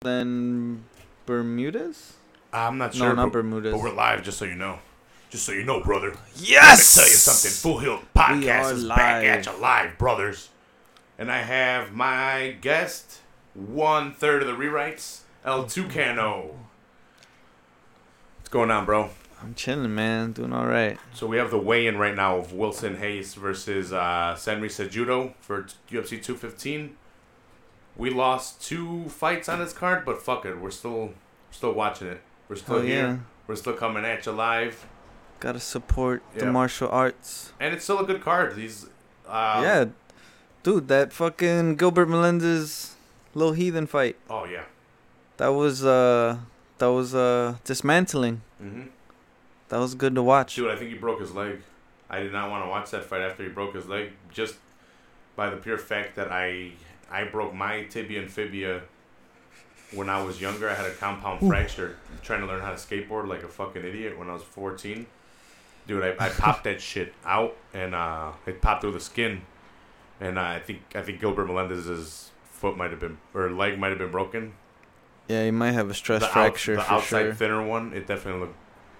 then 0.00 0.84
Bermudez. 1.26 2.14
I'm 2.52 2.78
not 2.78 2.94
sure. 2.94 3.08
No, 3.08 3.14
not 3.14 3.24
but, 3.26 3.32
Bermudez. 3.32 3.72
but 3.72 3.82
we're 3.82 3.92
live, 3.92 4.22
just 4.22 4.38
so 4.38 4.44
you 4.44 4.54
know. 4.54 4.78
Just 5.30 5.44
so 5.44 5.52
you 5.52 5.64
know, 5.64 5.82
brother. 5.82 6.16
Yes. 6.36 6.96
Let 6.96 7.02
me 7.02 7.06
tell 7.06 7.10
you 7.10 7.16
something. 7.16 7.50
Full 7.50 7.78
Hill 7.80 8.00
Podcast 8.14 8.72
is 8.72 8.84
back 8.84 9.24
at 9.24 9.44
you 9.44 9.60
live, 9.60 9.98
brothers. 9.98 10.48
And 11.18 11.30
I 11.30 11.38
have 11.42 11.92
my 11.92 12.56
guest, 12.60 13.20
one 13.54 14.12
third 14.12 14.42
of 14.42 14.48
the 14.48 14.54
rewrites, 14.54 15.20
El 15.44 15.64
Tucano. 15.64 16.54
What's 18.36 18.48
going 18.48 18.70
on, 18.70 18.86
bro? 18.86 19.10
I'm 19.42 19.54
chilling, 19.54 19.94
man. 19.94 20.32
Doing 20.32 20.52
all 20.52 20.66
right. 20.66 20.96
So 21.12 21.26
we 21.26 21.36
have 21.36 21.50
the 21.50 21.58
weigh-in 21.58 21.98
right 21.98 22.14
now 22.14 22.38
of 22.38 22.52
Wilson 22.52 22.98
Reis 22.98 23.34
versus 23.34 23.92
uh, 23.92 24.38
Henry 24.42 24.68
Cejudo 24.68 25.34
for 25.40 25.64
UFC 25.90 26.22
215. 26.22 26.96
We 27.98 28.10
lost 28.10 28.62
two 28.62 29.08
fights 29.08 29.48
on 29.48 29.58
this 29.58 29.72
card, 29.72 30.04
but 30.06 30.22
fuck 30.22 30.46
it, 30.46 30.58
we're 30.58 30.70
still 30.70 31.12
still 31.50 31.72
watching 31.72 32.08
it. 32.08 32.20
We're 32.48 32.56
still 32.56 32.76
Oh, 32.76 32.82
here. 32.82 33.06
yeah. 33.06 33.16
We're 33.46 33.56
still 33.56 33.72
coming 33.74 34.04
at 34.04 34.24
you 34.26 34.32
live, 34.32 34.86
Gotta 35.40 35.60
support 35.60 36.22
the 36.34 36.46
martial 36.46 36.88
arts. 36.88 37.52
and 37.60 37.74
it's 37.74 37.84
still 37.84 37.98
a 38.00 38.04
good 38.06 38.20
card. 38.22 38.54
These, 38.56 38.86
uh, 39.26 39.60
yeah, 39.64 39.84
dude, 40.62 40.88
that 40.88 41.12
fucking 41.12 41.76
Gilbert 41.76 42.08
Melendez 42.08 42.94
little 43.34 43.52
heathen 43.54 43.86
fight. 43.86 44.16
Oh 44.30 44.44
yeah. 44.44 44.64
That 45.38 45.48
was 45.48 45.84
uh, 45.84 46.38
that 46.78 46.86
was 46.92 47.14
uh, 47.14 47.56
dismantling. 47.64 48.42
hmm 48.58 48.82
That 49.70 49.78
was 49.80 49.94
good 49.94 50.14
to 50.14 50.22
watch. 50.22 50.54
Dude, 50.56 50.70
I 50.70 50.76
think 50.76 50.90
he 50.90 50.98
broke 50.98 51.20
his 51.20 51.32
leg. 51.34 51.60
I 52.10 52.20
did 52.20 52.32
not 52.32 52.50
want 52.50 52.64
to 52.64 52.68
watch 52.68 52.90
that 52.90 53.04
fight 53.04 53.20
after 53.22 53.42
he 53.42 53.48
broke 53.48 53.74
his 53.74 53.86
leg, 53.86 54.12
just 54.32 54.54
by 55.36 55.50
the 55.50 55.56
pure 55.56 55.78
fact 55.78 56.16
that 56.16 56.30
I 56.32 56.72
I 57.10 57.24
broke 57.24 57.54
my 57.54 57.84
tibia 57.84 58.20
and 58.20 58.30
fibia 58.30 58.82
when 59.92 60.08
I 60.08 60.22
was 60.22 60.40
younger. 60.40 60.68
I 60.68 60.74
had 60.74 60.86
a 60.86 60.92
compound 60.94 61.46
fracture 61.46 61.96
trying 62.22 62.40
to 62.40 62.46
learn 62.46 62.60
how 62.60 62.70
to 62.70 62.76
skateboard 62.76 63.28
like 63.28 63.42
a 63.42 63.48
fucking 63.48 63.84
idiot 63.84 64.18
when 64.18 64.28
I 64.28 64.34
was 64.34 64.42
14. 64.42 65.06
Dude, 65.86 66.02
I, 66.04 66.26
I 66.26 66.28
popped 66.28 66.64
that 66.64 66.80
shit 66.82 67.14
out 67.24 67.56
and 67.72 67.94
uh, 67.94 68.32
it 68.46 68.60
popped 68.60 68.82
through 68.82 68.92
the 68.92 69.00
skin, 69.00 69.40
and 70.20 70.38
uh, 70.38 70.42
I 70.42 70.60
think 70.60 70.82
I 70.94 71.00
think 71.00 71.18
Gilbert 71.20 71.46
Melendez's 71.46 72.30
foot 72.44 72.76
might 72.76 72.90
have 72.90 73.00
been 73.00 73.16
or 73.32 73.50
leg 73.50 73.78
might 73.78 73.88
have 73.88 73.98
been 73.98 74.10
broken. 74.10 74.52
Yeah, 75.28 75.44
you 75.44 75.52
might 75.52 75.72
have 75.72 75.88
a 75.88 75.94
stress 75.94 76.20
the 76.20 76.26
out- 76.26 76.32
fracture 76.32 76.76
the 76.76 76.82
for 76.82 76.92
outside 76.92 77.22
sure. 77.22 77.34
thinner 77.34 77.66
one, 77.66 77.94
it 77.94 78.06
definitely 78.06 78.40
looked 78.42 78.56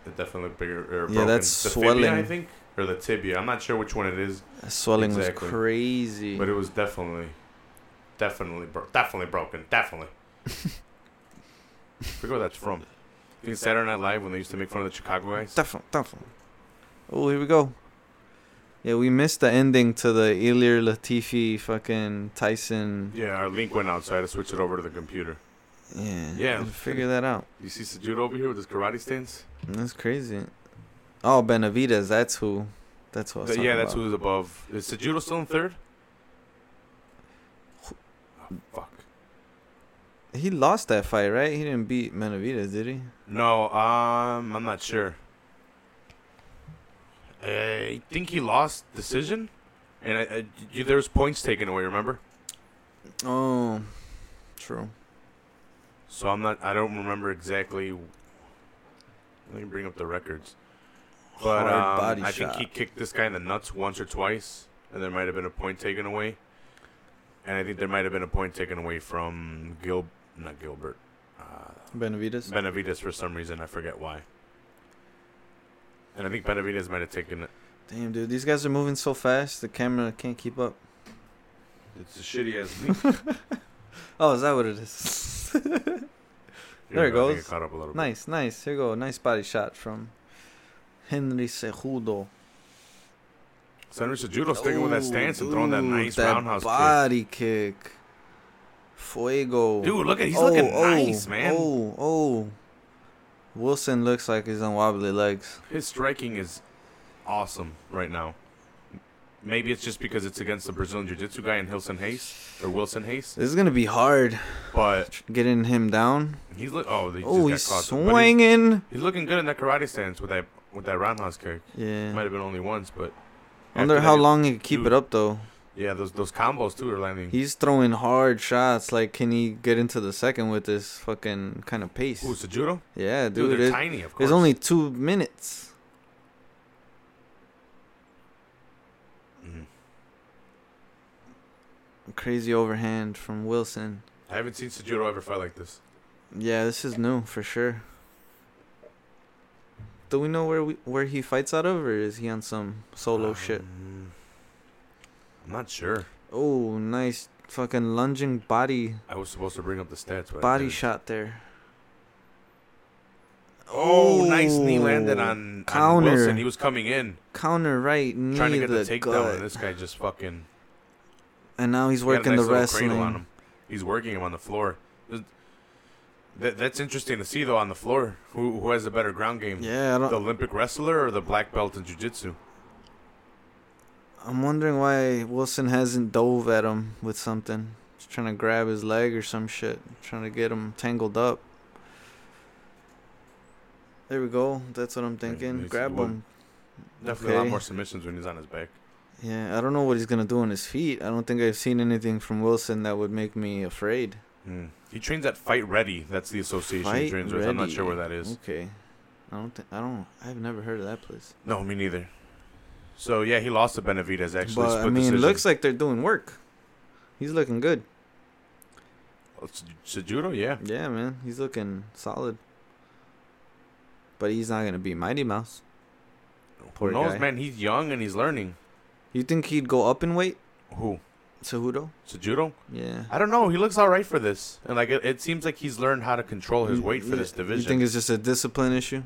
it 0.07 0.17
definitely 0.17 0.45
looked 0.45 0.59
bigger. 0.59 0.79
Or 0.85 1.01
Yeah, 1.09 1.15
broken. 1.15 1.27
that's 1.27 1.63
the 1.65 1.71
Fibia, 1.71 2.15
I 2.15 2.23
think, 2.23 2.49
or 2.79 2.87
the 2.87 2.95
tibia. 2.97 3.37
I'm 3.39 3.45
not 3.45 3.61
sure 3.61 3.77
which 3.77 3.95
one 3.95 4.07
it 4.07 4.19
is, 4.19 4.41
That 4.63 4.73
swelling 4.73 5.11
Exactly. 5.11 5.45
was 5.47 5.51
crazy. 5.51 6.39
but 6.39 6.49
it 6.49 6.55
was 6.55 6.71
definitely, 6.71 7.29
definitely, 8.19 8.67
bro- 8.67 8.87
definitely 8.93 9.27
broken. 9.31 9.65
Definitely. 9.71 10.09
forget 12.01 12.31
where 12.31 12.39
that's 12.39 12.57
from. 12.57 12.81
I 12.81 12.85
think 13.43 13.53
it's 13.53 13.61
Saturday 13.61 13.87
Night 13.91 14.01
Live 14.01 14.23
when 14.23 14.33
they 14.33 14.39
used 14.39 14.51
to 14.51 14.57
make 14.57 14.71
fun 14.71 14.83
of 14.83 14.91
the 14.91 14.95
Chicago 14.95 15.31
guys. 15.37 15.55
Definitely, 15.55 15.89
definitely. 15.91 16.29
Oh, 17.13 17.29
here 17.29 17.39
we 17.41 17.47
go. 17.47 17.73
Yeah, 18.85 18.95
we 18.95 19.11
missed 19.11 19.41
the 19.41 19.51
ending 19.51 19.93
to 19.95 20.13
the 20.13 20.31
Ilir 20.35 20.81
Latifi 20.83 21.59
fucking 21.59 22.31
Tyson. 22.35 23.13
Yeah, 23.15 23.31
our 23.35 23.49
link 23.49 23.75
went 23.75 23.89
out, 23.89 24.05
so 24.05 24.13
I 24.13 24.17
had 24.17 24.23
to 24.23 24.29
switch 24.29 24.53
it 24.53 24.61
over 24.61 24.77
to 24.77 24.83
the 24.83 24.91
computer. 24.91 25.37
Yeah, 25.97 26.35
Yeah. 26.37 26.65
figure 26.65 27.09
that 27.09 27.25
out. 27.25 27.47
You 27.63 27.71
see 27.71 27.83
Cejudo 27.83 28.19
over 28.19 28.37
here 28.37 28.49
with 28.49 28.57
his 28.59 28.67
karate 28.67 29.01
stance? 29.01 29.45
That's 29.67 29.93
crazy. 29.93 30.43
Oh, 31.25 31.43
Benavidez, 31.43 32.09
that's 32.09 32.37
who. 32.37 32.67
That's 33.13 33.35
what. 33.35 33.43
I 33.43 33.45
was 33.47 33.57
Th- 33.57 33.65
yeah, 33.67 33.75
that's 33.77 33.95
about. 33.95 34.03
who's 34.03 34.13
above. 34.13 34.67
Is 34.73 34.89
Cejudo 34.91 35.21
still 35.21 35.39
in 35.39 35.47
third? 35.47 35.75
Fuck. 38.73 38.93
He 40.35 40.51
lost 40.51 40.89
that 40.89 41.05
fight, 41.05 41.29
right? 41.29 41.53
He 41.53 41.65
didn't 41.65 41.85
beat 41.85 42.15
Benavidez, 42.15 42.73
did 42.73 42.87
he? 42.87 43.01
No, 43.27 43.71
um, 43.71 44.55
I'm 44.55 44.65
not 44.65 44.83
sure. 44.83 45.17
I 47.43 48.03
think 48.11 48.31
he 48.31 48.41
lost 48.41 48.85
decision, 48.95 49.49
and 50.03 50.19
I, 50.19 50.23
I, 50.23 50.45
you, 50.73 50.85
there 50.85 50.97
was 50.97 51.09
points 51.09 51.41
taken 51.41 51.69
away. 51.69 51.85
Remember? 51.85 52.19
Oh, 53.25 53.81
true. 54.57 54.91
So 56.09 56.29
I'm 56.29 56.43
not. 56.43 56.63
I 56.63 56.75
don't 56.75 56.97
remember 56.97 57.31
exactly. 57.31 57.93
Let 57.93 59.63
me 59.63 59.65
bring 59.65 59.87
up 59.87 59.97
the 59.97 60.07
records. 60.07 60.57
But 61.43 61.69
um, 61.69 62.25
I 62.25 62.31
shot. 62.33 62.57
think 62.57 62.57
he 62.57 62.67
kicked 62.67 62.99
this 62.99 63.13
guy 63.13 63.27
in 63.27 63.33
the 63.33 63.39
nuts 63.39 63.75
once 63.75 64.01
or 64.01 64.05
twice, 64.05 64.67
and 64.93 65.03
there 65.03 65.11
might 65.11 65.27
have 65.27 65.37
been 65.37 65.45
a 65.45 65.51
point 65.51 65.79
taken 65.79 66.05
away. 66.05 66.37
And 67.49 67.57
I 67.57 67.65
think 67.65 67.79
there 67.79 67.89
might 67.89 68.05
have 68.05 68.13
been 68.13 68.23
a 68.23 68.29
point 68.29 68.55
taken 68.55 68.77
away 68.79 68.99
from 68.99 69.77
Gil, 69.83 70.05
not 70.37 70.61
Gilbert, 70.61 70.99
uh, 71.41 71.73
Benavidez. 71.97 72.51
Benavidez 72.53 72.99
for 72.99 73.11
some 73.11 73.35
reason. 73.35 73.61
I 73.61 73.67
forget 73.67 73.99
why. 73.99 74.21
And 76.17 76.27
I 76.27 76.31
think 76.31 76.45
Benavidez 76.45 76.91
might 76.91 77.01
have 77.01 77.11
taken 77.11 77.43
it. 77.45 77.51
Damn, 77.89 78.13
dude, 78.13 78.29
these 78.29 78.45
guys 78.45 78.67
are 78.67 78.69
moving 78.69 78.97
so 78.97 79.15
fast. 79.15 79.63
The 79.63 79.69
camera 79.69 80.13
can't 80.13 80.37
keep 80.37 80.59
up. 80.59 80.75
It's 81.99 82.19
a 82.19 82.23
shitty 82.23 82.63
ass 82.63 82.83
link. 83.05 83.17
Oh, 84.21 84.35
is 84.35 84.43
that 84.43 84.53
what 84.53 84.67
it 84.67 84.79
is? 84.79 85.57
There 86.91 87.07
it 87.07 87.11
goes. 87.11 87.47
Caught 87.47 87.63
up 87.65 87.73
a 87.73 87.77
little 87.77 87.93
bit. 87.93 87.97
nice, 87.97 88.27
nice. 88.27 88.65
Here 88.65 88.73
you 88.73 88.79
go. 88.79 88.95
Nice 88.95 89.19
body 89.19 89.43
shot 89.43 89.77
from 89.77 90.09
Henry 91.09 91.47
Cejudo. 91.47 92.27
Senator 93.91 94.29
Sejudo 94.29 94.57
sticking 94.57 94.83
with 94.83 94.91
that 94.91 95.03
stance 95.05 95.41
and 95.41 95.51
throwing 95.51 95.71
that 95.71 95.83
nice 95.83 96.15
that 96.17 96.33
roundhouse 96.35 96.63
body 96.65 97.25
kick. 97.25 97.93
Fuego. 98.95 99.83
Dude, 99.83 100.07
look 100.07 100.21
at 100.21 100.27
he's 100.29 100.37
Oh, 100.37 100.47
looking 100.51 100.71
oh, 100.73 100.83
nice, 100.91 101.27
man. 101.27 101.55
Oh, 101.57 101.95
oh. 101.99 102.49
Wilson 103.55 104.05
looks 104.05 104.29
like 104.29 104.47
he's 104.47 104.61
on 104.61 104.75
wobbly 104.75 105.11
legs. 105.11 105.61
His 105.71 105.87
striking 105.87 106.37
is 106.37 106.61
awesome 107.27 107.73
right 107.91 108.11
now. 108.11 108.35
Maybe 109.43 109.73
it's 109.73 109.83
just 109.83 110.01
because 110.01 110.27
it's 110.27 110.41
against 110.41 110.67
the 110.67 110.73
Brazilian 110.73 111.09
Jiu-Jitsu 111.09 111.43
guy 111.43 111.57
in 111.57 111.69
Hilson 111.69 111.97
Reis 111.97 112.59
or 112.63 112.69
Wilson 112.69 113.05
Reis, 113.07 113.35
This 113.35 113.49
is 113.49 113.55
gonna 113.55 113.71
be 113.71 113.85
hard 113.87 114.39
but 114.75 115.23
getting 115.33 115.65
him 115.65 115.91
down. 115.91 116.37
he's 116.57 116.73
look. 116.73 116.87
Oh, 116.89 117.11
they 117.11 117.23
Oh, 117.23 117.49
just 117.49 117.69
caught. 117.69 117.87
But 117.89 117.97
he's, 117.97 118.11
swinging. 118.11 118.83
he's 118.91 119.01
looking 119.01 119.25
good 119.27 119.39
in 119.39 119.47
that 119.47 119.57
karate 119.59 119.89
stance 119.89 120.21
with 120.21 120.31
that 120.31 120.45
with 120.73 120.85
that 120.87 120.99
roundhouse 120.99 121.37
kick. 121.37 121.61
Yeah. 121.77 122.13
Might 122.13 122.23
have 122.25 122.33
been 122.33 122.41
only 122.41 122.61
once, 122.61 122.91
but 122.95 123.13
wonder 123.79 124.01
how 124.01 124.17
long 124.17 124.45
he 124.45 124.51
can 124.53 124.61
keep 124.61 124.81
Dude. 124.81 124.87
it 124.89 124.93
up 124.93 125.11
though. 125.11 125.39
Yeah, 125.77 125.95
those 125.95 126.11
those 126.13 126.33
combos 126.33 126.77
too 126.77 126.91
are 126.91 126.99
landing. 126.99 127.31
He's 127.31 127.55
throwing 127.55 127.93
hard 127.93 128.41
shots. 128.41 128.91
Like, 128.91 129.13
can 129.13 129.31
he 129.31 129.51
get 129.51 129.79
into 129.79 130.01
the 130.01 130.13
second 130.13 130.51
with 130.51 130.65
this 130.65 130.99
fucking 130.99 131.63
kind 131.67 131.83
of 131.85 131.95
pace? 131.95 132.23
Who's 132.23 132.43
the 132.43 132.49
judo? 132.49 132.83
Yeah, 132.97 133.29
Dude, 133.29 133.35
dude. 133.51 133.61
they're 133.61 133.69
it- 133.69 133.71
tiny, 133.71 134.03
of 134.03 134.13
course. 134.15 134.25
It's 134.27 134.33
only 134.33 134.55
two 134.55 134.91
minutes. 134.91 135.71
Mhm. 139.47 139.67
Crazy 142.17 142.53
overhand 142.53 143.17
from 143.17 143.47
Wilson. 143.47 144.03
I 144.31 144.37
haven't 144.37 144.57
seen 144.57 144.69
Cejudo 144.71 145.09
ever 145.09 145.21
fight 145.21 145.39
like 145.39 145.55
this. 145.55 145.81
Yeah, 146.37 146.65
this 146.65 146.85
is 146.85 146.99
new 146.99 147.23
for 147.23 147.43
sure. 147.43 147.83
Do 150.11 150.21
we 150.21 150.29
know 150.29 150.47
where 150.47 150.65
we 150.65 150.77
where 150.85 151.05
he 151.05 151.21
fights 151.21 151.53
out 151.53 151.67
of, 151.67 151.85
or 151.85 151.93
is 151.93 152.17
he 152.17 152.29
on 152.29 152.43
some 152.43 152.85
solo 152.95 153.35
shit? 153.35 153.61
Um, 153.61 154.13
I'm 155.47 155.53
not 155.53 155.69
sure. 155.69 156.07
Oh, 156.33 156.79
nice 156.79 157.29
fucking 157.47 157.97
lunging 157.97 158.39
body 158.39 158.97
I 159.09 159.17
was 159.17 159.31
supposed 159.31 159.57
to 159.57 159.63
bring 159.63 159.81
up 159.81 159.89
the 159.89 159.97
stats, 159.97 160.33
but 160.33 160.41
body 160.43 160.69
shot 160.69 161.07
there. 161.07 161.41
Oh, 163.71 164.25
nice 164.25 164.57
knee 164.57 164.79
landed 164.79 165.19
on, 165.19 165.29
on 165.29 165.65
Counter. 165.67 166.13
Wilson. 166.13 166.37
He 166.39 166.45
was 166.45 166.57
coming 166.57 166.87
in, 166.87 167.19
Counter 167.35 167.81
right 167.81 168.17
knee 168.17 168.37
trying 168.37 168.53
to 168.53 168.59
get 168.61 168.71
the, 168.71 168.85
the 168.85 168.99
takedown, 168.99 169.35
and 169.35 169.43
this 169.43 169.57
guy 169.57 169.75
just 169.75 169.99
fucking 169.99 170.45
and 171.59 171.73
now 171.73 171.91
he's 171.91 172.01
he 172.01 172.07
had 172.07 172.15
a 172.15 172.19
working 172.19 172.37
nice 172.37 172.47
the 172.47 172.53
wrestling. 172.53 172.91
on 172.93 173.15
him. 173.15 173.27
He's 173.69 173.85
working 173.85 174.15
him 174.15 174.23
on 174.23 174.33
the 174.33 174.39
floor. 174.39 174.77
That, 176.39 176.57
that's 176.57 176.79
interesting 176.79 177.19
to 177.19 177.25
see 177.25 177.43
though 177.45 177.57
on 177.57 177.69
the 177.69 177.75
floor. 177.75 178.17
Who 178.33 178.61
who 178.61 178.71
has 178.71 178.87
a 178.87 178.91
better 178.91 179.13
ground 179.13 179.41
game? 179.41 179.59
Yeah, 179.61 179.97
I 179.97 179.99
don't, 179.99 180.11
The 180.11 180.17
Olympic 180.17 180.53
wrestler 180.55 181.05
or 181.05 181.11
the 181.11 181.21
black 181.21 181.53
belt 181.53 181.77
in 181.77 181.85
jiu-jitsu? 181.85 182.35
I'm 184.25 184.43
wondering 184.43 184.79
why 184.79 185.25
Wilson 185.25 185.69
hasn't 185.69 186.13
dove 186.13 186.49
at 186.49 186.65
him 186.65 186.95
with 187.03 187.17
something. 187.19 187.75
Just 187.99 188.11
trying 188.11 188.27
to 188.27 188.33
grab 188.35 188.67
his 188.69 188.85
leg 188.85 189.15
or 189.15 189.23
some 189.23 189.49
shit. 189.49 189.81
Trying 190.03 190.23
to 190.25 190.31
get 190.31 190.53
him 190.53 190.75
tangled 190.77 191.17
up. 191.17 191.41
There 194.09 194.21
we 194.23 194.29
go. 194.29 194.63
That's 194.73 194.97
what 194.97 195.05
I'm 195.05 195.17
thinking. 195.19 195.59
he's- 195.59 195.71
Grab 195.71 195.97
him. 195.99 196.25
Definitely 197.05 197.37
a 197.37 197.39
lot 197.41 197.49
more 197.49 197.61
submissions 197.61 198.05
when 198.05 198.17
he's 198.17 198.27
on 198.27 198.37
his 198.37 198.47
back. 198.47 198.69
Yeah, 199.23 199.57
I 199.57 199.61
don't 199.61 199.73
know 199.73 199.83
what 199.83 199.97
he's 199.97 200.07
gonna 200.07 200.25
do 200.25 200.41
on 200.41 200.51
his 200.51 200.67
feet. 200.67 201.03
I 201.03 201.07
don't 201.07 201.27
think 201.27 201.41
I've 201.41 201.57
seen 201.57 201.81
anything 201.81 202.21
from 202.21 202.43
Wilson 202.43 202.83
that 202.85 202.97
would 202.97 203.11
make 203.11 203.35
me 203.37 203.63
afraid. 203.65 204.17
Hmm. 204.49 204.65
He 204.91 204.99
trains 204.99 205.27
at 205.27 205.37
Fight 205.37 205.69
Ready. 205.69 206.07
That's 206.09 206.31
the 206.31 206.41
association 206.41 206.93
he 206.95 207.01
Fight 207.03 207.11
trains 207.11 207.33
with. 207.33 207.47
I'm 207.47 207.57
not 207.57 207.71
sure 207.71 207.85
where 207.85 207.97
that 207.97 208.11
is. 208.11 208.33
Okay. 208.43 208.69
I 209.31 209.37
don't 209.37 209.55
think 209.55 209.69
I 209.71 209.81
don't. 209.81 210.07
I've 210.25 210.39
never 210.39 210.63
heard 210.63 210.81
of 210.81 210.87
that 210.87 211.03
place. 211.03 211.35
No, 211.45 211.63
me 211.63 211.75
neither. 211.75 212.09
So 212.97 213.23
yeah, 213.23 213.41
he 213.41 213.51
lost 213.51 213.75
to 213.77 213.83
Benavidez 213.83 214.35
actually. 214.35 214.67
but 214.67 214.79
I 214.81 214.85
mean, 214.85 214.95
decision. 214.95 215.15
it 215.17 215.21
looks 215.21 215.45
like 215.45 215.61
they're 215.63 215.73
doing 215.73 216.03
work. 216.03 216.35
He's 217.19 217.33
looking 217.33 217.61
good. 217.61 217.83
Cejudo, 219.87 220.35
yeah. 220.37 220.57
Yeah, 220.65 220.89
man, 220.89 221.19
he's 221.25 221.39
looking 221.39 221.85
solid. 221.95 222.39
But 224.19 224.31
he's 224.33 224.51
not 224.51 224.65
gonna 224.65 224.79
be 224.79 224.95
Mighty 224.95 225.23
Mouse. 225.23 225.63
Poor 226.75 226.91
Who 226.91 226.95
knows, 226.95 227.13
guy. 227.13 227.19
man? 227.19 227.37
He's 227.37 227.61
young 227.61 227.93
and 227.93 228.03
he's 228.03 228.17
learning. 228.17 228.57
You 229.13 229.23
think 229.23 229.47
he'd 229.47 229.69
go 229.69 229.89
up 229.89 230.03
in 230.03 230.15
weight, 230.15 230.37
Who? 230.75 230.99
Cejudo? 231.43 231.91
Sejudo? 232.09 232.53
Yeah. 232.73 233.05
I 233.11 233.19
don't 233.19 233.31
know. 233.31 233.49
He 233.49 233.57
looks 233.57 233.79
all 233.79 233.89
right 233.89 234.05
for 234.05 234.19
this, 234.19 234.59
and 234.65 234.77
like 234.77 234.89
it, 234.91 235.05
it 235.05 235.21
seems 235.21 235.45
like 235.45 235.59
he's 235.59 235.79
learned 235.79 236.03
how 236.03 236.17
to 236.17 236.23
control 236.23 236.67
his 236.67 236.81
weight 236.81 237.05
for 237.05 237.17
this 237.17 237.31
division. 237.33 237.63
You 237.63 237.69
think 237.69 237.83
it's 237.83 237.93
just 237.93 238.11
a 238.11 238.19
discipline 238.19 238.73
issue? 238.73 239.03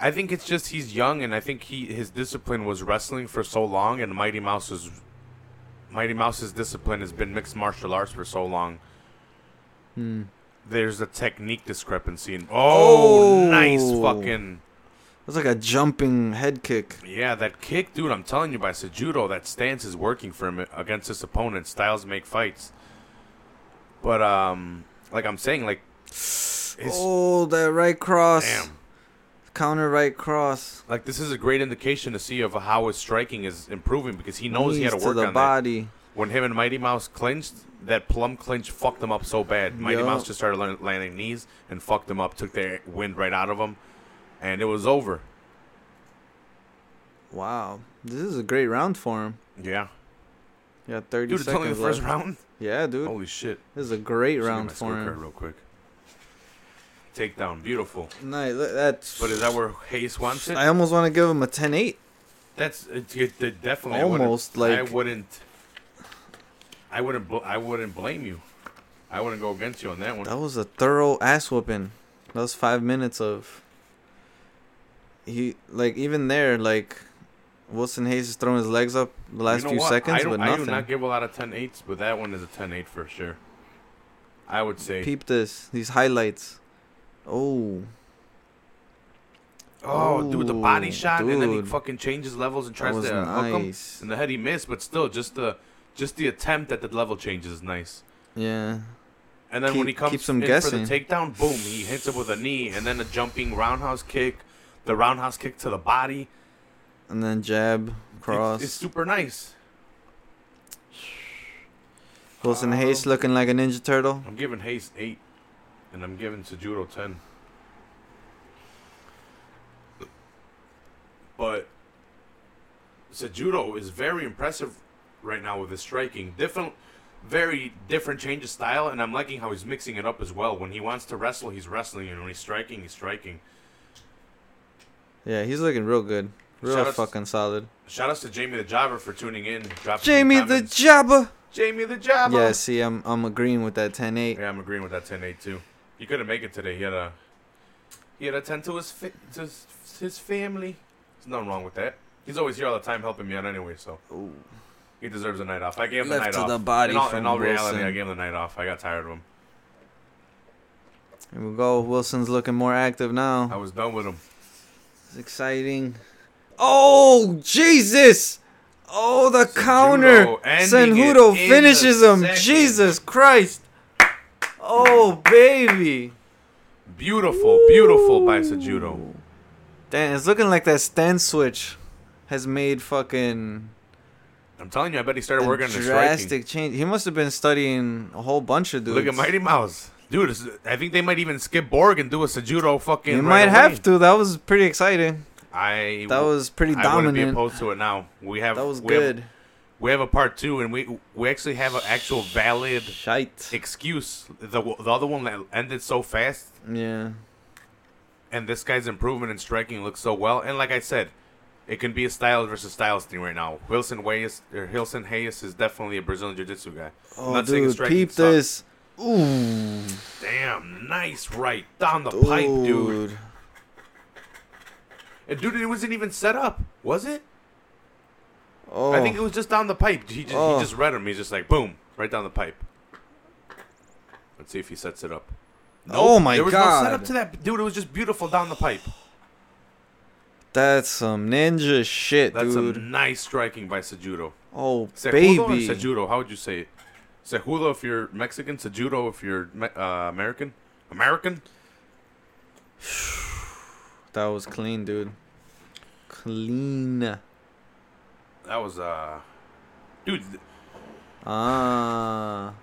I 0.00 0.10
think 0.10 0.30
it's 0.30 0.44
just 0.44 0.68
he's 0.68 0.94
young, 0.94 1.22
and 1.22 1.34
I 1.34 1.40
think 1.40 1.62
he 1.64 1.86
his 1.86 2.10
discipline 2.10 2.64
was 2.64 2.82
wrestling 2.82 3.26
for 3.26 3.42
so 3.42 3.64
long, 3.64 4.00
and 4.00 4.14
Mighty 4.14 4.40
Mouse's 4.40 4.90
Mighty 5.90 6.14
Mouse's 6.14 6.52
discipline 6.52 7.00
has 7.00 7.12
been 7.12 7.32
mixed 7.34 7.56
martial 7.56 7.94
arts 7.94 8.12
for 8.12 8.24
so 8.24 8.44
long. 8.44 8.78
Hmm. 9.94 10.22
There's 10.68 11.00
a 11.00 11.06
technique 11.06 11.64
discrepancy. 11.64 12.38
Oh, 12.50 13.46
Oh. 13.46 13.50
nice 13.50 13.90
fucking 13.90 14.60
It's 15.28 15.36
like 15.36 15.44
a 15.44 15.54
jumping 15.54 16.32
head 16.32 16.62
kick. 16.62 16.96
yeah, 17.06 17.34
that 17.34 17.60
kick, 17.60 17.92
dude. 17.92 18.10
I'm 18.10 18.24
telling 18.24 18.50
you, 18.50 18.58
by 18.58 18.70
Cejudo, 18.70 19.28
that 19.28 19.46
stance 19.46 19.84
is 19.84 19.94
working 19.94 20.32
for 20.32 20.48
him 20.48 20.66
against 20.74 21.08
his 21.08 21.22
opponent. 21.22 21.66
Styles 21.66 22.06
make 22.06 22.24
fights, 22.24 22.72
but 24.02 24.22
um, 24.22 24.84
like 25.12 25.26
I'm 25.26 25.36
saying, 25.36 25.66
like 25.66 25.82
oh, 26.82 27.44
that 27.44 27.70
right 27.72 27.98
cross. 27.98 28.44
damn. 28.44 28.78
Counter 29.52 29.90
right 29.90 30.16
cross. 30.16 30.82
Like 30.88 31.04
this 31.04 31.20
is 31.20 31.30
a 31.30 31.36
great 31.36 31.60
indication 31.60 32.14
to 32.14 32.18
see 32.18 32.40
of 32.40 32.54
how 32.54 32.86
his 32.86 32.96
striking 32.96 33.44
is 33.44 33.68
improving 33.68 34.16
because 34.16 34.38
he 34.38 34.48
knows 34.48 34.76
he 34.76 34.84
had 34.84 34.90
to 34.92 34.96
Knees 34.96 35.04
work 35.04 35.16
the 35.16 35.20
on 35.26 35.26
that. 35.26 35.34
body. 35.34 35.88
When 36.14 36.30
him 36.30 36.42
and 36.42 36.54
Mighty 36.54 36.78
Mouse 36.78 37.06
clinched, 37.06 37.54
that 37.84 38.08
plum 38.08 38.36
clinch 38.36 38.70
fucked 38.70 39.00
them 39.00 39.12
up 39.12 39.26
so 39.26 39.44
bad. 39.44 39.78
Mighty 39.78 39.98
Yup. 39.98 40.06
Mouse 40.06 40.24
just 40.24 40.38
started 40.38 40.58
landing 40.80 41.16
knees 41.16 41.46
and 41.68 41.82
fucked 41.82 42.08
them 42.08 42.18
up, 42.18 42.34
took 42.34 42.52
their 42.52 42.80
wind 42.86 43.16
right 43.16 43.32
out 43.32 43.50
of 43.50 43.58
him, 43.58 43.76
and 44.40 44.60
it 44.60 44.66
was 44.66 44.86
over. 44.86 45.20
Wow. 47.32 47.80
This 48.04 48.20
is 48.22 48.38
a 48.38 48.42
great 48.42 48.66
round 48.66 48.96
for 48.96 49.24
him. 49.24 49.38
Yeah, 49.62 49.88
Yeah, 50.86 51.00
30 51.10 51.26
dude, 51.30 51.40
it's 51.40 51.48
only 51.48 51.68
the 51.68 51.74
seconds 51.74 51.98
first 51.98 52.02
round. 52.02 52.36
Yeah, 52.60 52.86
dude. 52.86 53.06
Holy 53.06 53.26
shit! 53.26 53.58
This 53.74 53.84
is 53.86 53.90
a 53.92 53.96
great 53.98 54.38
round 54.38 54.72
for 54.72 54.96
him. 54.96 55.20
real 55.20 55.30
quick. 55.30 55.54
Takedown, 57.14 57.62
beautiful. 57.62 58.08
Nice. 58.22 58.54
That's. 58.56 59.20
But 59.20 59.30
is 59.30 59.40
that 59.40 59.52
where 59.52 59.72
Reis 59.92 60.18
wants 60.20 60.48
it? 60.48 60.56
I 60.56 60.68
almost 60.68 60.92
want 60.92 61.06
to 61.06 61.10
give 61.12 61.28
him 61.28 61.42
a 61.42 61.46
10-8. 61.48 61.96
That's 62.56 62.86
it, 62.86 63.16
it, 63.16 63.42
it 63.42 63.62
definitely 63.62 64.00
I 64.00 64.02
Almost, 64.04 64.56
I 64.56 64.60
like- 64.82 64.90
wouldn't. 64.92 65.40
I 66.90 67.00
wouldn't. 67.00 67.28
bl- 67.28 67.38
I 67.44 67.56
wouldn't 67.58 67.94
blame 67.94 68.24
you. 68.24 68.40
I 69.10 69.20
wouldn't 69.20 69.40
go 69.42 69.50
against 69.50 69.82
you 69.82 69.90
on 69.90 70.00
that 70.00 70.16
one. 70.16 70.24
That 70.26 70.38
was 70.38 70.56
a 70.56 70.64
thorough 70.64 71.18
ass 71.20 71.50
whooping. 71.50 71.90
That 72.34 72.40
was 72.40 72.54
five 72.54 72.82
minutes 72.82 73.20
of. 73.20 73.62
He 75.28 75.56
like 75.68 75.96
even 75.96 76.28
there 76.28 76.56
like, 76.58 76.96
Wilson 77.70 78.04
Reis 78.06 78.28
is 78.28 78.36
throwing 78.36 78.58
his 78.58 78.66
legs 78.66 78.96
up 78.96 79.10
the 79.32 79.42
last 79.42 79.58
You 79.58 79.64
know 79.64 79.70
few 79.70 79.78
what? 79.80 79.88
seconds, 79.90 80.20
I 80.20 80.22
don't, 80.24 80.40
I 80.40 80.56
do 80.56 80.66
not 80.66 80.88
give 80.88 81.02
a 81.02 81.06
lot 81.06 81.22
of 81.22 81.32
10 81.34 81.52
8s, 81.52 81.82
but 81.86 81.98
that 81.98 82.18
one 82.18 82.32
is 82.34 82.42
a 82.42 82.46
10 82.46 82.72
8 82.72 82.88
for 82.88 83.06
sure. 83.06 83.36
I 84.48 84.62
would 84.62 84.80
say. 84.80 85.04
Peep 85.04 85.26
this. 85.26 85.68
These 85.68 85.90
highlights. 85.90 86.58
Oh. 87.26 87.82
oh, 89.84 90.32
dude, 90.32 90.46
the 90.46 90.54
body 90.54 90.88
Oh, 90.88 90.90
shot, 90.90 91.20
and 91.22 91.42
then 91.42 91.52
he 91.52 91.62
fucking 91.62 91.98
changes 91.98 92.34
levels 92.36 92.66
and 92.66 92.74
tries 92.74 92.94
to 92.94 93.00
hook 93.02 93.44
him. 93.54 93.62
nice. 93.66 94.00
In 94.00 94.08
the 94.08 94.16
head, 94.16 94.30
he 94.30 94.38
missed, 94.38 94.68
but 94.68 94.80
still, 94.82 95.08
just 95.08 95.34
the 95.34 95.56
just 95.94 96.16
the 96.16 96.26
attempt 96.28 96.72
at 96.72 96.80
the 96.80 96.88
level 96.88 97.16
changes 97.16 97.52
is 97.52 97.62
nice. 97.62 98.02
Yeah. 98.34 98.78
And 99.50 99.64
then 99.64 99.76
when 99.76 99.86
he 99.86 99.92
comes 99.94 100.28
in 100.28 100.40
guessing. 100.40 100.70
for 100.70 100.86
the 100.86 101.00
takedown, 101.00 101.36
boom, 101.38 101.52
he 101.54 101.82
hits 101.82 102.06
him 102.06 102.14
with 102.14 102.30
a 102.30 102.36
knee, 102.36 102.68
and 102.68 102.86
then 102.86 103.00
a 103.00 103.04
jumping 103.04 103.54
roundhouse 103.54 104.02
kick, 104.02 104.38
the 104.84 104.96
roundhouse 104.96 105.36
kick 105.36 105.58
to 105.58 105.70
the 105.70 105.78
body. 105.78 106.28
And 107.08 107.22
then 107.22 107.42
jab, 107.42 107.94
cross. 108.20 108.62
It's, 108.62 108.72
super 108.72 109.04
nice. 109.04 109.54
Wilson 112.42 112.72
Uh, 112.72 112.76
Reis 112.76 113.06
looking 113.06 113.34
like 113.34 113.48
a 113.48 113.52
Ninja 113.52 113.82
Turtle. 113.82 114.22
I'm 114.26 114.36
giving 114.36 114.60
Reis 114.60 114.90
eight, 114.96 115.18
and 115.92 116.04
I'm 116.04 116.16
giving 116.16 116.44
Cejudo 116.44 116.88
ten. 116.88 117.16
But 121.36 121.68
Cejudo 123.12 123.78
is 123.78 123.90
very 123.90 124.24
impressive 124.24 124.74
right 125.22 125.42
now 125.42 125.60
with 125.60 125.70
his 125.70 125.80
striking. 125.80 126.34
Different, 126.36 126.72
very 127.24 127.72
different 127.88 128.20
change 128.20 128.44
of 128.44 128.50
style, 128.50 128.88
and 128.88 129.00
I'm 129.00 129.12
liking 129.12 129.40
how 129.40 129.50
he's 129.50 129.64
mixing 129.64 129.96
it 129.96 130.04
up 130.04 130.20
as 130.20 130.32
well. 130.32 130.56
When 130.56 130.72
he 130.72 130.80
wants 130.80 131.04
to 131.06 131.16
wrestle, 131.16 131.50
he's 131.50 131.68
wrestling, 131.68 132.08
and 132.08 132.18
when 132.18 132.28
he's 132.28 132.38
striking, 132.38 132.82
he's 132.82 132.92
striking. 132.92 133.40
Yeah, 135.24 135.44
he's 135.44 135.60
looking 135.60 135.84
real 135.84 136.02
good. 136.02 136.30
Real 136.60 136.74
Shout 136.76 136.86
outs- 136.88 136.96
fucking 136.96 137.26
solid. 137.26 137.66
Shout 137.86 138.10
outs 138.10 138.20
to 138.20 138.28
Jamie 138.30 138.56
the 138.56 138.64
Jobber 138.64 138.98
for 138.98 139.12
tuning 139.12 139.46
in. 139.46 139.62
Jamie 140.02 140.40
the. 140.40 140.60
Jabba. 140.62 141.30
Jamie 141.52 141.84
the 141.84 141.96
Jobber. 141.96 142.36
Yeah, 142.38 142.52
see, 142.52 142.80
I'm 142.80 143.02
I'm 143.06 143.24
agreeing 143.24 143.62
with 143.62 143.74
that 143.76 143.92
10-8. 143.92 144.38
Yeah, 144.38 144.48
I'm 144.48 144.58
agreeing 144.60 144.82
with 144.82 144.90
that 144.92 145.04
10-8 145.06 145.40
too. 145.40 145.60
He 145.98 146.06
couldn't 146.06 146.26
make 146.26 146.42
it 146.42 146.52
today. 146.52 146.76
He 146.76 146.82
had 146.82 146.92
a 146.92 147.12
he 148.18 148.26
had 148.26 148.32
to 148.32 148.38
attend 148.38 148.64
to 148.64 148.76
his 148.76 148.90
fa- 148.90 149.12
to 149.34 149.40
his, 149.42 149.66
his 150.00 150.18
family. 150.18 150.76
There's 151.18 151.28
nothing 151.28 151.48
wrong 151.48 151.64
with 151.64 151.74
that. 151.74 151.96
He's 152.26 152.36
always 152.36 152.56
here 152.56 152.66
all 152.66 152.74
the 152.74 152.80
time 152.84 153.00
helping 153.00 153.26
me 153.28 153.36
out 153.36 153.46
anyway, 153.46 153.74
so 153.76 153.98
Ooh. 154.12 154.32
he 155.00 155.08
deserves 155.08 155.40
a 155.40 155.44
night 155.44 155.62
off. 155.62 155.78
I 155.78 155.86
gave 155.86 156.02
him 156.02 156.08
the 156.10 156.16
Left 156.16 156.26
night 156.26 156.32
to 156.34 156.40
off. 156.40 156.48
the 156.48 156.58
body 156.58 156.92
in 156.92 156.98
all, 156.98 157.08
from 157.08 157.18
in 157.20 157.26
all 157.26 157.38
reality, 157.38 157.76
Wilson. 157.78 157.86
I 157.86 157.90
gave 157.92 158.02
him 158.02 158.08
the 158.08 158.14
night 158.16 158.34
off. 158.34 158.58
I 158.58 158.64
got 158.66 158.78
tired 158.80 159.04
of 159.06 159.12
him. 159.12 159.22
Here 161.32 161.48
we 161.50 161.56
go. 161.56 161.80
Wilson's 161.80 162.28
looking 162.28 162.54
more 162.54 162.74
active 162.74 163.12
now. 163.12 163.44
I 163.44 163.46
now. 163.48 163.60
was 163.60 163.70
done 163.72 163.92
with 163.94 164.06
him. 164.06 164.16
It's 165.08 165.16
exciting. 165.18 165.94
Oh, 166.58 167.40
Jesus! 167.42 168.40
Oh, 168.90 169.30
the 169.30 169.46
counter! 169.46 170.26
Cejudo 170.44 171.34
finishes 171.34 172.02
him. 172.02 172.20
second. 172.20 172.36
Jesus 172.36 172.98
Christ! 172.98 173.62
Oh, 174.60 175.22
baby! 175.24 176.12
Beautiful, 176.96 177.64
beautiful 177.68 178.26
by 178.26 178.40
Cejudo. 178.40 179.14
Damn, 179.90 180.16
it's 180.16 180.26
looking 180.26 180.50
like 180.50 180.64
that 180.64 180.80
stand 180.80 181.22
switch 181.22 181.76
has 182.26 182.46
made 182.46 182.82
fucking 182.82 183.70
I'm 184.60 184.70
telling 184.70 184.92
you, 184.92 184.98
I 184.98 185.02
bet 185.02 185.14
he 185.16 185.22
started 185.22 185.46
working 185.46 185.66
on 185.66 185.70
his 185.70 185.84
striking. 185.84 186.16
drastic 186.16 186.46
change. 186.46 186.74
He 186.74 186.84
must 186.84 187.04
have 187.04 187.14
been 187.14 187.30
studying 187.30 188.10
a 188.12 188.22
whole 188.22 188.40
bunch 188.40 188.74
of 188.74 188.84
dudes. 188.84 188.96
Look 188.96 189.06
at 189.06 189.14
Mighty 189.14 189.38
Mouse. 189.38 189.90
Dude, 190.10 190.34
I 190.64 190.76
think 190.76 190.92
they 190.92 191.02
might 191.02 191.18
even 191.18 191.38
skip 191.38 191.68
Borg 191.68 191.98
and 191.98 192.10
do 192.10 192.22
a 192.22 192.26
Cejudo 192.26 192.80
fucking. 192.80 193.14
You 193.16 193.22
right 193.22 193.46
might 193.46 193.48
have 193.50 193.82
to. 193.82 193.98
That 193.98 194.12
was 194.12 194.38
pretty 194.38 194.64
exciting. 194.64 195.26
I 195.52 196.06
That 196.08 196.20
was 196.22 196.48
pretty 196.50 196.74
I 196.74 196.94
wouldn't 196.96 197.14
be 197.14 197.22
opposed 197.22 197.58
to 197.58 197.70
it 197.72 197.76
now. 197.76 198.06
We 198.22 198.40
have 198.40 198.56
That 198.56 198.66
was 198.66 198.80
we 198.80 198.94
have- 198.94 199.02
good. 199.02 199.24
we 199.80 199.90
have 199.90 200.00
a 200.00 200.06
part 200.06 200.36
two, 200.36 200.60
and 200.60 200.72
we 200.72 200.98
we 201.14 201.28
actually 201.28 201.54
have 201.56 201.74
an 201.74 201.82
actual 201.86 202.22
valid 202.22 202.82
Shite. 202.84 203.50
excuse. 203.52 204.26
The 204.40 204.62
the 204.62 204.90
other 204.90 205.06
one 205.06 205.24
that 205.24 205.40
ended 205.52 205.82
so 205.82 206.00
fast, 206.02 206.48
Yeah. 206.70 207.10
and 208.30 208.48
this 208.48 208.62
guy's 208.64 208.86
improvement 208.86 209.30
in 209.32 209.38
striking 209.38 209.82
looks 209.84 210.00
so 210.00 210.14
well. 210.14 210.40
And 210.40 210.58
like 210.58 210.70
I 210.70 210.80
said, 210.80 211.08
it 211.66 211.80
can 211.80 211.92
be 211.92 212.04
a 212.04 212.10
style 212.10 212.46
versus 212.46 212.72
styles 212.72 213.04
thing 213.04 213.20
right 213.20 213.34
now. 213.34 213.58
Wilson 213.68 214.02
Reis 214.04 214.42
or 214.54 214.66
Hilson 214.66 215.04
Reis 215.10 215.42
is 215.42 215.54
definitely 215.54 215.98
a 215.98 216.02
Brazilian 216.02 216.36
Jiu-Jitsu 216.36 216.70
guy. 216.72 216.90
Oh, 217.18 217.32
not 217.34 217.46
saying 217.48 217.64
his 217.64 217.76
dude, 217.76 217.88
peep 217.88 218.10
sucks. 218.10 218.16
this. 218.16 218.64
Ooh, 219.00 219.82
Damn, 220.20 220.88
nice 220.88 221.30
right 221.32 221.64
down 221.78 222.04
the 222.04 222.10
pipe, 222.10 222.46
dude. 222.46 222.64
dude. 223.10 223.18
And 225.28 225.40
dude, 225.40 225.56
it 225.56 225.66
wasn't 225.66 225.92
even 225.92 226.10
set 226.10 226.34
up, 226.36 226.60
was 226.82 227.04
it? 227.04 227.22
Oh, 228.70 228.92
I 228.92 229.00
think 229.00 229.16
it 229.16 229.20
was 229.20 229.32
just 229.32 229.48
down 229.48 229.66
the 229.66 229.74
pipe. 229.74 230.08
He 230.10 230.24
just 230.24 230.34
Oh. 230.34 230.56
he 230.58 230.62
just 230.64 230.74
read 230.76 230.94
him. 230.94 231.06
He's 231.06 231.16
just 231.16 231.30
like 231.32 231.48
boom, 231.48 231.76
right 231.96 232.10
down 232.10 232.24
the 232.24 232.30
pipe. 232.30 232.56
Let's 234.38 234.52
see 234.52 234.58
if 234.58 234.68
he 234.68 234.74
sets 234.76 235.04
it 235.04 235.12
up. 235.12 235.30
Oh 235.90 236.18
my 236.20 236.32
god! 236.32 236.36
there 236.38 236.44
was 236.44 236.52
God. 236.54 236.82
no 236.82 236.90
setup 236.90 237.04
to 237.06 237.12
that, 237.14 237.42
dude. 237.44 237.60
It 237.60 237.62
was 237.62 237.74
just 237.74 237.92
beautiful 237.92 238.28
down 238.28 238.48
the 238.48 238.54
pipe. 238.56 238.80
that's 240.52 240.88
some 240.88 241.30
ninja 241.30 241.84
shit, 241.84 242.34
That's 242.34 242.54
dude. 242.54 242.76
a 242.76 242.80
nice 242.80 243.20
striking 243.20 243.68
by 243.68 243.80
Cejudo. 243.80 244.32
oh, 244.54 244.88
Cejudo 244.94 245.12
baby. 245.12 245.38
or 245.38 245.74
Sejudo? 245.74 246.08
How 246.08 246.18
would 246.18 246.30
you 246.30 246.36
say 246.36 246.60
it? 246.60 246.68
Sejudo 247.28 247.70
if 247.70 247.82
you're 247.84 248.08
Mexican, 248.12 248.56
Sejudo 248.56 249.08
if 249.10 249.22
you're 249.22 249.50
uh, 249.76 250.08
American. 250.08 250.54
American? 250.90 251.42
That 254.14 254.24
was 254.26 254.46
clean, 254.46 254.84
dude. 254.86 255.10
Clean. 256.08 256.98
That 257.00 257.20
was 258.56 258.78
uh, 258.78 259.20
dude. 260.06 260.22
th- 260.22 260.40
Ah. 261.26 262.54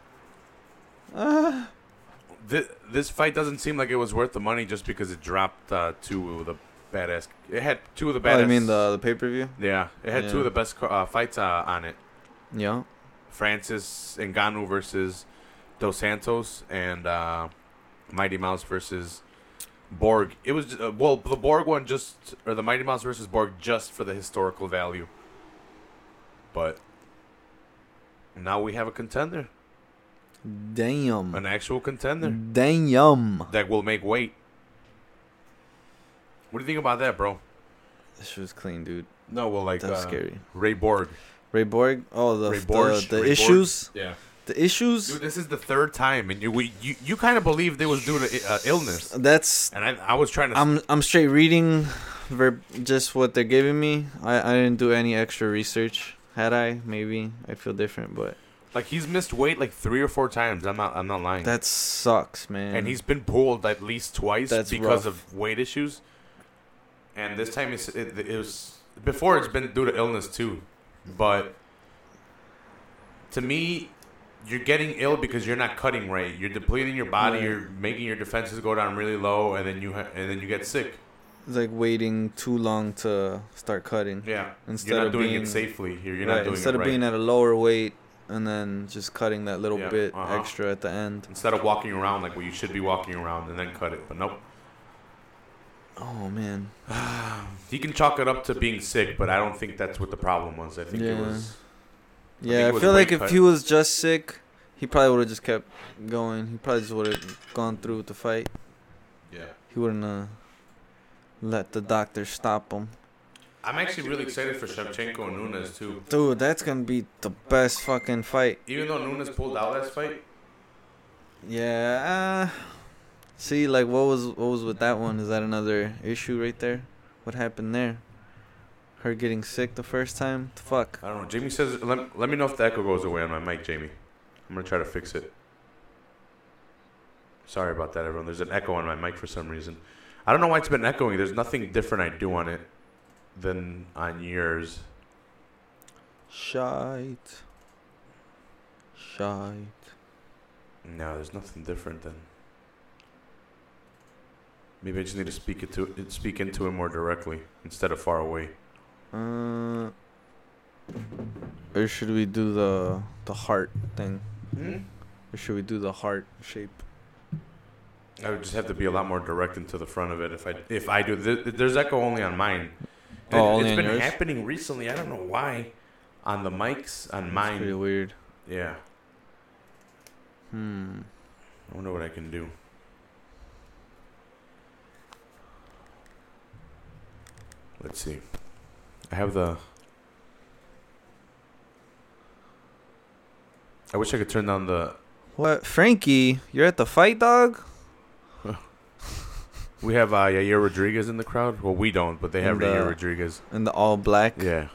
Ah. 1.16 1.70
Th- 2.50 2.68
this 2.92 3.10
fight 3.12 3.34
doesn't 3.36 3.60
seem 3.60 3.78
like 3.78 3.90
it 3.90 3.96
was 3.96 4.14
worth 4.14 4.34
the 4.34 4.40
money 4.40 4.66
just 4.66 4.86
because 4.86 5.12
it 5.12 5.22
dropped 5.22 5.72
uh, 5.72 5.94
two 6.02 6.40
of 6.40 6.46
the 6.48 6.56
badass. 6.92 7.28
It 7.52 7.62
had 7.62 7.80
two 7.96 8.10
of 8.10 8.16
the 8.22 8.28
Oh, 8.28 8.34
badass. 8.34 8.44
I 8.44 8.46
mean 8.46 8.66
the 8.66 8.92
the 8.94 9.00
pay 9.00 9.14
per 9.14 9.30
view. 9.30 9.50
Yeah, 9.60 9.90
it 10.04 10.12
had 10.12 10.30
two 10.30 10.40
of 10.40 10.44
the 10.46 10.52
best 10.52 10.76
uh, 10.82 11.06
fights 11.06 11.38
uh, 11.38 11.64
on 11.68 11.86
it. 11.86 11.96
Yeah. 12.56 12.84
Francis 13.36 14.18
Ngannou 14.18 14.66
versus 14.68 15.26
Dos 15.80 15.98
Santos 15.98 16.64
and 16.70 17.06
uh, 17.06 17.50
Mighty 18.12 18.38
Mouse 18.38 18.64
versus 18.64 19.22
Borg. 19.92 20.36
It 20.46 20.54
was 20.54 20.80
uh, 20.80 20.92
well 20.98 21.18
the 21.18 21.36
Borg 21.36 21.68
one 21.68 21.86
just 21.86 22.36
or 22.46 22.54
the 22.54 22.64
Mighty 22.64 22.84
Mouse 22.84 23.04
versus 23.04 23.28
Borg 23.28 23.54
just 23.60 23.92
for 23.92 24.06
the 24.06 24.14
historical 24.14 24.68
value. 24.68 25.08
But 26.54 26.80
now 28.38 28.62
we 28.62 28.74
have 28.74 28.88
a 28.88 28.92
contender, 28.92 29.50
Damn. 30.74 31.36
an 31.36 31.46
actual 31.46 31.82
contender 31.82 32.30
Damn. 32.30 33.46
that 33.52 33.68
will 33.68 33.84
make 33.84 34.02
weight. 34.02 34.34
What 36.52 36.60
do 36.60 36.64
you 36.64 36.68
think 36.68 36.80
about 36.80 37.00
that, 37.00 37.18
bro? 37.18 37.40
This 38.18 38.38
was 38.38 38.54
clean, 38.54 38.86
dude. 38.86 39.06
No, 39.30 39.50
well, 39.50 39.64
like 39.64 39.82
That's 39.82 40.06
uh, 40.06 40.08
scary. 40.08 40.40
Ray 40.54 40.74
Borg. 40.74 41.10
Ray 41.56 41.64
Borg. 41.64 42.04
Oh, 42.12 42.38
the 42.38 42.52
Ray 42.52 42.60
the, 42.60 42.66
Borg, 42.68 43.04
the 43.10 43.16
Ray 43.16 43.22
Borg. 43.22 43.32
issues. 43.32 43.90
Yeah. 43.94 44.14
The 44.46 44.64
issues. 44.64 45.08
Dude, 45.08 45.22
this 45.22 45.38
is 45.38 45.48
the 45.48 45.58
third 45.58 45.94
time, 45.94 46.30
and 46.30 46.40
you 46.42 46.52
we, 46.52 46.72
you 46.82 46.96
you 47.04 47.16
kind 47.18 47.36
of 47.38 47.44
believed 47.44 47.82
it 47.82 47.88
was 47.88 48.06
due 48.06 48.20
to 48.20 48.28
uh, 48.48 48.60
illness, 48.66 49.10
That's. 49.10 49.72
and 49.74 49.84
I 49.84 49.96
I 50.06 50.14
was 50.14 50.30
trying 50.30 50.52
to. 50.52 50.58
I'm 50.60 50.82
I'm 50.88 51.02
straight 51.02 51.28
reading, 51.28 51.88
ver- 52.30 52.60
just 52.84 53.16
what 53.16 53.34
they're 53.34 53.44
giving 53.58 53.80
me. 53.80 54.06
I 54.22 54.36
I 54.52 54.54
didn't 54.54 54.78
do 54.78 54.92
any 54.92 55.16
extra 55.16 55.48
research. 55.50 56.16
Had 56.36 56.54
I, 56.54 56.82
maybe 56.86 57.32
I'd 57.48 57.58
feel 57.58 57.74
different, 57.74 58.14
but 58.14 58.36
like 58.76 58.86
he's 58.88 59.08
missed 59.08 59.34
weight 59.34 59.58
like 59.58 59.72
three 59.72 60.02
or 60.02 60.08
four 60.10 60.30
times. 60.30 60.68
I'm 60.68 60.78
not 60.78 60.96
I'm 60.96 61.08
not 61.08 61.22
lying. 61.24 61.44
that 61.46 61.64
sucks, 61.64 62.48
man. 62.50 62.76
and 62.76 62.88
he's 62.88 63.02
been 63.02 63.22
pulled 63.24 63.66
at 63.66 63.82
least 63.82 64.14
twice 64.16 64.50
That's 64.52 64.70
because 64.70 65.06
rough. 65.06 65.26
of 65.26 65.34
weight 65.34 65.58
issues. 65.60 66.02
And 67.16 67.40
this 67.40 67.50
time 67.56 67.72
it's, 67.74 67.88
it, 67.90 68.20
it 68.20 68.38
was 68.38 68.78
before 69.04 69.38
it's 69.38 69.48
been 69.48 69.72
due 69.74 69.86
to 69.86 69.96
illness 69.96 70.28
too, 70.28 70.62
but 71.18 71.56
to 73.32 73.42
me, 73.42 73.90
you're 74.48 74.60
getting 74.64 74.92
ill 74.98 75.18
because 75.18 75.46
you're 75.48 75.56
not 75.56 75.76
cutting 75.78 76.10
right. 76.10 76.38
You're 76.38 76.50
depleting 76.50 76.96
your 76.96 77.06
body. 77.06 77.38
Right. 77.38 77.44
You're 77.44 77.70
making 77.80 78.04
your 78.06 78.16
defenses 78.16 78.60
go 78.60 78.76
down 78.76 78.96
really 78.96 79.18
low, 79.18 79.56
and 79.56 79.66
then 79.68 79.82
you 79.82 79.94
ha- 79.94 80.08
and 80.16 80.30
then 80.30 80.40
you 80.40 80.48
get 80.48 80.66
sick. 80.66 80.94
It's 81.48 81.56
like 81.58 81.70
waiting 81.72 82.32
too 82.36 82.58
long 82.58 82.94
to 82.94 83.42
start 83.56 83.84
cutting. 83.84 84.24
Yeah, 84.26 84.52
Instead 84.68 84.90
you're 84.90 84.98
not 85.00 85.08
of 85.08 85.14
doing 85.14 85.30
being 85.30 85.42
it 85.44 85.48
safely. 85.48 86.00
You're, 86.04 86.16
you're 86.16 86.28
right, 86.28 86.38
not 86.38 86.44
doing 86.44 86.54
it. 86.54 86.58
instead 86.58 86.74
it 86.74 86.76
of 86.76 86.80
right. 86.82 86.88
being 86.88 87.04
at 87.04 87.14
a 87.14 87.20
lower 87.20 87.56
weight 87.56 87.94
and 88.30 88.48
then 88.48 88.88
just 88.90 89.14
cutting 89.14 89.46
that 89.46 89.62
little 89.62 89.78
Yeah, 89.78 89.90
bit 89.90 90.16
uh-huh. 90.16 90.40
extra 90.40 90.72
at 90.72 90.82
the 90.82 90.90
end. 90.90 91.28
Instead 91.30 91.54
of 91.54 91.64
walking 91.64 91.92
around 91.92 92.24
like 92.24 92.36
what 92.36 92.46
you 92.46 92.52
should 92.52 92.74
be 92.74 92.80
walking 92.80 93.14
around 93.14 93.50
and 93.52 93.60
then 93.60 93.72
cut 93.76 93.94
it, 93.94 94.00
but 94.08 94.18
nope. 94.18 94.40
Oh 95.98 96.30
man. 96.30 96.70
He 97.72 97.80
can 97.80 97.94
chalk 97.94 98.20
it 98.20 98.28
up 98.28 98.44
to 98.46 98.54
being 98.56 98.80
sick, 98.80 99.18
but 99.18 99.28
I 99.30 99.38
don't 99.38 99.58
think 99.58 99.76
that's 99.76 100.00
what 100.00 100.12
the 100.12 100.18
problem 100.18 100.56
was. 100.58 100.78
I 100.78 100.84
think 100.84 101.02
it 101.02 101.08
Yeah. 101.18 101.20
was. 101.22 101.58
I 102.44 102.48
Yeah, 102.48 102.60
it 102.60 102.68
I, 102.68 102.72
was 102.72 102.82
feel 102.84 102.92
like 102.94 103.10
weight 103.12 103.22
if 103.24 103.32
he 103.32 103.40
was 103.40 103.64
just 103.64 103.96
sick, 103.98 104.40
he 104.76 104.86
probably 104.88 105.10
would 105.12 105.20
have 105.22 105.30
just 105.30 105.44
kept 105.44 105.68
going. 106.08 106.48
He 106.52 106.58
probably 106.58 106.82
just 106.82 106.94
would 106.94 107.08
have 107.08 107.54
gone 107.54 107.78
through 107.78 107.98
with 107.98 108.06
the 108.08 108.14
fight. 108.14 108.50
Yeah. 109.34 109.46
He 109.74 109.80
wouldn't 109.80 110.04
uh, 110.06 110.26
let 111.42 111.72
the 111.72 111.82
doctor 111.82 112.24
stop 112.26 112.72
him. 112.72 112.90
I'm 113.64 113.80
actually 113.80 114.08
really 114.10 114.24
excited 114.24 114.56
for 114.58 114.68
Shevchenko 114.68 115.28
and 115.28 115.38
Nunes 115.52 115.76
too. 115.78 116.04
Dude, 116.08 116.38
that's 116.38 116.62
gonna 116.62 116.84
be 116.84 117.06
the 117.22 117.32
best 117.32 117.82
fucking 117.82 118.24
fight. 118.24 118.60
Even 118.68 118.88
though 118.88 119.00
Nunes 119.04 119.30
pulled 119.32 119.58
out 119.58 119.74
last 119.74 119.92
fight, 119.92 120.22
Yeah. 121.48 122.50
Uh, 122.54 122.60
see, 123.38 123.68
like 123.68 123.88
what 123.88 124.08
was 124.08 124.28
what 124.28 124.38
was 124.38 124.64
with 124.64 124.80
that 124.80 125.00
one? 125.00 125.20
Is 125.20 125.30
that 125.30 125.44
another 125.44 125.94
issue 126.04 126.42
right 126.42 126.58
there? 126.60 126.84
What 127.24 127.36
happened 127.36 127.74
there? 127.74 127.98
Her 129.00 129.14
getting 129.14 129.44
sick 129.44 129.76
the 129.76 129.84
first 129.84 130.18
time? 130.18 130.52
Fuck. 130.56 131.00
I 131.04 131.10
don't 131.10 131.24
know. 131.24 131.28
Jamie 131.28 131.50
says, 131.50 131.82
let, 131.84 132.18
let 132.18 132.30
me 132.30 132.36
know 132.36 132.46
if 132.46 132.58
the 132.58 132.66
echo 132.66 132.82
goes 132.82 133.04
away 133.04 133.22
on 133.22 133.30
my 133.30 133.40
mic, 133.40 133.64
Jamie. 133.64 133.90
I'm 134.50 134.56
gonna 134.56 134.68
try 134.68 134.78
to 134.78 134.86
fix 134.86 135.14
it. 135.14 135.32
Sorry 137.46 137.72
about 137.72 137.94
that, 137.94 138.06
everyone. 138.06 138.26
There's 138.26 138.42
an 138.42 138.52
echo 138.52 138.74
on 138.74 138.86
my 138.86 138.96
mic 138.96 139.16
for 139.16 139.28
some 139.28 139.50
reason. 139.50 139.78
I 140.26 140.32
don't 140.32 140.42
know 140.42 140.48
why 140.48 140.58
it's 140.58 140.70
been 140.70 140.86
echoing. 140.86 141.18
There's 141.18 141.34
nothing 141.34 141.72
different 141.72 142.14
I 142.14 142.18
do 142.18 142.34
on 142.34 142.50
it 142.50 142.62
than 143.40 143.86
on 143.96 144.24
yours. 144.24 144.80
Shite. 146.32 147.42
Shite. 148.98 149.68
No, 150.84 151.16
there's 151.16 151.34
nothing 151.34 151.64
different 151.64 152.02
then. 152.02 152.16
Maybe 154.86 155.00
I 155.00 155.04
just 155.04 155.18
need 155.18 155.26
to 155.26 155.32
speak 155.32 155.64
it 155.64 155.72
to 155.74 156.06
speak 156.10 156.40
into 156.40 156.68
it 156.68 156.72
more 156.72 156.90
directly 156.90 157.40
instead 157.64 157.92
of 157.92 158.00
far 158.00 158.20
away. 158.20 158.50
Uh, 159.12 159.90
or 161.74 161.88
should 161.88 162.12
we 162.12 162.28
do 162.28 162.54
the 162.54 163.02
the 163.26 163.34
heart 163.34 163.72
thing? 163.96 164.22
Or 165.34 165.38
should 165.38 165.56
we 165.56 165.64
do 165.64 165.80
the 165.80 165.92
heart 165.92 166.28
shape? 166.42 166.70
I 168.24 168.30
would 168.30 168.44
just 168.44 168.54
have 168.54 168.68
to 168.68 168.76
be 168.76 168.86
a 168.86 168.92
lot 168.92 169.08
more 169.08 169.20
direct 169.20 169.58
into 169.58 169.78
the 169.80 169.88
front 169.88 170.12
of 170.12 170.22
it 170.22 170.32
if 170.32 170.46
I 170.46 170.54
if 170.70 170.88
I 170.88 171.02
do. 171.02 171.16
Th- 171.18 171.44
there's 171.56 171.76
echo 171.76 172.00
only 172.00 172.22
on 172.22 172.38
mine. 172.38 172.70
Oh, 173.32 173.38
it, 173.38 173.42
only 173.58 173.70
on 173.72 173.76
been 173.78 173.86
yours? 173.86 174.00
happening 174.02 174.46
recently. 174.46 174.88
I 174.90 174.96
don't 174.96 175.10
know 175.10 175.16
why. 175.16 175.72
On 176.26 176.44
the 176.44 176.52
mics 176.52 177.12
on 177.12 177.26
It's 177.26 177.34
pretty 177.34 177.66
mine. 177.72 177.80
weird. 177.80 178.14
Yeah. 178.48 178.76
Hmm. 180.52 181.00
I 181.72 181.76
wonder 181.76 181.92
what 181.92 182.04
I 182.04 182.10
can 182.10 182.30
do. 182.30 182.48
Let's 187.84 188.02
see. 188.02 188.20
I 189.12 189.16
have 189.16 189.34
the. 189.34 189.58
I 193.94 193.98
wish 193.98 194.14
I 194.14 194.18
could 194.18 194.30
turn 194.30 194.46
down 194.48 194.66
the. 194.66 194.96
What, 195.36 195.66
Frankie? 195.66 196.40
You're 196.52 196.66
at 196.66 196.78
the 196.78 196.86
fight, 196.86 197.20
dog? 197.20 197.62
We 199.82 199.94
have 199.94 200.14
uh, 200.14 200.26
Yair 200.28 200.64
Rodriguez 200.64 201.10
in 201.10 201.18
the 201.18 201.24
crowd. 201.24 201.62
Well, 201.62 201.76
we 201.76 201.92
don't, 201.92 202.20
but 202.20 202.32
they 202.32 202.42
have 202.42 202.54
And, 202.54 202.62
Yair 202.64 202.88
Rodriguez. 202.88 203.42
In 203.52 203.66
the 203.66 203.72
all 203.72 203.98
black, 203.98 204.42
Yeah, 204.42 204.70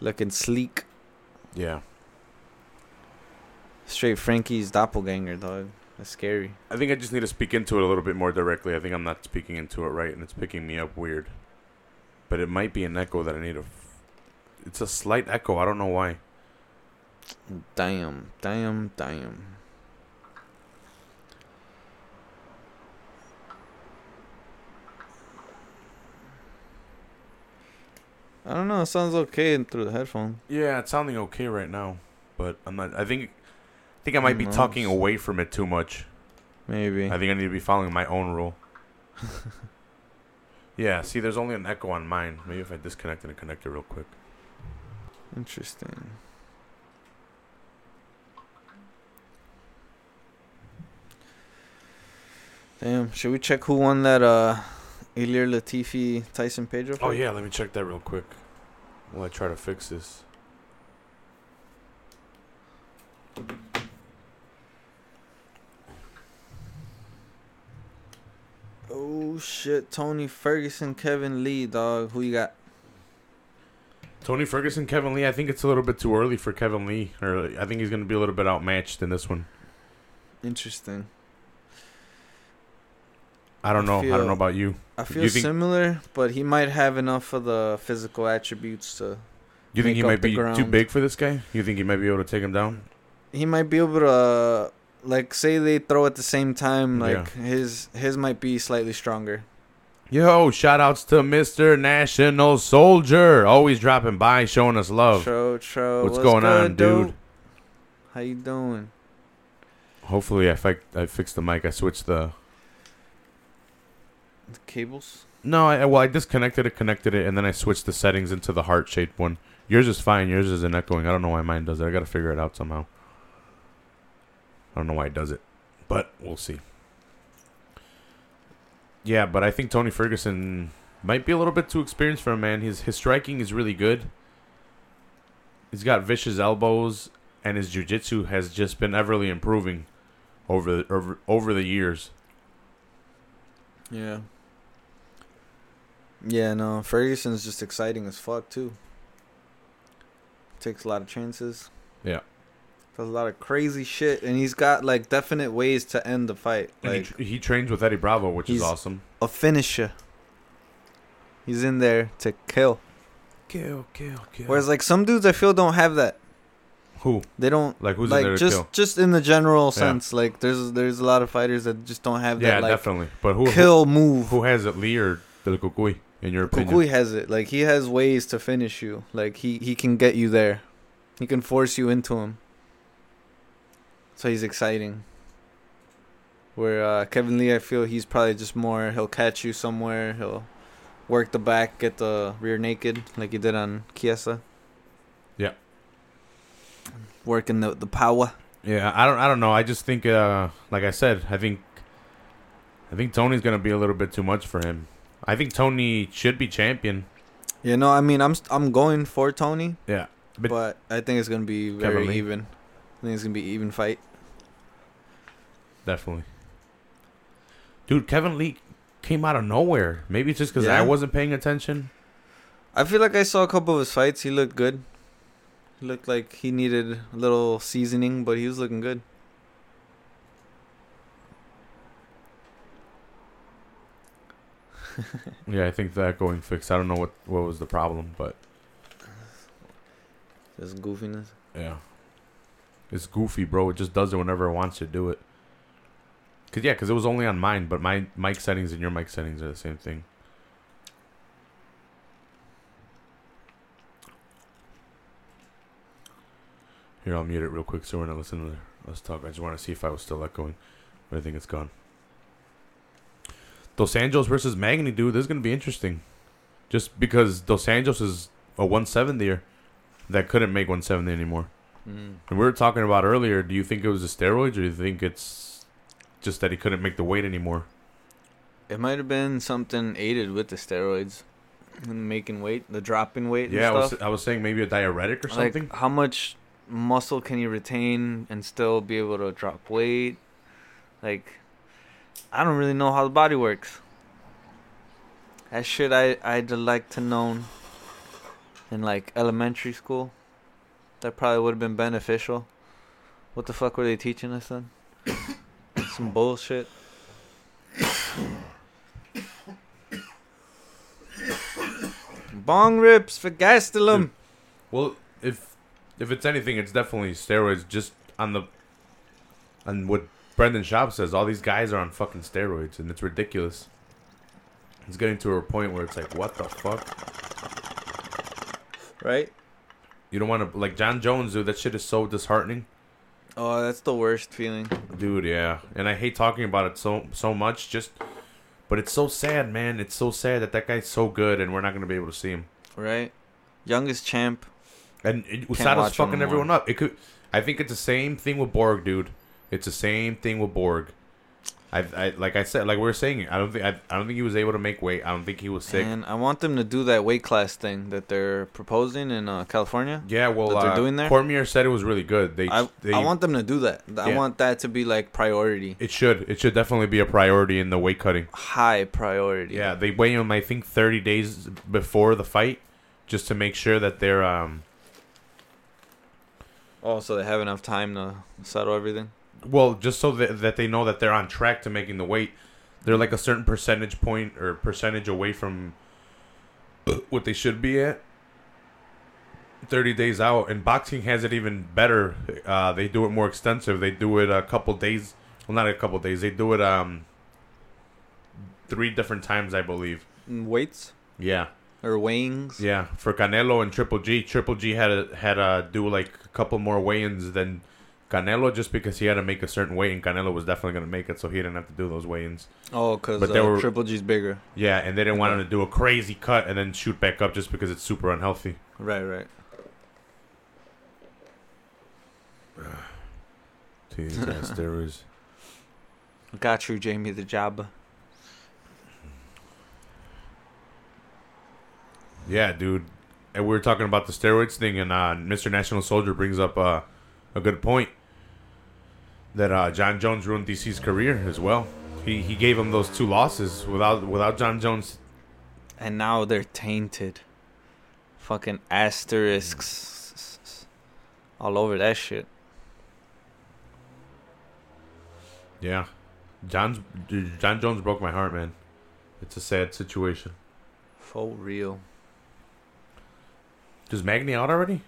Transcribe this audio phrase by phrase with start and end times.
[0.00, 0.84] looking sleek.
[1.54, 1.80] yeah.
[3.86, 5.70] Straight Frankie's doppelganger, dog.
[5.98, 6.52] That's scary.
[6.70, 8.76] I think I just need to speak into it a little bit more directly.
[8.76, 11.26] I think I'm not speaking into it right, and it's picking me up weird.
[12.30, 13.60] But it might be an echo that I need to.
[13.60, 13.98] F-
[14.64, 15.58] it's a slight echo.
[15.58, 16.16] I don't know why.
[17.74, 19.56] Damn, damn, damn.
[28.46, 28.82] I don't know.
[28.82, 30.40] It sounds okay through the headphone.
[30.48, 31.98] Yeah, it's sounding okay right now,
[32.38, 32.94] but I'm not.
[32.94, 33.30] I think.
[33.30, 36.06] I think I might be Who talking away from it too much.
[36.66, 37.06] Maybe.
[37.10, 38.54] I think I need to be following my own rule.
[40.80, 41.02] yeah.
[41.02, 42.40] See, there's only an echo on mine.
[42.46, 44.06] Maybe if I disconnect and connect it real quick.
[45.36, 46.10] Interesting.
[52.80, 53.12] Damn.
[53.12, 54.56] Should we check who won that uh
[55.14, 57.06] Ilir Latifi Tyson Pedro fight?
[57.06, 58.24] Oh yeah, let me check that real quick.
[59.12, 60.22] While I try to fix this.
[68.92, 72.10] Oh shit, Tony Ferguson, Kevin Lee, dog.
[72.10, 72.54] Who you got?
[74.24, 75.26] Tony Ferguson, Kevin Lee.
[75.26, 77.12] I think it's a little bit too early for Kevin Lee.
[77.22, 79.46] Or I think he's going to be a little bit outmatched in this one.
[80.44, 81.06] Interesting.
[83.62, 84.14] I don't I know.
[84.14, 84.74] I don't know about you.
[84.98, 89.18] I feel You think- similar, but he might have enough of the physical attributes to.
[89.72, 91.42] You think he might be too big for this guy?
[91.52, 92.82] You think he might be able to take him down?
[93.32, 94.70] He might be able to, uh,
[95.02, 97.00] like, say they throw at the same time.
[97.00, 97.06] Yeah.
[97.06, 99.44] Like his his might be slightly stronger.
[100.12, 101.78] Yo, shout outs to Mr.
[101.78, 103.46] National Soldier.
[103.46, 105.22] Always dropping by, showing us love.
[105.22, 107.14] Tro, tro, What's going on, good, dude?
[108.12, 108.90] How you doing?
[110.02, 111.64] Hopefully, I fi- I fixed the mic.
[111.64, 112.32] I switched the.
[114.52, 115.26] The cables.
[115.44, 118.52] No, I well, I disconnected it, connected it, and then I switched the settings into
[118.52, 119.38] the heart shaped one.
[119.68, 120.28] Yours is fine.
[120.28, 121.06] Yours isn't echoing.
[121.06, 121.86] I don't know why mine does it.
[121.86, 122.86] I gotta figure it out somehow.
[124.74, 125.40] I don't know why it does it,
[125.88, 126.60] but we'll see.
[129.02, 130.70] Yeah, but I think Tony Ferguson
[131.02, 132.60] might be a little bit too experienced for a man.
[132.60, 134.04] His his striking is really good.
[135.70, 137.10] He's got vicious elbows,
[137.44, 139.86] and his jiu-jitsu has just been everly improving
[140.48, 142.10] over the over, over the years.
[143.90, 144.20] Yeah.
[146.26, 148.72] Yeah, no, Ferguson's just exciting as fuck too.
[150.58, 151.70] Takes a lot of chances.
[152.04, 152.20] Yeah.
[153.00, 156.34] Does a lot of crazy shit, and he's got like definite ways to end the
[156.34, 159.00] fight, And like he, he trains with Eddie Bravo, which is awesome.
[159.22, 159.92] a finisher.
[161.46, 162.78] He's in there to kill.
[163.48, 164.46] Kill, kill, kill.
[164.46, 166.18] Whereas like some dudes, I feel don't have that.
[167.00, 167.22] who?
[167.38, 168.68] They don't Like who's like in there to just kill?
[168.72, 169.80] just in the general Yeah.
[169.80, 170.12] sense.
[170.12, 173.08] Like there's there's a lot of fighters that just don't have Yeah, that like definitely.
[173.22, 173.50] But who?
[173.50, 174.28] kill move.
[174.28, 176.68] Who, who has it, Lee or Del Cucuy, in your opinion?
[176.68, 177.30] Kukui has it.
[177.30, 179.04] Like he has ways to finish you.
[179.14, 180.60] Like he he can get you there.
[181.18, 182.38] He can force you into him.
[184.20, 185.04] So he's exciting.
[186.54, 188.90] Where uh, Kevin Lee, I feel he's probably just more.
[188.90, 190.12] He'll catch you somewhere.
[190.12, 190.44] He'll
[191.08, 194.42] work the back, get the rear naked, like he did on Chiesa.
[195.38, 195.52] Yeah.
[197.24, 198.34] Working the the power.
[198.62, 199.18] Yeah, I don't.
[199.18, 199.52] I don't know.
[199.52, 201.60] I just think, uh, like I said, I think,
[202.92, 204.86] I think Tony's gonna be a little bit too much for him.
[205.24, 207.06] I think Tony should be champion.
[207.62, 210.08] You know, I mean, I'm I'm going for Tony, Yeah,
[210.38, 212.40] but, But- I think it's gonna be very even.
[212.98, 213.98] I think it's gonna be even fight.
[215.86, 216.24] Definitely.
[217.86, 218.58] Dude, Kevin Lee
[219.02, 220.04] came out of nowhere.
[220.08, 221.90] Maybe it's just because I wasn't paying attention.
[222.74, 224.22] I feel like I saw a couple of his fights.
[224.22, 224.82] He looked good.
[225.80, 229.00] He looked like he needed a little seasoning, but he was looking good.
[235.46, 236.70] Yeah, I think that going fixed.
[236.70, 238.36] I don't know what what was the problem, but
[240.58, 241.26] Just goofiness.
[241.54, 241.76] yeah,
[242.92, 243.70] it's goofy, bro.
[243.70, 245.18] It just does it whenever it wants to do it.
[246.52, 249.08] Cause yeah, cause it was only on mine, but my mic settings and your mic
[249.08, 250.02] settings are the same thing.
[257.04, 259.24] Here, I'll mute it real quick so we're not listening to us talk.
[259.24, 260.56] I just want to see if I was still echoing,
[261.08, 261.70] but I think it's gone.
[263.76, 265.14] Dos Anjos versus Magny, dude.
[265.14, 266.02] This is gonna be interesting,
[266.68, 269.40] just because Dos Anjos is a 170er
[270.10, 271.48] that couldn't make 170 anymore.
[271.88, 272.16] Mm.
[272.28, 273.42] And we were talking about earlier.
[273.42, 275.49] Do you think it was the steroids, or do you think it's
[276.20, 277.64] just that he couldn't make the weight anymore?
[278.68, 281.22] It might have been something aided with the steroids,
[281.82, 283.50] and making weight, the drop in weight.
[283.50, 283.94] Yeah, I was.
[284.00, 285.70] I was saying maybe a diuretic or like something.
[285.72, 286.36] how much
[286.68, 290.18] muscle can you retain and still be able to drop weight?
[291.02, 291.34] Like,
[292.32, 293.80] I don't really know how the body works.
[295.50, 297.46] That shit I I'd like to known
[298.70, 300.12] in like elementary school.
[301.00, 302.46] That probably would have been beneficial.
[303.34, 304.70] What the fuck were they teaching us then?
[305.94, 306.68] Some bullshit.
[312.32, 314.10] Bong rips for Gastelum.
[314.70, 315.54] Well, if
[315.98, 317.68] if it's anything, it's definitely steroids.
[317.68, 318.42] Just on the
[319.66, 320.04] on what
[320.36, 323.68] Brendan Schaub says, all these guys are on fucking steroids, and it's ridiculous.
[324.88, 326.86] It's getting to a point where it's like, what the fuck?
[329.04, 329.30] Right?
[330.10, 331.46] You don't want to like Jon Jones, dude.
[331.46, 332.66] That shit is so disheartening,
[333.36, 334.68] Oh, that's the worst feeling.
[334.98, 335.24] dude.
[335.24, 337.68] Yeah, and I hate talking about it so so much.
[337.70, 337.90] Just,
[338.68, 339.80] but it's so sad, man.
[339.80, 342.12] It's so sad that that guy's so good, and we're not gonna be able to
[342.12, 342.46] see him.
[342.76, 343.12] Right?
[343.64, 344.46] Youngest champ.
[345.04, 346.68] And it, USADA's fucking everyone up.
[346.68, 346.96] It could.
[347.32, 349.10] I think it's the same thing with Borg, dude.
[349.50, 350.88] It's the same thing with Borg.
[351.72, 354.06] I, I like I said, like we were saying, I don't think I, I don't
[354.06, 355.02] think he was able to make weight.
[355.04, 355.86] I don't think he was sick.
[355.86, 359.44] And I want them to do that weight class thing that they're proposing in uh,
[359.44, 360.02] California.
[360.08, 361.08] yeah, well, that they're uh, doing there?
[361.08, 362.36] Cormier said it was really good.
[362.36, 363.84] They, I, they, I want them to do that.
[363.96, 364.16] I Yeah.
[364.16, 365.76] want that to be like priority.
[365.78, 368.26] it should it should definitely be a priority in the weight cutting.
[368.32, 369.54] High priority.
[369.54, 370.32] Yeah, they weigh him.
[370.32, 372.58] I think thirty days before the fight,
[373.06, 374.64] just to make sure that they're um.
[376.82, 379.10] Also, they have enough time to settle everything.
[379.46, 382.32] Well, just so that, that they know that they're on track to making the weight.
[382.84, 385.74] They're like a certain percentage point or percentage away from
[387.10, 388.00] what they should be at.
[389.68, 390.50] 30 days out.
[390.50, 392.14] And boxing has it even better.
[392.46, 393.80] Uh, they do it more extensive.
[393.80, 395.14] They do it a couple days.
[395.46, 396.20] Well, not a couple days.
[396.22, 397.04] They do it um
[398.68, 400.06] three different times, I believe.
[400.28, 401.48] Weights Yeah.
[401.82, 402.60] or weighings.
[402.60, 406.28] Yeah, for Canelo and Triple G, Triple G had a, had to do like a
[406.28, 407.62] couple more weigh-ins than
[408.10, 410.86] Canelo just because he had to make a certain weight, and Canelo was definitely gonna
[410.86, 412.48] make it, so he didn't have to do those weigh-ins.
[412.72, 414.40] Oh, because uh, they were- Triple G's bigger.
[414.56, 417.22] Yeah, and they didn't want him to do a crazy cut and then shoot back
[417.22, 418.56] up just because it's super unhealthy.
[418.78, 419.26] Right, right.
[423.96, 425.02] Guys steroids.
[426.40, 427.68] Got you, Jamie the Jabba.
[432.28, 432.86] Yeah, dude.
[433.34, 435.50] And we were talking about the steroids thing, and uh, Mr.
[435.50, 436.80] National Soldier brings up uh,
[437.34, 437.88] a good point
[439.34, 441.66] that uh, Jon Jones ruined DC's career as well.
[442.04, 444.98] He he gave him those two losses without without Jon Jones.
[445.78, 447.20] And now they're tainted.
[448.18, 450.66] Fucking asterisks
[451.40, 452.26] all over that shit.
[455.60, 455.86] Yeah,
[456.46, 456.80] Jon's
[457.38, 458.52] Jon Jones broke my heart, man.
[459.22, 460.32] It's a sad situation.
[460.98, 461.80] For real.
[463.90, 464.82] Is Magny out already?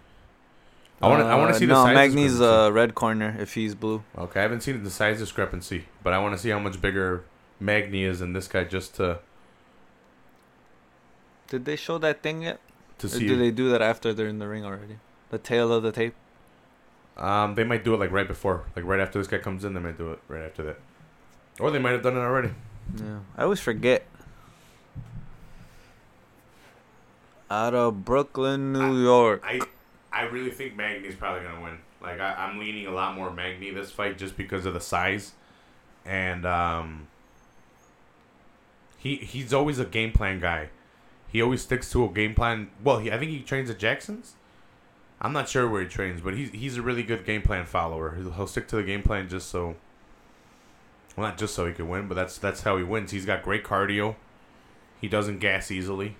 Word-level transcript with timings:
I 1.03 1.09
want 1.09 1.21
to 1.23 1.27
I 1.27 1.35
want 1.35 1.51
Uh, 1.51 1.53
to 1.55 1.59
see 1.59 1.67
the 1.67 1.73
no, 1.75 1.85
size 1.85 1.95
Magny's 1.95 2.41
uh, 2.41 2.71
red 2.73 2.95
corner 2.95 3.37
if 3.39 3.55
he's 3.55 3.75
blue. 3.75 4.03
Okay, 4.17 4.39
I 4.41 4.43
haven't 4.45 4.61
seen 4.63 4.83
the 4.85 4.91
size 4.91 5.19
discrepancy, 5.19 5.87
but 6.05 6.13
I 6.13 6.19
want 6.19 6.35
to 6.37 6.39
see 6.39 6.51
how 6.51 6.59
much 6.61 6.81
bigger 6.81 7.25
Magny 7.59 8.05
is 8.05 8.21
than 8.21 8.33
this 8.33 8.47
guy 8.49 8.65
just 8.65 8.95
to 8.97 9.19
Did 11.49 11.65
they 11.65 11.77
show 11.77 11.99
that 11.99 12.23
thing 12.23 12.43
yet? 12.43 12.61
to 12.99 13.07
Or 13.09 13.11
see. 13.11 13.27
did 13.27 13.41
they 13.41 13.51
do 13.51 13.69
that 13.71 13.83
after 13.83 14.13
they're 14.15 14.29
in 14.29 14.39
the 14.39 14.47
ring 14.49 14.65
already? 14.65 14.99
The 15.31 15.39
tail 15.39 15.73
of 15.73 15.83
the 15.83 15.91
tape? 15.93 16.15
Um, 17.17 17.57
they 17.57 17.65
might 17.65 17.85
do 17.85 17.93
it 17.95 18.01
like 18.01 18.11
right 18.13 18.29
before, 18.29 18.65
like 18.77 18.85
right 18.85 19.01
after 19.01 19.19
this 19.19 19.27
guy 19.29 19.39
comes 19.39 19.65
in. 19.65 19.75
They 19.75 19.81
might 19.81 19.99
do 19.99 20.13
it 20.13 20.21
right 20.29 20.43
after 20.43 20.63
that, 20.63 20.79
or 21.61 21.71
they 21.71 21.79
might 21.79 21.93
have 21.93 22.03
done 22.03 22.17
it 22.17 22.21
already. 22.21 22.51
Yeah. 22.97 23.19
I 23.37 23.43
always 23.43 23.61
forget. 23.61 24.07
Out 27.51 27.75
of 27.75 28.05
Brooklyn, 28.05 28.73
New 28.73 29.03
York. 29.03 29.43
I 29.45 29.61
I 30.13 30.23
really 30.23 30.51
think 30.51 30.77
Magny's 30.77 31.15
probably 31.15 31.47
gonna 31.47 31.63
win. 31.63 31.79
Like 32.01 32.21
I, 32.21 32.35
I'm 32.35 32.59
leaning 32.59 32.87
a 32.87 32.91
lot 32.91 33.15
more 33.15 33.33
Magny 33.33 33.71
this 33.71 33.91
fight 33.91 34.19
just 34.19 34.37
because 34.37 34.67
of 34.67 34.75
the 34.75 34.81
size, 34.81 35.33
and 36.05 36.45
um, 36.45 37.07
he 38.99 39.17
he's 39.17 39.53
always 39.53 39.79
a 39.79 39.85
game 39.85 40.13
plan 40.13 40.41
guy. 40.41 40.69
He 41.29 41.41
always 41.41 41.63
sticks 41.63 41.91
to 41.93 42.05
a 42.05 42.09
game 42.09 42.35
plan. 42.35 42.71
Well, 42.85 42.99
he 42.99 43.11
I 43.11 43.19
think 43.19 43.31
he 43.31 43.41
trains 43.41 43.71
at 43.71 43.79
Jackson's. 43.79 44.35
I'm 45.21 45.33
not 45.33 45.49
sure 45.49 45.69
where 45.69 45.83
he 45.83 45.89
trains, 45.89 46.21
but 46.21 46.35
he's 46.35 46.51
he's 46.51 46.77
a 46.77 46.83
really 46.83 47.03
good 47.03 47.25
game 47.25 47.43
plan 47.43 47.65
follower. 47.65 48.17
He'll, 48.17 48.33
he'll 48.33 48.47
stick 48.47 48.69
to 48.69 48.77
the 48.77 48.83
game 48.83 49.03
plan 49.03 49.29
just 49.29 49.49
so. 49.49 49.77
Well, 51.17 51.29
not 51.29 51.39
just 51.39 51.55
so 51.55 51.67
he 51.67 51.73
can 51.73 51.89
win, 51.89 52.09
but 52.09 52.15
that's 52.15 52.39
that's 52.39 52.63
how 52.63 52.77
he 52.77 52.85
wins. 52.85 53.13
He's 53.13 53.25
got 53.25 53.43
great 53.43 53.65
cardio. 53.65 54.17
He 55.01 55.09
doesn't 55.09 55.39
gas 55.39 55.71
easily. 55.71 56.17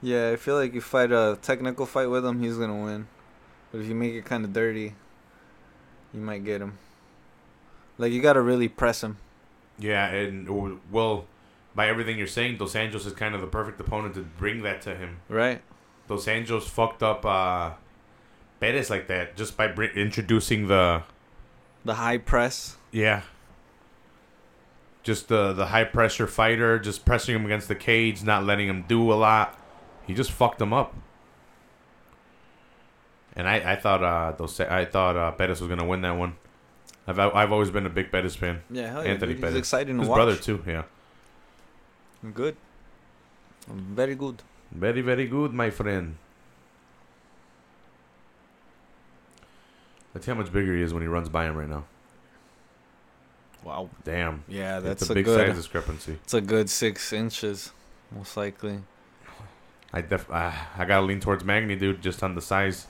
Yeah, 0.00 0.30
I 0.30 0.36
feel 0.36 0.54
like 0.56 0.74
you 0.74 0.80
fight 0.80 1.10
a 1.10 1.38
technical 1.42 1.84
fight 1.86 2.06
with 2.06 2.24
him, 2.24 2.40
he's 2.40 2.56
gonna 2.56 2.82
win. 2.84 3.06
But 3.72 3.80
if 3.80 3.88
you 3.88 3.94
make 3.94 4.14
it 4.14 4.24
kind 4.24 4.44
of 4.44 4.52
dirty, 4.52 4.94
you 6.14 6.20
might 6.20 6.44
get 6.44 6.60
him. 6.60 6.78
Like 7.98 8.12
you 8.12 8.22
gotta 8.22 8.40
really 8.40 8.68
press 8.68 9.02
him. 9.02 9.16
Yeah, 9.78 10.06
and 10.06 10.80
well, 10.92 11.26
by 11.74 11.88
everything 11.88 12.16
you're 12.18 12.26
saying, 12.26 12.56
Dos 12.58 12.74
Anjos 12.74 13.06
is 13.06 13.12
kind 13.12 13.34
of 13.34 13.40
the 13.40 13.46
perfect 13.46 13.80
opponent 13.80 14.14
to 14.14 14.22
bring 14.22 14.62
that 14.62 14.80
to 14.82 14.94
him. 14.94 15.18
Right? 15.28 15.60
Dos 16.08 16.26
Anjos 16.26 16.62
fucked 16.62 17.02
up 17.02 17.24
uh, 17.26 17.72
Perez 18.60 18.90
like 18.90 19.08
that 19.08 19.36
just 19.36 19.56
by 19.56 19.66
br- 19.66 19.84
introducing 19.84 20.68
the 20.68 21.02
The 21.84 21.94
high 21.94 22.18
press. 22.18 22.76
yeah, 22.92 23.22
just 25.02 25.28
the 25.28 25.52
the 25.52 25.66
high 25.66 25.84
pressure 25.84 26.26
fighter, 26.26 26.78
just 26.78 27.04
pressing 27.04 27.34
him 27.34 27.44
against 27.44 27.66
the 27.68 27.74
cage, 27.74 28.22
not 28.22 28.44
letting 28.44 28.68
him 28.68 28.84
do 28.88 29.12
a 29.12 29.14
lot. 29.14 29.57
He 30.08 30.14
just 30.14 30.32
fucked 30.32 30.58
them 30.58 30.72
up. 30.72 30.94
And 33.36 33.46
I, 33.48 33.74
I 33.74 33.76
thought 33.76 34.02
uh 34.02 34.32
Dos 34.32 34.58
I 34.58 34.84
thought 34.84 35.16
uh, 35.16 35.30
Perez 35.32 35.60
was 35.60 35.68
gonna 35.68 35.84
win 35.86 36.00
that 36.02 36.16
one. 36.16 36.34
I've 37.06 37.18
I've 37.20 37.52
always 37.52 37.70
been 37.70 37.86
a 37.86 37.90
big 37.90 38.10
Perez 38.10 38.34
fan. 38.34 38.62
Yeah, 38.70 38.90
hell 38.90 39.02
Anthony 39.02 39.34
dude. 39.34 39.42
Pettis. 39.42 39.54
He's 39.54 39.58
exciting 39.60 39.94
to 39.96 40.00
His 40.00 40.08
watch. 40.08 40.16
brother 40.16 40.34
too. 40.36 40.62
Yeah, 40.66 40.82
Good. 42.34 42.56
Very 43.68 44.14
good. 44.16 44.42
very 44.72 45.02
very 45.02 45.26
good, 45.26 45.52
my 45.54 45.70
friend. 45.70 46.16
Let's 50.14 50.24
see 50.26 50.32
how 50.32 50.38
much 50.38 50.52
bigger 50.52 50.74
he 50.74 50.82
is 50.82 50.92
when 50.92 51.02
he 51.02 51.08
runs 51.08 51.28
by 51.28 51.44
him 51.46 51.56
right 51.56 51.68
now. 51.68 51.84
Wow. 53.62 53.90
Damn, 54.04 54.44
Yeah, 54.48 54.80
that's 54.80 55.02
it's 55.02 55.10
a, 55.10 55.12
a, 55.12 55.14
big 55.14 55.24
good. 55.26 55.46
size 55.48 55.56
discrepancy. 55.56 56.12
It's 56.24 56.34
a 56.34 56.40
good 56.40 56.70
six 56.70 57.12
inches, 57.12 57.72
most 58.10 58.36
likely. 58.36 58.80
I 59.92 60.02
def 60.02 60.30
uh, 60.30 60.52
I 60.76 60.84
gotta 60.84 61.06
lean 61.06 61.20
towards 61.20 61.44
Magny, 61.44 61.76
dude, 61.76 62.02
just 62.02 62.22
on 62.22 62.34
the 62.34 62.42
size. 62.42 62.86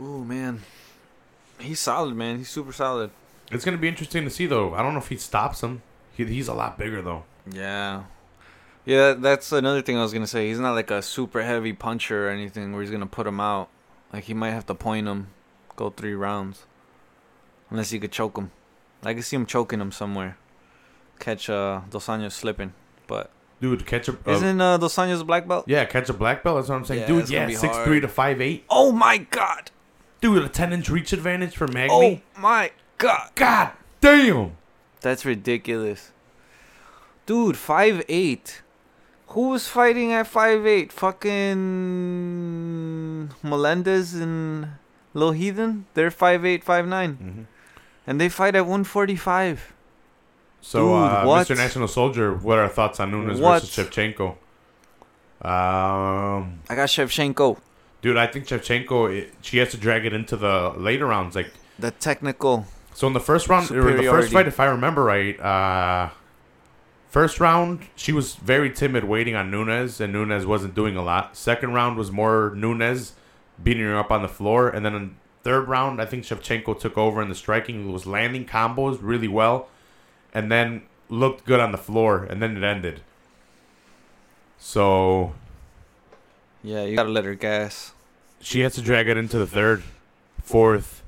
Ooh 0.00 0.24
man, 0.24 0.62
he's 1.58 1.80
solid, 1.80 2.14
man. 2.14 2.38
He's 2.38 2.48
super 2.48 2.72
solid. 2.72 3.10
It's 3.50 3.64
gonna 3.64 3.78
be 3.78 3.88
interesting 3.88 4.24
to 4.24 4.30
see 4.30 4.46
though. 4.46 4.74
I 4.74 4.82
don't 4.82 4.92
know 4.92 5.00
if 5.00 5.08
he 5.08 5.16
stops 5.16 5.62
him. 5.62 5.82
He, 6.12 6.24
he's 6.24 6.48
a 6.48 6.54
lot 6.54 6.78
bigger 6.78 7.02
though. 7.02 7.24
Yeah. 7.50 8.04
Yeah, 8.86 9.12
that's 9.12 9.52
another 9.52 9.82
thing 9.82 9.98
I 9.98 10.02
was 10.02 10.12
gonna 10.12 10.26
say. 10.26 10.48
He's 10.48 10.60
not 10.60 10.74
like 10.74 10.90
a 10.90 11.02
super 11.02 11.42
heavy 11.42 11.72
puncher 11.72 12.28
or 12.28 12.30
anything 12.30 12.72
where 12.72 12.82
he's 12.82 12.90
gonna 12.90 13.06
put 13.06 13.26
him 13.26 13.40
out. 13.40 13.68
Like 14.12 14.24
he 14.24 14.34
might 14.34 14.52
have 14.52 14.66
to 14.66 14.74
point 14.74 15.06
him, 15.06 15.28
go 15.76 15.90
three 15.90 16.14
rounds, 16.14 16.64
unless 17.68 17.90
he 17.90 17.98
could 17.98 18.12
choke 18.12 18.38
him. 18.38 18.50
I 19.02 19.14
could 19.14 19.24
see 19.24 19.36
him 19.36 19.46
choking 19.46 19.80
him 19.80 19.92
somewhere. 19.92 20.36
Catch 21.18 21.50
uh, 21.50 21.82
Dos 21.90 22.06
Anjos 22.06 22.32
slipping, 22.32 22.72
but 23.06 23.30
Dude, 23.60 23.84
catch 23.86 24.08
a 24.08 24.12
uh, 24.12 24.32
isn't 24.32 24.60
uh, 24.60 24.78
Dos 24.78 24.96
Anjos 24.96 25.20
a 25.20 25.24
black 25.24 25.46
belt? 25.46 25.66
yeah, 25.68 25.84
catch 25.84 26.08
a 26.08 26.12
black 26.14 26.42
belt. 26.42 26.56
That's 26.56 26.68
what 26.70 26.76
I'm 26.76 26.84
saying, 26.84 27.00
Yeah, 27.02 27.06
dude. 27.06 27.20
it's 27.20 27.30
gonna 27.30 27.42
Yeah, 27.42 27.46
be 27.48 27.54
six 27.54 27.74
hard. 27.74 27.86
three 27.86 28.00
to 28.00 28.08
five 28.08 28.40
eight. 28.40 28.64
Oh 28.70 28.90
my 28.92 29.18
god! 29.18 29.70
Dude, 30.20 30.42
a 30.42 30.48
ten 30.48 30.72
inch 30.72 30.88
reach 30.88 31.12
advantage 31.12 31.56
for 31.56 31.66
Magny. 31.68 31.88
Oh 32.36 32.40
my 32.40 32.70
god! 32.98 33.30
God 33.34 33.72
damn. 34.00 34.52
That's 35.02 35.24
ridiculous. 35.24 36.12
Dude, 37.26 37.56
five 37.56 38.02
eight. 38.08 38.62
Who 39.28 39.50
was 39.50 39.68
fighting 39.68 40.10
at 40.12 40.26
five 40.26 40.66
eight? 40.66 40.90
Fucking 41.90 43.28
Melendez 43.42 44.14
and 44.14 44.70
Lil 45.14 45.32
Heathen? 45.32 45.86
They're 45.94 46.10
five 46.10 46.44
eight, 46.44 46.64
five 46.64 46.86
nine. 46.88 47.12
Mm-hmm. 47.16 47.42
And 48.06 48.20
they 48.20 48.28
fight 48.28 48.54
at 48.56 48.66
one 48.66 48.84
forty 48.84 49.16
five. 49.16 49.72
So, 50.60 50.80
Dude, 50.88 50.92
uh, 50.92 51.24
what? 51.24 51.46
Mr. 51.46 51.56
National 51.56 51.88
Soldier, 51.88 52.34
what 52.34 52.58
are 52.58 52.62
our 52.62 52.68
thoughts 52.68 53.00
on 53.00 53.10
Nunes 53.10 53.40
What? 53.40 53.62
versus 53.62 53.86
Shevchenko? 53.88 54.36
Um, 55.42 56.60
I 56.68 56.74
got 56.74 56.88
Shevchenko. 56.88 57.58
dude, 58.02 58.16
I 58.18 58.26
think 58.26 58.46
Shevchenko, 58.46 59.10
it, 59.16 59.34
she 59.40 59.56
has 59.58 59.70
to 59.70 59.78
drag 59.78 60.04
it 60.04 60.12
into 60.12 60.36
the 60.36 60.74
later 60.76 61.06
rounds. 61.06 61.34
Like, 61.34 61.50
The 61.78 61.90
technical. 61.92 62.66
so 62.92 63.06
in 63.06 63.14
the 63.14 63.20
first 63.20 63.48
round, 63.48 63.70
or 63.70 63.90
in 63.90 63.96
the 63.96 64.10
first 64.10 64.32
fight, 64.32 64.46
if 64.46 64.60
I 64.60 64.66
remember 64.66 65.02
right, 65.02 65.40
uh, 65.40 66.10
first 67.08 67.40
round 67.40 67.80
she 67.96 68.12
was 68.12 68.34
very 68.34 68.70
timid, 68.70 69.04
waiting 69.04 69.34
on 69.34 69.50
Nunes, 69.50 69.98
and 69.98 70.12
Nunes 70.12 70.44
wasn't 70.44 70.74
doing 70.74 70.94
a 70.96 71.02
lot. 71.02 71.36
Second 71.36 71.72
round 71.72 71.96
was 71.96 72.12
more 72.12 72.52
Nunes 72.54 73.14
beating 73.62 73.82
her 73.84 73.96
up 73.98 74.10
on 74.10 74.20
the 74.20 74.28
floor, 74.28 74.68
and 74.68 74.84
then 74.84 74.94
in 74.94 75.16
third 75.42 75.68
round, 75.68 76.02
I 76.02 76.04
think 76.04 76.24
Shevchenko 76.24 76.78
took 76.78 76.98
over, 76.98 77.22
and 77.22 77.30
the 77.30 77.34
striking 77.34 77.90
was 77.90 78.04
landing 78.06 78.44
combos 78.44 78.98
really 79.00 79.28
well, 79.28 79.68
and 80.34 80.50
then 80.50 80.82
looked 81.08 81.44
good 81.44 81.60
on 81.60 81.72
the 81.72 81.78
floor, 81.78 82.24
and 82.24 82.40
then 82.42 82.56
it 82.56 82.62
ended. 82.64 83.00
So 84.58 85.34
Yeah, 86.62 86.84
you 86.84 86.96
gotta 86.96 87.08
let 87.08 87.24
her 87.24 87.34
gas. 87.34 87.92
she 88.40 88.60
has 88.60 88.74
to 88.74 88.82
drag 88.82 89.08
it 89.08 89.16
into 89.16 89.38
the 89.38 89.46
third, 89.46 89.82
fourth, 90.42 91.02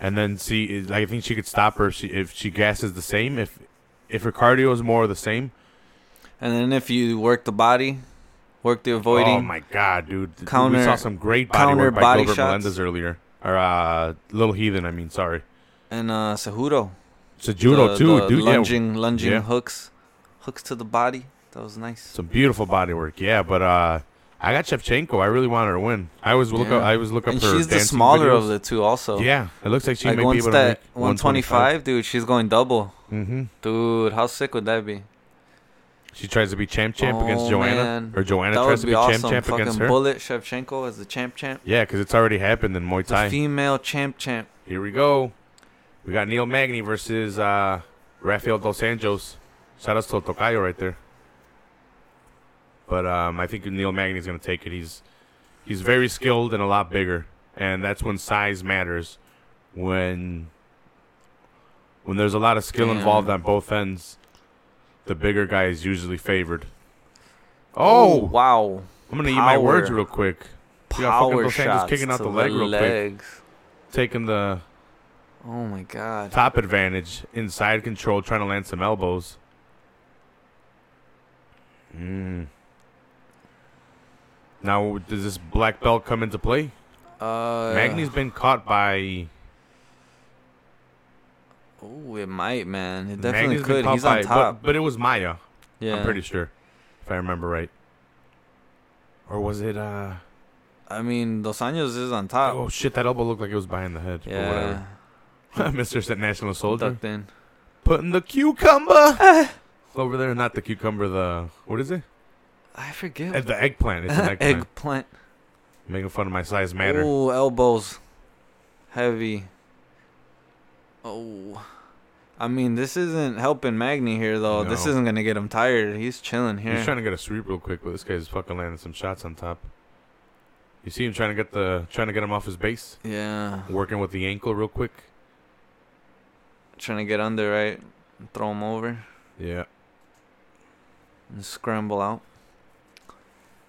and 0.00 0.16
then 0.16 0.36
see. 0.38 0.84
I 0.90 1.06
think 1.06 1.24
she 1.24 1.34
could 1.34 1.46
stop 1.46 1.76
her 1.78 1.88
if 1.88 1.94
she, 1.94 2.08
if 2.08 2.32
she 2.32 2.50
gasses 2.50 2.94
the 2.94 3.02
same. 3.02 3.38
If 3.38 3.58
if 4.08 4.22
her 4.24 4.32
cardio 4.32 4.72
is 4.72 4.82
more 4.82 5.06
the 5.06 5.16
same. 5.16 5.52
And 6.40 6.52
then 6.54 6.72
if 6.72 6.90
you 6.90 7.18
work 7.20 7.44
the 7.44 7.52
body, 7.52 7.98
work 8.62 8.82
the 8.82 8.92
avoiding. 8.92 9.38
Oh 9.38 9.42
my 9.42 9.60
god, 9.70 10.08
dude! 10.08 10.32
we 10.40 10.46
saw 10.46 10.96
some 10.96 11.16
great 11.16 11.48
body 11.48 11.58
counter 11.58 11.84
work 11.84 11.94
by 11.94 12.00
body 12.00 12.22
Gilbert 12.24 12.36
shots. 12.36 12.48
Melendez 12.48 12.78
earlier, 12.80 13.18
or 13.44 13.56
uh, 13.56 14.14
Little 14.32 14.54
Heathen. 14.54 14.84
I 14.84 14.90
mean, 14.90 15.10
sorry. 15.10 15.42
And 15.90 16.10
uh 16.10 16.34
Cejudo. 16.36 16.90
So 17.40 17.52
judo 17.52 17.88
The- 17.88 17.96
too, 17.98 18.20
the 18.20 18.26
dude. 18.28 18.44
Yeah, 18.44 18.50
Lunging 18.52 18.94
lunging 18.94 19.32
Yeah. 19.32 19.40
hooks. 19.42 19.90
Hooks 20.40 20.62
to 20.64 20.74
the 20.74 20.84
body. 20.84 21.26
That 21.52 21.62
was 21.62 21.76
nice. 21.76 22.00
some 22.00 22.26
beautiful 22.26 22.64
body 22.66 22.92
work. 22.94 23.20
Yeah, 23.20 23.42
but 23.42 23.60
uh, 23.60 23.98
I 24.40 24.52
got 24.52 24.66
Shevchenko. 24.66 25.20
I 25.20 25.26
really 25.26 25.48
wanted 25.48 25.68
her 25.68 25.74
to 25.74 25.80
win. 25.80 26.08
I 26.22 26.34
was 26.34 26.52
look 26.52 26.68
Yeah. 26.68 26.76
up. 26.76 26.82
I 26.84 26.96
was 26.96 27.10
look 27.12 27.26
up 27.26 27.34
And 27.34 27.42
her 27.42 27.56
she's 27.56 27.66
the 27.66 27.80
smaller 27.80 28.28
videos. 28.28 28.38
of 28.38 28.46
the 28.48 28.58
two, 28.60 28.82
also. 28.84 29.18
Yeah, 29.18 29.48
it 29.64 29.68
looks 29.68 29.86
like 29.88 29.96
she 29.98 30.08
like 30.08 30.16
may 30.18 30.22
be 30.32 30.38
able 30.38 30.52
that 30.52 30.62
to 30.82 30.88
make 30.90 30.96
125, 30.96 31.82
dude, 31.84 32.04
she's 32.04 32.24
going 32.24 32.48
double. 32.48 32.94
Mm-hmm. 33.12 33.42
Dude, 33.62 34.12
how 34.12 34.26
sick 34.28 34.54
would 34.54 34.64
that 34.66 34.86
be? 34.86 35.02
She 36.12 36.26
tries 36.28 36.50
to 36.50 36.56
be 36.56 36.66
champ 36.66 36.94
champ 36.96 37.20
against 37.22 37.46
Oh, 37.46 37.50
Joanna, 37.50 37.74
man. 37.84 38.12
or 38.16 38.22
Joanna 38.24 38.54
that 38.56 38.64
tries 38.64 38.80
to 38.80 38.86
be 38.86 38.92
be 38.92 38.96
champ 38.96 39.08
awesome. 39.14 39.30
champ 39.30 39.46
Fucking 39.46 39.60
against 39.62 39.78
her. 39.78 39.88
Bullet 39.88 40.16
Shevchenko 40.18 40.88
as 40.88 40.98
the 40.98 41.04
champ 41.04 41.36
champ. 41.36 41.60
Yeah, 41.64 41.82
because 41.84 42.00
it's 42.00 42.14
already 42.14 42.38
happened 42.38 42.76
in 42.76 42.84
Muay 42.88 43.06
The 43.06 43.14
Thai. 43.14 43.28
female 43.30 43.78
champ 43.78 44.18
champ. 44.18 44.48
Here 44.66 44.80
we 44.80 44.90
go. 44.92 45.32
We 46.04 46.12
got 46.12 46.28
Neil 46.28 46.46
Magny 46.46 46.80
versus 46.80 47.38
uh, 47.38 47.80
Rafael 48.20 48.58
Dos 48.58 48.80
Anjos. 48.80 49.36
Shout 49.78 49.96
out 49.96 50.04
to 50.04 50.20
Tocayo 50.20 50.62
right 50.62 50.76
there. 50.76 50.96
But 52.86 53.06
um, 53.06 53.38
I 53.38 53.46
think 53.46 53.66
Neil 53.66 53.92
Magny's 53.92 54.26
gonna 54.26 54.38
take 54.38 54.66
it. 54.66 54.72
He's 54.72 55.02
he's 55.64 55.80
very 55.80 56.08
skilled 56.08 56.52
and 56.52 56.62
a 56.62 56.66
lot 56.66 56.90
bigger, 56.90 57.26
and 57.56 57.84
that's 57.84 58.02
when 58.02 58.18
size 58.18 58.64
matters. 58.64 59.18
When 59.74 60.48
when 62.04 62.16
there's 62.16 62.34
a 62.34 62.38
lot 62.38 62.56
of 62.56 62.64
skill 62.64 62.88
Damn. 62.88 62.98
involved 62.98 63.28
on 63.28 63.42
both 63.42 63.70
ends, 63.70 64.18
the 65.04 65.14
bigger 65.14 65.46
guy 65.46 65.66
is 65.66 65.84
usually 65.84 66.16
favored. 66.16 66.66
Oh, 67.74 68.16
wow. 68.16 68.82
I'm 69.10 69.18
gonna 69.18 69.30
eat 69.30 69.34
my 69.36 69.58
words 69.58 69.90
real 69.90 70.04
quick. 70.04 70.44
We 70.96 71.04
got 71.04 71.20
fucking 71.20 71.32
Power 71.32 71.42
Dos 71.44 71.54
Anjos 71.54 71.64
shots 71.64 71.90
kicking 71.90 72.10
out 72.10 72.16
to 72.16 72.24
the 72.24 72.28
leg 72.30 72.50
real 72.50 72.68
quick. 72.68 73.22
Taking 73.92 74.26
the 74.26 74.60
Oh 75.46 75.64
my 75.66 75.82
god. 75.82 76.32
top 76.32 76.56
advantage, 76.56 77.22
inside 77.32 77.82
control, 77.82 78.20
trying 78.20 78.40
to 78.40 78.46
land 78.46 78.66
some 78.66 78.82
elbows. 78.82 79.38
Mm. 81.96 82.46
Now, 84.62 84.98
does 84.98 85.24
this 85.24 85.38
black 85.38 85.80
belt 85.80 86.04
come 86.04 86.22
into 86.22 86.38
play? 86.38 86.70
Uh, 87.18 87.72
Magny's 87.74 88.10
been 88.10 88.30
caught 88.30 88.66
by. 88.66 89.28
Oh, 91.82 92.16
it 92.16 92.28
might, 92.28 92.66
man. 92.66 93.10
It 93.10 93.20
definitely 93.20 93.56
Magny's 93.56 93.66
could. 93.66 93.86
He's 93.86 94.02
by, 94.02 94.18
on 94.18 94.24
top. 94.24 94.36
But, 94.60 94.66
but 94.66 94.76
it 94.76 94.80
was 94.80 94.98
Maia. 94.98 95.36
yeah. 95.80 95.96
I'm 95.96 96.04
pretty 96.04 96.20
sure, 96.20 96.50
if 97.02 97.10
I 97.10 97.16
remember 97.16 97.48
right. 97.48 97.70
Or 99.28 99.40
was 99.40 99.60
it? 99.60 99.76
uh 99.76 100.14
I 100.88 101.02
mean, 101.02 101.42
Dos 101.42 101.60
Anjos 101.60 101.96
is 101.96 102.12
on 102.12 102.28
top. 102.28 102.54
Oh 102.54 102.68
shit! 102.68 102.94
That 102.94 103.06
elbow 103.06 103.22
looked 103.22 103.40
like 103.40 103.50
it 103.50 103.54
was 103.54 103.66
behind 103.66 103.96
the 103.96 104.00
head. 104.00 104.22
yeah. 104.26 104.82
But 105.56 105.66
whatever. 105.74 105.78
Mr. 105.78 106.16
National 106.18 106.54
Soldier 106.54 106.90
Ducked 106.90 107.04
in. 107.04 107.26
putting 107.84 108.10
the 108.10 108.20
cucumber 108.20 109.48
over 109.96 110.16
there. 110.16 110.34
Not 110.34 110.54
the 110.54 110.62
cucumber. 110.62 111.08
The 111.08 111.48
what 111.66 111.80
is 111.80 111.90
it? 111.90 112.02
I 112.76 112.92
forget. 112.92 113.34
Uh, 113.34 113.40
The 113.40 113.62
eggplant. 113.62 114.04
It's 114.06 114.14
an 114.14 114.20
eggplant. 114.30 114.56
Eggplant. 114.58 115.06
Making 115.88 116.08
fun 116.08 116.26
of 116.26 116.32
my 116.32 116.42
size 116.42 116.72
matter. 116.72 117.02
Oh, 117.04 117.30
elbows. 117.30 117.98
Heavy. 118.90 119.44
Oh. 121.04 121.64
I 122.38 122.48
mean, 122.48 122.74
this 122.74 122.96
isn't 122.96 123.38
helping 123.38 123.76
Magny 123.76 124.16
here, 124.16 124.38
though. 124.38 124.64
This 124.64 124.84
No. 124.86 124.92
isn't 124.92 125.04
going 125.04 125.16
to 125.16 125.22
get 125.22 125.36
him 125.36 125.48
tired. 125.48 125.96
He's 125.96 126.20
chilling 126.20 126.58
here. 126.58 126.76
He's 126.76 126.84
trying 126.84 126.96
to 126.96 127.02
get 127.02 127.12
a 127.12 127.18
sweep 127.18 127.46
real 127.46 127.58
quick, 127.58 127.80
but 127.82 127.90
this 127.92 128.04
guy's 128.04 128.28
fucking 128.28 128.56
landing 128.56 128.78
some 128.78 128.92
shots 128.92 129.24
on 129.24 129.34
top. 129.34 129.58
You 130.84 130.90
see 130.90 131.04
him 131.04 131.12
trying 131.12 131.30
to 131.30 131.34
get 131.34 131.52
the 131.52 131.86
trying 131.90 132.06
to 132.06 132.12
get 132.14 132.22
him 132.22 132.32
off 132.32 132.46
his 132.46 132.56
base, 132.56 132.96
yeah. 133.04 133.62
working 133.68 133.98
with 133.98 134.12
the 134.12 134.26
ankle 134.26 134.54
real 134.54 134.68
quick. 134.68 134.92
Trying 136.80 136.96
to 136.98 137.04
get 137.04 137.20
under, 137.20 137.52
right? 137.52 137.78
And 138.18 138.32
throw 138.32 138.52
him 138.52 138.62
over 138.62 139.04
Yeah. 139.38 139.64
and 141.28 141.44
scramble 141.44 142.00
out. 142.00 142.22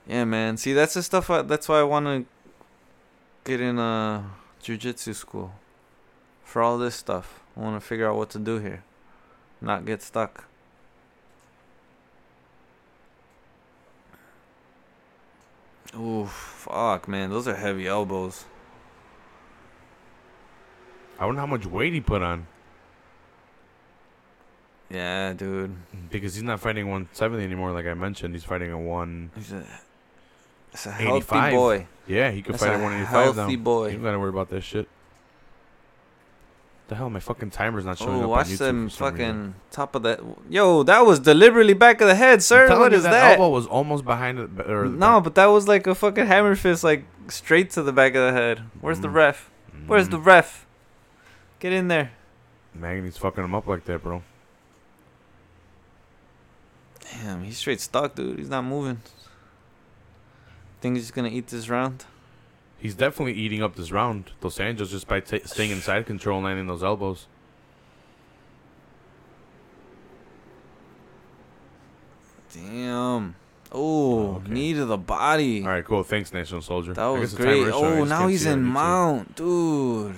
Yeah, 0.08 0.24
man. 0.24 0.56
See, 0.56 0.72
that's 0.72 0.94
the 0.94 1.04
stuff. 1.04 1.30
I, 1.30 1.42
that's 1.42 1.68
why 1.68 1.80
I 1.80 1.84
want 1.84 2.06
to 2.06 2.26
get 3.44 3.60
in 3.60 3.78
uh, 3.78 4.20
a 4.20 4.32
jujitsu 4.64 5.14
school. 5.14 5.52
For 6.46 6.62
all 6.62 6.78
this 6.78 6.96
stuff. 6.96 7.42
I 7.58 7.60
want 7.60 7.76
to 7.82 7.86
figure 7.86 8.10
out 8.10 8.16
what 8.16 8.30
to 8.32 8.40
do 8.40 8.60
here. 8.60 8.84
Not 9.60 9.86
get 9.86 10.02
stuck. 10.02 10.46
Ooh, 15.98 16.26
fuck, 16.26 17.08
man. 17.08 17.30
Those 17.30 17.48
are 17.48 17.56
heavy 17.56 17.88
elbows. 17.88 18.46
I 21.20 21.26
wonder 21.26 21.42
how 21.42 21.48
much 21.48 21.66
weight 21.66 21.94
he 21.94 22.00
put 22.02 22.22
on 22.22 22.48
Yeah, 24.92 25.34
dude. 25.34 25.74
because 26.10 26.34
he's 26.36 26.44
not 26.44 26.60
fighting 26.60 26.86
170 26.88 27.44
anymore. 27.44 27.72
Like 27.72 27.86
I 27.86 27.94
mentioned, 27.94 28.34
he's 28.34 28.44
fighting 28.44 28.72
a 28.72 28.78
one. 28.80 29.32
He's 29.36 29.52
a, 29.54 29.64
it's 30.74 30.86
a 30.86 30.92
healthy 30.92 31.18
85. 31.18 31.54
boy. 31.54 31.88
Yeah, 32.08 32.32
he 32.32 32.42
could 32.42 32.54
That's 32.56 32.64
fight 32.64 32.72
a 32.72 32.76
at 32.76 32.82
185 32.82 33.14
now. 33.36 33.42
healthy 33.42 33.52
You 33.54 33.58
boy. 33.58 33.92
don't 33.94 34.04
gotta 34.04 34.20
worry 34.20 34.30
about 34.30 34.50
this 34.50 34.64
shit. 34.64 34.88
The 36.90 36.96
hell, 36.96 37.10
my 37.10 37.22
fucking 37.22 37.52
timer's 37.52 37.86
not 37.86 37.98
showing 37.98 38.20
Oh, 38.20 38.24
up 38.24 38.30
watch 38.32 38.48
on 38.48 38.52
YouTube 38.52 38.58
them 38.58 38.90
some 38.90 39.06
reason. 39.14 39.18
fucking 39.18 39.56
top 39.72 39.96
of 39.96 40.04
that. 40.04 40.20
Yo, 40.50 40.84
that 40.84 41.06
was 41.06 41.20
deliberately 41.20 41.74
back 41.74 42.02
of 42.02 42.08
the 42.10 42.16
head, 42.16 42.44
sir. 42.44 42.68
What 42.78 42.92
you, 42.92 42.98
is 42.98 43.04
that? 43.04 43.12
that? 43.12 43.32
elbow 43.40 43.48
was 43.48 43.66
almost 43.66 44.04
behind 44.04 44.40
it. 44.40 44.50
Or 44.70 44.88
No, 44.88 45.22
but 45.22 45.36
that 45.36 45.46
was 45.46 45.70
like 45.70 45.88
a 45.88 45.96
fucking 45.96 46.26
hammer 46.26 46.54
fist, 46.56 46.84
like 46.84 47.06
straight 47.30 47.70
to 47.72 47.82
the 47.82 47.94
back 47.94 48.14
of 48.16 48.22
the 48.28 48.34
head. 48.34 48.64
Where's 48.82 49.00
the 49.00 49.08
Mm. 49.08 49.14
ref? 49.14 49.50
Where's 49.88 50.10
the 50.10 50.20
ref? 50.20 50.66
Get 51.60 51.72
in 51.72 51.88
there. 51.88 52.12
Magny's 52.74 53.16
fucking 53.16 53.44
him 53.44 53.56
up 53.56 53.68
like 53.68 53.86
that, 53.86 54.04
bro. 54.04 54.22
Damn, 57.12 57.44
he's 57.44 57.58
straight 57.58 57.82
stuck, 57.82 58.16
dude. 58.16 58.40
He's 58.40 58.50
not 58.50 58.64
moving. 58.64 59.02
Think 60.80 60.96
he's 60.96 61.12
gonna 61.12 61.30
eat 61.30 61.48
this 61.48 61.70
round? 61.70 62.06
He's 62.80 62.96
definitely 62.96 63.34
eating 63.34 63.62
up 63.62 63.76
this 63.76 63.92
round. 63.92 64.32
Dos 64.42 64.58
Anjos 64.58 64.90
just 64.90 65.08
by 65.08 65.20
ta 65.20 65.38
staying 65.46 65.72
inside 65.72 66.06
control 66.08 66.38
and 66.38 66.46
landing 66.46 66.68
those 66.68 66.84
elbows. 66.84 67.28
Damn. 72.54 73.36
Oh, 73.72 74.36
Okay. 74.36 74.52
knee 74.52 74.74
to 74.74 74.86
the 74.86 74.98
body. 74.98 75.62
All 75.64 75.70
right, 75.70 75.86
cool. 75.86 76.04
Thanks, 76.04 76.34
National 76.34 76.62
Soldier. 76.62 76.94
That 76.94 77.06
was 77.08 77.22
guess 77.22 77.32
the 77.32 77.38
timer 77.38 77.52
great. 77.52 77.64
Oh, 77.64 77.68
is 77.68 77.74
showing, 77.74 77.94
I 77.98 78.00
Oh, 78.02 78.04
now 78.04 78.28
he's 78.28 78.42
see 78.44 78.50
it 78.50 78.52
on 78.54 78.60
in 78.60 78.66
mount, 78.66 79.36
dude. 79.36 80.16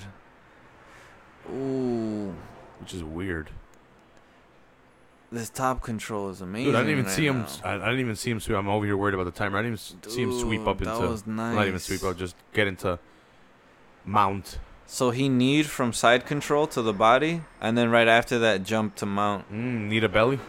Ooh, 1.52 2.34
which 2.80 2.94
is 2.94 3.04
weird. 3.04 3.50
This 5.34 5.50
top 5.50 5.82
control 5.82 6.30
is 6.30 6.42
amazing. 6.42 6.68
Dude, 6.68 6.76
I 6.76 6.80
didn't 6.80 6.92
even 6.92 7.06
right 7.06 7.14
see 7.14 7.26
him. 7.28 7.40
now. 7.40 7.48
I, 7.64 7.74
I 7.76 7.86
didn't 7.90 8.00
even 8.02 8.16
see 8.16 8.32
him 8.32 8.40
sweep. 8.40 8.58
I'm 8.58 8.68
over 8.70 8.86
here 8.86 8.96
worried 8.96 9.14
about 9.16 9.26
the 9.26 9.32
timer. 9.32 9.58
I 9.58 9.64
didn't 9.64 9.80
even 9.80 10.00
s- 10.08 10.14
see 10.14 10.22
him 10.22 10.40
sweep 10.40 10.66
up 10.68 10.78
Dude, 10.78 10.88
into. 10.88 11.02
That 11.02 11.10
was 11.10 11.28
nice. 11.28 11.56
Not 11.56 11.68
even 11.68 11.80
sweep 11.80 12.04
up. 12.04 12.18
Just 12.18 12.36
get 12.54 12.68
into 12.68 13.00
mount. 14.06 14.60
So 14.86 15.10
he 15.12 15.30
need 15.30 15.66
from 15.66 15.92
side 15.94 16.26
control 16.26 16.68
to 16.68 16.82
the 16.82 16.94
body, 16.94 17.42
and 17.60 17.78
then 17.78 17.90
right 17.90 18.08
after 18.08 18.38
that 18.40 18.64
jump 18.64 18.96
to 18.98 19.06
mount. 19.06 19.52
Mm, 19.52 19.88
need 19.90 20.04
a 20.04 20.10
belly. 20.10 20.40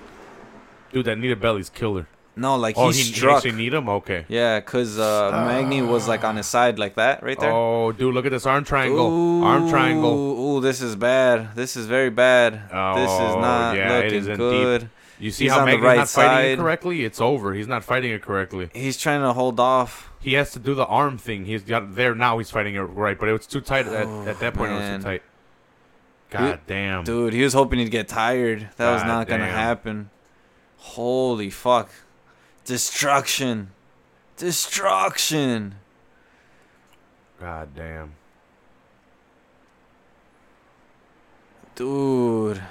Dude, 0.93 1.07
that 1.07 1.19
need 1.19 1.31
a 1.31 1.37
belly's 1.37 1.71
killer. 1.71 2.07
No, 2.37 2.57
like 2.57 2.77
oh, 2.77 2.89
he, 2.91 2.99
he, 2.99 3.03
he 3.05 3.13
struck. 3.15 3.37
actually 3.37 3.53
need 3.53 3.73
him. 3.75 3.89
Okay. 3.89 4.25
yeah, 4.29 4.61
cause 4.61 4.99
uh, 4.99 5.31
Magny 5.47 5.83
was 5.83 6.09
like 6.09 6.25
on 6.25 6.37
his 6.37 6.47
side 6.47 6.79
like 6.81 6.97
that 6.97 7.23
right 7.23 7.39
there. 7.39 7.53
Oh, 7.53 7.93
dude, 7.93 8.13
look 8.13 8.27
at 8.27 8.33
this 8.33 8.45
arm 8.45 8.65
triangle. 8.65 9.45
Arm 9.45 9.69
triangle. 9.69 10.13
Ooh, 10.57 10.61
this 10.61 10.81
is 10.83 10.97
bad. 10.97 11.55
This 11.55 11.77
is 11.77 11.87
very 11.87 12.11
bad. 12.11 12.55
this 12.55 13.11
is 13.11 13.21
Oh, 13.37 13.41
not 13.41 13.77
yeah, 13.77 13.99
looking 13.99 14.25
good. 14.37 14.91
You 15.21 15.31
see 15.31 15.45
He's 15.45 15.53
how 15.53 15.65
Magny's 15.65 15.83
right 15.85 15.97
not 15.99 16.09
fighting 16.09 16.31
side. 16.37 16.45
it 16.47 16.59
correctly? 16.59 17.05
It's 17.05 17.21
over. 17.21 17.55
He's 17.55 17.69
not 17.69 17.85
fighting 17.85 18.11
it 18.11 18.21
correctly. 18.21 18.69
He's 18.75 18.97
trying 18.97 19.23
to 19.23 19.33
hold 19.33 19.61
off. 19.61 20.11
He 20.21 20.33
has 20.35 20.51
to 20.53 20.59
do 20.59 20.75
the 20.75 20.87
arm 20.87 21.19
thing. 21.19 21.45
He's 21.45 21.63
got 21.63 21.95
there 21.95 22.17
now. 22.17 22.39
He's 22.39 22.51
fighting 22.51 22.75
it 22.75 22.81
right, 22.81 23.17
but 23.19 23.29
it 23.29 23.33
was 23.33 23.47
too 23.47 23.61
tight 23.61 23.87
at, 23.87 24.07
Oh, 24.09 24.27
at 24.27 24.41
that 24.41 24.55
point. 24.55 24.73
It 24.73 24.75
was 24.75 24.97
too 24.99 25.03
tight. 25.05 25.23
God 26.31 26.61
damn. 26.67 27.05
Dude, 27.05 27.33
he 27.33 27.43
was 27.45 27.53
hoping 27.53 27.79
he'd 27.79 27.93
get 27.93 28.09
tired. 28.09 28.69
That 28.77 28.93
was 28.93 29.03
God 29.03 29.09
not 29.09 29.29
gonna 29.29 29.47
happen. 29.47 30.11
Holy 30.79 31.49
fuck. 31.49 31.91
Destruction. 32.65 33.71
Destruction. 34.37 35.77
God 37.41 37.69
damn. 37.75 38.15
Dude. 41.75 42.63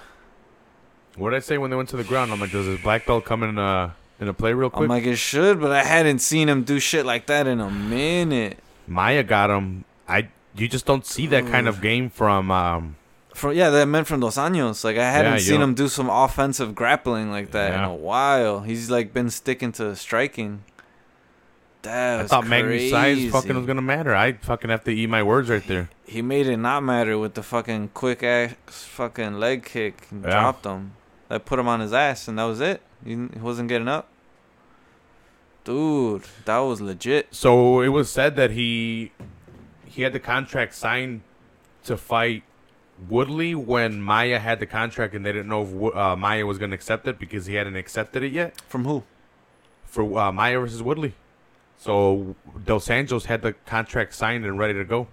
What 1.15 1.29
did 1.29 1.36
I 1.36 1.39
say 1.39 1.58
when 1.58 1.69
they 1.69 1.75
went 1.75 1.89
to 1.89 1.97
the 1.97 2.03
ground? 2.03 2.32
I'm 2.32 2.39
like, 2.39 2.51
does 2.51 2.65
this 2.65 2.82
black 2.82 3.06
belt 3.06 3.25
come 3.25 3.43
in 3.43 3.60
uh 3.60 3.91
in 4.19 4.27
a 4.27 4.34
play 4.34 4.53
real 4.53 4.69
quick? 4.69 4.84
I'm 4.84 4.89
like, 4.89 5.06
it 5.06 5.17
should, 5.17 5.60
but 5.60 5.71
I 5.71 5.84
hadn't 5.84 6.19
seen 6.19 6.49
him 6.49 6.63
do 6.63 6.79
shit 6.79 7.06
like 7.06 7.27
that 7.27 7.45
in 7.45 7.60
a 7.60 7.69
minute. 7.69 8.58
Maia 8.88 9.23
got 9.23 9.49
him. 9.49 9.86
I 10.08 10.29
you 10.56 10.67
just 10.67 10.86
don't 10.86 11.06
see 11.06 11.27
that 11.27 11.45
kind 11.47 11.67
of 11.67 11.82
game 11.82 12.10
from 12.10 12.49
um 12.49 12.95
From 13.33 13.53
yeah, 13.53 13.69
that 13.71 13.87
meant 13.87 14.05
from 14.07 14.19
Dos 14.19 14.37
Anjos. 14.37 14.83
Like 14.83 14.97
I 14.97 15.09
hadn't 15.11 15.33
Yeah, 15.33 15.37
seen 15.39 15.61
him 15.61 15.73
do 15.73 15.87
some 15.87 16.09
offensive 16.09 16.75
grappling 16.75 17.31
like 17.31 17.51
that 17.51 17.73
in 17.73 17.79
a 17.83 17.93
while. 17.93 18.61
He's 18.61 18.89
like 18.91 19.13
been 19.13 19.29
sticking 19.29 19.71
to 19.73 19.95
striking. 19.95 20.63
That 21.81 22.21
I 22.21 22.27
thought 22.27 22.47
Magny's 22.47 22.91
size 22.91 23.29
fucking 23.29 23.55
was 23.57 23.65
gonna 23.65 23.81
matter. 23.81 24.15
I 24.15 24.33
fucking 24.33 24.69
have 24.69 24.83
to 24.85 24.91
eat 24.93 25.09
my 25.09 25.21
words 25.23 25.49
right 25.49 25.65
there. 25.67 25.89
He 26.05 26.21
made 26.21 26.47
it 26.47 26.55
not 26.57 26.81
matter 26.83 27.17
with 27.17 27.33
the 27.33 27.43
fucking 27.43 27.89
quick 27.93 28.23
ass 28.23 28.53
fucking 28.67 29.33
leg 29.39 29.65
kick 29.65 30.07
and 30.11 30.23
Yeah. 30.23 30.29
dropped 30.31 30.65
him. 30.65 30.93
That 31.27 31.43
put 31.45 31.59
him 31.59 31.67
on 31.67 31.79
his 31.81 31.91
ass 31.91 32.27
and 32.29 32.37
that 32.39 32.45
was 32.45 32.61
it. 32.61 32.81
He, 33.03 33.11
he 33.15 33.39
wasn't 33.41 33.67
getting 33.67 33.89
up. 33.89 34.07
Dude, 35.63 36.23
that 36.45 36.57
was 36.59 36.81
legit. 36.81 37.33
So 37.33 37.81
it 37.81 37.87
was 37.89 38.09
said 38.09 38.35
that 38.35 38.51
he 38.51 39.11
he 39.85 40.01
had 40.03 40.13
the 40.13 40.19
contract 40.19 40.73
signed 40.75 41.21
to 41.85 41.95
fight 41.97 42.43
Woodley 43.10 43.56
when 43.56 44.01
Maia 44.01 44.39
had 44.39 44.60
the 44.60 44.65
contract, 44.65 45.13
and 45.13 45.25
they 45.25 45.32
didn't 45.32 45.47
know 45.49 45.62
if 45.89 45.95
uh, 45.95 46.15
Maia 46.15 46.45
was 46.45 46.58
going 46.58 46.71
to 46.71 46.75
accept 46.75 47.08
it 47.08 47.19
because 47.19 47.45
he 47.47 47.56
hadn't 47.56 47.75
accepted 47.75 48.23
it 48.23 48.32
yet 48.32 48.60
From 48.67 48.86
who? 48.86 49.03
for 49.86 50.17
uh, 50.19 50.32
Maia 50.32 50.60
versus 50.60 50.82
Woodley. 50.82 51.13
So 51.77 52.36
Dos 52.65 52.88
Anjos 52.88 53.25
had 53.25 53.41
the 53.41 53.53
contract 53.65 54.13
signed 54.13 54.45
and 54.45 54.58
ready 54.58 54.73
to 54.75 54.84
go. 54.86 55.08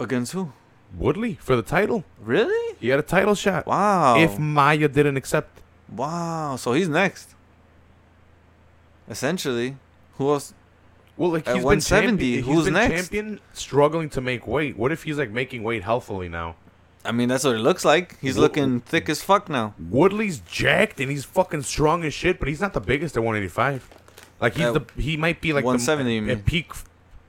Against 0.00 0.32
who? 0.32 0.52
Woodley 0.96 1.34
for 1.34 1.54
the 1.56 1.62
title. 1.62 2.04
Really? 2.20 2.76
He 2.80 2.88
had 2.88 2.98
a 2.98 3.02
title 3.02 3.34
shot. 3.34 3.66
Wow. 3.66 4.18
If 4.18 4.38
Maia 4.38 4.88
didn't 4.88 5.16
accept, 5.16 5.60
wow. 5.88 6.56
So 6.56 6.72
he's 6.72 6.88
next. 6.88 7.34
Essentially, 9.08 9.76
who 10.16 10.30
else? 10.30 10.52
well, 11.16 11.30
like 11.30 11.46
At 11.46 11.54
he's 11.54 11.62
been 11.62 11.78
170, 11.80 12.08
champion, 12.18 12.44
he's 12.44 12.54
who's 12.54 12.64
been 12.64 12.74
next? 12.74 12.94
champion, 12.94 13.40
struggling 13.52 14.08
to 14.10 14.20
make 14.20 14.46
weight. 14.46 14.76
What 14.76 14.92
if 14.92 15.04
he's 15.04 15.18
like 15.18 15.30
making 15.30 15.62
weight 15.62 15.82
healthily 15.84 16.28
now? 16.28 16.56
I 17.06 17.12
mean, 17.12 17.28
that's 17.28 17.44
what 17.44 17.54
it 17.54 17.60
looks 17.60 17.84
like. 17.84 18.18
He's 18.20 18.36
looking 18.36 18.80
thick 18.80 19.08
as 19.08 19.22
fuck 19.22 19.48
now. 19.48 19.74
Woodley's 19.78 20.40
jacked 20.40 21.00
and 21.00 21.10
he's 21.10 21.24
fucking 21.24 21.62
strong 21.62 22.04
as 22.04 22.12
shit, 22.14 22.38
but 22.38 22.48
he's 22.48 22.60
not 22.60 22.72
the 22.72 22.80
biggest 22.80 23.16
at 23.16 23.22
185. 23.22 23.88
Like 24.40 24.54
he's 24.54 24.66
At 24.66 24.74
the 24.74 25.00
he 25.02 25.16
might 25.16 25.40
be 25.40 25.52
like 25.52 25.64
170, 25.64 26.14
you 26.14 26.22
mean? 26.22 26.30
at 26.38 26.44
peak 26.44 26.72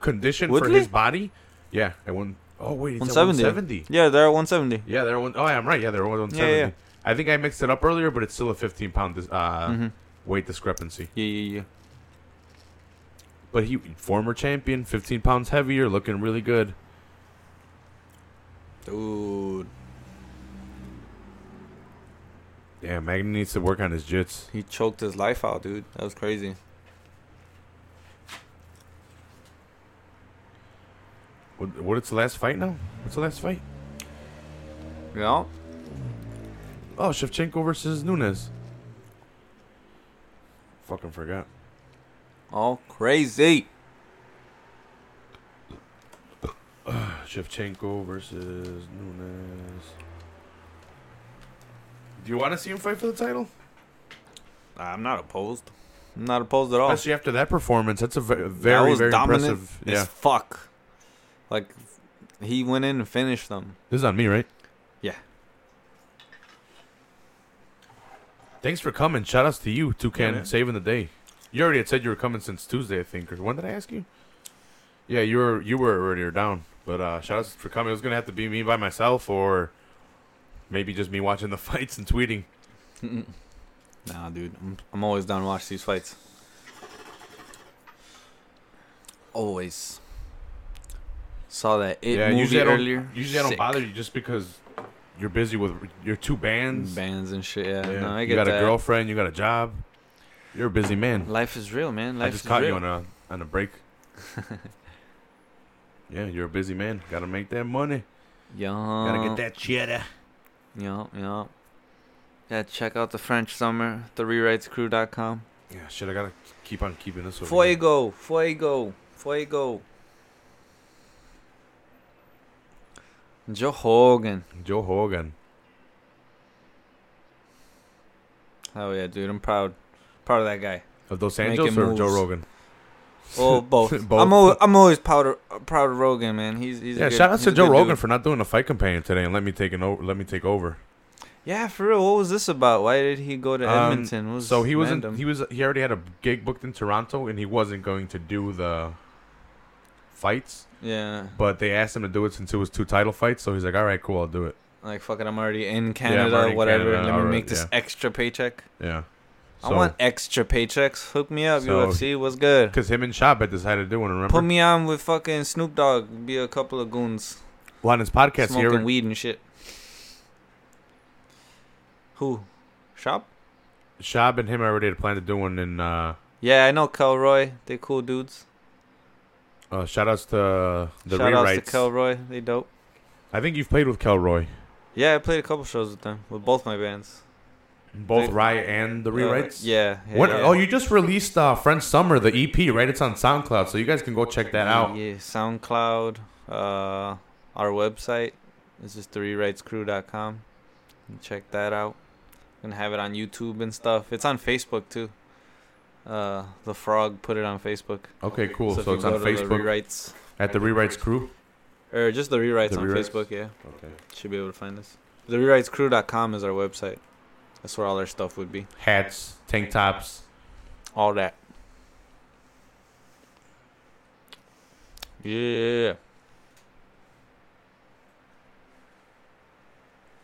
condition 0.01 0.49
for 0.49 0.53
Woodley? 0.53 0.79
his 0.79 0.87
body. 0.87 1.31
Yeah, 1.71 1.93
at 2.05 2.13
one 2.15 2.35
oh 2.59 2.73
wait, 2.73 2.95
it's 2.97 3.01
170. 3.15 3.43
at 3.43 3.55
170. 3.55 3.93
Yeah, 3.93 4.09
they're 4.09 4.25
at 4.25 4.33
170. 4.33 4.83
Yeah, 4.91 5.03
they're 5.05 5.19
one. 5.19 5.33
Oh, 5.35 5.45
yeah, 5.47 5.57
I'm 5.57 5.67
right. 5.67 5.79
Yeah, 5.81 5.91
they're 5.91 6.03
170. 6.07 6.37
Yeah, 6.51 6.65
yeah. 6.65 6.71
I 7.05 7.13
think 7.15 7.29
I 7.29 7.37
mixed 7.37 7.61
it 7.63 7.69
up 7.69 7.83
earlier, 7.85 8.11
but 8.11 8.23
it's 8.23 8.33
still 8.33 8.49
a 8.49 8.55
15 8.55 8.91
pound 8.91 9.15
dis- 9.15 9.29
uh, 9.31 9.69
Mhm. 9.69 9.91
weight 10.25 10.45
discrepancy. 10.45 11.07
Yeah, 11.15 11.23
yeah, 11.25 11.55
yeah. 11.57 11.61
But 13.51 13.65
he 13.65 13.77
former 13.95 14.33
champion, 14.33 14.83
15 14.83 15.21
pounds 15.21 15.49
heavier, 15.49 15.87
looking 15.87 16.19
really 16.19 16.41
good. 16.41 16.73
Dude, 18.87 19.67
Yeah, 22.81 23.01
Magny 23.01 23.29
needs 23.29 23.51
to 23.53 23.59
work 23.59 23.81
on 23.81 23.91
his 23.91 24.05
jits. 24.05 24.49
he 24.51 24.63
choked 24.63 25.01
his 25.01 25.17
life 25.17 25.43
out, 25.43 25.63
dude. 25.63 25.83
That 25.95 26.03
was 26.05 26.13
crazy. 26.13 26.55
What, 31.57 31.81
what's 31.81 32.09
the 32.09 32.15
last 32.15 32.37
fight 32.37 32.57
now? 32.57 32.77
What's 33.03 33.15
the 33.15 33.21
last 33.21 33.41
fight? 33.41 33.59
Yeah. 35.15 35.43
Oh, 36.97 37.09
Shevchenko 37.09 37.65
versus 37.65 38.03
Nunes. 38.05 38.49
Fucking 40.85 41.11
forgot. 41.11 41.45
All 42.53 42.79
crazy. 42.87 43.67
Shevchenko 47.25 48.05
versus 48.05 48.87
Nunes. 48.97 49.83
Do 52.23 52.31
you 52.31 52.37
want 52.37 52.53
to 52.53 52.57
see 52.57 52.69
him 52.69 52.77
fight 52.77 52.97
for 52.97 53.07
the 53.07 53.13
title? 53.13 53.47
I'm 54.77 55.03
not 55.03 55.19
opposed. 55.19 55.69
I'm 56.15 56.25
not 56.25 56.41
opposed 56.41 56.73
at 56.73 56.79
all. 56.79 56.89
Especially 56.91 57.13
after 57.13 57.31
that 57.33 57.49
performance, 57.49 57.99
that's 57.99 58.15
a 58.15 58.21
very, 58.21 58.49
very 58.49 59.11
dominant 59.11 59.43
impressive. 59.45 59.79
as 59.85 59.93
Yeah, 59.93 60.03
fuck. 60.05 60.69
Like, 61.49 61.69
he 62.41 62.63
went 62.63 62.85
in 62.85 62.97
and 62.97 63.07
finished 63.07 63.49
them. 63.49 63.75
this 63.89 63.99
is 63.99 64.03
on 64.03 64.15
me, 64.15 64.27
right? 64.27 64.45
Yeah. 65.01 65.15
Thanks 68.61 68.79
for 68.79 68.91
coming. 68.91 69.23
Shout 69.23 69.45
outs 69.45 69.57
to 69.59 69.71
you, 69.71 69.93
Toucan, 69.93 70.35
man. 70.35 70.45
saving 70.45 70.73
the 70.73 70.79
day. 70.79 71.09
You 71.51 71.63
already 71.63 71.79
had 71.79 71.87
said 71.87 72.03
you 72.03 72.09
were 72.09 72.15
coming 72.15 72.41
since 72.41 72.65
Tuesday, 72.65 72.99
I 72.99 73.03
think. 73.03 73.31
Or 73.31 73.41
when 73.41 73.55
did 73.55 73.65
I 73.65 73.69
ask 73.69 73.91
you? 73.91 74.05
Yeah, 75.07 75.21
you 75.21 75.37
were 75.37 75.61
you 75.61 75.77
were 75.77 75.99
already 76.01 76.29
down. 76.31 76.63
But 76.87 77.01
uh, 77.01 77.19
shout 77.21 77.39
outs 77.39 77.53
for 77.53 77.67
coming. 77.67 77.89
It 77.89 77.91
was 77.91 78.01
gonna 78.01 78.15
have 78.15 78.25
to 78.27 78.31
be 78.31 78.47
me 78.47 78.63
by 78.63 78.77
myself, 78.77 79.29
or 79.29 79.69
maybe 80.69 80.93
just 80.93 81.11
me 81.11 81.19
watching 81.19 81.49
the 81.49 81.57
fights 81.69 81.97
and 81.97 82.07
tweeting. 82.07 82.45
nah, 83.03 84.29
dude. 84.29 84.55
I'm, 84.61 84.77
I'm 84.93 85.03
always 85.03 85.25
down 85.25 85.41
to 85.41 85.47
watch 85.47 85.67
these 85.67 85.83
fights. 85.83 86.15
Always. 89.33 89.99
Saw 91.49 91.77
that 91.77 91.99
It 92.01 92.17
yeah, 92.17 92.29
movie 92.29 92.39
usually 92.39 92.61
I 92.61 92.63
don't, 92.63 92.73
earlier. 92.75 93.09
Usually 93.13 93.39
I 93.39 93.43
don't 93.43 93.57
bother 93.57 93.79
you 93.81 93.91
just 93.91 94.13
because 94.13 94.57
you're 95.19 95.29
busy 95.29 95.57
with 95.57 95.73
your 96.05 96.15
two 96.15 96.37
bands. 96.37 96.95
Bands 96.95 97.31
and 97.33 97.43
shit. 97.43 97.65
Yeah, 97.65 97.89
Yeah. 97.89 97.99
no, 97.99 98.07
I 98.11 98.21
you 98.21 98.33
got 98.35 98.45
that. 98.45 98.57
a 98.57 98.65
girlfriend. 98.65 99.09
You 99.09 99.15
got 99.15 99.27
a 99.27 99.31
job. 99.31 99.73
You're 100.55 100.67
a 100.67 100.71
busy 100.71 100.95
man. 100.95 101.27
Life 101.29 101.55
is 101.57 101.71
real, 101.73 101.91
man. 101.91 102.15
I 102.15 102.25
Life 102.25 102.33
just 102.33 102.45
is 102.45 102.49
caught 102.49 102.61
real. 102.61 102.69
you 102.71 102.75
on 102.77 102.83
a 102.83 103.03
on 103.29 103.41
a 103.41 103.45
break. 103.45 103.71
yeah, 106.09 106.25
you're 106.25 106.45
a 106.45 106.49
busy 106.49 106.73
man. 106.73 107.01
Got 107.09 107.19
to 107.19 107.27
make 107.27 107.49
that 107.49 107.65
money. 107.65 108.03
Yeah. 108.55 108.69
Gotta 108.69 109.27
get 109.27 109.37
that 109.37 109.55
cheddar. 109.55 110.03
Yeah, 110.75 111.07
yeah. 111.15 111.45
Yeah, 112.49 112.63
check 112.63 112.95
out 112.95 113.11
the 113.11 113.17
French 113.17 113.53
Summer, 113.53 114.05
the 114.15 114.23
rewritescrew.com. 114.23 115.41
Yeah, 115.73 115.87
shit. 115.89 116.07
I 116.07 116.13
gotta 116.13 116.31
keep 116.63 116.81
on 116.81 116.95
keeping 116.95 117.25
this. 117.25 117.41
Over 117.41 117.45
here. 117.45 117.49
Fuego, 117.49 118.11
fuego, 118.11 118.93
fuego. 119.15 119.81
Joe 123.51 123.71
Hogan. 123.71 124.45
Joe 124.63 124.81
Hogan. 124.81 125.33
Oh 128.75 128.91
yeah, 128.91 129.07
dude, 129.07 129.29
I'm 129.29 129.39
proud. 129.39 129.73
Proud 130.23 130.39
of 130.39 130.45
that 130.45 130.61
guy. 130.61 130.83
Of 131.09 131.19
Dos 131.19 131.37
Making 131.39 131.67
Anjos 131.67 131.93
or 131.93 131.97
Joe. 131.97 132.13
Rogan? 132.13 132.45
Oh, 133.37 133.61
both. 133.75 133.91
Both. 134.07 134.21
I'm 134.21 134.31
always, 134.33 134.57
I'm 134.61 134.75
always 134.75 134.99
proud 134.99 135.27
of 135.27 135.65
proud 135.65 135.89
of 135.91 135.97
Rogan, 135.99 136.35
man. 136.35 136.57
He's 136.57 136.79
he's 136.81 136.97
a 136.97 136.99
Yeah, 137.01 137.09
good- 137.09 137.17
shout 137.17 137.31
out 137.31 137.39
to 137.39 137.51
Joe 137.51 137.69
Rogan 137.69 137.89
dude. 137.89 137.99
for 137.99 138.07
not 138.07 138.23
doing 138.23 138.39
a 138.39 138.45
fight 138.45 138.65
companion 138.67 139.03
today 139.03 139.23
and 139.23 139.33
let 139.33 139.43
me 139.43 139.51
take 139.51 139.73
an 139.73 139.83
over. 139.83 140.03
Let 140.03 140.17
me 140.17 140.23
take 140.25 140.45
over. 140.45 140.77
Yeah, 141.45 141.67
for 141.69 141.87
real. 141.87 142.03
What 142.03 142.17
was 142.17 142.29
this 142.29 142.47
about? 142.49 142.83
Why 142.83 143.01
did 143.01 143.19
he 143.19 143.37
go 143.37 143.55
to 143.55 143.69
Um, 143.69 143.91
Edmonton? 143.93 144.33
Was 144.33 144.47
So 144.47 144.63
he 144.63 144.75
wasn't. 144.75 145.15
He 145.17 145.23
was. 145.25 145.43
He 145.49 145.63
already 145.63 145.81
had 145.81 145.91
a 145.93 145.99
gig 146.21 146.43
booked 146.43 146.63
in 146.63 146.73
Toronto, 146.73 147.27
and 147.27 147.39
he 147.39 147.45
wasn't 147.45 147.83
going 147.83 148.07
to 148.07 148.19
do 148.19 148.51
the 148.51 148.91
fights. 150.13 150.67
yeah, 150.81 151.27
But 151.37 151.59
they 151.59 151.71
asked 151.71 151.95
him 151.95 152.01
to 152.03 152.07
do 152.09 152.25
it 152.25 152.33
since 152.33 152.53
it 152.53 152.57
was 152.57 152.69
two 152.69 152.85
title 152.85 153.13
fights. 153.13 153.43
So 153.43 153.53
he's 153.53 153.63
like, 153.63 153.75
"All 153.75 153.85
right, 153.85 154.01
cool, 154.01 154.19
I'll 154.21 154.27
do 154.27 154.45
it." 154.45 154.55
like 154.83 155.01
fuck 155.01 155.19
it. 155.19 155.27
I'm 155.27 155.37
already 155.37 155.67
in 155.67 155.93
Canada, 155.93 156.33
already 156.35 156.51
in 156.51 156.57
whatever. 156.57 156.83
Canada, 156.83 156.97
Let 157.03 157.05
me 157.07 157.11
alright, 157.17 157.31
make 157.31 157.47
this 157.47 157.61
yeah. 157.63 157.77
extra 157.77 158.09
paycheck. 158.11 158.63
Yeah. 158.81 159.03
I 159.63 159.69
want 159.73 159.95
extra 159.99 160.45
paychecks. 160.45 161.11
Hook 161.11 161.29
me 161.31 161.45
up, 161.47 161.63
So- 161.63 161.87
UFC. 161.87 162.15
What's 162.17 162.35
good? 162.35 162.69
because 162.69 162.89
him 162.91 163.03
and 163.03 163.11
Schaub 163.13 163.39
had 163.41 163.49
decided 163.51 163.83
to 163.85 163.89
do 163.89 163.99
it. 164.03 164.07
Remember? 164.07 164.29
Put 164.29 164.43
me 164.43 164.59
on 164.59 164.85
with 164.85 165.01
fucking 165.01 165.43
Snoop 165.45 165.75
Dogg. 165.75 166.25
Be 166.25 166.37
a 166.37 166.47
couple 166.47 166.79
of 166.79 166.91
goons 166.91 167.37
well, 167.81 167.93
on 167.93 167.99
his 167.99 168.09
podcast, 168.09 168.49
smoking 168.49 168.83
weed 168.83 169.03
and 169.03 169.17
shit. 169.17 169.39
Who? 172.15 172.41
Shop? 172.95 173.25
Schaub 174.01 174.37
and 174.37 174.47
him 174.49 174.61
already 174.61 174.87
had 174.87 174.97
planned 174.97 175.17
to 175.17 175.21
do 175.21 175.37
one. 175.37 175.59
In 175.59 175.79
uh, 175.79 176.15
Yeah, 176.41 176.65
I 176.65 176.71
know 176.71 176.87
Kelroy. 176.87 177.53
They 177.65 177.77
cool 177.77 178.01
dudes. 178.01 178.45
uh, 179.71 179.85
shout 179.85 180.07
outs 180.07 180.25
to 180.25 180.89
the 181.05 181.17
Shout 181.17 181.33
outs 181.33 181.51
to 181.51 181.61
rewrites. 181.61 181.65
Kelroy. 181.71 182.29
They 182.29 182.39
dope. 182.41 182.67
I 183.33 183.41
think 183.41 183.57
you've 183.57 183.69
played 183.69 183.87
with 183.87 183.99
Kelroy, 183.99 184.47
Yeah, 184.95 185.15
I 185.15 185.17
played 185.17 185.39
a 185.39 185.43
couple 185.43 185.65
shows 185.65 185.89
with 185.89 186.01
them 186.01 186.21
with 186.29 186.45
both 186.45 186.65
my 186.65 186.77
bands. 186.77 187.21
Both 187.93 188.29
Riot 188.31 188.67
and 188.69 189.03
the 189.03 189.09
Uh, 189.11 189.15
rewrites. 189.15 189.59
yeah. 189.63 189.99
yeah, 190.09 190.17
When, 190.17 190.29
yeah. 190.29 190.41
Oh, 190.41 190.51
you 190.53 190.67
just 190.67 190.91
released 190.91 191.37
uh, 191.37 191.55
French 191.55 191.83
Summer, 191.83 192.19
the 192.19 192.29
EP, 192.35 192.73
right? 192.73 192.87
It's 192.89 193.01
on 193.01 193.13
SoundCloud, 193.15 193.69
so 193.69 193.77
you 193.77 193.85
guys 193.85 194.01
can 194.01 194.13
go 194.13 194.25
check 194.25 194.51
that 194.51 194.67
out. 194.67 194.95
Yeah, 194.95 195.13
SoundCloud. 195.15 196.17
Uh, 196.49 197.15
our 197.55 197.69
website 197.71 198.33
is 198.83 198.93
just 198.95 199.11
the 199.13 199.19
rewritescrew.com. 199.19 200.41
Check 201.21 201.49
that 201.51 201.73
out. 201.73 201.95
Gonna 202.61 202.75
have 202.75 202.93
it 202.93 202.99
on 202.99 203.13
YouTube 203.13 203.61
and 203.61 203.73
stuff. 203.73 204.11
It's 204.11 204.25
on 204.25 204.37
Facebook 204.37 204.83
too. 204.89 205.09
Uh, 206.05 206.43
the 206.65 206.73
Frog 206.73 207.21
put 207.21 207.35
it 207.37 207.43
on 207.43 207.59
Facebook. 207.59 207.99
Okay, 208.23 208.47
cool. 208.47 208.73
So, 208.75 208.81
if 208.81 208.87
you 208.87 208.93
it's 208.93 209.03
on 209.03 209.11
go 209.13 209.17
to 209.19 209.23
the 209.23 209.29
Facebook 209.31 209.61
Rewrites 209.61 210.13
at 210.39 210.53
the 210.53 210.59
Rewrites 210.59 210.97
Crew. 210.97 211.29
or 211.93 212.11
just 212.11 212.29
the 212.29 212.37
rewrites 212.37 212.69
The 212.71 212.79
on 212.79 212.87
Rewrites? 212.87 213.09
Facebook. 213.11 213.29
Yeah, 213.31 213.47
Okay. 213.67 213.93
should 214.15 214.31
be 214.31 214.37
able 214.37 214.47
to 214.47 214.53
find 214.53 214.77
us. 214.79 214.97
The 215.27 215.37
rewritescrew.com 215.37 216.33
is 216.35 216.43
our 216.43 216.51
website. 216.51 216.97
That's 217.61 217.77
where 217.77 217.87
all 217.87 217.97
their 217.97 218.05
stuff 218.05 218.37
would 218.37 218.51
be. 218.51 218.67
Hats, 218.79 219.35
tank 219.47 219.71
tops. 219.71 220.21
All 220.95 221.13
that. 221.15 221.33
Yeah. 225.23 225.93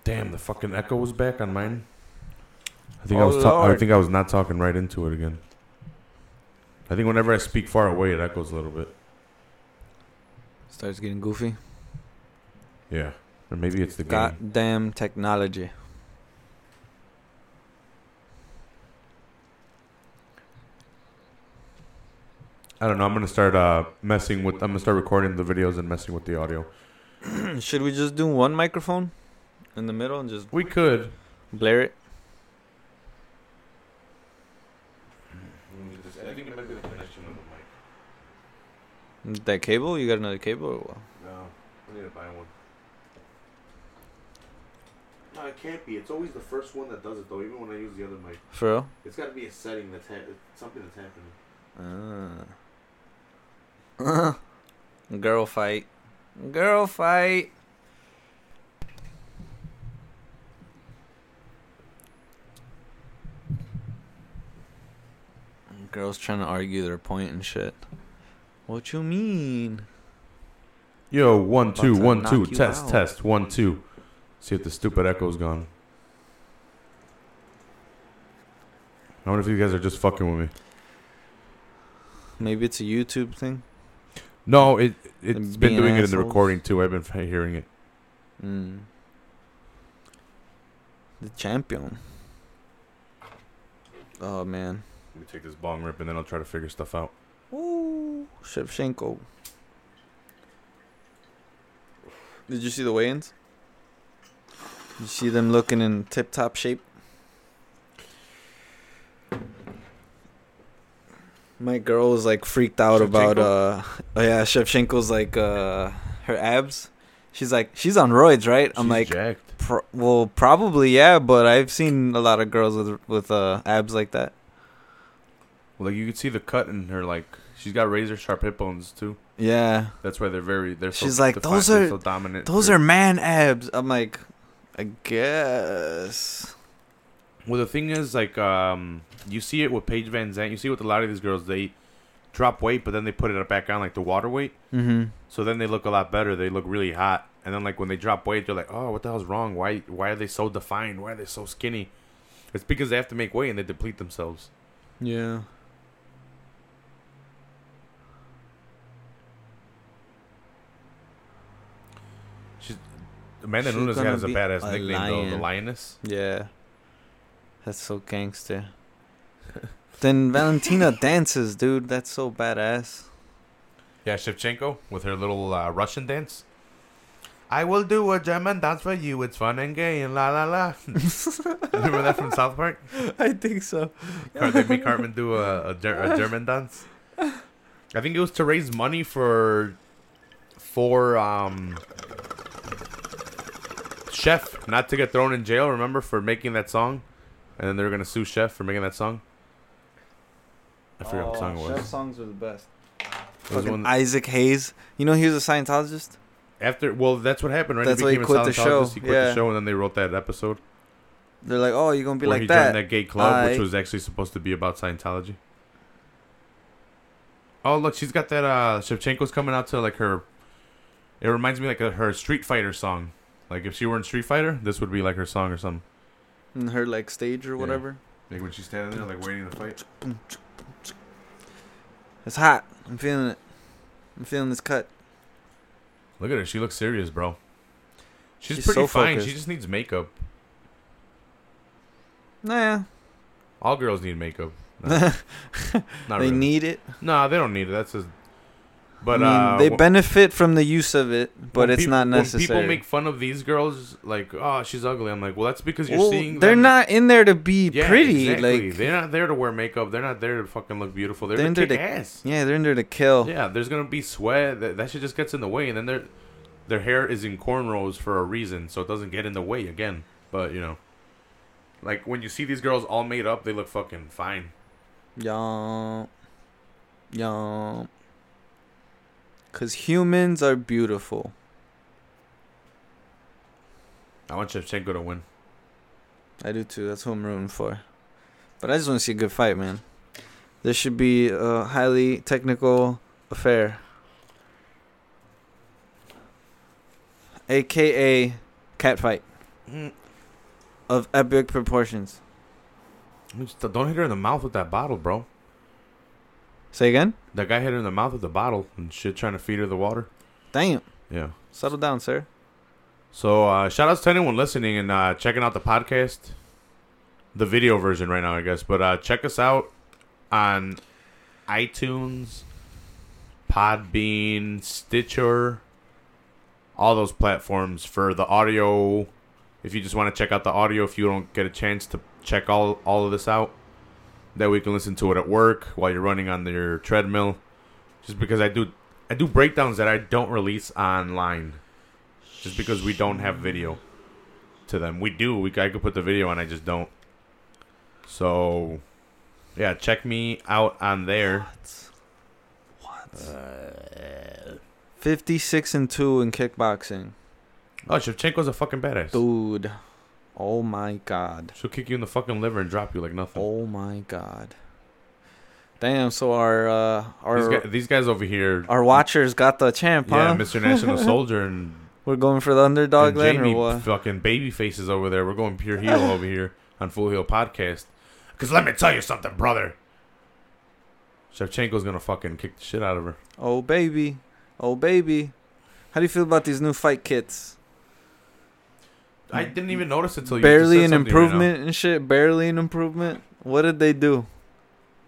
Damn, 0.03 0.31
the 0.31 0.37
fucking 0.37 0.75
echo 0.75 0.95
was 0.95 1.13
back 1.13 1.39
on 1.41 1.53
mine. 1.53 1.85
I 3.03 3.07
think 3.07 3.19
I 3.19 3.23
Oh, 3.23 3.27
was. 3.27 3.43
Ta- 3.43 3.63
I 3.63 3.75
think 3.75 3.91
I 3.91 3.97
was 3.97 4.09
not 4.09 4.29
talking 4.29 4.59
right 4.59 4.75
into 4.75 5.05
it 5.07 5.13
again. 5.13 5.39
I 6.89 6.95
think 6.95 7.07
whenever 7.07 7.33
I 7.33 7.37
speak 7.37 7.67
far 7.67 7.87
away, 7.87 8.13
it 8.13 8.19
echoes 8.19 8.51
a 8.51 8.55
little 8.55 8.71
bit. 8.71 8.93
Starts 10.69 10.99
getting 10.99 11.19
goofy. 11.21 11.55
Yeah, 12.91 13.11
or 13.49 13.57
maybe 13.57 13.81
it's 13.81 13.95
the. 13.95 14.03
Goddamn 14.03 14.93
technology. 14.93 15.71
I 22.83 22.87
don't 22.87 22.97
know. 22.97 23.05
I'm 23.05 23.13
gonna 23.13 23.27
start 23.29 23.55
uh 23.55 23.85
messing 24.01 24.43
with. 24.43 24.55
I'm 24.55 24.71
gonna 24.71 24.79
start 24.79 24.95
recording 24.97 25.37
the 25.37 25.43
videos 25.45 25.77
and 25.79 25.87
messing 25.87 26.13
with 26.13 26.25
the 26.25 26.35
audio. 26.37 26.65
Should 27.61 27.81
we 27.81 27.93
just 27.93 28.15
do 28.15 28.27
one 28.27 28.53
microphone 28.53 29.11
in 29.77 29.85
the 29.85 29.93
middle 29.93 30.19
and 30.19 30.29
just 30.29 30.51
We 30.51 30.65
could. 30.65 31.09
blare 31.53 31.81
it? 31.81 31.93
I 36.29 36.33
think 36.35 36.47
it 36.49 36.55
might 36.57 36.67
be 36.67 36.73
the 36.73 36.81
connection 36.81 37.23
of 37.29 37.35
the 37.37 37.41
mic. 39.33 39.45
That 39.45 39.61
cable? 39.61 39.97
You 39.97 40.07
got 40.07 40.17
another 40.17 40.37
cable 40.37 40.67
or 40.67 40.77
what? 40.79 40.97
No, 41.23 41.47
I 41.89 41.95
need 41.95 42.03
to 42.03 42.09
buy 42.09 42.25
one. 42.27 42.45
No, 45.35 45.45
it 45.47 45.55
can't 45.61 45.85
be. 45.85 45.95
It's 45.95 46.11
always 46.11 46.31
the 46.31 46.39
first 46.41 46.75
one 46.75 46.89
that 46.89 47.01
does 47.01 47.17
it 47.17 47.29
though. 47.29 47.41
Even 47.41 47.61
when 47.61 47.71
I 47.71 47.79
use 47.79 47.95
the 47.95 48.03
other 48.05 48.17
mic, 48.27 48.39
For 48.51 48.69
real? 48.71 48.87
it's 49.05 49.15
got 49.15 49.27
to 49.27 49.31
be 49.31 49.45
a 49.45 49.51
setting 49.51 49.89
that's 49.91 50.07
ha- 50.07 50.15
something 50.55 50.81
that's 50.83 50.95
happening. 50.97 51.31
Ah. 51.79 52.43
Girl 55.19 55.45
fight. 55.45 55.85
Girl 56.51 56.87
fight. 56.87 57.51
Girls 65.91 66.17
trying 66.17 66.39
to 66.39 66.45
argue 66.45 66.81
their 66.83 66.97
point 66.97 67.31
and 67.31 67.45
shit. 67.45 67.75
What 68.65 68.91
you 68.93 69.03
mean? 69.03 69.83
Yo, 71.11 71.37
one 71.37 71.71
two 71.73 71.95
one 71.95 72.25
two 72.25 72.47
test 72.47 72.85
out. 72.85 72.89
test 72.89 73.23
one 73.23 73.47
two. 73.47 73.83
See 74.39 74.55
if 74.55 74.63
the 74.63 74.71
stupid 74.71 75.05
echo's 75.05 75.37
gone. 75.37 75.67
I 79.23 79.29
wonder 79.29 79.41
if 79.41 79.47
you 79.47 79.59
guys 79.63 79.73
are 79.73 79.79
just 79.79 79.99
fucking 79.99 80.29
with 80.29 80.49
me. 80.49 80.55
Maybe 82.39 82.65
it's 82.65 82.79
a 82.79 82.83
YouTube 82.83 83.35
thing. 83.35 83.61
No, 84.45 84.77
it 84.77 84.93
it's 85.21 85.57
been 85.57 85.75
doing 85.75 85.95
it 85.95 86.03
in 86.03 86.09
the 86.11 86.17
recording 86.17 86.59
too. 86.59 86.81
I've 86.83 86.91
been 86.91 87.27
hearing 87.27 87.55
it. 87.55 87.65
Mm. 88.43 88.79
The 91.21 91.29
champion. 91.29 91.97
Oh 94.19 94.43
man. 94.43 94.83
Let 95.15 95.21
me 95.21 95.27
take 95.31 95.43
this 95.43 95.55
bong 95.55 95.83
rip 95.83 95.99
and 95.99 96.09
then 96.09 96.17
I'll 96.17 96.23
try 96.23 96.39
to 96.39 96.45
figure 96.45 96.69
stuff 96.69 96.93
out. 96.93 97.11
Ooh, 97.53 98.27
Shevchenko. 98.43 99.19
Did 102.49 102.61
you 102.61 102.69
see 102.69 102.83
the 102.83 102.91
weigh-ins? 102.91 103.33
You 104.99 105.05
see 105.05 105.29
them 105.29 105.51
looking 105.51 105.81
in 105.81 106.03
tip-top 106.05 106.55
shape. 106.55 106.81
My 111.63 111.77
girl 111.77 112.11
was 112.11 112.25
like 112.25 112.43
freaked 112.45 112.81
out 112.81 113.01
about 113.01 113.39
uh 113.39 113.81
oh 114.17 114.21
yeah 114.21 114.41
Shevchenko's 114.43 115.09
like 115.09 115.37
uh 115.37 115.91
her 116.25 116.35
abs. 116.37 116.89
She's 117.31 117.51
like 117.51 117.71
she's 117.73 117.95
on 117.97 118.11
roids, 118.11 118.45
right? 118.47 118.71
I'm 118.75 118.85
She's 118.85 118.89
like 118.91 119.07
jacked. 119.09 119.57
pro- 119.59 119.85
well 119.93 120.27
probably 120.35 120.89
yeah, 120.91 121.19
but 121.19 121.45
I've 121.45 121.71
seen 121.71 122.15
a 122.15 122.19
lot 122.19 122.39
of 122.41 122.51
girls 122.51 122.75
with 122.75 122.99
with 123.07 123.31
uh 123.31 123.61
abs 123.65 123.93
like 123.93 124.11
that. 124.11 124.33
Well, 125.77 125.89
Like 125.89 125.95
you 125.97 126.05
can 126.05 126.15
see 126.15 126.29
the 126.29 126.39
cut 126.41 126.67
in 126.67 126.89
her. 126.89 127.05
Like 127.05 127.25
she's 127.57 127.71
got 127.73 127.89
razor 127.89 128.17
sharp 128.17 128.41
hip 128.41 128.57
bones 128.57 128.91
too. 128.91 129.15
Yeah. 129.37 129.87
That's 130.03 130.19
why 130.19 130.29
they're 130.29 130.41
very. 130.41 130.73
They're. 130.75 130.91
So 130.91 131.05
She's 131.07 131.19
like, 131.19 131.35
defi- 131.35 131.49
"Those 131.49 131.69
are- 131.71 131.89
so 131.89 131.97
dominant. 131.97 132.45
Those 132.45 132.69
are 132.69 132.77
man 132.77 133.17
abs. 133.19 133.69
I'm 133.73 133.87
like, 133.87 134.19
I 134.77 134.89
guess. 135.03 136.53
Well, 137.45 137.59
the 137.59 137.65
thing 137.65 137.89
is, 137.89 138.15
like, 138.15 138.37
um, 138.37 139.01
you 139.27 139.41
see 139.41 139.63
it 139.63 139.71
with 139.71 139.85
Paige 139.85 140.09
VanZant. 140.09 140.51
You 140.51 140.57
see 140.57 140.69
with 140.69 140.81
a 140.81 140.87
lot 140.87 141.03
of 141.03 141.09
these 141.09 141.19
girls, 141.19 141.45
they 141.45 141.73
drop 142.31 142.61
weight, 142.61 142.85
but 142.85 142.91
then 142.91 143.03
they 143.03 143.11
put 143.11 143.31
it 143.31 143.49
back 143.49 143.69
on, 143.69 143.81
like 143.81 143.93
the 143.93 144.01
water 144.01 144.29
weight. 144.29 144.53
Mm-hmm. 144.73 145.09
So 145.29 145.43
then 145.43 145.57
they 145.57 145.67
look 145.67 145.85
a 145.85 145.89
lot 145.89 146.11
better. 146.11 146.35
They 146.35 146.49
look 146.49 146.63
really 146.65 146.93
hot. 146.93 147.27
And 147.45 147.53
then, 147.53 147.63
like, 147.63 147.79
when 147.79 147.89
they 147.89 147.97
drop 147.97 148.25
weight, 148.25 148.45
they're 148.45 148.55
like, 148.55 148.73
oh, 148.73 148.91
what 148.91 149.03
the 149.03 149.09
hell's 149.09 149.25
wrong? 149.25 149.55
Why, 149.55 149.79
why 149.79 150.11
are 150.11 150.15
they 150.15 150.27
so 150.27 150.47
defined? 150.47 151.01
Why 151.01 151.11
are 151.11 151.15
they 151.15 151.25
so 151.25 151.45
skinny? 151.45 151.89
It's 152.53 152.63
because 152.63 152.89
they 152.89 152.95
have 152.95 153.07
to 153.09 153.15
make 153.15 153.33
weight 153.33 153.49
and 153.49 153.59
they 153.59 153.63
deplete 153.63 153.97
themselves. 153.97 154.49
Yeah. 155.01 155.41
She's 162.59 162.77
Amanda 163.43 163.71
She's 163.71 163.79
Nunes 163.79 163.97
has 163.97 164.23
a 164.23 164.27
badass 164.27 164.71
nickname 164.71 165.09
though, 165.09 165.29
the 165.31 165.37
lioness. 165.37 165.97
Yeah. 166.03 166.45
That's 167.65 167.79
so 167.81 167.99
gangster. 167.99 168.65
then 170.01 170.31
Valentina 170.31 170.91
dances, 171.01 171.55
dude. 171.55 171.87
That's 171.87 172.09
so 172.09 172.29
badass. 172.31 173.03
Yeah, 174.05 174.15
Shevchenko 174.15 174.77
with 174.89 175.03
her 175.03 175.15
little 175.15 175.53
uh, 175.53 175.69
Russian 175.69 176.05
dance. 176.05 176.43
I 177.49 177.63
will 177.63 177.83
do 177.83 178.11
a 178.11 178.19
German 178.19 178.59
dance 178.59 178.81
for 178.81 178.93
you. 178.93 179.21
It's 179.21 179.37
fun 179.37 179.59
and 179.59 179.75
gay 179.75 180.01
and 180.01 180.15
la 180.15 180.29
la 180.31 180.43
la. 180.45 180.73
Remember 180.87 182.01
that 182.01 182.17
from 182.17 182.31
South 182.31 182.55
Park? 182.55 182.81
I 183.19 183.33
think 183.33 183.61
so. 183.63 183.91
Car- 184.33 184.51
they 184.51 184.63
make 184.63 184.83
Cartman 184.83 185.13
do 185.13 185.35
a, 185.35 185.69
a, 185.69 185.73
Ger- 185.75 186.01
a 186.01 186.17
German 186.17 186.45
dance. 186.45 186.85
I 187.17 188.01
think 188.01 188.15
it 188.15 188.19
was 188.19 188.31
to 188.31 188.43
raise 188.43 188.73
money 188.73 189.03
for 189.03 189.75
for 190.57 191.15
um 191.15 191.77
Chef 194.11 194.67
not 194.67 194.89
to 194.89 194.97
get 194.97 195.11
thrown 195.11 195.31
in 195.31 195.43
jail. 195.45 195.69
Remember 195.69 196.01
for 196.01 196.21
making 196.21 196.53
that 196.53 196.69
song, 196.71 197.03
and 197.59 197.67
then 197.67 197.75
they 197.77 197.83
were 197.83 197.89
gonna 197.89 198.05
sue 198.05 198.23
Chef 198.25 198.51
for 198.51 198.63
making 198.63 198.81
that 198.81 198.95
song. 198.95 199.21
I 200.99 201.03
forgot 201.05 201.29
what 201.29 201.39
song 201.39 201.57
it 201.57 201.61
was. 201.61 201.77
Chef's 201.77 201.89
songs 201.89 202.19
are 202.19 202.25
the 202.25 202.31
best. 202.31 202.65
It 202.99 203.05
was 203.49 203.49
Fucking 203.65 203.71
when- 203.71 203.85
Isaac 203.85 204.25
Hayes. 204.27 204.73
You 204.97 205.05
know 205.05 205.13
he 205.13 205.25
was 205.25 205.35
a 205.35 205.51
Scientologist. 205.51 206.17
after 206.61 206.93
well, 206.93 207.17
that's 207.17 207.43
what 207.43 207.51
happened, 207.51 207.79
right? 207.79 207.85
That's 207.85 207.99
he 207.99 208.05
why 208.05 208.11
he 208.11 208.17
became 208.17 208.35
a 208.37 208.43
quit 208.43 208.45
the 208.45 208.53
show, 208.53 208.83
Scientologist, 208.83 208.93
He 208.93 208.99
quit 209.01 209.11
yeah. 209.13 209.25
the 209.25 209.35
show, 209.35 209.47
and 209.47 209.55
then 209.55 209.65
they 209.65 209.73
wrote 209.73 209.95
that 209.95 210.13
episode 210.13 210.59
They're 211.41 211.59
like, 211.59 211.73
oh, 211.73 211.91
you're 211.91 212.05
gonna 212.05 212.19
be 212.19 212.27
where 212.27 212.35
like 212.35 212.41
he 212.41 212.47
that. 212.47 212.65
joined 212.73 212.75
that 212.77 212.89
gay 212.89 213.03
club, 213.03 213.49
which 213.49 213.57
Aight. 213.57 213.61
was 213.61 213.75
actually 213.75 213.99
supposed 213.99 214.31
to 214.33 214.39
be 214.39 214.51
about 214.53 214.77
Scientology. 214.77 215.35
Oh 217.65 217.77
look, 217.77 217.95
she's 217.95 218.11
got 218.11 218.29
that. 218.29 218.43
uh 218.43 218.79
Shevchenko's 218.81 219.31
coming 219.31 219.53
out 219.55 219.67
to 219.67 219.79
like 219.81 219.95
her. 219.97 220.23
It 221.21 221.27
reminds 221.29 221.59
me 221.61 221.67
like 221.67 221.79
of 221.81 221.93
her 221.95 222.11
Street 222.13 222.43
Fighter 222.45 222.73
song. 222.73 223.11
Like 223.49 223.65
if 223.65 223.75
she 223.75 223.85
were 223.85 223.97
in 223.97 224.03
Street 224.03 224.25
Fighter, 224.25 224.59
this 224.63 224.79
would 224.81 224.91
be 224.91 225.01
like 225.01 225.15
her 225.15 225.25
song 225.25 225.51
or 225.51 225.57
something. 225.57 225.81
In 226.55 226.67
her 226.69 226.85
like 226.85 227.09
stage 227.09 227.47
or 227.47 227.57
whatever. 227.57 227.97
Like 228.29 228.41
when 228.41 228.51
she's 228.51 228.65
standing 228.65 228.97
there, 228.97 229.07
like 229.07 229.25
waiting 229.25 229.49
to 229.49 229.55
fight. 229.55 229.83
It's 232.25 232.35
hot. 232.35 232.65
I'm 232.87 232.97
feeling 232.97 233.27
it. 233.29 233.37
I'm 234.17 234.25
feeling 234.25 234.49
this 234.49 234.61
cut. 234.61 234.87
Look 236.19 236.31
at 236.31 236.37
her, 236.37 236.45
she 236.45 236.59
looks 236.59 236.75
serious, 236.75 237.09
bro. 237.09 237.35
She's, 238.39 238.57
She's 238.57 238.65
pretty 238.65 238.81
so 238.81 238.87
fine. 238.87 239.15
focused. 239.15 239.27
She 239.27 239.33
just 239.33 239.47
needs 239.47 239.67
makeup. 239.67 240.09
Nah. 242.43 242.83
All 243.61 243.75
girls 243.77 244.01
need 244.01 244.17
makeup. 244.17 244.51
No, 244.85 245.11
not 246.09 246.19
they 246.19 246.25
really. 246.25 246.31
need 246.31 246.63
it. 246.65 246.79
No, 247.01 247.27
they 247.29 247.37
don't 247.37 247.53
need 247.53 247.69
it. 247.69 247.71
That's 247.71 247.93
just. 247.93 248.07
But 249.05 249.21
I 249.21 249.25
mean, 249.25 249.53
uh, 249.55 249.57
they 249.57 249.69
benefit 249.69 250.31
from 250.31 250.55
the 250.55 250.63
use 250.63 250.95
of 250.95 251.11
it, 251.11 251.31
but 251.51 251.69
it's 251.69 251.81
peop- 251.83 251.89
not 251.89 252.01
When 252.07 252.11
necessary. 252.11 252.47
people 252.47 252.63
make 252.63 252.83
fun 252.85 253.05
of 253.05 253.19
these 253.19 253.43
girls, 253.43 253.97
like, 254.03 254.33
oh, 254.33 254.63
she's 254.63 254.85
ugly. 254.85 255.11
I'm 255.11 255.19
like, 255.19 255.35
well, 255.35 255.47
that's 255.47 255.59
because 255.61 255.89
you're 255.89 255.99
Well, 255.99 256.09
seeing. 256.11 256.39
they're 256.39 256.51
them- 256.51 256.61
not 256.61 256.87
in 256.89 257.07
there 257.07 257.25
to 257.25 257.35
be 257.35 257.69
Yeah, 257.69 257.89
pretty. 257.89 258.29
exactly. 258.29 258.69
Like, 258.69 258.77
they're 258.77 258.91
not 259.01 259.11
there 259.11 259.27
to 259.27 259.33
wear 259.33 259.51
makeup. 259.51 259.91
They're 259.91 260.01
not 260.01 260.21
there 260.21 260.41
to 260.41 260.47
fucking 260.47 260.79
look 260.79 260.95
beautiful. 260.95 261.27
They're, 261.27 261.35
They're 261.37 261.47
in 261.47 261.53
there 261.53 261.67
to- 261.67 261.79
ass. 261.81 262.21
yeah, 262.23 262.45
they're 262.45 262.55
in 262.55 262.63
there 262.63 262.75
to 262.75 262.83
kill. 262.83 263.25
Yeah, 263.27 263.49
there's 263.49 263.67
gonna 263.67 263.83
be 263.83 264.01
sweat. 264.01 264.61
That, 264.61 264.77
that 264.77 264.89
shit 264.91 265.01
just 265.01 265.17
gets 265.17 265.33
in 265.33 265.41
the 265.41 265.49
way, 265.49 265.67
and 265.67 265.77
then 265.77 265.85
their 265.85 266.03
their 266.69 266.79
hair 266.79 267.05
is 267.05 267.25
in 267.25 267.37
cornrows 267.37 267.97
for 267.97 268.17
a 268.19 268.23
reason, 268.23 268.69
so 268.69 268.79
it 268.79 268.87
doesn't 268.87 269.09
get 269.11 269.25
in 269.25 269.33
the 269.33 269.41
way 269.41 269.67
again. 269.67 270.05
But 270.31 270.53
you 270.53 270.61
know, 270.61 270.77
like 271.81 272.07
when 272.07 272.21
you 272.21 272.29
see 272.29 272.45
these 272.45 272.61
girls 272.61 272.85
all 272.85 273.03
made 273.03 273.27
up, 273.27 273.43
they 273.43 273.51
look 273.51 273.67
fucking 273.67 274.05
fine. 274.11 274.51
Yum. 275.17 276.07
Yum. 277.11 277.89
Because 279.53 279.73
humans 279.87 280.41
are 280.41 280.55
beautiful. 280.57 281.31
I 284.29 284.35
want 284.35 284.49
Shevchenko 284.49 284.93
to 284.93 284.99
win. 284.99 285.21
I 286.43 286.51
do 286.51 286.63
too. 286.63 286.87
That's 286.87 287.03
who 287.03 287.11
I'm 287.11 287.23
rooting 287.23 287.47
for. 287.47 287.79
But 288.59 288.71
I 288.71 288.77
just 288.77 288.89
want 288.89 288.99
to 288.99 289.03
see 289.05 289.11
a 289.11 289.15
good 289.15 289.31
fight, 289.31 289.55
man. 289.57 289.81
This 290.63 290.75
should 290.75 290.97
be 290.97 291.29
a 291.29 291.65
highly 291.65 292.19
technical 292.21 292.99
affair. 293.29 293.77
AKA 297.47 298.33
cat 298.77 298.99
fight 298.99 299.21
Mm. 299.69 299.91
of 300.89 301.07
epic 301.13 301.47
proportions. 301.47 302.21
Don't 303.59 303.87
hit 303.87 303.97
her 303.97 304.03
in 304.03 304.09
the 304.09 304.15
mouth 304.15 304.43
with 304.43 304.53
that 304.53 304.71
bottle, 304.71 304.97
bro. 304.97 305.25
Say 306.71 306.89
again? 306.89 307.13
That 307.33 307.47
guy 307.47 307.59
hit 307.59 307.71
her 307.71 307.77
in 307.77 307.83
the 307.83 307.91
mouth 307.91 308.13
with 308.13 308.21
the 308.21 308.29
bottle 308.29 308.67
and 308.77 308.93
shit, 308.93 309.15
trying 309.15 309.33
to 309.33 309.39
feed 309.39 309.59
her 309.59 309.65
the 309.65 309.77
water. 309.77 310.07
Damn. 310.51 310.81
Yeah. 311.09 311.29
Settle 311.51 311.77
down, 311.77 311.99
sir. 311.99 312.25
So 313.11 313.47
uh, 313.47 313.69
shout 313.69 313.89
outs 313.89 314.01
to 314.01 314.09
anyone 314.09 314.35
listening 314.35 314.77
and 314.77 314.91
uh, 314.91 315.13
checking 315.13 315.43
out 315.43 315.53
the 315.53 315.59
podcast, 315.59 316.31
the 317.35 317.45
video 317.45 317.77
version 317.77 318.09
right 318.09 318.21
now, 318.21 318.35
I 318.35 318.41
guess. 318.41 318.63
But 318.63 318.81
uh, 318.81 318.97
check 318.97 319.23
us 319.23 319.37
out 319.37 319.71
on 320.31 320.77
iTunes, 321.47 322.41
Podbean, 323.51 324.63
Stitcher, 324.63 325.61
all 326.75 326.95
those 326.95 327.11
platforms 327.11 327.85
for 327.85 328.13
the 328.13 328.25
audio. 328.25 329.07
If 329.63 329.75
you 329.75 329.81
just 329.81 329.95
want 329.95 330.13
to 330.13 330.17
check 330.17 330.31
out 330.31 330.43
the 330.43 330.51
audio, 330.51 330.83
if 330.83 330.97
you 330.97 331.05
don't 331.05 331.31
get 331.33 331.45
a 331.45 331.49
chance 331.51 331.85
to 331.87 331.99
check 332.23 332.49
all 332.49 332.79
all 332.83 333.05
of 333.05 333.11
this 333.11 333.27
out, 333.27 333.51
that 334.35 334.49
we 334.49 334.59
can 334.59 334.73
listen 334.73 334.95
to 334.95 335.11
it 335.11 335.17
at 335.17 335.27
work 335.29 335.65
while 335.75 335.91
you're 335.91 336.01
running 336.01 336.27
on 336.29 336.45
your 336.45 336.79
treadmill. 336.79 337.37
Just 338.05 338.19
because 338.19 338.41
I 338.41 338.49
do 338.49 338.71
I 339.09 339.15
do 339.15 339.27
breakdowns 339.27 339.77
that 339.77 339.87
I 339.87 339.97
don't 339.97 340.29
release 340.29 340.71
online, 340.75 341.53
just 342.41 342.57
because 342.57 342.81
we 342.83 342.93
don't 342.93 343.19
have 343.19 343.37
video 343.37 343.77
to 344.67 344.79
them. 344.79 344.99
We 344.99 345.09
do. 345.09 345.37
We 345.37 345.49
I 345.51 345.69
could 345.69 345.81
put 345.81 345.93
the 345.93 346.01
video 346.01 346.29
on. 346.29 346.39
I 346.39 346.45
just 346.45 346.65
don't. 346.65 346.89
So, 348.07 348.79
yeah, 349.55 349.73
check 349.73 350.03
me 350.05 350.39
out 350.47 350.75
on 350.81 351.05
there. 351.05 351.47
What? 352.81 353.09
What? 353.13 353.27
Uh, 353.29 354.55
fifty-six 354.97 355.73
and 355.73 355.89
two 355.89 356.21
in 356.21 356.31
kickboxing, 356.31 357.11
Oh, 357.89 357.95
Shevchenko's 357.95 358.47
a 358.47 358.53
fucking 358.53 358.81
badass. 358.81 359.11
dude. 359.11 359.71
Oh 360.37 360.63
my 360.63 360.99
god. 361.05 361.51
She'll 361.55 361.69
kick 361.69 361.89
you 361.89 361.95
in 361.95 362.01
the 362.01 362.07
fucking 362.07 362.41
liver 362.41 362.59
and 362.59 362.69
drop 362.69 362.95
you 362.95 363.01
like 363.01 363.13
nothing. 363.13 363.41
Oh 363.41 363.65
my 363.65 364.03
god. 364.07 364.55
Damn. 365.79 366.11
So 366.11 366.33
our 366.33 366.67
uh, 366.67 367.05
our 367.21 367.39
these, 367.39 367.47
guys, 367.49 367.71
these 367.71 367.87
guys 367.87 368.07
over 368.07 368.25
here, 368.25 368.65
our 368.69 368.83
watchers 368.83 369.33
got 369.33 369.59
the 369.59 369.71
champ, 369.71 370.09
yeah, 370.09 370.29
huh? 370.29 370.35
Mr. 370.35 370.61
National 370.61 370.97
Soldier 371.11 371.45
and, 371.45 371.75
We're 372.05 372.15
going 372.15 372.39
for 372.39 372.53
the 372.53 372.61
underdog 372.61 373.09
and 373.09 373.17
then, 373.21 373.35
Jamie 373.35 373.53
or 373.53 373.73
what? 373.73 373.81
fucking 373.83 374.19
baby 374.19 374.49
faces 374.49 374.89
over 374.89 375.09
there. 375.09 375.25
We're 375.25 375.35
going 375.35 375.57
pure 375.57 375.77
heel 375.77 376.01
over 376.01 376.25
here 376.25 376.53
on 376.79 376.89
Full 376.89 377.09
Heel 377.09 377.23
Podcast. 377.23 377.85
Because 378.31 378.51
let 378.51 378.65
me 378.65 378.71
tell 378.73 378.93
you 378.93 379.01
something, 379.01 379.35
brother. 379.35 379.75
Shevchenko's 381.35 381.83
gonna 381.83 381.99
fucking 381.99 382.37
kick 382.37 382.57
the 382.57 382.63
shit 382.63 382.81
out 382.83 382.97
of 382.97 383.05
her. 383.05 383.15
Oh 383.37 383.61
baby, 383.61 384.17
oh 384.59 384.75
baby. 384.75 385.31
How 385.91 385.99
do 385.99 386.05
you 386.05 386.09
feel 386.09 386.23
about 386.23 386.45
these 386.45 386.59
new 386.61 386.73
fight 386.73 387.03
kits? 387.03 387.57
I 389.33 389.43
didn't 389.45 389.71
even 389.71 389.89
notice 389.89 390.17
it 390.17 390.25
till 390.27 390.37
you 390.37 390.43
Barely 390.43 390.77
just 390.77 390.85
an 390.85 390.89
something 390.91 391.13
right 391.13 391.23
improvement 391.23 391.63
and 391.63 391.75
shit. 391.75 392.07
Barely 392.07 392.49
an 392.49 392.57
improvement. 392.57 393.21
What 393.43 393.63
did 393.63 393.79
they 393.79 393.93
do? 393.93 394.25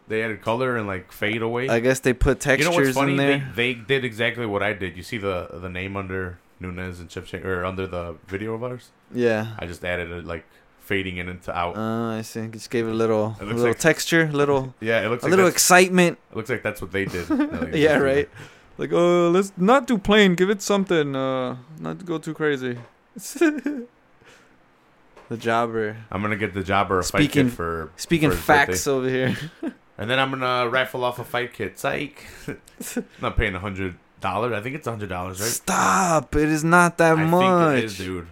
they 0.07 0.21
added 0.21 0.39
color 0.41 0.78
and 0.78 0.86
like 0.86 1.11
fade 1.11 1.41
away. 1.41 1.67
I 1.67 1.80
guess 1.80 1.99
they 1.99 2.13
put 2.13 2.39
textures 2.39 2.65
you 2.76 2.78
know 2.80 2.86
what's 2.86 2.95
funny? 2.95 3.11
in 3.13 3.17
They, 3.17 3.26
there. 3.26 3.51
they 3.55 3.73
did 3.73 4.05
exactly 4.05 4.45
what 4.45 4.61
I 4.61 4.73
did. 4.73 4.95
You 4.97 5.01
see 5.03 5.17
the 5.17 5.47
the 5.53 5.69
name 5.69 5.95
under 5.97 6.38
Nunes 6.59 6.99
and 6.99 7.09
Shevchenko, 7.09 7.43
or 7.45 7.65
under 7.65 7.88
the 7.88 8.15
video 8.28 8.53
of 8.53 8.63
ours. 8.63 8.89
yeah. 9.11 9.55
I 9.57 9.65
just 9.65 9.84
added 9.84 10.11
it 10.11 10.23
like 10.26 10.45
fading 10.80 11.17
in 11.17 11.28
into 11.28 11.51
out. 11.57 11.76
Uh, 11.76 12.17
I 12.19 12.21
see. 12.21 12.45
Just 12.47 12.69
gave 12.69 12.86
it 12.88 12.91
a 12.91 12.93
little, 12.93 13.36
It 13.39 13.43
a 13.43 13.45
little 13.47 13.63
like- 13.69 13.80
texture, 13.80 14.30
little, 14.32 14.76
yeah, 14.80 15.03
it 15.03 15.09
looks 15.09 15.23
a 15.23 15.26
like 15.26 15.32
little 15.32 15.47
excitement. 15.47 16.19
It 16.32 16.36
looks 16.38 16.49
like 16.51 16.61
that's 16.61 16.82
what 16.82 16.91
they 16.91 17.05
did. 17.05 17.28
Yeah, 17.73 17.97
right. 17.97 18.30
Like, 18.78 18.91
oh, 18.93 19.30
let's 19.32 19.51
not 19.57 19.88
do 19.88 19.97
plain. 19.97 20.36
Give 20.36 20.49
it 20.51 20.61
something. 20.61 21.15
Uh, 21.15 21.57
not 21.80 22.05
go 22.05 22.19
too 22.19 22.34
crazy. 22.36 22.78
the 25.30 25.38
jobber. 25.38 25.97
I'm 26.11 26.21
gonna 26.21 26.36
get 26.36 26.53
the 26.53 26.63
jobber 26.63 26.99
a 26.99 27.03
Speaking- 27.03 27.28
fight 27.28 27.32
kit 27.49 27.51
for, 27.51 27.91
Speaking 27.97 28.32
for 28.32 28.38
facts 28.38 28.88
over 28.88 29.07
here. 29.09 29.36
and 29.97 30.09
then 30.09 30.19
I'm 30.19 30.30
gonna 30.32 30.69
raffle 30.69 31.03
off 31.03 31.19
a 31.19 31.23
fight 31.23 31.53
kit. 31.53 31.78
Psych. 31.80 32.23
I'm 32.47 33.05
not 33.21 33.38
paying 33.38 33.55
a 33.55 33.59
hundred 33.59 33.95
dollars. 34.21 34.53
I 34.53 34.61
think 34.61 34.76
it's 34.76 34.88
a 34.88 34.91
hundred 34.91 35.09
dollars, 35.09 35.39
right? 35.41 35.49
Stop! 35.49 36.36
It 36.36 36.49
is 36.49 36.63
not 36.63 36.97
that 36.99 37.17
I 37.17 37.23
much. 37.26 37.73
think 37.73 37.84
it 37.84 37.86
is, 37.86 37.97
dude. 37.97 38.28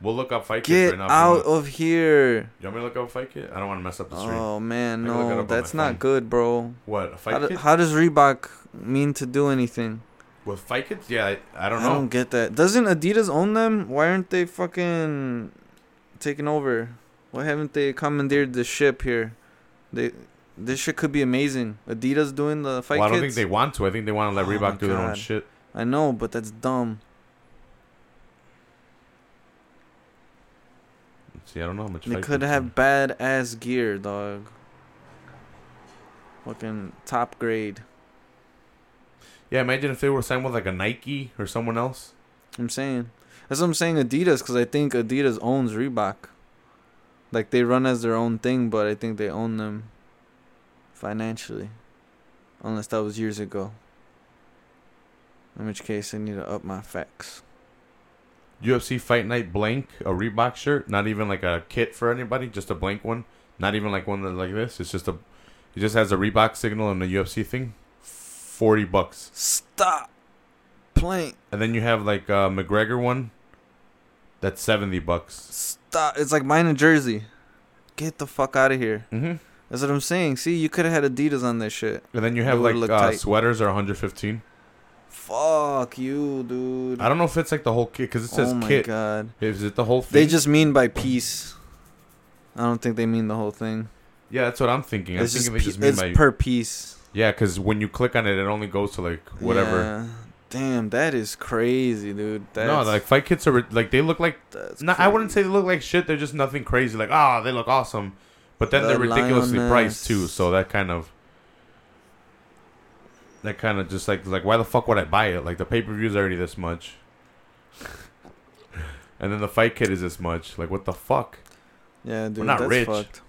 We'll 0.00 0.16
look 0.16 0.32
up 0.32 0.44
fight 0.44 0.64
kit 0.64 0.90
Get 0.92 0.98
right 0.98 1.08
now. 1.08 1.14
out 1.14 1.46
of 1.46 1.66
here! 1.66 2.50
You 2.60 2.64
want 2.68 2.74
me 2.76 2.80
to 2.80 2.84
look 2.84 2.96
up 2.96 3.10
fight 3.10 3.30
kit? 3.32 3.50
I 3.54 3.58
don't 3.58 3.68
want 3.68 3.78
to 3.80 3.84
mess 3.84 4.00
up 4.00 4.10
the 4.10 4.20
stream. 4.20 4.34
Oh 4.38 4.60
man, 4.60 5.04
I 5.04 5.08
can 5.08 5.16
look 5.18 5.32
it 5.32 5.36
no, 5.36 5.42
that's 5.44 5.72
not 5.72 5.92
phone. 5.92 5.96
good, 5.96 6.28
bro. 6.30 6.74
What 6.84 7.06
a 7.08 7.10
How, 7.12 7.16
fight 7.16 7.40
do- 7.40 7.48
kit 7.48 7.58
how 7.58 7.76
does 7.76 7.92
Reebok 7.94 8.50
mean 8.74 9.14
to 9.14 9.24
do 9.24 9.48
anything? 9.48 10.02
with 10.44 10.60
fight 10.60 10.88
kits? 10.88 11.08
Yeah, 11.08 11.24
I, 11.24 11.38
I 11.56 11.68
don't 11.70 11.80
I 11.80 11.84
know. 11.84 11.94
don't 11.94 12.08
get 12.08 12.30
that. 12.32 12.54
Doesn't 12.54 12.84
Adidas 12.84 13.30
own 13.30 13.54
them? 13.54 13.88
Why 13.88 14.08
aren't 14.10 14.28
they 14.28 14.44
fucking 14.44 15.52
taking 16.24 16.48
over? 16.48 16.90
Why 17.30 17.44
haven't 17.44 17.72
they 17.72 17.92
commandeered 17.92 18.54
the 18.54 18.64
ship 18.64 19.02
here? 19.02 19.34
They 19.92 20.12
this 20.56 20.80
shit 20.80 20.96
could 20.96 21.12
be 21.12 21.22
amazing. 21.22 21.78
Adidas 21.88 22.34
doing 22.34 22.62
the 22.62 22.82
fight 22.82 22.98
well, 23.00 23.08
I 23.08 23.10
don't 23.10 23.20
kits. 23.20 23.34
think 23.34 23.46
they 23.46 23.50
want 23.50 23.74
to. 23.74 23.86
I 23.86 23.90
think 23.90 24.06
they 24.06 24.12
want 24.12 24.32
to 24.32 24.36
let 24.36 24.46
Oh 24.46 24.48
Reebok 24.48 24.78
do 24.78 24.88
their 24.88 24.98
own 24.98 25.14
shit. 25.14 25.46
I 25.74 25.84
know, 25.84 26.12
but 26.12 26.32
that's 26.32 26.50
dumb. 26.50 27.00
See, 31.46 31.60
I 31.60 31.66
don't 31.66 31.76
know 31.76 31.82
how 31.82 31.88
much. 31.88 32.06
They 32.06 32.20
could 32.20 32.42
have 32.42 32.74
bad 32.74 33.16
ass 33.20 33.54
gear, 33.54 33.98
dog. 33.98 34.46
Fucking 36.44 36.92
top 37.06 37.38
grade. 37.38 37.80
Yeah, 39.50 39.60
imagine 39.60 39.90
if 39.90 40.00
they 40.00 40.08
were 40.08 40.22
signed 40.22 40.44
with 40.44 40.54
like 40.54 40.66
a 40.66 40.72
Nike 40.72 41.32
or 41.38 41.46
someone 41.46 41.78
else. 41.78 42.12
I'm 42.58 42.68
saying. 42.68 43.10
That's 43.54 43.60
what 43.60 43.66
I'm 43.68 43.74
saying. 43.74 43.94
Adidas, 43.98 44.40
because 44.40 44.56
I 44.56 44.64
think 44.64 44.94
Adidas 44.94 45.38
owns 45.40 45.74
Reebok. 45.74 46.16
Like 47.30 47.50
they 47.50 47.62
run 47.62 47.86
as 47.86 48.02
their 48.02 48.16
own 48.16 48.40
thing, 48.40 48.68
but 48.68 48.84
I 48.88 48.96
think 48.96 49.16
they 49.16 49.30
own 49.30 49.58
them 49.58 49.84
financially. 50.92 51.70
Unless 52.64 52.88
that 52.88 53.04
was 53.04 53.16
years 53.16 53.38
ago. 53.38 53.70
In 55.56 55.66
which 55.66 55.84
case, 55.84 56.12
I 56.12 56.18
need 56.18 56.34
to 56.34 56.50
up 56.50 56.64
my 56.64 56.80
facts. 56.80 57.42
UFC 58.60 59.00
Fight 59.00 59.24
Night 59.24 59.52
blank, 59.52 59.88
a 60.00 60.06
Reebok 60.10 60.56
shirt, 60.56 60.90
not 60.90 61.06
even 61.06 61.28
like 61.28 61.44
a 61.44 61.62
kit 61.68 61.94
for 61.94 62.10
anybody, 62.10 62.48
just 62.48 62.72
a 62.72 62.74
blank 62.74 63.04
one. 63.04 63.24
Not 63.60 63.76
even 63.76 63.92
like 63.92 64.08
one 64.08 64.22
that 64.22 64.30
like 64.30 64.52
this. 64.52 64.80
It's 64.80 64.90
just 64.90 65.06
a, 65.06 65.12
it 65.76 65.78
just 65.78 65.94
has 65.94 66.10
a 66.10 66.16
Reebok 66.16 66.56
signal 66.56 66.90
and 66.90 67.00
the 67.00 67.06
UFC 67.06 67.46
thing. 67.46 67.74
Forty 68.00 68.82
bucks, 68.84 69.30
Stop 69.32 70.10
playing. 70.94 71.34
and 71.52 71.62
then 71.62 71.72
you 71.72 71.82
have 71.82 72.04
like 72.04 72.28
a 72.28 72.50
McGregor 72.50 73.00
one. 73.00 73.30
That's 74.44 74.60
seventy 74.60 74.98
bucks. 74.98 75.34
Stop. 75.34 76.18
It's 76.18 76.30
like 76.30 76.44
mine 76.44 76.66
in 76.66 76.76
Jersey. 76.76 77.24
Get 77.96 78.18
the 78.18 78.26
fuck 78.26 78.56
out 78.56 78.72
of 78.72 78.78
here. 78.78 79.06
Mm-hmm. 79.10 79.34
That's 79.70 79.80
what 79.80 79.90
I'm 79.90 80.02
saying. 80.02 80.36
See, 80.36 80.54
you 80.54 80.68
could 80.68 80.84
have 80.84 80.92
had 80.92 81.04
Adidas 81.10 81.42
on 81.42 81.60
this 81.60 81.72
shit. 81.72 82.04
And 82.12 82.22
then 82.22 82.36
you 82.36 82.42
have 82.42 82.60
like 82.60 82.90
uh, 82.90 83.12
sweaters 83.12 83.62
are 83.62 83.66
one 83.68 83.74
hundred 83.74 83.96
fifteen. 83.96 84.42
Fuck 85.08 85.96
you, 85.96 86.42
dude. 86.42 87.00
I 87.00 87.08
don't 87.08 87.16
know 87.16 87.24
if 87.24 87.36
it's 87.38 87.52
like 87.52 87.62
the 87.62 87.72
whole 87.72 87.86
kit 87.86 88.10
because 88.10 88.24
it 88.24 88.28
says 88.34 88.50
oh 88.52 88.56
my 88.56 88.68
kit. 88.68 88.84
god. 88.86 89.30
Is 89.40 89.62
it 89.62 89.74
the 89.76 89.84
whole 89.84 90.02
thing? 90.02 90.20
They 90.20 90.26
just 90.26 90.46
mean 90.46 90.74
by 90.74 90.88
piece. 90.88 91.54
I 92.54 92.62
don't 92.64 92.82
think 92.82 92.96
they 92.96 93.06
mean 93.06 93.28
the 93.28 93.34
whole 93.36 93.50
thing. 93.50 93.88
yeah, 94.30 94.42
that's 94.44 94.60
what 94.60 94.68
I'm 94.68 94.82
thinking. 94.82 95.16
I'm 95.16 95.24
It's 95.24 95.32
just, 95.32 95.46
thinking 95.46 95.60
pe- 95.60 95.64
just 95.64 95.78
mean 95.78 95.88
it's 95.90 96.00
by 96.00 96.12
per 96.12 96.30
piece. 96.32 96.98
yeah, 97.14 97.30
because 97.32 97.58
when 97.58 97.80
you 97.80 97.88
click 97.88 98.14
on 98.14 98.26
it, 98.26 98.36
it 98.38 98.46
only 98.46 98.66
goes 98.66 98.92
to 98.96 99.00
like 99.00 99.26
whatever. 99.40 99.78
Yeah. 99.82 100.06
Damn, 100.50 100.90
that 100.90 101.14
is 101.14 101.34
crazy, 101.34 102.12
dude. 102.12 102.46
That's, 102.52 102.68
no, 102.68 102.82
like 102.82 103.02
fight 103.02 103.24
kits 103.24 103.46
are 103.46 103.66
like 103.72 103.90
they 103.90 104.00
look 104.00 104.20
like 104.20 104.38
that's 104.50 104.82
No, 104.82 104.94
I 104.98 105.08
wouldn't 105.08 105.32
say 105.32 105.42
they 105.42 105.48
look 105.48 105.64
like 105.64 105.82
shit. 105.82 106.06
They're 106.06 106.16
just 106.16 106.34
nothing 106.34 106.62
crazy. 106.64 106.96
Like, 106.96 107.10
ah, 107.10 107.40
they 107.40 107.50
look 107.50 107.66
awesome, 107.66 108.12
but 108.58 108.70
then 108.70 108.82
The 108.82 108.88
they're 108.88 108.98
ridiculously 108.98 109.58
lioness. 109.58 109.70
priced 109.70 110.06
too. 110.06 110.26
So 110.28 110.50
that 110.52 110.68
kind 110.68 110.90
of, 110.92 111.10
that 113.42 113.58
kind 113.58 113.78
of 113.80 113.88
just 113.88 114.06
like 114.06 114.24
like 114.26 114.44
why 114.44 114.56
the 114.56 114.64
fuck 114.64 114.86
would 114.86 114.98
I 114.98 115.04
buy 115.04 115.26
it? 115.28 115.44
Like 115.44 115.58
the 115.58 115.64
pay 115.64 115.82
per 115.82 115.92
view 115.92 116.06
is 116.06 116.14
already 116.16 116.36
this 116.36 116.56
much, 116.56 116.94
and 119.18 119.32
then 119.32 119.40
the 119.40 119.48
fight 119.48 119.74
kit 119.74 119.90
is 119.90 120.00
this 120.02 120.20
much. 120.20 120.56
Like 120.56 120.70
what 120.70 120.84
the 120.84 120.92
fuck? 120.92 121.38
Yeah, 122.04 122.28
dude, 122.28 122.44
not 122.44 122.58
that's 122.60 122.70
rich. 122.70 122.86
fucked. 122.86 123.22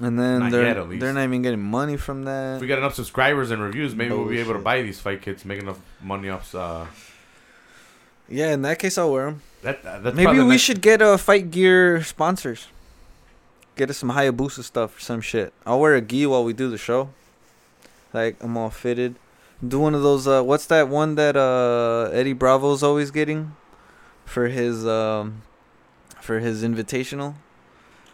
And 0.00 0.18
then 0.18 0.40
Not 0.40 0.50
they're 0.52 0.62
yet, 0.64 1.00
they're 1.00 1.12
not 1.12 1.22
even 1.24 1.42
getting 1.42 1.60
money 1.62 1.96
from 1.98 2.24
that. 2.24 2.56
If 2.56 2.60
we 2.62 2.66
get 2.66 2.78
enough 2.78 2.94
subscribers 2.94 3.50
and 3.50 3.60
reviews, 3.62 3.94
maybe 3.94 4.14
we'll 4.14 4.28
be 4.28 4.38
able 4.40 4.54
to 4.54 4.58
buy 4.58 4.80
these 4.82 4.98
fight 4.98 5.20
kits, 5.20 5.44
make 5.44 5.60
enough 5.60 5.78
money 6.02 6.30
off. 6.30 6.54
Uh, 6.54 6.86
yeah, 8.28 8.52
in 8.52 8.62
that 8.62 8.78
case, 8.78 8.96
I'll 8.96 9.12
wear 9.12 9.26
them. 9.26 9.42
that 9.62 9.82
that's 9.82 10.16
Maybe 10.16 10.38
we 10.38 10.44
next- 10.48 10.62
should 10.62 10.80
get 10.80 11.02
a 11.02 11.18
fight 11.18 11.50
gear 11.50 12.02
sponsors. 12.02 12.68
Get 13.76 13.90
us 13.90 13.98
some 13.98 14.10
Hayabusa 14.10 14.62
stuff 14.64 14.96
or 14.96 15.00
some 15.00 15.20
shit. 15.20 15.52
I'll 15.66 15.80
wear 15.80 15.94
a 15.94 16.00
gi 16.00 16.26
while 16.26 16.44
we 16.44 16.52
do 16.52 16.70
the 16.70 16.78
show. 16.78 17.10
Like 18.12 18.36
I'm 18.42 18.56
all 18.56 18.70
fitted. 18.70 19.16
Do 19.66 19.78
one 19.78 19.94
of 19.94 20.02
those. 20.02 20.26
Uh, 20.26 20.42
what's 20.42 20.66
that 20.66 20.88
one 20.88 21.14
that 21.16 21.36
uh, 21.36 22.10
Eddie 22.12 22.32
Bravo's 22.34 22.82
always 22.82 23.10
getting 23.10 23.54
for 24.24 24.48
his 24.48 24.86
um, 24.86 25.42
for 26.20 26.38
his 26.40 26.62
invitational? 26.64 27.34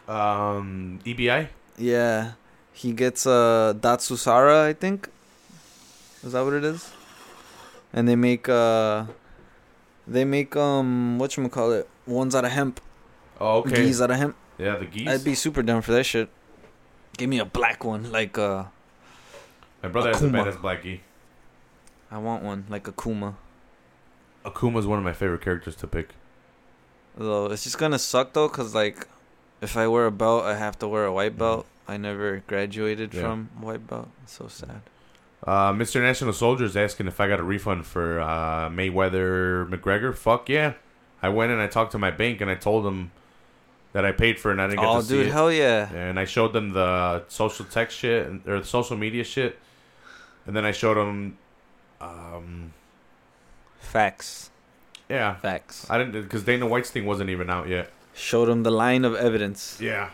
um 0.08 1.00
EBI. 1.04 1.48
Yeah, 1.78 2.32
he 2.72 2.92
gets 2.92 3.26
uh 3.26 3.74
Datsusara, 3.76 4.64
I 4.66 4.72
think. 4.72 5.08
Is 6.24 6.32
that 6.32 6.42
what 6.44 6.52
it 6.54 6.64
is? 6.64 6.90
And 7.92 8.08
they 8.08 8.16
make 8.16 8.48
uh, 8.48 9.06
they 10.06 10.24
make 10.24 10.56
um 10.56 11.18
what 11.18 11.36
you 11.36 11.48
call 11.48 11.72
it 11.72 11.88
ones 12.06 12.34
out 12.34 12.44
of 12.44 12.50
hemp. 12.50 12.80
Oh, 13.40 13.58
okay. 13.58 13.86
Gis 13.86 14.02
out 14.02 14.10
of 14.10 14.16
hemp. 14.16 14.36
Yeah, 14.58 14.76
the 14.76 14.86
geese. 14.86 15.08
I'd 15.08 15.24
be 15.24 15.34
super 15.34 15.62
down 15.62 15.82
for 15.82 15.92
that 15.92 16.04
shit. 16.04 16.28
Give 17.16 17.30
me 17.30 17.38
a 17.38 17.44
black 17.44 17.84
one, 17.84 18.10
like 18.10 18.36
uh, 18.36 18.64
My 19.82 19.88
brother 19.88 20.12
has 20.12 20.22
a 20.22 20.26
Akuma. 20.26 20.44
badass 20.44 20.60
black 20.60 20.82
gi. 20.82 21.00
I 22.10 22.18
want 22.18 22.42
one 22.42 22.64
like 22.68 22.84
Akuma. 22.84 23.34
Akuma's 24.44 24.86
one 24.86 24.98
of 24.98 25.04
my 25.04 25.12
favorite 25.12 25.42
characters 25.42 25.76
to 25.76 25.86
pick. 25.86 26.10
Though 27.16 27.46
it's 27.46 27.64
just 27.64 27.78
gonna 27.78 27.98
suck 27.98 28.32
though, 28.32 28.48
cause 28.48 28.74
like, 28.74 29.06
if 29.60 29.76
I 29.76 29.86
wear 29.88 30.06
a 30.06 30.10
belt, 30.12 30.44
I 30.44 30.56
have 30.56 30.78
to 30.80 30.88
wear 30.88 31.04
a 31.06 31.12
white 31.12 31.34
Mhm. 31.34 31.38
belt. 31.38 31.66
I 31.86 31.96
never 31.96 32.42
graduated 32.46 33.14
Yeah. 33.14 33.22
from 33.22 33.50
white 33.60 33.86
belt. 33.86 34.08
It's 34.22 34.34
so 34.34 34.48
sad. 34.48 34.82
Uh, 35.46 35.72
Mr. 35.72 36.00
National 36.00 36.32
Soldier 36.32 36.64
is 36.64 36.76
asking 36.76 37.06
if 37.06 37.20
I 37.20 37.28
got 37.28 37.38
a 37.40 37.44
refund 37.44 37.86
for 37.86 38.20
uh, 38.20 38.68
Mayweather 38.68 39.68
McGregor. 39.68 40.14
Fuck 40.14 40.48
yeah! 40.48 40.74
I 41.22 41.28
went 41.30 41.52
and 41.52 41.60
I 41.62 41.66
talked 41.68 41.92
to 41.92 41.98
my 41.98 42.10
bank 42.10 42.40
and 42.40 42.50
I 42.50 42.54
told 42.56 42.84
them 42.84 43.12
that 43.92 44.04
I 44.04 44.12
paid 44.12 44.38
for 44.38 44.50
it 44.50 44.54
and 44.54 44.62
I 44.62 44.66
didn't 44.66 44.80
get 44.80 44.88
Oh, 44.88 45.00
to 45.00 45.06
see 45.06 45.20
Oh, 45.20 45.22
dude, 45.22 45.32
hell 45.32 45.50
yeah. 45.52 45.90
And 45.92 46.18
I 46.20 46.24
showed 46.24 46.52
them 46.52 46.70
the 46.70 47.24
social 47.28 47.64
tech 47.64 47.90
shit 47.90 48.26
and, 48.26 48.46
or 48.46 48.58
the 48.60 48.66
social 48.66 48.96
media 48.96 49.24
shit, 49.24 49.58
and 50.46 50.54
then 50.54 50.64
I 50.66 50.72
showed 50.72 50.96
them, 50.96 51.38
um, 52.00 52.72
Facts. 53.80 54.50
yeah, 55.08 55.36
Facts. 55.36 55.88
I 55.88 55.98
didn't 55.98 56.20
because 56.22 56.42
Dana 56.42 56.66
White's 56.66 56.90
thing 56.90 57.06
wasn't 57.06 57.30
even 57.30 57.48
out 57.48 57.68
yet. 57.68 57.90
Showed 58.18 58.48
him 58.48 58.64
the 58.64 58.70
line 58.72 59.04
of 59.04 59.14
evidence. 59.14 59.78
Yeah. 59.80 60.10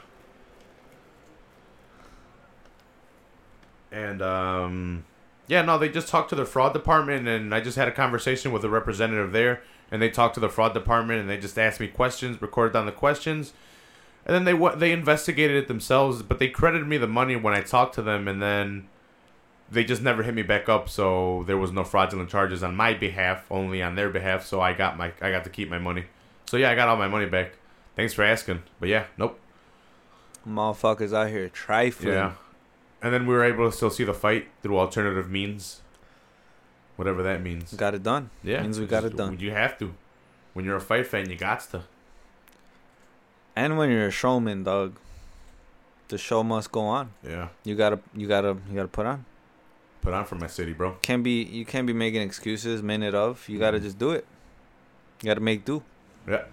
And 3.90 4.20
um 4.20 5.04
yeah, 5.46 5.62
no, 5.62 5.78
they 5.78 5.88
just 5.88 6.08
talked 6.08 6.28
to 6.30 6.34
the 6.34 6.44
fraud 6.44 6.74
department 6.74 7.26
and 7.26 7.54
I 7.54 7.60
just 7.60 7.76
had 7.76 7.88
a 7.88 7.92
conversation 7.92 8.52
with 8.52 8.62
a 8.62 8.68
representative 8.68 9.32
there 9.32 9.62
and 9.90 10.02
they 10.02 10.10
talked 10.10 10.34
to 10.34 10.40
the 10.40 10.50
fraud 10.50 10.74
department 10.74 11.20
and 11.20 11.30
they 11.30 11.38
just 11.38 11.58
asked 11.58 11.80
me 11.80 11.88
questions, 11.88 12.42
recorded 12.42 12.74
down 12.74 12.84
the 12.84 12.92
questions. 12.92 13.54
And 14.26 14.34
then 14.34 14.44
they 14.44 14.76
they 14.76 14.92
investigated 14.92 15.56
it 15.56 15.68
themselves, 15.68 16.22
but 16.22 16.38
they 16.38 16.48
credited 16.48 16.86
me 16.86 16.98
the 16.98 17.06
money 17.06 17.36
when 17.36 17.54
I 17.54 17.62
talked 17.62 17.94
to 17.94 18.02
them 18.02 18.28
and 18.28 18.42
then 18.42 18.86
they 19.70 19.82
just 19.82 20.02
never 20.02 20.22
hit 20.22 20.34
me 20.34 20.42
back 20.42 20.68
up, 20.68 20.90
so 20.90 21.42
there 21.46 21.56
was 21.56 21.72
no 21.72 21.84
fraudulent 21.84 22.28
charges 22.28 22.62
on 22.62 22.76
my 22.76 22.92
behalf, 22.92 23.46
only 23.50 23.82
on 23.82 23.94
their 23.94 24.10
behalf, 24.10 24.44
so 24.44 24.60
I 24.60 24.74
got 24.74 24.98
my 24.98 25.12
I 25.22 25.30
got 25.30 25.44
to 25.44 25.50
keep 25.50 25.70
my 25.70 25.78
money. 25.78 26.04
So 26.46 26.58
yeah, 26.58 26.70
I 26.70 26.74
got 26.74 26.88
all 26.88 26.96
my 26.96 27.08
money 27.08 27.26
back. 27.26 27.52
Thanks 27.96 28.12
for 28.14 28.22
asking. 28.24 28.62
But 28.80 28.88
yeah, 28.88 29.04
nope. 29.16 29.38
Motherfuckers 30.46 31.12
out 31.14 31.28
here 31.30 31.48
trifling. 31.48 32.12
Yeah. 32.14 32.32
And 33.00 33.12
then 33.12 33.26
we 33.26 33.34
were 33.34 33.44
able 33.44 33.70
to 33.70 33.76
still 33.76 33.90
see 33.90 34.04
the 34.04 34.14
fight 34.14 34.48
through 34.62 34.78
alternative 34.78 35.30
means. 35.30 35.80
Whatever 36.96 37.22
that 37.22 37.42
means. 37.42 37.74
Got 37.74 37.94
it 37.94 38.02
done. 38.02 38.30
Yeah. 38.42 38.62
Means 38.62 38.78
we 38.78 38.86
got 38.86 39.04
it 39.04 39.16
done. 39.16 39.38
You 39.40 39.50
have 39.50 39.78
to. 39.78 39.94
When 40.52 40.64
you're 40.64 40.76
a 40.76 40.80
fight 40.80 41.06
fan, 41.06 41.28
you 41.28 41.36
got 41.36 41.60
to. 41.72 41.82
And 43.56 43.76
when 43.78 43.90
you're 43.90 44.06
a 44.06 44.10
showman, 44.10 44.64
dog, 44.64 44.96
the 46.08 46.18
show 46.18 46.42
must 46.42 46.70
go 46.72 46.80
on. 46.82 47.10
Yeah. 47.26 47.48
You 47.64 47.74
gotta, 47.74 47.98
you 48.14 48.26
gotta, 48.28 48.56
you 48.68 48.74
gotta 48.76 48.88
put 48.88 49.06
on. 49.06 49.24
Put 50.02 50.12
on 50.12 50.24
for 50.26 50.34
my 50.36 50.46
city, 50.46 50.72
bro. 50.72 50.96
Can't 51.02 51.22
be, 51.22 51.42
you 51.42 51.64
can't 51.64 51.86
be 51.86 51.92
making 51.92 52.22
excuses 52.22 52.82
minute 52.82 53.14
of. 53.14 53.48
You 53.48 53.58
gotta 53.58 53.78
Mhm. 53.78 53.82
just 53.82 53.98
do 53.98 54.10
it. 54.10 54.26
You 55.22 55.28
gotta 55.28 55.40
make 55.40 55.64
do. 55.64 55.82
Yeah. 56.28 56.44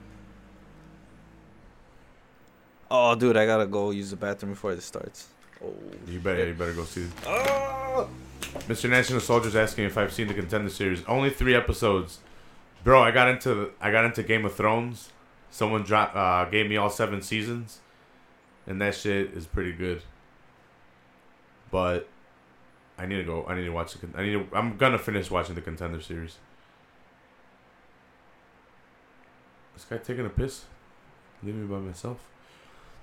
Oh, 2.94 3.16
dude, 3.16 3.38
I 3.38 3.46
gotta 3.46 3.68
go 3.68 3.92
use 3.92 4.10
the 4.10 4.18
bathroom 4.18 4.52
before 4.52 4.76
this 4.76 4.84
starts. 4.84 5.30
Oh. 5.64 5.74
You 6.08 6.20
better 6.20 6.46
you 6.46 6.54
better 6.54 6.74
go 6.74 6.84
see. 6.84 7.08
Oh. 7.26 8.10
Mr. 8.68 8.89
National 8.89 9.22
Soldier's 9.22 9.56
asking 9.56 9.86
if 9.86 9.98
I've 9.98 10.12
seen 10.12 10.28
the 10.28 10.34
contender 10.34 10.70
series. 10.70 11.02
Only 11.06 11.30
three 11.30 11.56
episodes. 11.56 12.20
Bro, 12.84 13.02
I 13.02 13.12
got 13.12 13.30
into 13.30 13.72
I 13.80 13.92
got 13.92 14.04
into 14.04 14.24
Game 14.24 14.44
of 14.44 14.54
Thrones. 14.54 15.10
Someone 15.52 15.84
dropped 15.84 16.18
uh, 16.18 16.44
gave 16.52 16.70
me 16.70 16.76
all 16.76 16.89
seven 16.89 17.22
seasons. 17.22 17.80
And 18.68 18.82
that 18.82 18.94
shit 18.94 19.32
is 19.32 19.46
pretty 19.48 19.72
good. 19.72 20.02
But 21.72 22.10
I 22.98 23.06
need 23.06 23.18
to 23.18 23.24
go. 23.24 23.46
I 23.48 23.56
need 23.56 23.64
to 23.64 23.72
watch 23.72 23.94
the. 23.94 24.08
I 24.16 24.24
need. 24.24 24.34
To, 24.34 24.48
I'm 24.52 24.76
gonna 24.76 25.00
finish 25.00 25.32
watching 25.32 25.56
the 25.56 25.62
contender 25.62 26.02
series. 26.02 26.39
This 29.76 29.86
guy 29.86 29.98
taking 29.98 30.26
a 30.26 30.30
piss. 30.30 30.66
Leave 31.42 31.56
me 31.56 31.66
by 31.66 31.80
myself. 31.80 32.18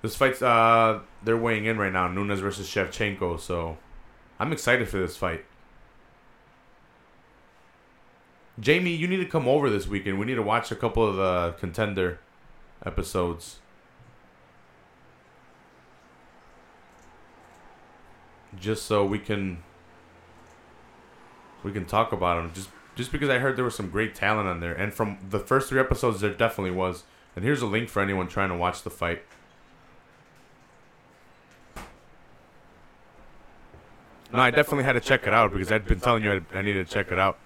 This 0.01 0.15
fight's 0.15 0.41
uh 0.41 0.99
they're 1.23 1.37
weighing 1.37 1.65
in 1.65 1.77
right 1.77 1.91
now. 1.91 2.07
Nunes 2.07 2.39
versus 2.39 2.67
Shevchenko. 2.67 3.39
So 3.39 3.77
I'm 4.39 4.51
excited 4.53 4.87
for 4.87 4.97
this 4.97 5.17
fight. 5.17 5.45
Jamie, 8.59 8.93
you 8.93 9.07
need 9.07 9.17
to 9.17 9.25
come 9.25 9.47
over 9.47 9.69
this 9.69 9.87
weekend. 9.87 10.19
We 10.19 10.25
need 10.25 10.35
to 10.35 10.41
watch 10.41 10.71
a 10.71 10.75
couple 10.75 11.07
of 11.07 11.15
the 11.15 11.55
contender 11.59 12.19
episodes. 12.85 13.59
Just 18.59 18.85
so 18.85 19.05
we 19.05 19.19
can 19.19 19.63
we 21.63 21.71
can 21.71 21.85
talk 21.85 22.11
about 22.11 22.35
them. 22.35 22.51
Just 22.53 22.69
just 22.95 23.11
because 23.11 23.29
I 23.29 23.39
heard 23.39 23.55
there 23.55 23.63
was 23.63 23.75
some 23.75 23.89
great 23.89 24.15
talent 24.15 24.49
on 24.49 24.59
there, 24.59 24.73
and 24.73 24.93
from 24.93 25.19
the 25.29 25.39
first 25.39 25.69
three 25.69 25.79
episodes, 25.79 26.19
there 26.19 26.33
definitely 26.33 26.71
was. 26.71 27.03
And 27.35 27.45
here's 27.45 27.61
a 27.61 27.67
link 27.67 27.87
for 27.87 28.01
anyone 28.01 28.27
trying 28.27 28.49
to 28.49 28.57
watch 28.57 28.81
the 28.83 28.89
fight. 28.89 29.23
No, 34.31 34.39
I 34.39 34.51
definitely 34.51 34.83
had 34.83 34.93
to 34.93 34.99
check 34.99 35.25
it 35.25 35.33
out 35.33 35.51
because 35.51 35.71
I'd 35.71 35.85
been 35.85 35.99
telling 35.99 36.23
you 36.23 36.45
I, 36.53 36.61
needed 36.61 36.87
to 36.87 36.93
check 36.93 37.11
it 37.11 37.17
out. 37.17 37.37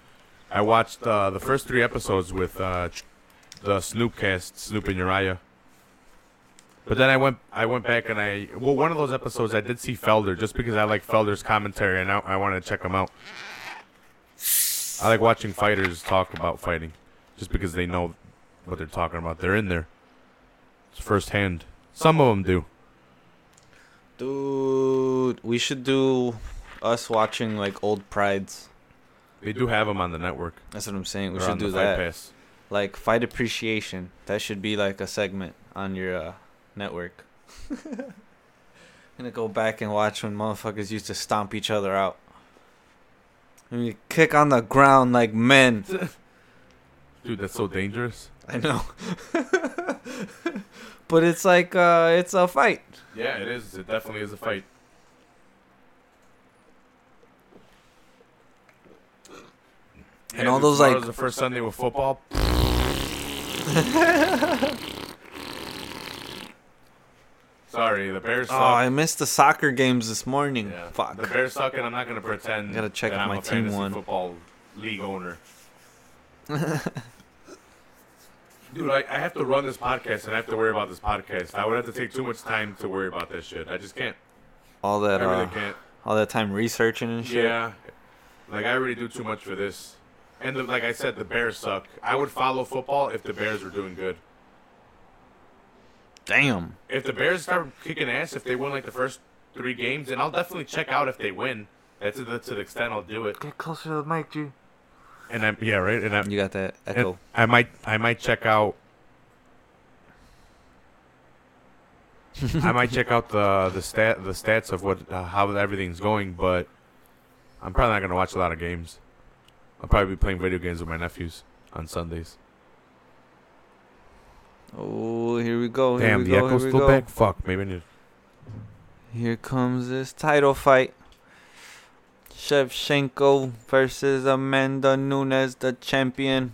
I 0.50 0.60
watched 0.60 1.02
uh, 1.02 1.30
the 1.30 1.40
first 1.40 1.66
three 1.66 1.82
episodes 1.82 2.32
with 2.32 2.60
uh, 2.60 2.90
the 3.62 3.78
Snoopcast, 3.78 4.58
Snoop 4.58 4.88
and 4.88 4.98
Urijah. 4.98 5.38
But 6.84 6.98
then 6.98 7.08
I 7.08 7.16
went, 7.16 7.38
I 7.50 7.64
went 7.64 7.84
back 7.84 8.10
and 8.10 8.20
I, 8.20 8.48
well, 8.58 8.76
one 8.76 8.90
of 8.90 8.98
those 8.98 9.12
episodes 9.12 9.54
I 9.54 9.62
did 9.62 9.80
see 9.80 9.94
Felder 9.94 10.38
just 10.38 10.54
because 10.54 10.74
I 10.74 10.84
like 10.84 11.06
Felder's 11.06 11.42
commentary 11.42 12.02
and 12.02 12.12
I, 12.12 12.18
I 12.18 12.36
wanted 12.36 12.62
to 12.62 12.68
check 12.68 12.82
him 12.82 12.94
out. 12.94 13.10
I 15.02 15.08
like 15.08 15.20
watching 15.20 15.54
fighters 15.54 16.02
talk 16.02 16.34
about 16.34 16.60
fighting, 16.60 16.92
just 17.38 17.50
because 17.50 17.72
they 17.72 17.86
know 17.86 18.14
what 18.66 18.76
they're 18.76 18.86
talking 18.86 19.18
about. 19.18 19.40
They're 19.40 19.56
in 19.56 19.68
there, 19.68 19.86
it's 20.92 21.00
firsthand. 21.00 21.64
Some 21.94 22.20
of 22.20 22.28
them 22.28 22.42
do. 22.42 22.64
Dude, 24.18 25.42
we 25.42 25.58
should 25.58 25.82
do 25.82 26.36
us 26.84 27.10
watching 27.10 27.56
like 27.56 27.82
old 27.82 28.08
prides. 28.10 28.68
They 29.40 29.52
do 29.52 29.66
have 29.66 29.86
them 29.86 30.00
on 30.00 30.12
the 30.12 30.18
network. 30.18 30.54
That's 30.70 30.86
what 30.86 30.94
I'm 30.94 31.04
saying. 31.04 31.32
We 31.32 31.38
They're 31.38 31.48
should 31.48 31.58
do 31.58 31.70
that. 31.72 31.98
Pass. 31.98 32.32
Like 32.70 32.96
fight 32.96 33.24
appreciation. 33.24 34.10
That 34.26 34.40
should 34.40 34.62
be 34.62 34.76
like 34.76 35.00
a 35.00 35.06
segment 35.06 35.54
on 35.74 35.94
your 35.94 36.16
uh, 36.16 36.32
network. 36.76 37.24
Gonna 39.18 39.30
go 39.30 39.48
back 39.48 39.80
and 39.80 39.92
watch 39.92 40.22
when 40.22 40.34
motherfuckers 40.36 40.90
used 40.90 41.06
to 41.06 41.14
stomp 41.14 41.54
each 41.54 41.70
other 41.70 41.94
out. 41.94 42.16
And 43.70 43.86
you 43.86 43.96
kick 44.08 44.34
on 44.34 44.48
the 44.48 44.60
ground 44.60 45.12
like 45.12 45.32
men. 45.32 45.84
Dude, 47.24 47.38
that's 47.38 47.54
so 47.54 47.66
dangerous. 47.66 48.30
I 48.48 48.58
know. 48.58 48.82
but 51.08 51.24
it's 51.24 51.44
like 51.44 51.74
uh 51.74 52.10
it's 52.18 52.34
a 52.34 52.48
fight. 52.48 52.82
Yeah, 53.14 53.38
it 53.38 53.48
is. 53.48 53.74
It 53.74 53.86
definitely 53.86 54.22
is 54.22 54.32
a 54.32 54.36
fight. 54.36 54.64
And 60.36 60.48
all 60.48 60.58
those, 60.60 60.80
like- 60.80 60.92
That 60.92 60.98
was 60.98 61.06
the 61.06 61.12
first 61.12 61.36
Sunday 61.38 61.60
with 61.60 61.74
football. 61.74 62.20
Sorry, 67.68 68.10
the 68.10 68.20
Bears 68.20 68.48
Oh. 68.50 68.56
I 68.56 68.88
missed 68.88 69.18
the 69.18 69.26
soccer 69.26 69.72
games 69.72 70.08
this 70.08 70.26
morning. 70.26 70.70
Yeah. 70.70 70.88
Fuck. 70.90 71.16
The 71.16 71.26
Bears 71.26 71.54
suck, 71.54 71.74
and 71.74 71.82
I'm 71.82 71.90
not 71.90 72.06
gonna 72.06 72.20
pretend. 72.20 72.70
I 72.70 72.74
Gotta 72.74 72.90
check 72.90 73.12
if 73.12 73.18
I'm 73.18 73.28
my 73.28 73.38
a 73.38 73.42
team 73.42 73.72
won. 73.72 73.92
Football 73.92 74.36
league 74.76 75.00
owner. 75.00 75.38
Dude, 76.48 76.60
I, 78.90 79.04
I 79.08 79.18
have 79.18 79.34
to 79.34 79.44
run 79.44 79.66
this 79.66 79.76
podcast, 79.76 80.24
and 80.24 80.34
I 80.34 80.36
have 80.36 80.46
to 80.46 80.56
worry 80.56 80.70
about 80.70 80.88
this 80.88 81.00
podcast. 81.00 81.54
I 81.54 81.66
would 81.66 81.74
have 81.76 81.86
to 81.86 81.92
take 81.92 82.12
too 82.12 82.22
much 82.22 82.42
time 82.42 82.76
to 82.80 82.88
worry 82.88 83.08
about 83.08 83.28
this 83.30 83.44
shit. 83.44 83.66
I 83.68 83.76
just 83.76 83.96
can't. 83.96 84.16
all 84.84 85.00
that 85.00 85.20
I 85.20 85.24
really 85.24 85.44
uh, 85.44 85.48
can't. 85.48 85.76
all 86.04 86.14
that 86.16 86.30
time 86.30 86.52
researching 86.52 87.10
and 87.10 87.26
shit. 87.26 87.44
Yeah, 87.44 87.72
like 88.50 88.66
I 88.66 88.72
already 88.74 88.94
do 88.94 89.08
too 89.08 89.24
much 89.24 89.42
for 89.42 89.56
this. 89.56 89.96
And 90.44 90.54
the, 90.54 90.62
like 90.62 90.84
I 90.84 90.92
said, 90.92 91.16
the 91.16 91.24
Bears 91.24 91.56
suck. 91.56 91.88
I 92.02 92.14
would 92.14 92.30
follow 92.30 92.64
football 92.64 93.08
if 93.08 93.22
the 93.22 93.32
Bears 93.32 93.64
were 93.64 93.70
doing 93.70 93.94
good. 93.94 94.16
Damn. 96.26 96.76
If 96.90 97.04
the 97.04 97.14
Bears 97.14 97.42
start 97.42 97.68
kicking 97.82 98.10
ass, 98.10 98.34
if 98.34 98.44
they 98.44 98.54
win 98.54 98.70
like 98.70 98.84
the 98.84 98.92
first 98.92 99.20
three 99.54 99.72
games, 99.72 100.08
then 100.08 100.20
I'll 100.20 100.30
definitely 100.30 100.66
check 100.66 100.90
out 100.90 101.08
if 101.08 101.16
they 101.16 101.32
win. 101.32 101.66
That's 101.98 102.18
to 102.18 102.24
the, 102.24 102.38
to 102.40 102.54
the 102.56 102.60
extent 102.60 102.92
I'll 102.92 103.02
do 103.02 103.24
it. 103.24 103.40
Get 103.40 103.56
closer 103.56 103.84
to 103.84 103.94
the 103.96 104.04
mic, 104.04 104.30
G. 104.30 104.52
And 105.30 105.46
I'm 105.46 105.56
yeah 105.62 105.76
right. 105.76 106.02
And 106.02 106.14
I 106.14 106.22
You 106.24 106.36
got 106.36 106.52
that 106.52 106.74
echo. 106.86 107.18
I 107.34 107.46
might 107.46 107.68
I 107.86 107.96
might 107.96 108.18
check 108.18 108.44
out. 108.44 108.76
I 112.62 112.72
might 112.72 112.90
check 112.90 113.10
out 113.10 113.30
the 113.30 113.70
the 113.72 113.80
stat 113.80 114.22
the 114.22 114.32
stats 114.32 114.70
of 114.70 114.82
what 114.82 115.10
uh, 115.10 115.24
how 115.24 115.50
everything's 115.52 116.00
going, 116.00 116.34
but 116.34 116.68
I'm 117.62 117.72
probably 117.72 117.94
not 117.94 118.00
gonna 118.00 118.14
watch 118.14 118.34
a 118.34 118.38
lot 118.38 118.52
of 118.52 118.58
games. 118.58 118.98
I'll 119.80 119.88
probably 119.88 120.14
be 120.14 120.18
playing 120.18 120.38
video 120.38 120.58
games 120.58 120.80
with 120.80 120.88
my 120.88 120.96
nephews 120.96 121.44
on 121.72 121.86
Sundays. 121.86 122.36
Oh, 124.76 125.38
here 125.38 125.60
we 125.60 125.68
go. 125.68 125.98
Here 125.98 126.08
Damn, 126.08 126.18
we 126.20 126.24
the 126.24 126.30
go. 126.32 126.46
echo's 126.46 126.62
here 126.62 126.70
still 126.70 126.80
go. 126.80 126.88
back. 126.88 127.08
Fuck, 127.08 127.46
maybe 127.46 127.62
I 127.62 127.64
need. 127.64 127.82
Here 129.12 129.36
comes 129.36 129.88
this 129.88 130.12
title 130.12 130.54
fight. 130.54 130.94
Shevchenko 132.30 133.52
versus 133.68 134.24
Amanda 134.26 134.96
Nunes, 134.96 135.54
the 135.56 135.72
champion. 135.74 136.52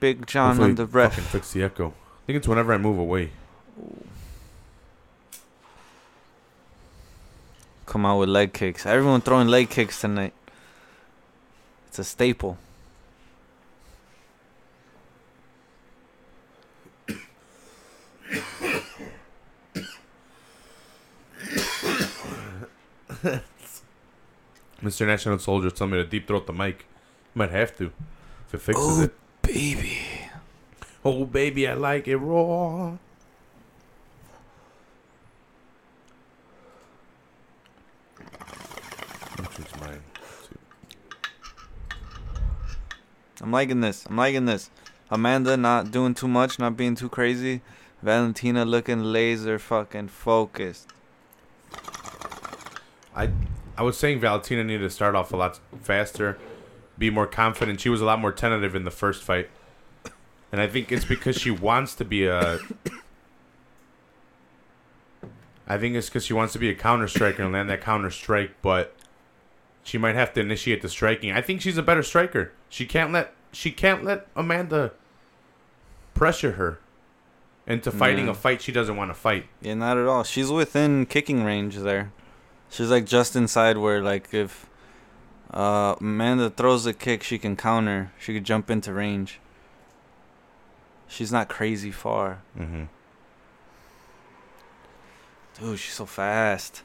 Big 0.00 0.26
John 0.26 0.56
Hopefully 0.56 0.70
on 0.70 0.74
the 0.76 0.86
Fucking 0.86 1.24
fix 1.24 1.52
the 1.52 1.62
echo. 1.62 1.88
I 1.88 2.26
think 2.26 2.38
it's 2.38 2.48
whenever 2.48 2.72
I 2.72 2.78
move 2.78 2.98
away. 2.98 3.30
come 7.92 8.06
out 8.06 8.18
with 8.18 8.30
leg 8.30 8.54
kicks. 8.54 8.86
Everyone 8.86 9.20
throwing 9.20 9.48
leg 9.48 9.68
kicks 9.68 10.00
tonight. 10.00 10.32
It's 11.92 11.98
a 11.98 12.04
staple. 12.04 12.56
Mr. 24.82 25.06
National 25.06 25.38
Soldier 25.38 25.70
told 25.70 25.90
me 25.90 25.98
to 25.98 26.04
deep 26.04 26.26
throat 26.26 26.46
the 26.46 26.52
mic. 26.52 26.86
Might 27.34 27.50
have 27.50 27.76
to. 27.78 27.92
If 28.48 28.54
it 28.54 28.60
fixes 28.60 28.98
Oh, 28.98 29.02
it. 29.02 29.14
baby. 29.42 29.98
Oh, 31.04 31.24
baby, 31.24 31.66
I 31.68 31.74
like 31.74 32.08
it 32.08 32.16
raw. 32.16 32.96
Which 39.38 39.58
is 39.58 39.80
mine. 39.80 40.02
I'm 43.42 43.50
liking 43.50 43.80
this. 43.80 44.06
I'm 44.06 44.16
liking 44.16 44.46
this. 44.46 44.70
Amanda 45.10 45.56
not 45.56 45.90
doing 45.90 46.14
too 46.14 46.28
much, 46.28 46.58
not 46.58 46.76
being 46.76 46.94
too 46.94 47.08
crazy. 47.08 47.60
Valentina 48.00 48.64
looking 48.64 49.02
laser 49.02 49.58
fucking 49.58 50.08
focused. 50.08 50.88
I 53.14 53.30
I 53.76 53.82
was 53.82 53.98
saying 53.98 54.20
Valentina 54.20 54.62
needed 54.64 54.82
to 54.84 54.90
start 54.90 55.14
off 55.14 55.32
a 55.32 55.36
lot 55.36 55.58
faster, 55.82 56.38
be 56.98 57.10
more 57.10 57.26
confident. 57.26 57.80
She 57.80 57.88
was 57.88 58.00
a 58.00 58.04
lot 58.04 58.20
more 58.20 58.32
tentative 58.32 58.74
in 58.74 58.84
the 58.84 58.90
first 58.90 59.22
fight. 59.22 59.50
And 60.52 60.60
I 60.60 60.68
think 60.68 60.92
it's 60.92 61.04
because 61.04 61.36
she 61.36 61.50
wants 61.50 61.94
to 61.96 62.04
be 62.04 62.26
a 62.26 62.60
I 65.66 65.78
think 65.78 65.96
it's 65.96 66.08
because 66.08 66.24
she 66.24 66.34
wants 66.34 66.52
to 66.52 66.58
be 66.58 66.68
a 66.68 66.74
counter 66.74 67.08
striker 67.08 67.42
and 67.42 67.52
land 67.52 67.70
that 67.70 67.80
counter 67.80 68.10
strike, 68.10 68.52
but 68.62 68.94
she 69.82 69.98
might 69.98 70.14
have 70.14 70.32
to 70.34 70.40
initiate 70.40 70.82
the 70.82 70.88
striking. 70.88 71.32
I 71.32 71.40
think 71.40 71.60
she's 71.60 71.76
a 71.78 71.82
better 71.82 72.02
striker. 72.02 72.52
She 72.68 72.86
can't 72.86 73.12
let 73.12 73.32
she 73.52 73.70
can't 73.70 74.04
let 74.04 74.26
Amanda 74.36 74.92
pressure 76.14 76.52
her 76.52 76.78
into 77.66 77.90
fighting 77.90 78.26
Yeah. 78.26 78.32
a 78.32 78.34
fight 78.34 78.62
she 78.62 78.72
doesn't 78.72 78.96
want 78.96 79.10
to 79.10 79.14
fight. 79.14 79.46
Yeah, 79.60 79.74
not 79.74 79.96
at 79.98 80.06
all. 80.06 80.24
She's 80.24 80.50
within 80.50 81.06
kicking 81.06 81.44
range 81.44 81.76
there. 81.78 82.12
She's 82.70 82.90
like 82.90 83.04
just 83.06 83.36
inside 83.36 83.76
where 83.78 84.02
like 84.02 84.32
if 84.32 84.66
uh 85.52 85.96
Amanda 86.00 86.48
throws 86.50 86.86
a 86.86 86.92
kick, 86.94 87.22
she 87.22 87.38
can 87.38 87.56
counter. 87.56 88.12
She 88.18 88.32
could 88.32 88.44
jump 88.44 88.70
into 88.70 88.92
range. 88.92 89.38
She's 91.08 91.30
not 91.30 91.48
crazy 91.50 91.90
far. 91.90 92.40
Mm-hmm. 92.58 92.84
Dude, 95.60 95.78
she's 95.78 95.92
so 95.94 96.06
fast. 96.06 96.82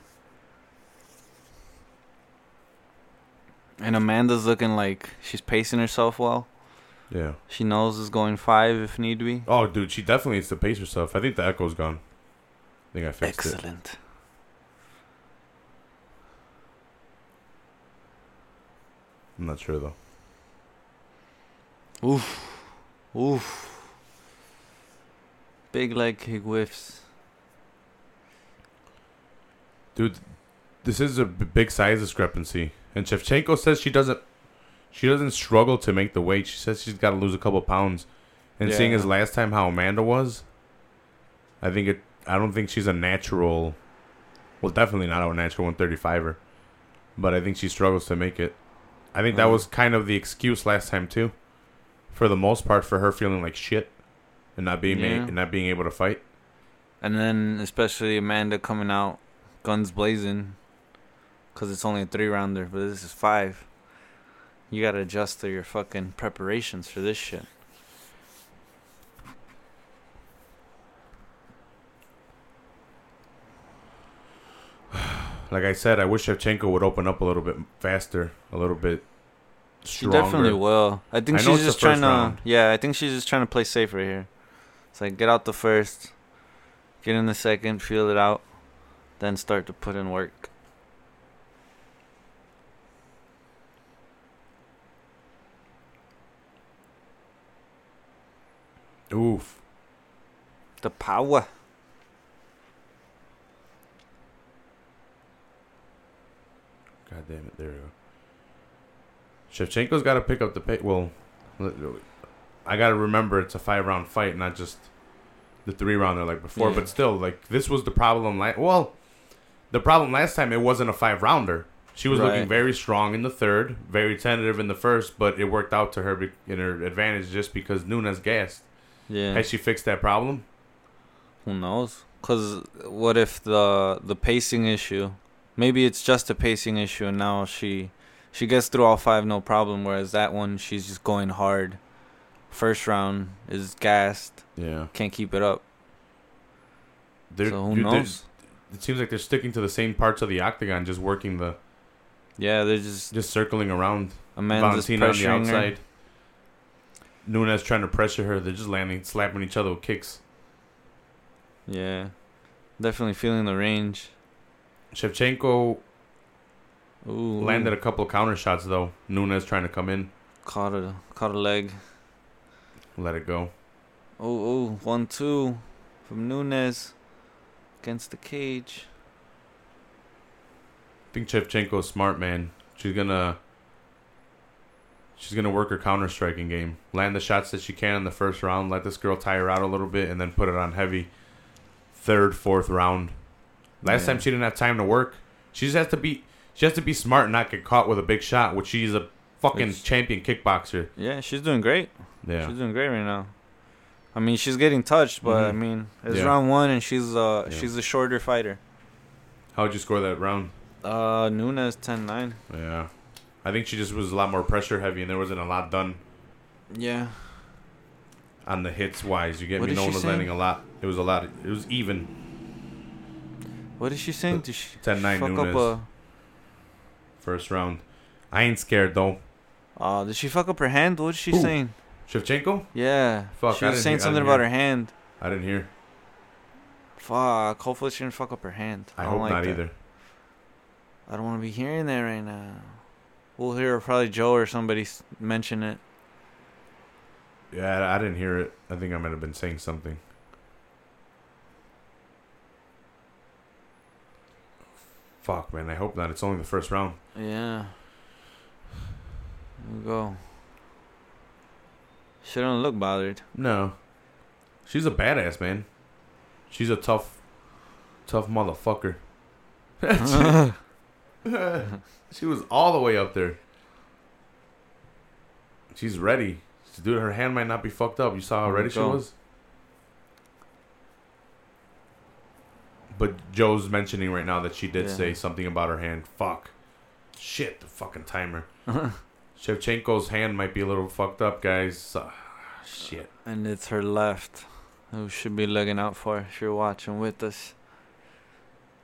And 3.80 3.96
Amanda's 3.96 4.46
looking 4.46 4.76
like 4.76 5.12
she's 5.22 5.42
pacing 5.42 5.80
herself 5.80 6.18
well. 6.20 6.48
Yeah. 7.10 7.34
She 7.48 7.64
knows 7.64 8.00
it's 8.00 8.10
going 8.10 8.38
five 8.38 8.76
if 8.78 9.00
need 9.00 9.20
be. 9.20 9.44
Oh, 9.48 9.68
dude, 9.68 9.92
she 9.92 10.02
definitely 10.02 10.38
needs 10.38 10.50
to 10.50 10.56
pace 10.56 10.80
herself. 10.80 11.16
I 11.16 11.20
think 11.22 11.36
the 11.36 11.46
echo's 11.46 11.74
gone. 11.74 12.00
I 12.92 12.94
think 12.94 13.06
I 13.08 13.12
fixed 13.12 13.46
it. 13.46 13.54
Excellent. 13.54 13.98
I'm 19.38 19.46
not 19.46 19.60
sure 19.60 19.80
though. 19.80 19.94
Oof. 22.04 22.52
Oof. 23.16 23.74
Big 25.72 25.96
leg 25.96 26.18
kick 26.18 26.42
whiffs. 26.42 27.02
Dude, 29.96 30.18
this 30.84 31.00
is 31.00 31.18
a 31.18 31.26
b- 31.26 31.46
big 31.46 31.72
size 31.72 32.00
discrepancy. 32.00 32.72
And 32.98 33.06
Shevchenko 33.06 33.58
says 33.60 33.80
she 33.80 33.92
doesn't 33.92 34.20
she 34.90 35.08
doesn't 35.08 35.32
struggle 35.32 35.78
to 35.78 35.94
make 35.94 36.14
the 36.14 36.22
weight. 36.22 36.48
She 36.48 36.58
says 36.58 36.82
she's 36.82 36.96
got 36.96 37.12
to 37.12 37.16
lose 37.16 37.36
a 37.36 37.38
couple 37.38 37.62
pounds. 37.62 38.08
And 38.60 38.74
seeing 38.74 38.90
Yeah. 38.92 38.98
as 38.98 39.06
last 39.06 39.36
time 39.36 39.52
how 39.52 39.68
Amanda 39.68 40.02
was, 40.02 40.44
I 41.62 41.70
think 41.70 41.88
it 41.88 42.02
I 42.26 42.38
don't 42.40 42.52
think 42.54 42.70
she's 42.70 42.88
a 42.88 42.94
natural 42.94 43.76
well, 44.62 44.72
definitely 44.72 45.06
not 45.06 45.22
a 45.30 45.34
natural 45.36 45.68
135er. 45.72 46.38
But 47.20 47.36
I 47.36 47.42
think 47.42 47.58
she 47.58 47.70
struggles 47.70 48.06
to 48.08 48.16
make 48.16 48.40
it. 48.40 48.56
I 49.14 49.22
think 49.22 49.36
that 49.36 49.46
Mhm. 49.48 49.52
was 49.52 49.68
kind 49.68 49.94
of 49.94 50.08
the 50.08 50.16
excuse 50.16 50.66
last 50.66 50.90
time 50.90 51.08
too. 51.08 51.32
For 52.12 52.28
the 52.28 52.36
most 52.36 52.66
part 52.66 52.84
for 52.84 52.98
her 52.98 53.12
feeling 53.12 53.44
like 53.44 53.56
shit 53.56 53.92
and 54.56 54.66
not 54.66 54.82
being 54.82 55.00
Yeah. 55.00 55.20
ma- 55.20 55.26
and 55.28 55.36
not 55.36 55.52
being 55.52 55.68
able 55.68 55.84
to 55.84 55.92
fight. 55.92 56.24
And 57.00 57.16
then, 57.16 57.60
especially 57.62 58.18
Amanda 58.18 58.58
coming 58.58 58.90
out 58.90 59.20
guns 59.62 59.92
blazing. 59.92 60.56
Because 61.58 61.72
it's 61.72 61.84
only 61.86 62.04
a 62.04 62.06
three 62.06 62.28
rounder, 62.28 62.70
but 62.72 62.88
this 62.88 63.04
is 63.04 63.12
five. 63.12 63.66
You 64.70 64.84
gotta 64.84 65.00
adjust 65.00 65.42
to 65.42 65.50
your 65.50 65.64
fucking 65.64 66.14
preparations 66.16 66.88
for 66.88 67.02
this 67.02 67.18
shit. 67.18 67.46
Like 75.50 75.64
I 75.64 75.72
said, 75.74 76.00
I 76.00 76.06
wish 76.06 76.28
Shevchenko 76.28 76.70
would 76.70 76.84
open 76.84 77.08
up 77.08 77.22
a 77.22 77.26
little 77.26 77.42
bit 77.42 77.56
faster, 77.80 78.34
a 78.52 78.58
little 78.58 78.76
bit 78.76 79.02
stronger. 79.84 80.18
She 80.18 80.22
definitely 80.22 80.54
will. 80.54 81.02
I 81.12 81.22
think 81.22 81.40
I 81.40 81.42
she's 81.42 81.64
just 81.64 81.80
trying 81.80 82.02
to. 82.02 82.08
round. 82.08 82.38
Yeah, 82.44 82.72
I 82.72 82.78
think 82.78 82.96
she's 82.96 83.14
just 83.14 83.28
trying 83.28 83.42
to 83.42 83.48
play 83.48 83.64
safe 83.64 83.94
right 83.94 84.04
here. 84.04 84.28
It's 84.92 85.02
like 85.02 85.18
get 85.18 85.30
out 85.30 85.46
the 85.46 85.54
first, 85.54 86.12
get 87.02 87.16
in 87.16 87.26
the 87.26 87.34
second, 87.34 87.82
feel 87.82 88.10
it 88.10 88.18
out, 88.18 88.42
then 89.18 89.38
start 89.38 89.66
to 89.66 89.74
put 89.74 89.96
in 89.96 90.12
work. 90.12 90.52
Oof. 99.14 99.60
The 100.82 100.90
power. 100.90 101.48
God 107.10 107.24
damn 107.28 107.38
it! 107.38 107.58
There 107.58 107.68
we 107.68 107.74
go. 107.74 107.80
Shevchenko's 109.52 110.04
got 110.04 110.16
to 110.16 110.22
pick 110.22 110.42
up 110.42 110.54
the 110.54 110.60
pace. 110.60 110.82
Well, 110.82 111.10
I 112.66 112.78
got 112.78 112.90
to 112.90 112.96
remember 112.96 113.40
it's 113.40 113.56
a 113.56 113.60
five 113.60 113.86
round 113.86 114.08
fight, 114.08 114.38
not 114.38 114.56
just 114.56 114.78
the 115.66 115.72
three 115.72 115.96
rounder 115.96 116.26
like 116.26 116.42
before. 116.42 116.70
Yeah. 116.70 116.76
But 116.76 116.90
still, 116.90 117.16
like 117.16 117.48
this 117.48 117.70
was 117.70 117.84
the 117.84 117.92
problem. 117.92 118.38
Like, 118.38 118.58
well, 118.58 118.94
the 119.72 119.80
problem 119.80 120.12
last 120.12 120.36
time 120.36 120.52
it 120.52 120.62
wasn't 120.62 120.90
a 120.90 120.94
five 120.94 121.24
rounder. 121.24 121.66
She 121.96 122.08
was 122.08 122.20
looking 122.20 122.48
very 122.48 122.74
strong 122.74 123.16
in 123.16 123.24
the 123.24 123.30
third, 123.32 123.76
very 123.90 124.16
tentative 124.16 124.60
in 124.60 124.68
the 124.68 124.76
first, 124.76 125.18
but 125.18 125.40
it 125.40 125.46
worked 125.46 125.74
out 125.74 125.92
to 125.94 126.04
her 126.04 126.32
in 126.46 126.60
her 126.60 126.86
advantage 126.86 127.32
just 127.32 127.56
because 127.56 127.86
Nunes 127.86 128.20
gassed. 128.20 128.62
Yeah. 129.10 129.34
Has 129.34 129.50
she 129.50 129.58
fixed 129.58 129.86
that 129.86 130.02
problem? 130.02 130.44
Who 131.46 131.54
knows? 131.54 132.04
Cause 132.22 132.64
what 132.86 133.16
if 133.18 133.42
the 133.42 134.00
the 134.04 134.16
pacing 134.16 134.66
issue? 134.66 135.12
Maybe 135.56 135.86
it's 135.86 136.04
just 136.04 136.30
a 136.30 136.36
pacing 136.36 136.78
issue, 136.78 137.06
and 137.06 137.18
now 137.18 137.46
she 137.46 137.92
she 138.32 138.46
gets 138.48 138.68
through 138.68 138.84
all 138.84 138.98
five 138.98 139.26
no 139.26 139.40
problem. 139.42 139.84
Whereas 139.86 140.12
that 140.12 140.34
one, 140.34 140.58
she's 140.58 140.88
just 140.88 141.04
going 141.04 141.30
hard. 141.30 141.78
First 142.50 142.88
round 142.88 143.30
is 143.50 143.76
gassed, 143.80 144.44
Yeah. 144.56 144.88
can't 144.94 145.12
keep 145.14 145.34
it 145.34 145.42
up. 145.44 145.62
They're, 147.32 147.50
so 147.50 147.66
who 147.68 147.76
dude, 147.76 147.84
knows? 147.86 148.24
It 148.74 148.82
seems 148.84 149.00
like 149.00 149.10
they're 149.10 149.20
sticking 149.20 149.52
to 149.54 149.62
the 149.62 149.70
same 149.70 149.94
parts 149.94 150.22
of 150.22 150.30
the 150.30 150.42
octagon, 150.42 150.86
just 150.86 151.00
working 151.00 151.38
the, 151.38 151.56
Yeah, 152.38 152.64
they're 152.64 152.78
just 152.78 153.14
just 153.14 153.30
circling 153.30 153.70
around. 153.72 154.12
Amanda's 154.36 154.88
Valentina 154.88 155.08
on 155.08 155.44
the 155.44 155.52
outside. 155.52 155.78
her. 155.78 155.84
Nunes 157.28 157.64
trying 157.64 157.82
to 157.82 157.88
pressure 157.88 158.24
her. 158.26 158.40
They're 158.40 158.54
just 158.54 158.70
landing, 158.70 159.04
slapping 159.04 159.44
each 159.44 159.58
other 159.58 159.72
with 159.72 159.82
kicks. 159.82 160.20
Yeah, 161.68 162.10
definitely 162.80 163.14
feeling 163.14 163.46
the 163.46 163.56
range. 163.56 164.10
Shevchenko 164.96 165.78
Ooh, 167.10 167.42
landed 167.42 167.74
a 167.74 167.78
couple 167.78 168.06
of 168.06 168.12
counter 168.12 168.36
shots 168.36 168.66
though. 168.66 168.92
Nunes 169.08 169.46
trying 169.46 169.64
to 169.64 169.70
come 169.70 169.90
in, 169.90 170.10
caught 170.46 170.74
a 170.74 170.96
caught 171.14 171.32
a 171.32 171.40
leg. 171.40 171.72
let 172.98 173.16
it 173.16 173.28
go. 173.28 173.50
Oh, 174.20 174.46
oh, 174.46 174.80
one 174.84 175.08
two 175.08 175.58
from 176.08 176.28
Nunes 176.28 176.94
against 177.84 178.12
the 178.12 178.18
cage. 178.18 178.86
I 181.10 181.14
think 181.14 181.28
Shevchenko's 181.28 181.90
smart, 181.90 182.20
man. 182.20 182.52
She's 182.76 182.96
gonna 182.96 183.38
she's 185.18 185.34
gonna 185.36 185.50
work 185.50 185.70
her 185.70 185.78
counter 185.78 186.08
striking 186.08 186.48
game. 186.48 186.78
Land 186.94 187.16
the 187.16 187.20
shots 187.20 187.52
that 187.52 187.62
she 187.62 187.74
can 187.74 187.96
in 187.96 188.04
the 188.04 188.12
first 188.12 188.42
round. 188.44 188.70
Let 188.70 188.84
this 188.84 188.98
girl 188.98 189.18
tire 189.18 189.50
out 189.50 189.62
a 189.62 189.66
little 189.68 189.88
bit, 189.88 190.10
and 190.10 190.20
then 190.22 190.32
put 190.32 190.48
it 190.50 190.56
on 190.56 190.74
heavy. 190.74 191.08
Third, 191.94 192.36
fourth 192.36 192.70
round. 192.70 193.10
Last 193.84 194.02
Yeah. 194.02 194.08
time 194.14 194.20
she 194.20 194.30
didn't 194.32 194.44
have 194.44 194.56
time 194.56 194.78
to 194.78 194.84
work. 194.84 195.16
She 195.52 195.66
just 195.66 195.76
has 195.78 195.88
to 195.88 195.98
be 195.98 196.24
she 196.54 196.66
has 196.66 196.74
to 196.74 196.82
be 196.82 196.94
smart 196.94 197.26
and 197.26 197.32
not 197.34 197.52
get 197.52 197.64
caught 197.64 197.88
with 197.88 198.00
a 198.00 198.04
big 198.04 198.24
shot, 198.24 198.56
which 198.56 198.68
she's 198.68 198.96
a 198.96 199.08
fucking 199.42 199.68
Which- 199.68 199.84
champion 199.84 200.22
kickboxer. 200.22 200.88
Yeah, 200.96 201.20
she's 201.20 201.42
doing 201.42 201.62
great. 201.62 201.90
Yeah. 202.26 202.48
She's 202.48 202.58
doing 202.58 202.74
great 202.74 202.88
right 202.90 203.04
now. 203.04 203.28
I 204.16 204.20
mean, 204.20 204.38
she's 204.38 204.58
getting 204.58 204.82
touched, 204.82 205.24
but 205.24 205.44
I 205.44 205.52
Mhm. 205.52 205.56
mean, 205.56 205.88
it's 206.04 206.18
Yeah. 206.18 206.26
round 206.26 206.50
one, 206.50 206.72
and 206.72 206.82
she's 206.82 207.16
uh 207.16 207.48
Yeah. 207.50 207.56
she's 207.56 207.78
a 207.78 207.82
shorter 207.84 208.20
fighter. 208.20 208.58
How'd 209.56 209.74
you 209.74 209.80
score 209.80 210.00
that 210.00 210.20
round? 210.20 210.50
Uh, 210.84 211.30
Nunes 211.32 211.76
10-9. 211.76 212.34
Yeah. 212.54 212.88
I 213.48 213.52
think 213.52 213.66
she 213.68 213.78
just 213.78 213.94
was 213.94 214.12
a 214.12 214.16
lot 214.16 214.30
more 214.30 214.44
pressure 214.44 214.82
heavy, 214.82 215.02
and 215.02 215.10
there 215.10 215.18
wasn't 215.18 215.40
a 215.40 215.46
lot 215.46 215.72
done 215.72 215.96
Yeah. 216.76 217.08
on 218.46 218.64
the 218.64 218.72
hits 218.72 219.04
wise. 219.04 219.42
You 219.42 219.48
get 219.48 219.62
What 219.62 219.68
me? 219.68 219.72
is 219.74 219.78
No 219.78 219.84
she 219.84 219.88
one 219.88 219.94
was 219.94 220.02
saying? 220.02 220.12
landing 220.18 220.30
a 220.30 220.36
lot. 220.36 220.62
It 220.82 220.86
was 220.86 220.98
a 220.98 221.02
lot. 221.04 221.24
It 221.24 221.48
was 221.50 221.66
even. 221.70 222.08
What 223.78 223.92
is 223.94 224.00
she 224.00 224.12
saying? 224.12 224.40
Did 224.42 224.56
she 224.56 224.78
10-9 224.80 225.20
fuck 225.20 225.32
Nunes. 225.32 225.56
up 225.56 225.56
a? 225.56 225.82
First 227.22 227.50
round. 227.52 227.80
I 228.32 228.44
ain't 228.44 228.60
scared 228.60 228.94
though. 228.96 229.20
Uh, 229.80 230.04
did 230.04 230.16
she 230.16 230.28
fuck 230.28 230.50
up 230.50 230.60
her 230.60 230.70
hand? 230.70 231.00
What 231.00 231.10
is 231.10 231.18
she 231.18 231.32
Who? 231.32 231.40
saying? 231.42 231.74
Shevchenko? 232.10 232.66
Yeah. 232.74 233.28
Fuck, 233.40 233.58
She 233.58 233.66
I 233.66 233.70
was 233.70 233.78
didn't 233.78 233.84
saying 233.84 233.94
hear- 233.94 233.98
I 233.98 234.04
something 234.04 234.14
didn't 234.24 234.28
about 234.28 234.40
her 234.42 234.50
hand. 234.50 234.92
I 235.22 235.30
didn't 235.30 235.44
hear. 235.46 235.68
Fuck. 236.98 237.62
Hopefully 237.62 237.92
she 237.92 238.04
didn't 238.04 238.14
fuck 238.16 238.32
up 238.32 238.44
her 238.44 238.52
hand. 238.52 238.92
I, 238.98 239.04
don't 239.04 239.12
hope 239.14 239.22
like 239.22 239.32
not 239.32 239.44
that. 239.44 239.50
either. 239.52 239.72
I 241.10 241.16
don't 241.16 241.26
want 241.26 241.38
to 241.38 241.42
be 241.42 241.52
hearing 241.52 241.86
that 241.86 242.02
right 242.02 242.22
now. 242.24 242.52
We'll 243.38 243.56
hear 243.56 243.80
probably 243.80 244.10
Joe 244.10 244.34
or 244.34 244.46
somebody 244.46 244.86
mention 245.20 245.62
it. 245.62 245.78
Yeah, 247.54 247.94
I 247.94 247.98
didn't 248.00 248.16
hear 248.16 248.40
it. 248.40 248.54
I 248.70 248.76
think 248.76 248.94
I 248.94 248.98
might 248.98 249.12
have 249.12 249.22
been 249.22 249.34
saying 249.34 249.60
something. 249.60 249.98
Fuck, 255.22 255.54
man. 255.54 255.70
I 255.70 255.76
hope 255.76 255.96
not. 255.96 256.10
It's 256.10 256.24
only 256.24 256.38
the 256.38 256.44
first 256.44 256.72
round. 256.72 256.96
Yeah. 257.18 257.66
There 258.74 259.78
we 259.78 259.84
go. 259.84 260.18
She 262.24 262.40
don't 262.40 262.62
look 262.62 262.78
bothered. 262.78 263.22
No. 263.36 263.74
She's 264.66 264.86
a 264.86 264.92
badass, 264.92 265.40
man. 265.40 265.66
She's 266.50 266.70
a 266.70 266.76
tough, 266.76 267.22
tough 268.08 268.28
motherfucker. 268.28 268.96
she 272.12 272.26
was 272.26 272.44
all 272.52 272.74
the 272.74 272.80
way 272.80 272.96
up 272.98 273.14
there. 273.14 273.38
She's 275.76 276.00
ready. 276.00 276.40
Dude, 276.84 277.00
her 277.02 277.14
hand 277.14 277.34
might 277.36 277.48
not 277.48 277.64
be 277.64 277.70
fucked 277.70 278.00
up. 278.00 278.14
You 278.14 278.22
saw 278.22 278.46
how 278.46 278.52
ready 278.52 278.70
she 278.70 278.76
go. 278.76 278.90
was? 278.90 279.14
But 282.98 283.32
Joe's 283.32 283.70
mentioning 283.70 284.12
right 284.12 284.26
now 284.26 284.40
that 284.42 284.56
she 284.56 284.68
did 284.68 284.88
Yeah. 284.88 284.94
say 284.96 285.14
something 285.14 285.46
about 285.46 285.70
her 285.70 285.78
hand. 285.80 286.08
Fuck. 286.08 286.52
Shit, 287.18 287.60
the 287.62 287.68
fucking 287.68 288.04
timer. 288.06 288.46
Shevchenko's 289.40 290.10
hand 290.10 290.36
might 290.38 290.54
be 290.54 290.62
a 290.62 290.66
little 290.66 290.88
fucked 290.88 291.22
up, 291.22 291.42
guys. 291.42 291.96
Uh, 291.96 292.12
shit. 292.66 293.10
and 293.26 293.46
it's 293.48 293.68
her 293.68 293.84
left. 293.84 294.46
Who 294.92 295.10
should 295.10 295.36
be 295.36 295.46
looking 295.46 295.80
out 295.80 295.96
for 295.96 296.20
if 296.20 296.42
you're 296.42 296.56
watching 296.56 297.00
with 297.00 297.22
us. 297.22 297.54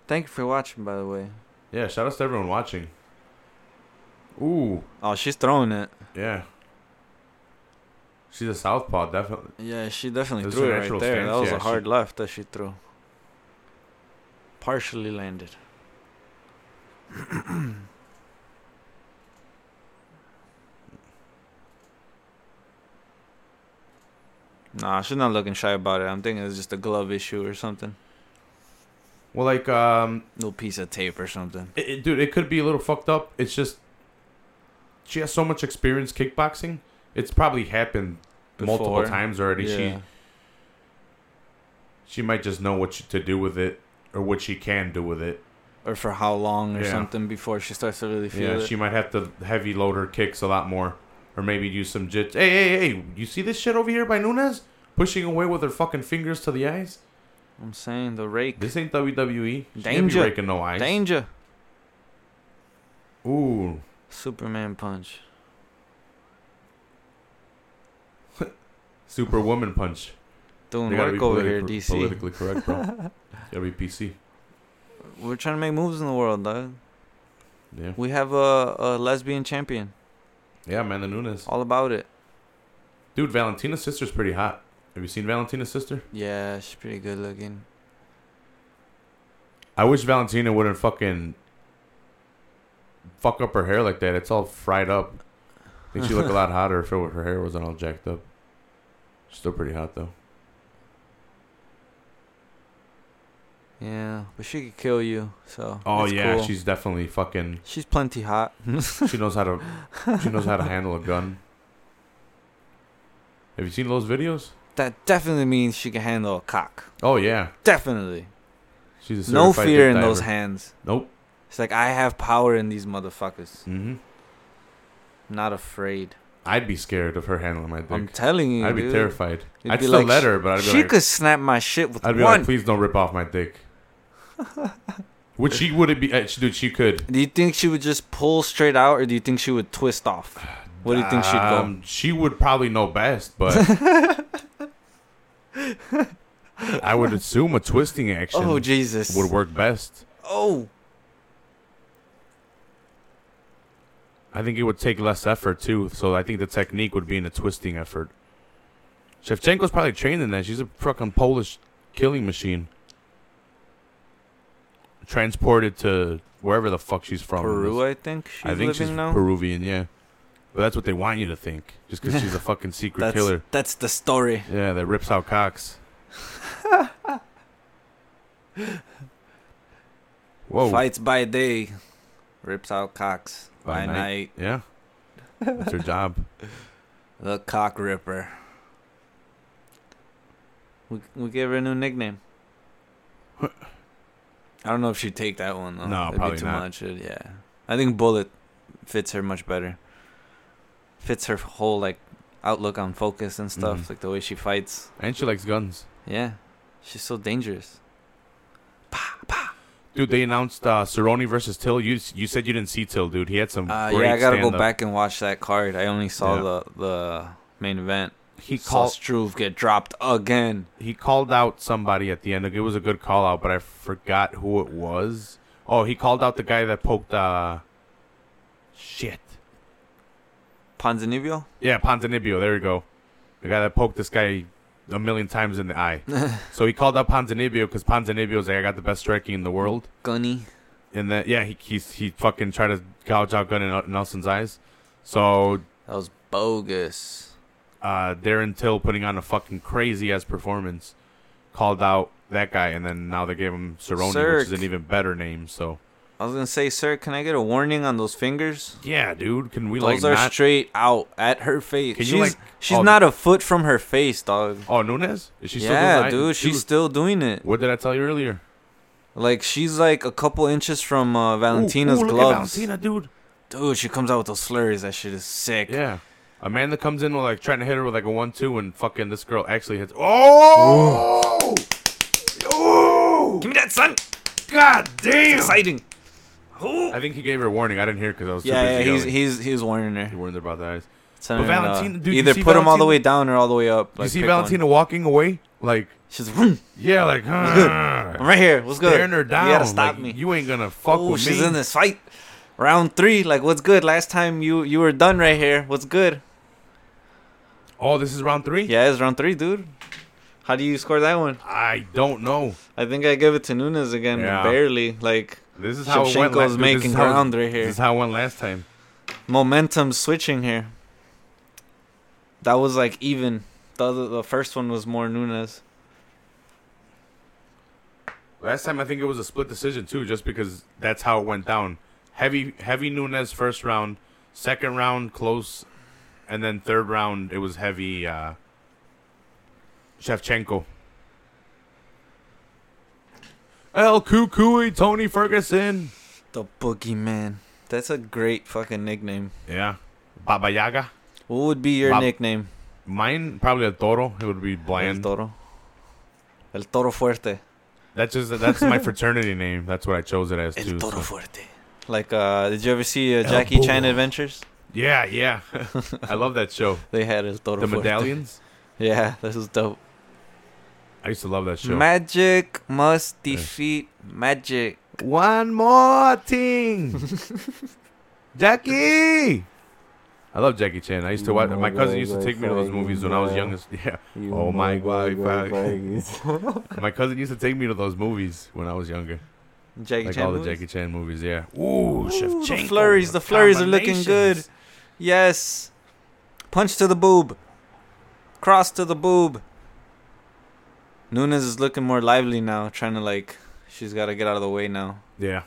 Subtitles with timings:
[0.07, 1.29] Thank you for watching, by the way.
[1.73, 2.87] Yeah, shout out to everyone watching.
[4.41, 5.89] Ooh, Oh, she's throwing it.
[6.15, 6.43] yeah.
[8.31, 9.51] She's a southpaw, definitely.
[9.63, 10.99] Yeah, she definitely Those threw it right there.
[10.99, 12.73] stance, That was yeah, a she- hard left that she threw.
[14.59, 15.51] Partially landed.
[24.73, 26.05] nah, she's not looking shy about it.
[26.05, 27.95] I'm thinking it's just a glove issue or something.
[29.33, 31.69] Well, like, um, Little piece of tape or something.
[31.75, 33.31] it, it- dude, it could be a little fucked up.
[33.37, 33.77] It's just
[35.05, 36.79] she has so much experience kickboxing.
[37.15, 38.17] It's probably happened
[38.59, 39.67] multiple times already.
[39.67, 39.99] She Yeah.
[42.05, 43.79] she might just know what she, to do with it
[44.13, 45.41] or what she can do with it.
[45.85, 46.91] Or for how long or Yeah.
[46.91, 48.67] something before she starts to really feel Yeah, it.
[48.67, 50.95] she might have to heavy load her kicks a lot more,
[51.35, 52.33] or maybe use some jits.
[52.33, 53.03] Hey, hey, hey!
[53.15, 54.61] You see this shit over here by Nunes
[54.95, 56.99] pushing away with her fucking fingers to the eyes?
[57.61, 58.59] I'm saying the rake.
[58.59, 59.45] This ain't WWE.
[59.45, 60.21] She can't be Danger.
[60.21, 60.79] raking no eyes.
[60.81, 61.27] Danger.
[63.25, 65.21] Ooh, Superman punch.
[69.07, 70.13] Superwoman punch.
[70.69, 71.87] Doing work over here, DC.
[71.87, 72.83] Politically correct, bro.
[73.51, 74.13] gotta be PC.
[75.19, 76.73] We're trying to make moves in the world, dog.
[77.77, 79.93] Yeah, We have a, a lesbian champion.
[80.67, 81.45] yeah, Amanda Nunes.
[81.47, 82.05] All about it.
[83.15, 84.62] Dude, Valentina's sister's pretty hot.
[84.93, 86.03] Have you seen Valentina's sister?
[86.11, 87.63] Yeah, she's pretty good looking.
[89.75, 91.33] I wish Valentina wouldn't fucking
[93.17, 94.13] fuck up her hair like that.
[94.13, 95.23] It's all fried up.
[95.65, 98.19] I think she look a lot hotter if her, her hair wasn't all jacked up.
[99.31, 100.09] Still pretty hot though.
[103.81, 105.33] Yeah, but she could kill you.
[105.45, 105.81] So.
[105.85, 106.43] Oh yeah, cool.
[106.43, 107.59] she's definitely fucking.
[107.63, 108.53] she's plenty hot.
[109.09, 109.59] She knows how to.
[110.21, 111.39] she knows how to handle a gun.
[113.57, 114.49] Have you seen those videos?
[114.75, 116.85] That definitely means she can handle a cock.
[117.01, 118.27] Oh yeah, Definitely.
[119.01, 120.73] she's a No fear in those hands.
[120.85, 121.09] Nope.
[121.49, 123.63] It's like I have power in these motherfuckers.
[123.65, 123.95] Mm-hmm.
[125.29, 126.15] Not afraid.
[126.45, 127.91] I'd be scared of her handling my dick.
[127.91, 128.91] I'm telling you, I'd be dude.
[128.91, 129.43] terrified.
[129.63, 131.59] You'd I'd be still like, let her, but I'd be she like, could snap my
[131.59, 132.39] shit with I'd be one.
[132.39, 133.55] like, please don't rip off my dick.
[135.37, 135.71] Would she?
[135.71, 136.13] Would it be?
[136.13, 137.07] Uh, she, dude, she could.
[137.07, 139.71] Do you think she would just pull straight out, or do you think she would
[139.71, 140.35] twist off?
[140.83, 141.57] What do you think she'd go?
[141.59, 143.55] Um, She would probably know best, but
[146.81, 149.15] I would assume a twisting action Oh Jesus!
[149.15, 150.05] would work best.
[150.23, 150.69] Oh,
[154.33, 157.17] I think it would take less effort too, so I think the technique would be
[157.17, 158.09] in a twisting effort.
[159.23, 160.45] Shevchenko's probably trained in that.
[160.45, 161.59] She's a fucking Polish
[161.93, 162.67] killing machine.
[165.05, 167.43] Transported to wherever the fuck she's from.
[167.43, 169.13] Peru, I think she's I think living she's now.
[169.13, 169.85] Peruvian, yeah.
[170.53, 173.15] But that's what they want you to think, just because she's a fucking secret That's
[173.15, 173.41] killer.
[173.51, 174.43] that's the story.
[174.51, 175.77] Yeah, that rips out cocks.
[180.49, 180.69] Whoa.
[180.69, 181.69] Fights by day,
[182.43, 183.93] rips out cocks by, By night.
[183.95, 184.31] night.
[184.37, 184.59] Yeah.
[185.39, 186.15] That's her job.
[187.19, 188.27] The cock ripper.
[190.89, 192.19] We we gave her a new nickname.
[193.41, 193.49] I
[194.65, 195.85] don't know if she'd take that one though.
[195.87, 196.59] No, That'd probably be too not.
[196.63, 196.81] much.
[196.81, 197.17] Yeah,
[197.65, 198.29] I think Bullet
[198.85, 199.77] fits her much better.
[201.03, 201.99] Fits her whole like
[202.43, 203.89] outlook on focus and stuff, Mhm.
[203.89, 204.89] like the way she fights.
[204.99, 205.85] And she likes guns.
[206.07, 206.31] Yeah,
[206.81, 207.79] she's so dangerous.
[209.95, 211.79] Dude, they announced uh, Cerrone versus Till.
[211.79, 213.29] You you said you didn't see Till, dude.
[213.29, 213.69] He had some.
[213.69, 214.57] Uh, yeah, I gotta go stand-up.
[214.59, 215.75] back and watch that card.
[215.75, 216.41] I only saw Yeah.
[216.41, 217.27] the the
[217.59, 218.13] main event.
[218.41, 220.65] He called Struve get dropped again.
[220.79, 222.43] he called out somebody at the end.
[222.47, 225.37] It was a good call out, but I forgot who it was.
[225.67, 227.13] Oh, he called out the guy that poked.
[227.13, 227.59] uh
[228.75, 229.19] Shit.
[230.83, 231.45] Ponzinibbio?
[231.61, 232.39] Yeah, Ponzinibbio.
[232.39, 232.83] There you go.
[233.41, 234.45] The guy that poked this guy
[234.91, 236.01] a million times in the eye.
[236.51, 239.51] so he called out Ponzinibbio because Ponzinibbio's like, I got the best striking in the
[239.51, 239.87] world.
[240.03, 240.41] Gunny.
[240.93, 244.59] And that, yeah, he he, he fucking tried to gouge out Gunny Nelson's eyes.
[245.03, 247.31] So That was bogus.
[247.81, 250.95] uh, Darren Till putting on a fucking crazy ass performance,
[251.53, 254.81] called out that guy, and then now they gave him Cerrone, which is an even
[254.83, 255.47] better name.
[255.47, 255.79] So
[256.19, 258.77] I was gonna say, sir, can I get a warning on those fingers?
[258.83, 259.95] yeah, dude, can we like?
[259.95, 260.31] Those like are not?
[260.31, 261.97] straight out at her face.
[261.97, 264.59] Can you, she's like- she's oh, not a foot from her face, dog.
[264.69, 267.43] oh, Nunes, is she still yeah, dude, she's still doing it.
[267.43, 268.39] What did I tell you earlier?
[269.15, 272.55] Like she's like a couple inches from uh, Valentina's ooh, at gloves.
[272.55, 273.09] Valentina, dude.
[273.49, 274.81] Dude, she comes out with those flurries.
[274.81, 275.69] That shit is sick.
[275.69, 275.99] Yeah.
[276.41, 279.09] Amanda comes in with like trying to hit her with like a one-two, and fucking
[279.09, 279.93] this girl actually hits.
[279.95, 281.55] Oh!
[282.51, 283.39] Oh!
[283.39, 283.95] Give me that, son.
[284.49, 285.37] God It's damn!
[285.37, 285.81] exciting.
[286.63, 286.91] Ooh.
[286.91, 287.79] I think he gave her a warning.
[287.79, 289.09] I didn't hear because I was too Yeah, yeah, busy.
[289.09, 290.05] he's he's he's warning her.
[290.05, 290.17] He her.
[290.17, 290.83] warned her about the eyes.
[291.21, 293.29] Telling But her, uh, Valentina- dude, you either see put him all the way down
[293.29, 293.97] or all the way up.
[293.97, 295.39] you see pick Valentina walking away?
[295.61, 296.59] Like, She's vroom.
[296.77, 297.31] yeah, like, good?
[297.31, 298.61] I'm right here.
[298.61, 298.91] What's good?
[298.93, 299.47] staring her down.
[299.47, 300.11] You gotta stop like, me.
[300.11, 301.47] You ain't gonna fuck oh, with she's me.
[301.47, 301.99] in this fight.
[302.57, 303.23] Round three.
[303.23, 303.83] Like, what's good?
[303.83, 305.63] Last time you you were done right here.
[305.63, 306.21] What's good?
[307.79, 308.63] Oh, this is round three.
[308.63, 309.65] Yeah, it's round three, dude.
[310.43, 311.37] How do you score that one?
[311.45, 312.55] I don't know.
[312.77, 314.43] I think I give it to Nunes again, Yeah.
[314.43, 314.97] barely.
[314.99, 316.33] Like This is how it went.
[316.33, 317.67] Shevchenko's last- dude, this making is how- ground right This here.
[317.69, 318.65] is how it went last time.
[319.27, 320.67] Momentum switching here.
[322.41, 323.43] That was like even.
[323.75, 325.61] The other, the first one was more Nunes.
[328.41, 331.25] Last time I think it was a split decision too, just because that's how it
[331.25, 331.77] went down.
[332.13, 333.97] Heavy, heavy Nunes first round,
[334.33, 335.65] second round close,
[336.27, 338.05] and then third round it was heavy.
[338.05, 338.33] Uh,
[340.01, 340.65] Shevchenko.
[343.73, 345.89] El Cucuy, Tony Ferguson.
[346.31, 347.35] The Boogeyman.
[347.69, 349.31] That's a great fucking nickname.
[349.47, 349.75] Yeah,
[350.25, 350.91] Baba Yaga.
[351.27, 352.49] What would be your nickname?
[352.85, 354.13] Mine probably a Toro.
[354.19, 354.97] It would be bland.
[354.97, 355.33] El Toro.
[356.53, 357.39] El Toro Fuerte.
[357.95, 359.65] That's just that's my fraternity name.
[359.65, 360.79] That's what I chose it as El too.
[360.79, 361.45] Toro so- Fuerte.
[361.87, 364.41] Like, uh, did you ever see uh, Jackie Chan Adventures?
[364.73, 365.41] Yeah, yeah.
[366.03, 366.79] I love that show.
[366.91, 367.83] They had El Toro The Fuerte.
[367.83, 368.39] medallions.
[368.79, 369.77] Yeah, this is dope.
[371.03, 371.75] I used to love that show.
[371.75, 374.77] Magic must defeat magic.
[375.01, 376.93] One more thing,
[378.37, 379.45] Jackie.
[380.35, 381.05] I love Jackie Chan.
[381.05, 381.49] I used to watch.
[381.51, 383.53] My cousin used to take me to those movies when I was young.
[383.53, 383.97] as- Yeah.
[384.31, 388.89] Oh my God, My cousin used to take me to those movies when I was
[388.89, 389.19] younger.
[389.83, 390.25] Jackie Like Chan.
[390.25, 390.53] all the movies?
[390.59, 391.21] Jackie Chan movies.
[391.23, 391.45] Yeah.
[391.57, 392.47] Ooh, Ooh, Shevchenko.
[392.47, 394.43] the flurries, the flurries are looking good.
[394.99, 395.71] Yes.
[396.51, 397.35] Punch to the boob.
[398.41, 399.41] Cross to the boob.
[401.13, 403.35] Nunes is looking more lively now, trying to like.
[403.69, 404.99] She's got to get out of the way now.
[405.19, 405.43] Yeah.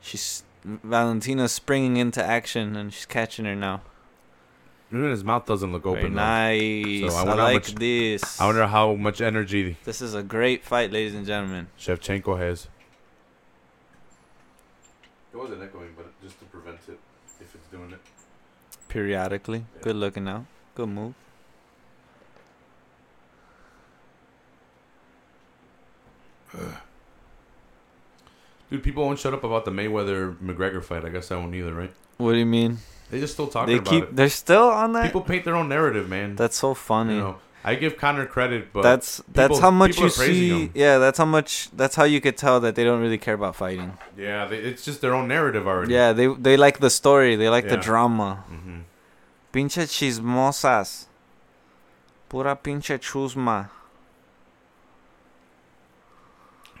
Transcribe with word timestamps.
She's 0.00 0.42
Valentina's 0.64 1.52
springing 1.52 1.96
into 1.98 2.24
action 2.24 2.74
and 2.76 2.92
she's 2.92 3.04
catching 3.06 3.44
her 3.44 3.54
now. 3.54 3.82
His 4.90 5.24
mouth 5.24 5.44
doesn't 5.46 5.72
look 5.72 5.82
Very 5.84 5.98
open. 5.98 6.14
though. 6.14 6.20
nice. 6.22 7.12
So 7.12 7.18
I 7.18 7.22
I, 7.22 7.34
like 7.34 7.54
much- 7.54 7.74
this. 7.74 8.40
I 8.40 8.46
wonder 8.46 8.66
how 8.66 8.94
much 8.94 9.20
energy 9.20 9.76
This 9.84 10.00
is 10.00 10.14
a 10.14 10.22
great 10.22 10.62
fight, 10.64 10.90
ladies 10.92 11.14
and 11.14 11.26
gentlemen. 11.26 11.66
Shevchenko 11.78 12.38
has. 12.38 12.68
It 15.32 15.36
wasn't 15.36 15.62
echoing, 15.62 15.90
but 15.96 16.06
just 16.22 16.38
to 16.38 16.44
prevent 16.46 16.78
it, 16.88 16.98
if 17.40 17.54
it's 17.54 17.66
doing 17.68 17.92
it. 17.92 18.00
Periodically, 18.88 19.66
Yeah. 19.76 19.82
good 19.82 19.96
looking 19.96 20.24
now. 20.24 20.46
Good 20.76 20.88
move. 20.88 21.14
Dude, 28.70 28.82
people 28.82 29.04
won't 29.04 29.18
shut 29.18 29.34
up 29.34 29.44
about 29.44 29.64
the 29.64 29.70
Mayweather 29.70 30.36
McGregor 30.38 30.82
fight. 30.82 31.04
I 31.04 31.08
guess 31.10 31.30
I 31.30 31.36
won't 31.36 31.54
either, 31.54 31.72
right? 31.74 31.92
What 32.16 32.32
do 32.32 32.38
you 32.38 32.46
mean? 32.46 32.78
They 33.10 33.20
just 33.20 33.34
still 33.34 33.46
talking 33.46 33.72
They 33.74 33.78
about 33.78 33.90
keep. 33.90 34.02
it. 34.04 34.16
They're 34.16 34.28
still 34.28 34.68
on 34.68 34.92
that. 34.94 35.04
People 35.04 35.20
paint 35.20 35.44
their 35.44 35.54
own 35.54 35.68
narrative, 35.68 36.08
man. 36.08 36.36
That's 36.36 36.56
so 36.56 36.74
funny. 36.74 37.14
you 37.16 37.20
know, 37.20 37.36
I 37.62 37.76
give 37.76 37.96
Connor 37.96 38.26
credit, 38.26 38.72
but 38.72 38.82
that's 38.82 39.22
that's 39.32 39.48
people- 39.54 39.60
how 39.60 39.70
much 39.70 39.92
people 39.92 40.04
you 40.04 40.08
are 40.10 40.16
praising 40.16 40.34
see. 40.34 40.62
him. 40.66 40.70
Yeah, 40.74 40.98
that's 40.98 41.18
how 41.18 41.24
much. 41.24 41.68
That's 41.72 41.94
how 41.94 42.04
you 42.04 42.20
could 42.20 42.36
tell 42.36 42.60
that 42.60 42.74
they 42.74 42.84
don't 42.84 43.00
really 43.00 43.18
care 43.18 43.34
about 43.34 43.54
fighting. 43.56 43.96
yeah, 44.18 44.46
they, 44.46 44.58
it's 44.58 44.84
just 44.84 45.00
their 45.00 45.14
own 45.14 45.28
narrative 45.28 45.66
already. 45.68 45.92
Yeah, 45.94 46.12
they 46.12 46.26
they 46.26 46.56
like 46.56 46.78
the 46.80 46.90
story. 46.90 47.36
They 47.36 47.48
like 47.48 47.68
the 47.68 47.76
Yeah. 47.76 47.82
drama. 47.82 48.44
hmm 48.48 48.80
Pinche 49.52 49.84
chismosas. 49.86 51.06
Pura 52.28 52.56
pinche 52.56 52.98
chusma. 52.98 53.68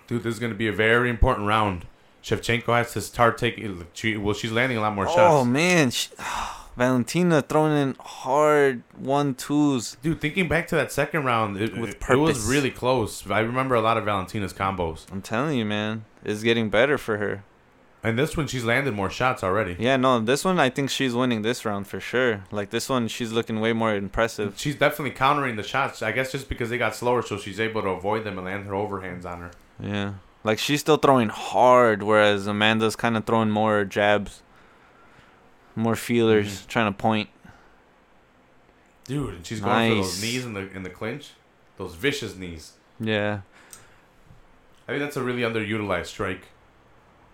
Dude, 0.06 0.22
this 0.22 0.34
is 0.34 0.40
gonna 0.40 0.54
be 0.54 0.68
a 0.68 0.72
very 0.72 1.10
important 1.10 1.46
round. 1.46 1.86
Shevchenko 2.22 2.66
has 2.76 2.92
to 2.92 3.00
start 3.00 3.36
taking. 3.36 3.86
She, 3.92 4.16
well, 4.16 4.34
she's 4.34 4.52
landing 4.52 4.78
a 4.78 4.80
lot 4.80 4.94
more 4.94 5.06
shots. 5.06 5.18
Oh 5.18 5.44
man, 5.44 5.90
she, 5.90 6.08
Valentina 6.76 7.42
throwing 7.42 7.76
in 7.76 7.96
hard 8.00 8.82
one 8.96 9.34
twos. 9.34 9.96
Dude, 10.02 10.20
thinking 10.20 10.48
back 10.48 10.66
to 10.68 10.74
that 10.76 10.90
second 10.90 11.24
round, 11.24 11.56
it, 11.60 11.76
With 11.76 11.90
it, 11.90 12.10
it 12.10 12.16
was 12.16 12.46
really 12.46 12.70
close. 12.70 13.28
I 13.30 13.40
remember 13.40 13.74
a 13.74 13.80
lot 13.80 13.96
of 13.96 14.04
Valentina's 14.04 14.52
combos. 14.52 15.10
I'm 15.12 15.22
telling 15.22 15.58
you, 15.58 15.64
man, 15.64 16.04
it's 16.24 16.42
getting 16.42 16.70
better 16.70 16.98
for 16.98 17.18
her. 17.18 17.44
And 18.02 18.18
this 18.18 18.36
one, 18.36 18.46
she's 18.46 18.64
landed 18.64 18.92
more 18.92 19.08
shots 19.08 19.42
already. 19.42 19.76
Yeah, 19.78 19.96
no, 19.96 20.20
this 20.20 20.44
one 20.44 20.60
I 20.60 20.68
think 20.68 20.90
she's 20.90 21.14
winning 21.14 21.40
this 21.40 21.64
round 21.64 21.86
for 21.86 22.00
sure. 22.00 22.44
Like 22.50 22.68
this 22.68 22.90
one, 22.90 23.08
she's 23.08 23.32
looking 23.32 23.60
way 23.60 23.72
more 23.72 23.94
impressive. 23.94 24.58
She's 24.58 24.76
definitely 24.76 25.12
countering 25.12 25.56
the 25.56 25.62
shots. 25.62 26.02
I 26.02 26.12
guess 26.12 26.30
just 26.30 26.50
because 26.50 26.68
they 26.68 26.76
got 26.76 26.94
slower, 26.94 27.22
so 27.22 27.38
she's 27.38 27.58
able 27.58 27.80
to 27.80 27.88
avoid 27.88 28.24
them 28.24 28.36
and 28.36 28.44
land 28.44 28.66
her 28.66 28.72
overhands 28.72 29.24
on 29.24 29.40
her. 29.40 29.50
Yeah, 29.80 30.14
like 30.44 30.58
she's 30.58 30.80
still 30.80 30.96
throwing 30.96 31.28
hard, 31.28 32.02
whereas 32.02 32.46
Amanda's 32.46 32.96
kind 32.96 33.16
of 33.16 33.24
throwing 33.24 33.50
more 33.50 33.84
jabs, 33.84 34.42
more 35.74 35.96
feelers, 35.96 36.62
Mhm. 36.62 36.66
trying 36.68 36.92
to 36.92 36.96
point. 36.96 37.28
Dude, 39.04 39.34
and 39.34 39.46
she's 39.46 39.60
going 39.60 39.90
for 39.90 39.96
those 40.02 40.22
knees 40.22 40.44
in 40.44 40.54
the 40.54 40.70
in 40.74 40.82
the 40.82 40.90
clinch, 40.90 41.30
those 41.76 41.94
vicious 41.94 42.36
knees. 42.36 42.72
Yeah, 43.00 43.40
I 44.88 44.92
think 44.92 45.00
that's 45.00 45.16
a 45.16 45.22
really 45.22 45.42
underutilized 45.42 46.06
strike. 46.06 46.46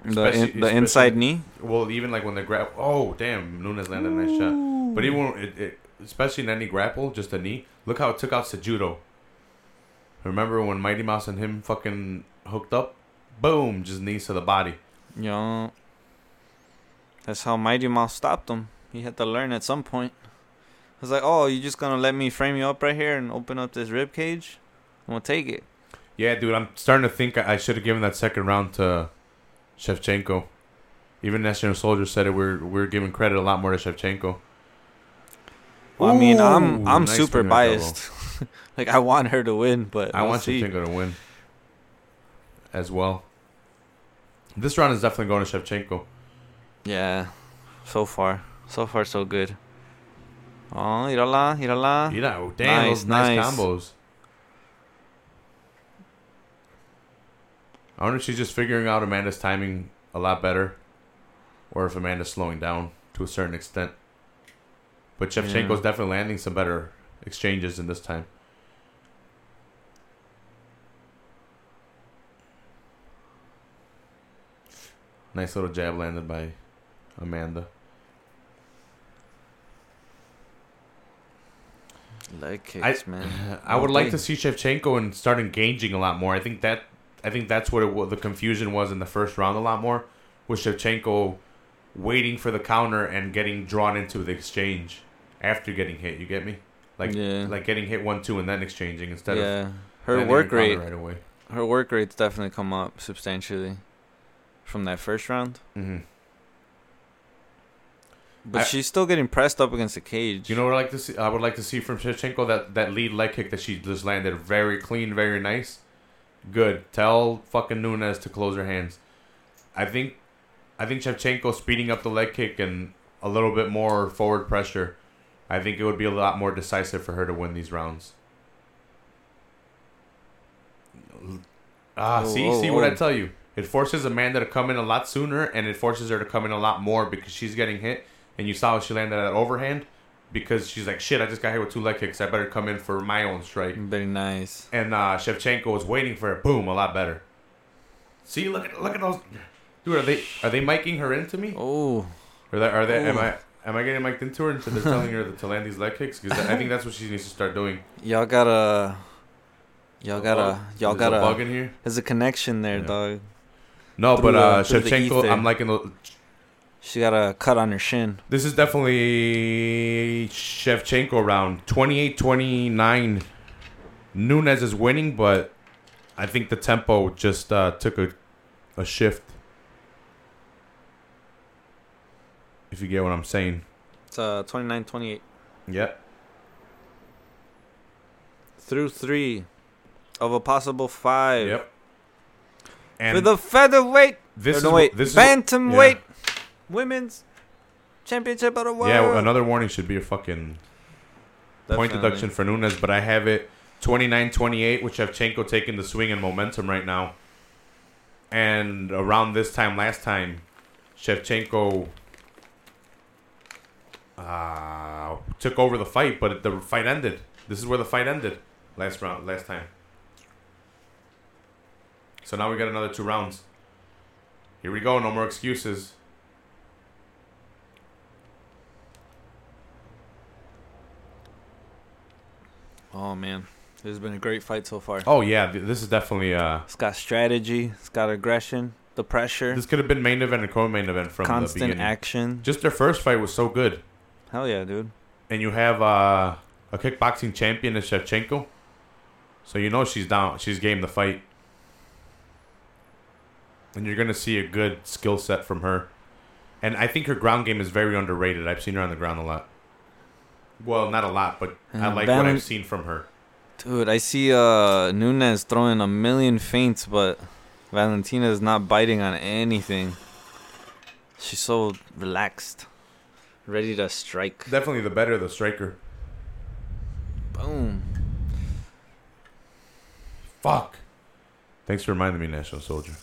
The 0.05 0.32
in, 0.32 0.61
the 0.61 0.68
inside 0.74 1.16
knee. 1.16 1.43
Well, 1.61 1.91
even 1.91 2.11
like 2.11 2.24
when 2.24 2.34
they 2.34 2.43
grab. 2.43 2.68
Oh, 2.76 3.12
damn! 3.18 3.62
Nunes 3.62 3.88
landed 3.88 4.11
a 4.11 4.14
nice 4.14 4.38
shot. 4.38 4.95
But 4.95 5.05
even 5.05 5.38
it, 5.38 5.59
it, 5.59 5.78
especially 6.03 6.45
in 6.45 6.51
any 6.51 6.66
grapple, 6.66 7.11
just 7.11 7.32
a 7.34 7.38
knee. 7.38 7.66
Look 7.86 7.99
how 7.99 8.09
it 8.11 8.18
took 8.18 8.32
out 8.32 8.47
Cejudo. 8.47 8.97
Remember 10.24 10.62
when 10.64 10.80
Mighty 10.80 11.03
Mouse 11.03 11.28
and 11.28 11.38
him 11.38 11.62
fucking 11.62 12.24
hooked 12.47 12.72
up? 12.72 12.95
Boom! 13.41 13.84
Just 13.84 14.01
knees 14.01 14.26
to 14.26 14.32
the 14.32 14.41
body. 14.41 14.74
Yo. 15.18 15.72
That's 17.24 17.45
how 17.45 17.57
Mighty 17.57 17.88
Mouse 17.88 18.14
stopped 18.14 18.51
him. 18.51 18.68
He 18.93 19.03
had 19.03 19.16
to 19.16 19.24
learn 19.24 19.53
at 19.53 19.62
some 19.62 19.82
point. 19.82 20.12
I 20.24 21.01
was 21.01 21.11
like, 21.11 21.22
oh, 21.24 21.47
you 21.47 21.61
just 21.61 21.78
gonna 21.78 21.97
let 21.97 22.14
me 22.14 22.28
frame 22.28 22.57
you 22.57 22.66
up 22.66 22.82
right 22.82 22.95
here 22.95 23.16
and 23.16 23.30
open 23.30 23.59
up 23.59 23.72
this 23.72 23.88
rib 23.91 24.12
cage? 24.12 24.59
I'm 25.07 25.12
gonna 25.12 25.20
take 25.20 25.49
it. 25.49 25.64
Yeah, 26.16 26.34
dude, 26.34 26.55
I'm 26.55 26.68
starting 26.74 27.09
to 27.09 27.14
think 27.14 27.38
I 27.38 27.57
should 27.57 27.76
have 27.76 27.84
given 27.84 28.03
that 28.03 28.14
second 28.16 28.47
round 28.47 28.74
to 28.74 29.09
Shevchenko. 29.78 30.45
Even 31.22 31.43
National 31.43 31.74
Soldier 31.74 32.05
said 32.05 32.26
it. 32.26 32.30
We're 32.30 32.59
we're 32.59 32.86
giving 32.86 33.12
credit 33.12 33.38
a 33.38 33.41
lot 33.41 33.61
more 33.61 33.76
to 33.76 33.78
Shevchenko. 33.78 34.36
Well, 35.99 36.11
I 36.11 36.18
mean, 36.18 36.41
I'm 36.41 36.86
I'm 36.86 37.05
nice 37.05 37.16
super 37.16 37.43
swing 37.43 37.51
on 37.53 37.62
double. 37.62 37.78
biased. 37.78 38.11
like 38.76 38.88
I 38.88 38.99
want 38.99 39.28
her 39.28 39.43
to 39.45 39.55
win, 39.55 39.84
but 39.84 40.14
I 40.14 40.22
we'll 40.22 40.30
want 40.30 40.43
see. 40.43 40.61
Shevchenko 40.61 40.86
to 40.86 40.91
win 40.91 41.14
as 42.72 42.90
well. 42.90 43.22
This 44.56 44.76
round 44.78 44.92
is 44.94 45.02
definitely 45.02 45.26
going 45.26 45.44
to 45.44 45.58
Shevchenko. 45.58 46.04
Yeah, 46.84 47.26
so 47.84 48.04
far, 48.06 48.42
so 48.68 48.86
far 48.86 49.04
so 49.04 49.24
good. 49.24 49.56
Oh, 50.72 51.06
irala, 51.08 51.58
irala. 51.58 52.12
Yeah, 52.14 52.38
oh, 52.38 52.52
damn, 52.56 52.86
Nice, 52.86 52.98
those 53.00 53.06
nice, 53.06 53.36
nice. 53.36 53.46
combos. 53.56 53.90
I 57.98 58.04
wonder 58.04 58.16
if 58.18 58.22
she's 58.22 58.36
just 58.36 58.52
figuring 58.54 58.86
out 58.86 59.02
Amanda's 59.02 59.38
timing 59.38 59.90
a 60.14 60.18
lot 60.18 60.40
better, 60.40 60.76
or 61.72 61.86
if 61.86 61.96
Amanda's 61.96 62.30
slowing 62.30 62.58
down 62.58 62.92
to 63.14 63.22
a 63.24 63.26
certain 63.28 63.54
extent. 63.54 63.92
But 65.18 65.30
Shevchenko's 65.30 65.52
Yeah. 65.78 65.82
definitely 65.82 66.06
landing 66.16 66.38
some 66.38 66.54
better 66.54 66.92
exchanges 67.26 67.78
in 67.78 67.86
this 67.86 68.00
time. 68.00 68.26
Nice 75.35 75.55
little 75.55 75.70
jab 75.70 75.97
landed 75.97 76.26
by 76.26 76.53
Amanda. 77.20 77.66
Leg 82.41 82.62
kicks, 82.64 83.07
man. 83.07 83.61
I 83.64 83.76
would 83.76 83.91
like 83.91 84.11
to 84.11 84.18
see 84.18 84.35
Shevchenko 84.35 84.97
and 84.99 85.14
start 85.14 85.39
engaging 85.41 85.93
a 85.93 85.99
lot 85.99 86.18
more. 86.18 86.35
I 86.35 86.41
think 86.41 86.61
that 86.61 86.85
I 87.22 87.31
think 87.31 87.49
that's 87.49 87.70
what, 87.70 87.83
it, 87.83 87.93
what 87.93 88.09
the 88.11 88.16
confusion 88.16 88.72
was 88.72 88.91
in 88.91 88.99
the 88.99 89.07
first 89.07 89.37
round 89.37 89.57
a 89.57 89.61
lot 89.61 89.81
more 89.81 90.05
was 90.49 90.61
Shevchenko 90.61 91.37
waiting 91.95 92.39
for 92.39 92.51
the 92.51 92.59
counter 92.59 93.05
and 93.05 93.33
getting 93.33 93.66
drawn 93.66 93.97
into 93.97 94.18
the 94.18 94.33
exchange 94.33 95.03
after 95.43 95.72
getting 95.72 95.99
hit. 95.99 96.18
You 96.18 96.26
get 96.26 96.47
me? 96.47 96.57
Like 96.99 97.14
Yeah. 97.14 97.47
like 97.49 97.64
getting 97.64 97.87
hit 97.87 98.03
one 98.05 98.22
two 98.22 98.39
and 98.39 98.49
then 98.49 98.62
exchanging 98.62 99.11
instead 99.11 99.39
of 99.39 99.45
yeah, 99.45 99.72
her 100.05 100.24
work 100.24 100.53
rate, 100.53 100.76
right 100.78 100.93
away. 100.93 101.16
her 101.51 101.64
work 101.64 101.91
rate's 101.93 102.14
definitely 102.14 102.51
come 102.51 102.72
up 102.72 103.01
substantially 103.01 103.76
from 104.70 104.84
that 104.86 104.98
first 104.98 105.28
round. 105.28 105.58
hmm 105.74 105.98
But 108.44 108.62
I- 108.62 108.64
she's 108.64 108.86
still 108.86 109.04
getting 109.06 109.28
pressed 109.28 109.60
up 109.60 109.72
against 109.72 109.94
the 109.96 110.00
cage. 110.00 110.48
You 110.48 110.56
know 110.56 110.64
what 110.64 110.72
I 110.72 110.76
like 110.76 110.90
to 110.92 110.98
see? 110.98 111.16
I 111.18 111.28
would 111.28 111.42
like 111.42 111.56
to 111.56 111.62
see 111.62 111.80
from 111.80 111.98
Shevchenko 111.98 112.46
that 112.48 112.74
that 112.74 112.92
lead 112.92 113.12
leg 113.12 113.32
kick 113.32 113.50
that 113.50 113.60
she 113.60 113.78
just 113.78 114.04
landed 114.04 114.34
very 114.36 114.78
clean, 114.78 115.14
very 115.14 115.38
nice, 115.40 115.80
good. 116.52 116.84
Tell 116.92 117.42
fucking 117.50 117.82
Nunes 117.82 118.18
to 118.20 118.28
close 118.30 118.56
her 118.56 118.64
hands. 118.64 118.98
I 119.76 119.84
think, 119.84 120.14
I 120.78 120.86
think 120.86 121.02
Shevchenko 121.02 121.54
speeding 121.54 121.90
up 121.90 122.02
the 122.02 122.08
leg 122.10 122.32
kick 122.32 122.58
and 122.58 122.94
a 123.22 123.28
little 123.28 123.54
bit 123.54 123.68
more 123.68 124.08
forward 124.08 124.48
pressure. 124.48 124.96
I 125.50 125.60
think 125.60 125.78
it 125.78 125.84
would 125.84 125.98
be 125.98 126.04
a 126.06 126.10
lot 126.10 126.38
more 126.38 126.50
decisive 126.52 127.04
for 127.04 127.12
her 127.12 127.26
to 127.26 127.34
win 127.34 127.52
these 127.54 127.70
rounds. 127.72 128.12
Ah, 131.96 132.22
Oh, 132.24 132.34
see, 132.34 132.48
oh, 132.48 132.60
see 132.60 132.70
what 132.70 132.84
I 132.84 132.94
tell 132.94 133.12
you. 133.12 133.30
It 133.61 133.66
forces 133.66 134.06
Amanda 134.06 134.40
to 134.40 134.46
come 134.46 134.70
in 134.70 134.76
a 134.76 134.82
lot 134.82 135.06
sooner, 135.06 135.44
and 135.44 135.66
it 135.66 135.76
forces 135.76 136.08
her 136.08 136.18
to 136.18 136.24
come 136.24 136.46
in 136.46 136.50
a 136.50 136.58
lot 136.58 136.80
more 136.80 137.04
because 137.04 137.30
she's 137.30 137.54
getting 137.54 137.78
hit. 137.80 138.06
And 138.38 138.48
you 138.48 138.54
saw 138.54 138.70
how 138.72 138.80
she 138.80 138.94
landed 138.94 139.16
that 139.16 139.34
overhand 139.34 139.84
because 140.32 140.66
she's 140.70 140.86
like, 140.86 140.98
"Shit, 140.98 141.20
I 141.20 141.26
just 141.26 141.42
got 141.42 141.52
hit 141.52 141.61
with 141.61 141.68
two 141.70 141.82
leg 141.82 141.98
kicks. 141.98 142.22
I 142.22 142.26
better 142.26 142.46
come 142.46 142.68
in 142.68 142.78
for 142.78 143.00
my 143.00 143.24
own 143.24 143.42
strike." 143.42 143.74
Very 143.76 144.06
nice. 144.06 144.66
And 144.72 144.94
uh, 144.94 145.18
Shevchenko 145.18 145.66
was 145.66 145.84
waiting 145.84 146.16
for 146.16 146.32
it. 146.32 146.42
Boom, 146.42 146.68
a 146.68 146.72
lot 146.74 146.94
better. 146.94 147.20
See, 148.24 148.48
look 148.48 148.64
at 148.64 148.80
look 148.82 148.94
at 148.94 149.00
those, 149.02 149.18
dude. 149.84 149.96
Are 149.96 150.02
they 150.02 150.22
are 150.42 150.48
they 150.48 150.62
miking 150.62 150.98
her 151.00 151.12
into 151.12 151.36
me? 151.36 151.52
Oh, 151.54 152.06
Or 152.52 152.58
that, 152.61 152.72
are 152.72 152.86
they? 152.86 153.04
Am 153.08 153.18
I 153.18 153.34
am 153.66 153.76
I 153.76 153.82
getting 153.82 154.02
mic'd 154.02 154.22
into 154.22 154.44
her? 154.44 154.50
And 154.52 154.62
so 154.62 154.70
they're 154.70 154.82
telling 154.82 155.11
her 155.11 155.30
to 155.40 155.46
land 155.46 155.66
these 155.66 155.76
leg 155.76 155.96
kicks 155.98 156.18
because 156.18 156.38
I 156.46 156.56
think 156.56 156.70
that's 156.70 156.86
what 156.86 156.94
she 156.94 157.11
needs 157.11 157.24
to 157.24 157.30
start 157.30 157.52
doing. 157.52 157.80
y'all 158.02 158.24
gotta, 158.24 158.96
y'all 160.02 160.20
gotta, 160.22 160.61
y'all 160.78 160.94
There's 160.94 161.12
a 161.12 161.20
bug 161.20 161.40
in 161.40 161.48
here. 161.48 161.72
There's 161.84 161.98
a 161.98 162.02
connection 162.02 162.62
there, 162.62 162.78
Yeah. 162.78 162.86
dog. 162.86 163.20
No, 164.01 164.16
but 164.16 164.34
uh, 164.34 164.62
the- 164.62 164.80
Shevchenko. 164.80 165.30
I'm 165.30 165.44
liking 165.44 165.66
the. 165.66 165.92
She 166.80 167.01
got 167.01 167.12
a 167.12 167.34
cut 167.34 167.59
on 167.59 167.72
her 167.72 167.78
shin. 167.78 168.20
This 168.30 168.46
is 168.46 168.55
definitely 168.55 170.26
Shevchenko 170.30 171.22
round 171.22 171.66
28-29. 171.66 173.22
Nunes 174.14 174.62
is 174.62 174.74
winning, 174.74 175.14
but 175.16 175.53
I 176.16 176.24
think 176.24 176.48
the 176.48 176.57
tempo 176.57 177.11
just 177.11 177.53
uh, 177.53 177.72
took 177.72 177.98
a 177.98 178.09
a 178.78 178.84
shift. 178.86 179.22
If 182.70 182.80
you 182.80 182.88
get 182.88 183.03
what 183.03 183.12
I'm 183.12 183.24
saying. 183.24 183.62
It's 184.07 184.18
uh 184.18 184.42
29-28 184.44 185.20
Yep. 185.68 186.01
through 188.59 188.88
three 188.88 189.44
of 190.20 190.32
a 190.32 190.40
possible 190.40 190.88
five. 190.88 191.46
Yep. 191.46 191.70
And 193.01 193.16
For 193.16 193.22
the 193.22 193.38
featherweight, 193.38 194.18
this 194.36 194.57
or 194.57 194.59
is 194.59 194.64
no, 194.64 194.70
wait, 194.72 194.94
this 194.94 195.11
is 195.11 195.16
bantamweight 195.16 195.98
women's 196.68 197.24
championship 198.05 198.57
of 198.59 198.64
the 198.66 198.74
world. 198.74 198.90
yeah. 198.90 199.18
Another 199.18 199.42
warning 199.42 199.70
should 199.70 199.88
be 199.88 199.96
a 199.96 200.03
fucking 200.03 200.59
point 201.66 201.92
deduction 201.92 202.28
for 202.28 202.44
Nunes, 202.44 202.78
but 202.78 202.90
I 202.90 203.01
have 203.01 203.26
it 203.26 203.48
29-28 203.80 204.82
with 204.82 204.92
Shevchenko 204.92 205.48
taking 205.48 205.76
the 205.76 205.82
swing 205.82 206.12
and 206.12 206.20
momentum 206.20 206.68
right 206.68 206.84
now. 206.84 207.14
And 208.30 208.93
around 208.93 209.32
this 209.32 209.55
time 209.55 209.78
last 209.78 210.02
time, 210.02 210.43
Shevchenko 210.98 211.89
uh, 214.18 215.16
took 215.39 215.59
over 215.59 215.78
the 215.78 215.86
fight, 215.86 216.20
but 216.20 216.43
the 216.43 216.60
fight 216.60 216.86
ended. 216.86 217.20
This 217.48 217.59
is 217.59 217.66
where 217.66 217.78
the 217.78 217.85
fight 217.85 218.06
ended 218.06 218.39
last 218.77 219.01
round, 219.01 219.27
last 219.27 219.47
time. 219.47 219.64
So 222.31 222.36
now 222.36 222.48
we 222.48 222.57
got 222.57 222.69
another 222.69 222.89
two 222.89 223.02
rounds. 223.02 223.43
Here 224.62 224.70
we 224.70 224.78
go. 224.78 225.01
No 225.01 225.11
more 225.11 225.24
excuses. 225.24 225.94
Oh 232.94 233.16
man, 233.16 233.48
this 233.78 233.90
has 233.90 233.98
been 233.98 234.12
a 234.12 234.19
great 234.20 234.44
fight 234.44 234.65
so 234.65 234.78
far. 234.78 235.02
Oh 235.09 235.23
yeah, 235.23 235.51
this 235.51 235.82
is 235.82 235.89
definitely 235.89 236.32
uh, 236.32 236.61
It's 236.61 236.77
got 236.77 236.94
strategy. 236.94 237.73
It's 237.74 237.89
got 237.89 238.09
aggression. 238.09 238.74
The 238.94 239.02
pressure. 239.02 239.57
this 239.57 239.66
could 239.66 239.81
have 239.81 239.89
been 239.89 240.01
main 240.01 240.23
event 240.23 240.44
and 240.44 240.52
co-main 240.52 240.89
event 240.89 241.11
from 241.11 241.24
the 241.24 241.28
constant 241.31 241.62
beginning. 241.62 241.82
action. 241.82 242.40
Just 242.44 242.62
their 242.62 242.70
first 242.70 243.02
fight 243.02 243.16
was 243.16 243.35
so 243.35 243.48
good. 243.48 243.82
Hell 244.31 244.47
yeah, 244.47 244.62
dude. 244.62 244.93
and 245.28 245.43
you 245.43 245.51
have 245.51 245.82
uh, 245.82 246.36
a 246.70 246.78
kickboxing 246.78 247.35
champion 247.35 247.74
in 247.74 247.82
Shevchenko, 247.82 248.47
so 249.43 249.59
you 249.59 249.69
know 249.69 249.85
she's 249.85 250.07
down. 250.07 250.39
She's 250.39 250.61
game 250.61 250.81
to 250.81 250.86
fight, 250.86 251.23
and 253.74 253.86
you're 253.86 253.97
gonna 253.97 254.14
see 254.14 254.38
a 254.38 254.47
good 254.47 254.78
skill 254.84 255.18
set 255.18 255.44
from 255.44 255.60
her. 255.62 255.88
And 256.62 256.76
I 256.76 256.86
think 256.86 257.06
her 257.06 257.14
ground 257.14 257.47
game 257.47 257.60
is 257.60 257.70
very 257.70 257.97
underrated. 257.97 258.47
I've 258.47 258.62
seen 258.62 258.74
her 258.74 258.80
on 258.80 258.90
the 258.90 258.97
ground 258.97 259.18
a 259.18 259.22
lot. 259.22 259.48
Well, 260.64 260.90
not 260.90 261.05
a 261.05 261.09
lot, 261.09 261.40
but 261.40 261.56
I 261.72 261.92
like 261.92 262.06
Val- 262.06 262.18
what 262.18 262.26
I've 262.26 262.42
seen 262.42 262.64
from 262.64 262.84
her. 262.84 263.06
Dude, 263.59 263.88
I 263.88 263.98
see 263.98 264.32
uh 264.32 264.92
Nunes 264.92 265.44
throwing 265.44 265.80
a 265.80 265.86
million 265.86 266.38
feints, 266.38 266.86
but 266.86 267.18
Valentina 267.72 268.30
is 268.30 268.40
not 268.40 268.68
biting 268.68 269.01
on 269.01 269.14
anything. 269.14 269.97
She's 271.18 271.38
so 271.38 271.72
relaxed, 271.97 272.66
ready 273.47 273.76
to 273.76 273.88
strike. 273.88 274.44
Definitely 274.51 274.80
the 274.80 274.90
better 274.90 275.16
the 275.18 275.28
striker. 275.28 275.76
Boom. 277.32 277.82
Fuck. 280.42 280.76
Thanks 281.66 281.84
for 281.84 281.92
reminding 281.92 282.20
me, 282.20 282.26
National 282.26 282.60
Soldier. 282.60 282.94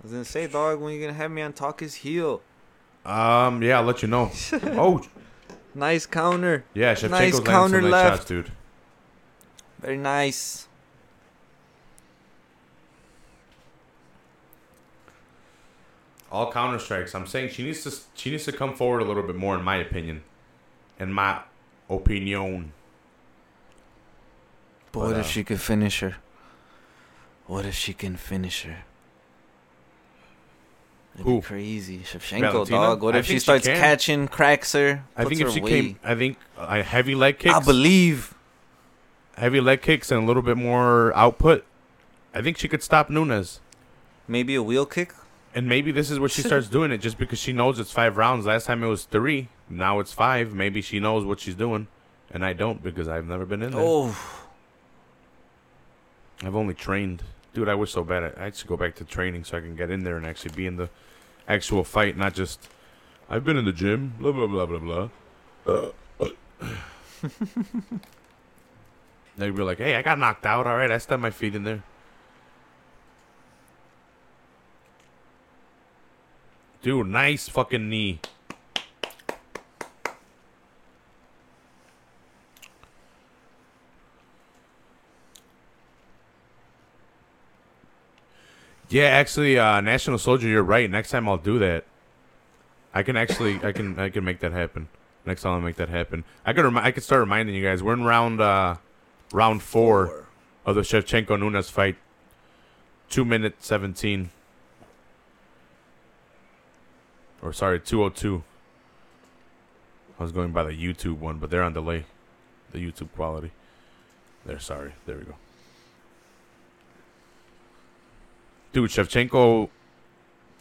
I 0.00 0.02
was 0.02 0.12
gonna 0.12 0.24
say, 0.24 0.46
dog, 0.46 0.80
when 0.80 0.94
you 0.94 1.00
gonna 1.00 1.12
have 1.12 1.30
me 1.30 1.42
on 1.42 1.52
talk 1.52 1.80
his 1.80 1.94
heel? 1.96 2.40
Um, 3.04 3.62
yeah, 3.62 3.78
I'll 3.78 3.84
let 3.84 4.02
you 4.02 4.08
know. 4.08 4.30
oh, 4.52 5.02
Nice 5.74 6.04
counter. 6.06 6.64
yeah, 6.74 6.94
Shevchenko's 6.94 7.10
Nice 7.10 7.32
landing 7.34 7.44
counter 7.44 7.80
some 7.80 7.90
nice 7.90 7.92
left. 7.92 8.16
shots, 8.18 8.24
dude. 8.28 8.52
Very 9.80 9.96
nice. 9.98 10.66
All 16.32 16.52
counter 16.52 16.78
strikes. 16.78 17.14
I'm 17.14 17.26
saying 17.26 17.50
she 17.50 17.64
needs 17.64 17.82
to 17.84 17.92
she 18.14 18.30
needs 18.30 18.44
to 18.44 18.52
come 18.52 18.74
forward 18.74 19.02
a 19.02 19.04
little 19.04 19.22
bit 19.22 19.36
more, 19.36 19.56
in 19.56 19.62
my 19.64 19.76
opinion. 19.76 20.22
In 20.98 21.12
my 21.12 21.40
opinion. 21.88 22.72
But 24.92 24.98
But, 25.00 25.06
what 25.08 25.16
uh, 25.16 25.20
if 25.20 25.26
she 25.26 25.44
could 25.44 25.60
finish 25.60 26.00
her? 26.00 26.16
What 27.46 27.66
if 27.66 27.74
she 27.74 27.92
can 27.94 28.16
finish 28.16 28.62
her? 28.62 28.84
Be 31.16 31.40
crazy. 31.40 31.98
Shevchenko, 32.00 32.52
Valentina? 32.52 32.78
dog. 32.78 33.02
What 33.02 33.14
I 33.14 33.18
if 33.18 33.26
she 33.26 33.32
think 33.32 33.36
she 33.40 33.44
starts 33.44 33.66
catching, 33.66 34.28
cracks 34.28 34.72
her? 34.72 35.04
I 35.16 35.24
think 35.24 35.40
if 35.40 35.48
her 35.48 35.52
she 35.52 35.60
away? 35.60 35.70
came, 35.70 35.98
I 36.02 36.14
think 36.14 36.38
uh, 36.56 36.82
heavy 36.82 37.14
leg 37.14 37.38
kicks, 37.38 37.54
I 37.54 37.60
believe. 37.60 38.34
heavy 39.36 39.60
leg 39.60 39.82
kicks, 39.82 40.10
and 40.10 40.22
a 40.22 40.26
little 40.26 40.42
bit 40.42 40.56
more 40.56 41.14
output. 41.16 41.64
I 42.32 42.42
think 42.42 42.56
she 42.58 42.68
could 42.68 42.82
stop 42.82 43.10
Nunes. 43.10 43.60
Maybe 44.28 44.54
a 44.54 44.62
wheel 44.62 44.86
kick. 44.86 45.12
And 45.52 45.68
maybe 45.68 45.90
this 45.90 46.10
is 46.10 46.20
where 46.20 46.28
she 46.28 46.42
starts 46.50 46.68
doing 46.68 46.92
it 46.92 46.98
just 46.98 47.18
because 47.18 47.40
she 47.40 47.52
knows 47.52 47.78
it's 47.80 47.90
five 47.90 48.16
rounds. 48.16 48.46
Last 48.46 48.66
time 48.66 48.84
it 48.84 48.86
was 48.86 49.04
three. 49.04 49.48
Now 49.68 49.98
it's 49.98 50.12
five. 50.12 50.54
Maybe 50.54 50.80
she 50.80 51.00
knows 51.00 51.24
what 51.24 51.40
she's 51.40 51.56
doing. 51.56 51.88
And 52.30 52.44
I 52.44 52.52
don't 52.52 52.82
because 52.82 53.08
I've 53.08 53.26
never 53.26 53.44
been 53.44 53.62
in 53.62 53.72
there. 53.72 53.80
Oh, 53.84 54.16
I've 56.42 56.54
only 56.54 56.74
trained. 56.74 57.24
Dude, 57.52 57.68
I 57.68 57.74
wish 57.74 57.92
so 57.92 58.04
bad. 58.04 58.34
I, 58.38 58.46
I 58.46 58.50
should 58.50 58.68
go 58.68 58.76
back 58.76 58.94
to 58.96 59.04
training 59.04 59.44
so 59.44 59.56
I 59.58 59.60
can 59.60 59.74
get 59.74 59.90
in 59.90 60.04
there 60.04 60.16
and 60.16 60.24
actually 60.24 60.54
be 60.54 60.66
in 60.66 60.76
the 60.76 60.88
actual 61.48 61.84
fight, 61.84 62.16
not 62.16 62.34
just, 62.34 62.68
I've 63.28 63.44
been 63.44 63.56
in 63.56 63.64
the 63.64 63.72
gym, 63.72 64.14
blah, 64.18 64.32
blah, 64.32 64.46
blah, 64.46 64.66
blah, 64.66 64.78
blah. 64.78 65.08
They'd 69.36 69.56
be 69.56 69.62
like, 69.62 69.78
hey, 69.78 69.96
I 69.96 70.02
got 70.02 70.18
knocked 70.18 70.44
out. 70.46 70.66
All 70.66 70.76
right, 70.76 70.90
I 70.90 70.98
stepped 70.98 71.22
my 71.22 71.30
feet 71.30 71.54
in 71.54 71.64
there. 71.64 71.82
Dude, 76.82 77.06
nice 77.06 77.48
fucking 77.48 77.88
knee. 77.88 78.20
Yeah, 88.90 89.04
actually, 89.04 89.58
uh, 89.58 89.80
National 89.80 90.18
Soldier, 90.18 90.48
you're 90.48 90.62
right. 90.62 90.90
Next 90.90 91.10
time 91.10 91.28
I'll 91.28 91.38
do 91.38 91.58
that. 91.60 91.84
I 92.92 93.02
can 93.04 93.16
actually, 93.16 93.60
I 93.62 93.72
can, 93.72 93.98
I 93.98 94.10
can 94.10 94.24
make 94.24 94.40
that 94.40 94.50
happen. 94.52 94.88
Next 95.24 95.42
time 95.42 95.52
I'll 95.52 95.60
make 95.60 95.76
that 95.76 95.88
happen. 95.88 96.24
I 96.44 96.52
could, 96.52 96.64
remi- 96.64 96.80
I 96.80 96.90
could 96.90 97.04
start 97.04 97.20
reminding 97.20 97.54
you 97.54 97.62
guys. 97.62 97.82
We're 97.82 97.94
in 97.94 98.02
round, 98.04 98.40
uh, 98.40 98.76
round 99.32 99.62
four, 99.62 100.24
of 100.66 100.74
the 100.74 100.82
Shevchenko 100.82 101.38
Nunes 101.38 101.70
fight. 101.70 101.96
Two 103.08 103.24
minute 103.24 103.56
seventeen. 103.60 104.30
Or 107.42 107.52
sorry, 107.52 107.80
two 107.80 108.04
oh 108.04 108.08
two. 108.08 108.44
I 110.18 110.22
was 110.22 110.32
going 110.32 110.52
by 110.52 110.64
the 110.64 110.72
YouTube 110.72 111.18
one, 111.18 111.38
but 111.38 111.50
they're 111.50 111.62
on 111.62 111.72
delay. 111.72 112.04
The 112.72 112.78
YouTube 112.78 113.08
quality. 113.16 113.52
There, 114.44 114.58
sorry. 114.58 114.92
There 115.06 115.16
we 115.16 115.24
go. 115.24 115.34
Dude, 118.72 118.90
Shevchenko 118.90 119.68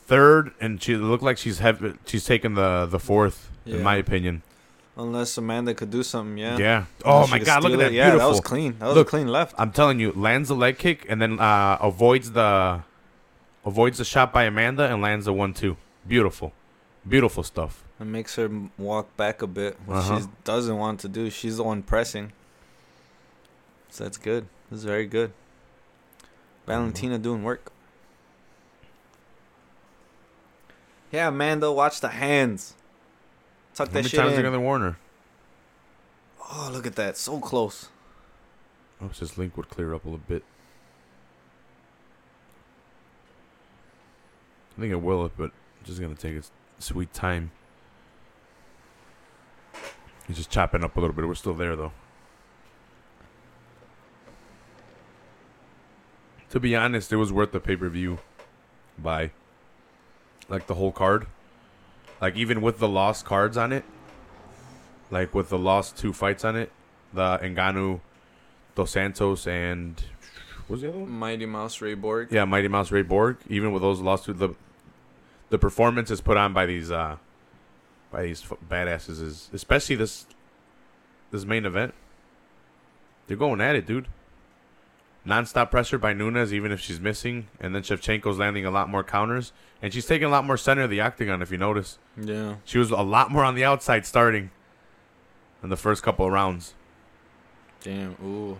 third, 0.07 0.51
and 0.59 0.81
she 0.81 0.95
looked 0.95 1.23
like 1.23 1.37
she's 1.37 1.59
heavy, 1.59 1.93
she's 2.05 2.25
taking 2.25 2.55
the 2.55 2.85
the 2.89 2.99
fourth, 2.99 3.49
in 3.65 3.83
my 3.83 3.95
opinion. 3.95 4.41
unless 4.97 5.37
Amanda 5.37 5.73
could 5.73 5.91
do 5.91 6.03
something, 6.03 6.37
yeah. 6.37 6.57
Yeah. 6.57 6.85
Oh 7.05 7.25
my 7.27 7.39
God! 7.39 7.63
Look 7.63 7.73
at 7.73 7.79
that. 7.79 7.91
it. 7.91 7.93
Yeah, 7.93 8.09
Beautiful. 8.09 8.27
that 8.27 8.33
was 8.33 8.41
clean. 8.41 8.75
That 8.79 8.87
was 8.87 8.95
Look. 8.95 9.07
a 9.07 9.09
clean 9.11 9.27
left. 9.27 9.53
I'm 9.57 9.71
telling 9.71 9.99
you, 9.99 10.11
lands 10.11 10.49
the 10.49 10.55
leg 10.55 10.77
kick 10.77 11.05
and 11.07 11.21
then 11.21 11.39
uh, 11.39 11.77
avoids 11.81 12.31
the 12.31 12.81
avoids 13.65 13.97
the 13.99 14.05
shot 14.05 14.33
by 14.33 14.43
Amanda 14.45 14.91
and 14.91 15.01
lands 15.01 15.25
the 15.25 15.33
one 15.33 15.53
two. 15.53 15.77
Beautiful, 16.07 16.51
beautiful 17.07 17.43
stuff. 17.43 17.83
It 17.99 18.05
makes 18.05 18.35
her 18.37 18.49
walk 18.77 19.15
back 19.17 19.41
a 19.41 19.47
bit, 19.47 19.77
which 19.85 19.97
Uh-huh. 19.97 20.19
she 20.21 20.25
doesn't 20.43 20.77
want 20.77 20.99
to 21.01 21.07
do. 21.09 21.29
She's 21.29 21.57
the 21.57 21.63
one 21.63 21.83
pressing. 21.83 22.31
So 23.89 24.03
that's 24.05 24.17
good. 24.17 24.47
This 24.71 24.79
is 24.79 24.85
very 24.85 25.05
good. 25.05 25.31
Valentina 26.65 27.17
doing 27.17 27.43
work. 27.43 27.71
Yeah, 31.11 31.29
Amanda, 31.29 31.71
watch 31.71 32.01
the 32.01 32.09
hands. 32.09 32.75
Tuck 33.73 33.87
How 33.87 33.93
that 33.93 33.99
many 33.99 34.09
shit 34.09 34.19
times 34.19 34.33
in. 34.33 34.39
are 34.39 34.43
gonna 34.43 34.59
warn? 34.59 34.95
Oh, 36.51 36.69
look 36.71 36.85
at 36.85 36.95
that. 36.95 37.17
So 37.17 37.39
close. 37.39 37.89
I 39.01 39.05
wish 39.05 39.19
this 39.19 39.37
link 39.37 39.55
would 39.57 39.69
clear 39.69 39.93
up 39.93 40.05
a 40.05 40.07
little 40.07 40.25
bit. 40.27 40.43
I 44.77 44.81
think 44.81 44.91
it 44.91 45.01
will, 45.01 45.31
but 45.35 45.51
it's 45.79 45.89
just 45.89 46.01
gonna 46.01 46.15
take 46.15 46.35
its 46.35 46.51
sweet 46.79 47.13
time. 47.13 47.51
He's 50.27 50.37
just 50.37 50.51
chopping 50.51 50.83
up 50.83 50.95
a 50.95 50.99
little 50.99 51.15
bit. 51.15 51.27
We're 51.27 51.35
still 51.35 51.55
there 51.55 51.75
though. 51.75 51.91
To 56.51 56.59
be 56.59 56.75
honest, 56.75 57.11
it 57.11 57.17
was 57.17 57.31
worth 57.31 57.51
the 57.51 57.59
pay 57.59 57.75
per 57.75 57.89
view 57.89 58.19
buy. 58.97 59.31
Like 60.49 60.67
the 60.67 60.75
whole 60.75 60.91
card. 60.91 61.27
Like 62.21 62.35
even 62.35 62.61
with 62.61 62.79
the 62.79 62.87
lost 62.87 63.25
cards 63.25 63.55
on 63.57 63.71
it. 63.71 63.85
Like 65.11 65.33
with 65.33 65.49
the 65.49 65.57
lost 65.57 65.97
two 65.97 66.13
fights 66.13 66.43
on 66.43 66.55
it. 66.55 66.71
The 67.13 67.37
Ngannou, 67.39 68.01
Dos 68.75 68.91
Santos, 68.91 69.47
and 69.47 70.03
what 70.67 70.75
was 70.75 70.81
the 70.81 70.89
other 70.89 70.99
one? 70.99 71.09
Mighty 71.09 71.47
Mouse 71.47 71.81
Ray 71.81 71.95
Borg. 71.95 72.31
Yeah, 72.31 72.45
Mighty 72.45 72.67
Mouse 72.67 72.91
Ray 72.91 73.01
Borg. 73.01 73.37
Even 73.49 73.71
with 73.71 73.81
those 73.81 73.99
lost 73.99 74.25
two, 74.25 74.33
the 74.33 74.49
the 75.49 75.57
performance 75.57 76.11
is 76.11 76.21
put 76.21 76.37
on 76.37 76.53
by 76.53 76.67
these 76.67 76.91
uh 76.91 77.17
by 78.11 78.23
these 78.23 78.43
f- 78.43 78.57
badasses 78.69 79.21
is 79.21 79.49
especially 79.53 79.95
this 79.95 80.27
this 81.31 81.45
main 81.45 81.65
event. 81.65 81.95
They're 83.27 83.37
going 83.37 83.61
at 83.61 83.75
it, 83.75 83.87
dude. 83.87 84.07
Non-stop 85.29 85.69
pressure 85.69 85.99
by 85.99 86.11
Nunes, 86.13 86.51
even 86.53 86.71
if 86.71 86.79
she's 86.79 86.99
missing, 86.99 87.47
and 87.61 87.75
then 87.75 87.83
Shevchenko's 87.83 88.39
landing 88.39 88.65
a 88.65 88.71
lot 88.71 88.89
more 88.89 89.03
counters, 89.03 89.51
and 89.79 89.93
she's 89.93 90.07
taking 90.07 90.25
a 90.25 90.29
lot 90.29 90.43
more 90.43 90.57
center 90.57 90.81
of 90.81 90.89
the 90.89 90.99
octagon. 91.01 91.41
If 91.43 91.51
you 91.51 91.57
notice, 91.57 91.99
Yeah. 92.17 92.55
she 92.65 92.79
was 92.79 92.89
a 92.89 92.97
lot 92.97 93.29
more 93.31 93.43
on 93.45 93.53
the 93.53 93.63
outside 93.63 94.07
starting 94.07 94.49
in 95.63 95.69
the 95.69 95.77
first 95.77 96.01
couple 96.01 96.25
of 96.25 96.31
rounds. 96.33 96.73
Damn. 97.83 98.15
Ooh. 98.25 98.57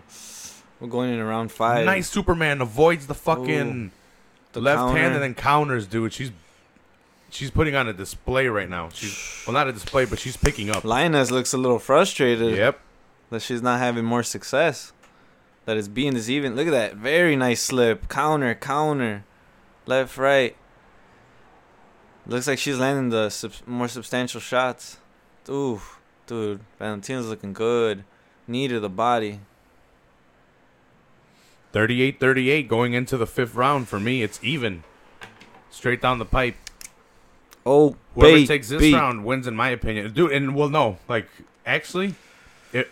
We're 0.78 0.86
going 0.88 1.10
in 1.12 1.20
round 1.22 1.50
five. 1.50 1.84
Nice 1.84 2.08
Superman 2.08 2.60
avoids 2.60 3.08
the 3.08 3.14
fucking 3.14 3.90
The 4.52 4.60
left 4.60 4.78
hand 4.80 4.96
counter. 4.96 5.14
and 5.14 5.22
then 5.22 5.34
counters, 5.34 5.86
dude. 5.88 6.12
She's 6.12 6.30
she's 7.30 7.50
putting 7.50 7.74
on 7.74 7.88
a 7.88 7.92
display 7.92 8.46
right 8.46 8.68
now. 8.70 8.88
She's 8.94 9.42
well, 9.46 9.54
not 9.54 9.66
a 9.68 9.72
display, 9.72 10.04
but 10.04 10.18
she's 10.20 10.36
picking 10.36 10.70
up. 10.70 10.84
Lioness 10.84 11.30
looks 11.32 11.52
a 11.52 11.58
little 11.58 11.78
frustrated 11.80 12.56
Yep. 12.56 12.80
that 13.30 13.42
she's 13.42 13.60
not 13.60 13.78
having 13.80 14.04
more 14.04 14.22
success. 14.22 14.92
That 15.70 15.76
it's 15.76 15.86
being 15.86 16.14
this 16.14 16.28
even. 16.28 16.56
Look 16.56 16.66
at 16.66 16.72
that. 16.72 16.96
Very 16.96 17.36
nice 17.36 17.62
slip. 17.62 18.08
Counter, 18.08 18.56
counter. 18.56 19.22
Left, 19.86 20.18
right. 20.18 20.56
Looks 22.26 22.48
like 22.48 22.58
she's 22.58 22.76
landing 22.76 23.10
the 23.10 23.28
sub- 23.30 23.52
more 23.68 23.86
substantial 23.86 24.40
shots. 24.40 24.96
Ooh, 25.48 25.80
dude. 26.26 26.58
Valentina's 26.80 27.28
looking 27.28 27.52
good. 27.52 28.02
Knee 28.48 28.66
to 28.66 28.80
the 28.80 28.88
body. 28.88 29.38
38-38 31.72 32.66
going 32.66 32.94
into 32.94 33.16
the 33.16 33.28
fifth 33.28 33.54
round 33.54 33.86
for 33.86 34.00
me. 34.00 34.24
It's 34.24 34.40
even. 34.42 34.82
Straight 35.70 36.02
down 36.02 36.18
the 36.18 36.24
pipe. 36.24 36.56
Oh, 37.64 37.94
Whoever 38.16 38.44
takes 38.44 38.70
this 38.70 38.80
beat. 38.80 38.94
round 38.94 39.24
wins, 39.24 39.46
in 39.46 39.54
my 39.54 39.68
opinion. 39.68 40.12
Dude, 40.14 40.32
and 40.32 40.56
well, 40.56 40.68
no, 40.68 40.98
like 41.08 41.28
actually, 41.64 42.16
it. 42.72 42.88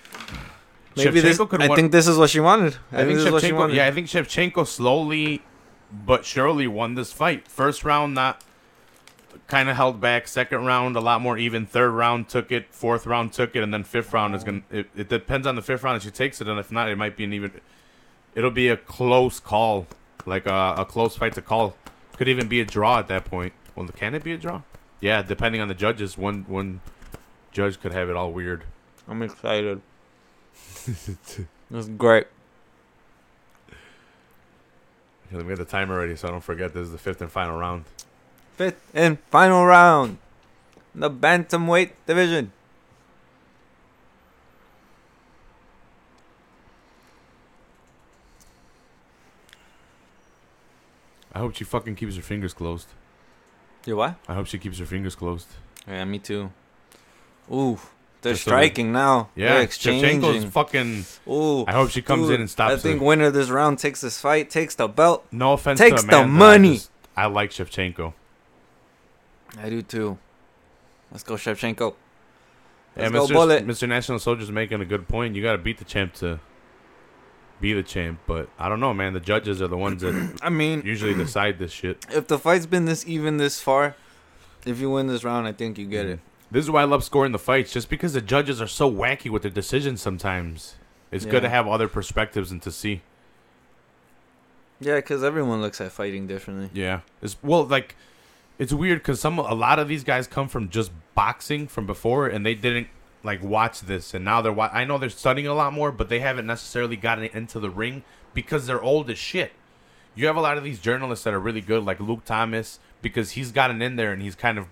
Maybe 0.96 1.20
this. 1.20 1.38
Could 1.38 1.62
I 1.62 1.74
think 1.74 1.92
this 1.92 2.08
is 2.08 2.16
what 2.16 2.30
she 2.30 2.40
wanted. 2.40 2.76
I, 2.92 3.02
I 3.02 3.04
think 3.04 3.18
this 3.18 3.26
is 3.26 3.32
what 3.32 3.42
she 3.42 3.50
Shevchenko. 3.50 3.56
wanted. 3.56 3.76
Yeah, 3.76 3.86
I 3.86 3.90
think 3.92 4.06
Shevchenko 4.08 4.66
slowly, 4.66 5.42
but 5.92 6.24
surely 6.24 6.66
won 6.66 6.94
this 6.94 7.12
fight. 7.12 7.46
First 7.46 7.84
round, 7.84 8.14
not 8.14 8.42
kind 9.46 9.68
of 9.68 9.76
held 9.76 10.00
back. 10.00 10.26
Second 10.26 10.64
round, 10.66 10.96
a 10.96 11.00
lot 11.00 11.20
more 11.20 11.38
even. 11.38 11.66
Third 11.66 11.90
round 11.90 12.28
took 12.28 12.50
it. 12.50 12.66
Fourth 12.74 13.06
round 13.06 13.32
took 13.32 13.54
it, 13.54 13.62
and 13.62 13.72
then 13.72 13.84
fifth 13.84 14.12
round 14.12 14.34
is 14.34 14.44
gonna. 14.44 14.62
It, 14.70 14.88
it 14.96 15.08
depends 15.08 15.46
on 15.46 15.54
the 15.56 15.62
fifth 15.62 15.82
round 15.82 15.96
if 15.96 16.02
she 16.02 16.10
takes 16.10 16.40
it, 16.40 16.48
and 16.48 16.58
if 16.58 16.72
not, 16.72 16.88
it 16.88 16.96
might 16.96 17.16
be 17.16 17.24
an 17.24 17.32
even. 17.32 17.52
It'll 18.34 18.50
be 18.50 18.68
a 18.68 18.76
close 18.76 19.40
call, 19.40 19.86
like 20.26 20.46
a, 20.46 20.74
a 20.78 20.84
close 20.84 21.16
fight 21.16 21.34
to 21.34 21.42
call. 21.42 21.76
Could 22.16 22.28
even 22.28 22.48
be 22.48 22.60
a 22.60 22.64
draw 22.64 22.98
at 22.98 23.08
that 23.08 23.24
point. 23.24 23.52
Well, 23.76 23.86
can 23.88 24.14
it 24.14 24.24
be 24.24 24.32
a 24.32 24.36
draw? 24.36 24.62
Yeah, 25.00 25.22
depending 25.22 25.60
on 25.60 25.68
the 25.68 25.74
judges. 25.74 26.18
One 26.18 26.44
one 26.48 26.80
judge 27.52 27.80
could 27.80 27.92
have 27.92 28.10
it 28.10 28.16
all 28.16 28.32
weird. 28.32 28.64
I'm 29.06 29.22
excited. 29.22 29.80
That's 31.70 31.88
great. 31.88 32.26
Here, 35.28 35.36
let 35.38 35.44
me 35.44 35.50
get 35.50 35.58
the 35.58 35.64
timer 35.64 35.98
ready 35.98 36.16
so 36.16 36.28
I 36.28 36.30
don't 36.30 36.42
forget 36.42 36.72
this 36.72 36.86
is 36.86 36.92
the 36.92 36.98
fifth 36.98 37.20
and 37.20 37.30
final 37.30 37.58
round. 37.58 37.84
fifth 38.56 38.80
and 38.94 39.18
final 39.30 39.64
round. 39.66 40.18
The 40.94 41.10
bantamweight 41.10 41.92
division. 42.06 42.52
I 51.32 51.38
hope 51.40 51.54
she 51.54 51.64
fucking 51.64 51.94
keeps 51.96 52.16
her 52.16 52.22
fingers 52.22 52.54
closed. 52.54 52.88
You 53.84 53.96
what? 53.96 54.16
I 54.28 54.34
hope 54.34 54.46
she 54.46 54.58
keeps 54.58 54.78
her 54.78 54.86
fingers 54.86 55.14
closed. 55.14 55.48
Yeah, 55.86 56.04
me 56.04 56.18
too. 56.18 56.50
Ooh, 57.52 57.78
they're 58.22 58.32
Just 58.32 58.42
striking 58.42 58.92
now. 58.92 59.28
Yeah, 59.36 59.58
they're 59.58 59.66
Shevchenko's 59.68 60.44
fucking. 60.46 61.04
Ooh, 61.28 61.64
I 61.66 61.72
hope 61.72 61.90
she 61.90 62.02
comes 62.02 62.26
dude, 62.26 62.36
in 62.36 62.40
and 62.42 62.50
stops 62.50 62.74
I 62.74 62.76
think 62.76 63.00
her. 63.00 63.06
winner 63.06 63.26
of 63.26 63.34
this 63.34 63.48
round 63.48 63.78
takes 63.78 64.00
this 64.00 64.20
fight, 64.20 64.50
takes 64.50 64.74
the 64.74 64.88
belt. 64.88 65.26
No 65.30 65.52
offense 65.52 65.78
takes 65.78 66.02
to 66.02 66.08
the 66.08 66.26
money. 66.26 66.70
I, 66.70 66.74
just- 66.74 66.90
I 67.16 67.26
like 67.26 67.50
Shevchenko. 67.50 68.14
I 69.58 69.70
do 69.70 69.82
too. 69.82 70.18
Let's 71.10 71.22
go, 71.22 71.34
Shevchenko. 71.34 71.94
Let's 72.96 73.12
go, 73.12 73.26
Mr. 73.26 73.32
Bullet. 73.32 73.66
Mr. 73.66 73.88
National 73.88 74.18
Soldier's 74.18 74.50
making 74.50 74.80
a 74.80 74.84
good 74.84 75.08
point. 75.08 75.34
You 75.36 75.42
got 75.42 75.52
to 75.52 75.58
beat 75.58 75.78
the 75.78 75.84
champ 75.84 76.14
to 76.14 76.40
be 77.60 77.72
the 77.72 77.82
champ. 77.82 78.20
But 78.26 78.48
I 78.58 78.68
don't 78.68 78.80
know, 78.80 78.92
man. 78.92 79.14
The 79.14 79.20
judges 79.20 79.62
are 79.62 79.68
the 79.68 79.76
ones 79.76 80.02
that 80.02 80.38
I 80.42 80.50
mean, 80.50 80.82
usually 80.84 81.14
decide 81.24 81.58
this 81.58 81.72
shit. 81.72 82.04
if 82.10 82.26
the 82.26 82.38
fight's 82.38 82.66
been 82.66 82.84
this 82.84 83.06
even 83.06 83.36
this 83.36 83.60
far, 83.60 83.94
if 84.66 84.80
you 84.80 84.90
win 84.90 85.06
this 85.06 85.24
round, 85.24 85.46
I 85.46 85.52
think 85.52 85.78
you 85.78 85.86
get 85.86 86.06
mm. 86.06 86.14
it. 86.14 86.20
This 86.50 86.64
is 86.64 86.70
why 86.70 86.82
I 86.82 86.84
love 86.84 87.04
scoring 87.04 87.32
the 87.32 87.38
fights, 87.38 87.72
just 87.72 87.90
because 87.90 88.14
the 88.14 88.20
judges 88.20 88.60
are 88.60 88.66
so 88.66 88.90
wacky 88.90 89.30
with 89.30 89.42
their 89.42 89.50
decisions 89.50 90.00
sometimes. 90.00 90.76
It's 91.10 91.24
good 91.24 91.42
to 91.42 91.48
have 91.48 91.66
other 91.66 91.88
perspectives 91.88 92.50
and 92.50 92.60
to 92.62 92.70
see. 92.70 93.02
Yeah, 94.80 94.96
because 94.96 95.24
everyone 95.24 95.60
looks 95.60 95.80
at 95.80 95.92
fighting 95.92 96.26
differently. 96.26 96.70
Yeah. 96.72 97.00
It's 97.22 97.36
well, 97.42 97.64
like 97.64 97.96
it's 98.58 98.72
weird 98.72 99.00
because 99.00 99.20
some 99.20 99.38
a 99.38 99.54
lot 99.54 99.78
of 99.78 99.88
these 99.88 100.04
guys 100.04 100.26
come 100.26 100.48
from 100.48 100.68
just 100.68 100.90
boxing 101.14 101.66
from 101.66 101.86
before, 101.86 102.26
and 102.26 102.44
they 102.44 102.54
didn't 102.54 102.88
like 103.22 103.42
watch 103.42 103.80
this, 103.80 104.14
and 104.14 104.24
now 104.24 104.40
they're. 104.40 104.52
Wa- 104.52 104.70
I 104.72 104.84
know 104.84 104.98
they're 104.98 105.10
studying 105.10 105.46
a 105.46 105.54
lot 105.54 105.72
more, 105.72 105.90
but 105.90 106.08
they 106.08 106.20
haven't 106.20 106.46
necessarily 106.46 106.96
gotten 106.96 107.24
into 107.24 107.58
the 107.58 107.70
ring 107.70 108.04
because 108.34 108.66
they're 108.66 108.82
old 108.82 109.10
as 109.10 109.18
shit. 109.18 109.52
You 110.14 110.26
have 110.26 110.36
a 110.36 110.40
lot 110.40 110.58
of 110.58 110.64
these 110.64 110.80
journalists 110.80 111.24
that 111.24 111.34
are 111.34 111.40
really 111.40 111.60
good, 111.60 111.84
like 111.84 112.00
Luke 112.00 112.24
Thomas, 112.24 112.80
because 113.02 113.32
he's 113.32 113.52
gotten 113.52 113.80
in 113.80 113.96
there 113.96 114.12
and 114.12 114.22
he's 114.22 114.34
kind 114.34 114.58
of 114.58 114.66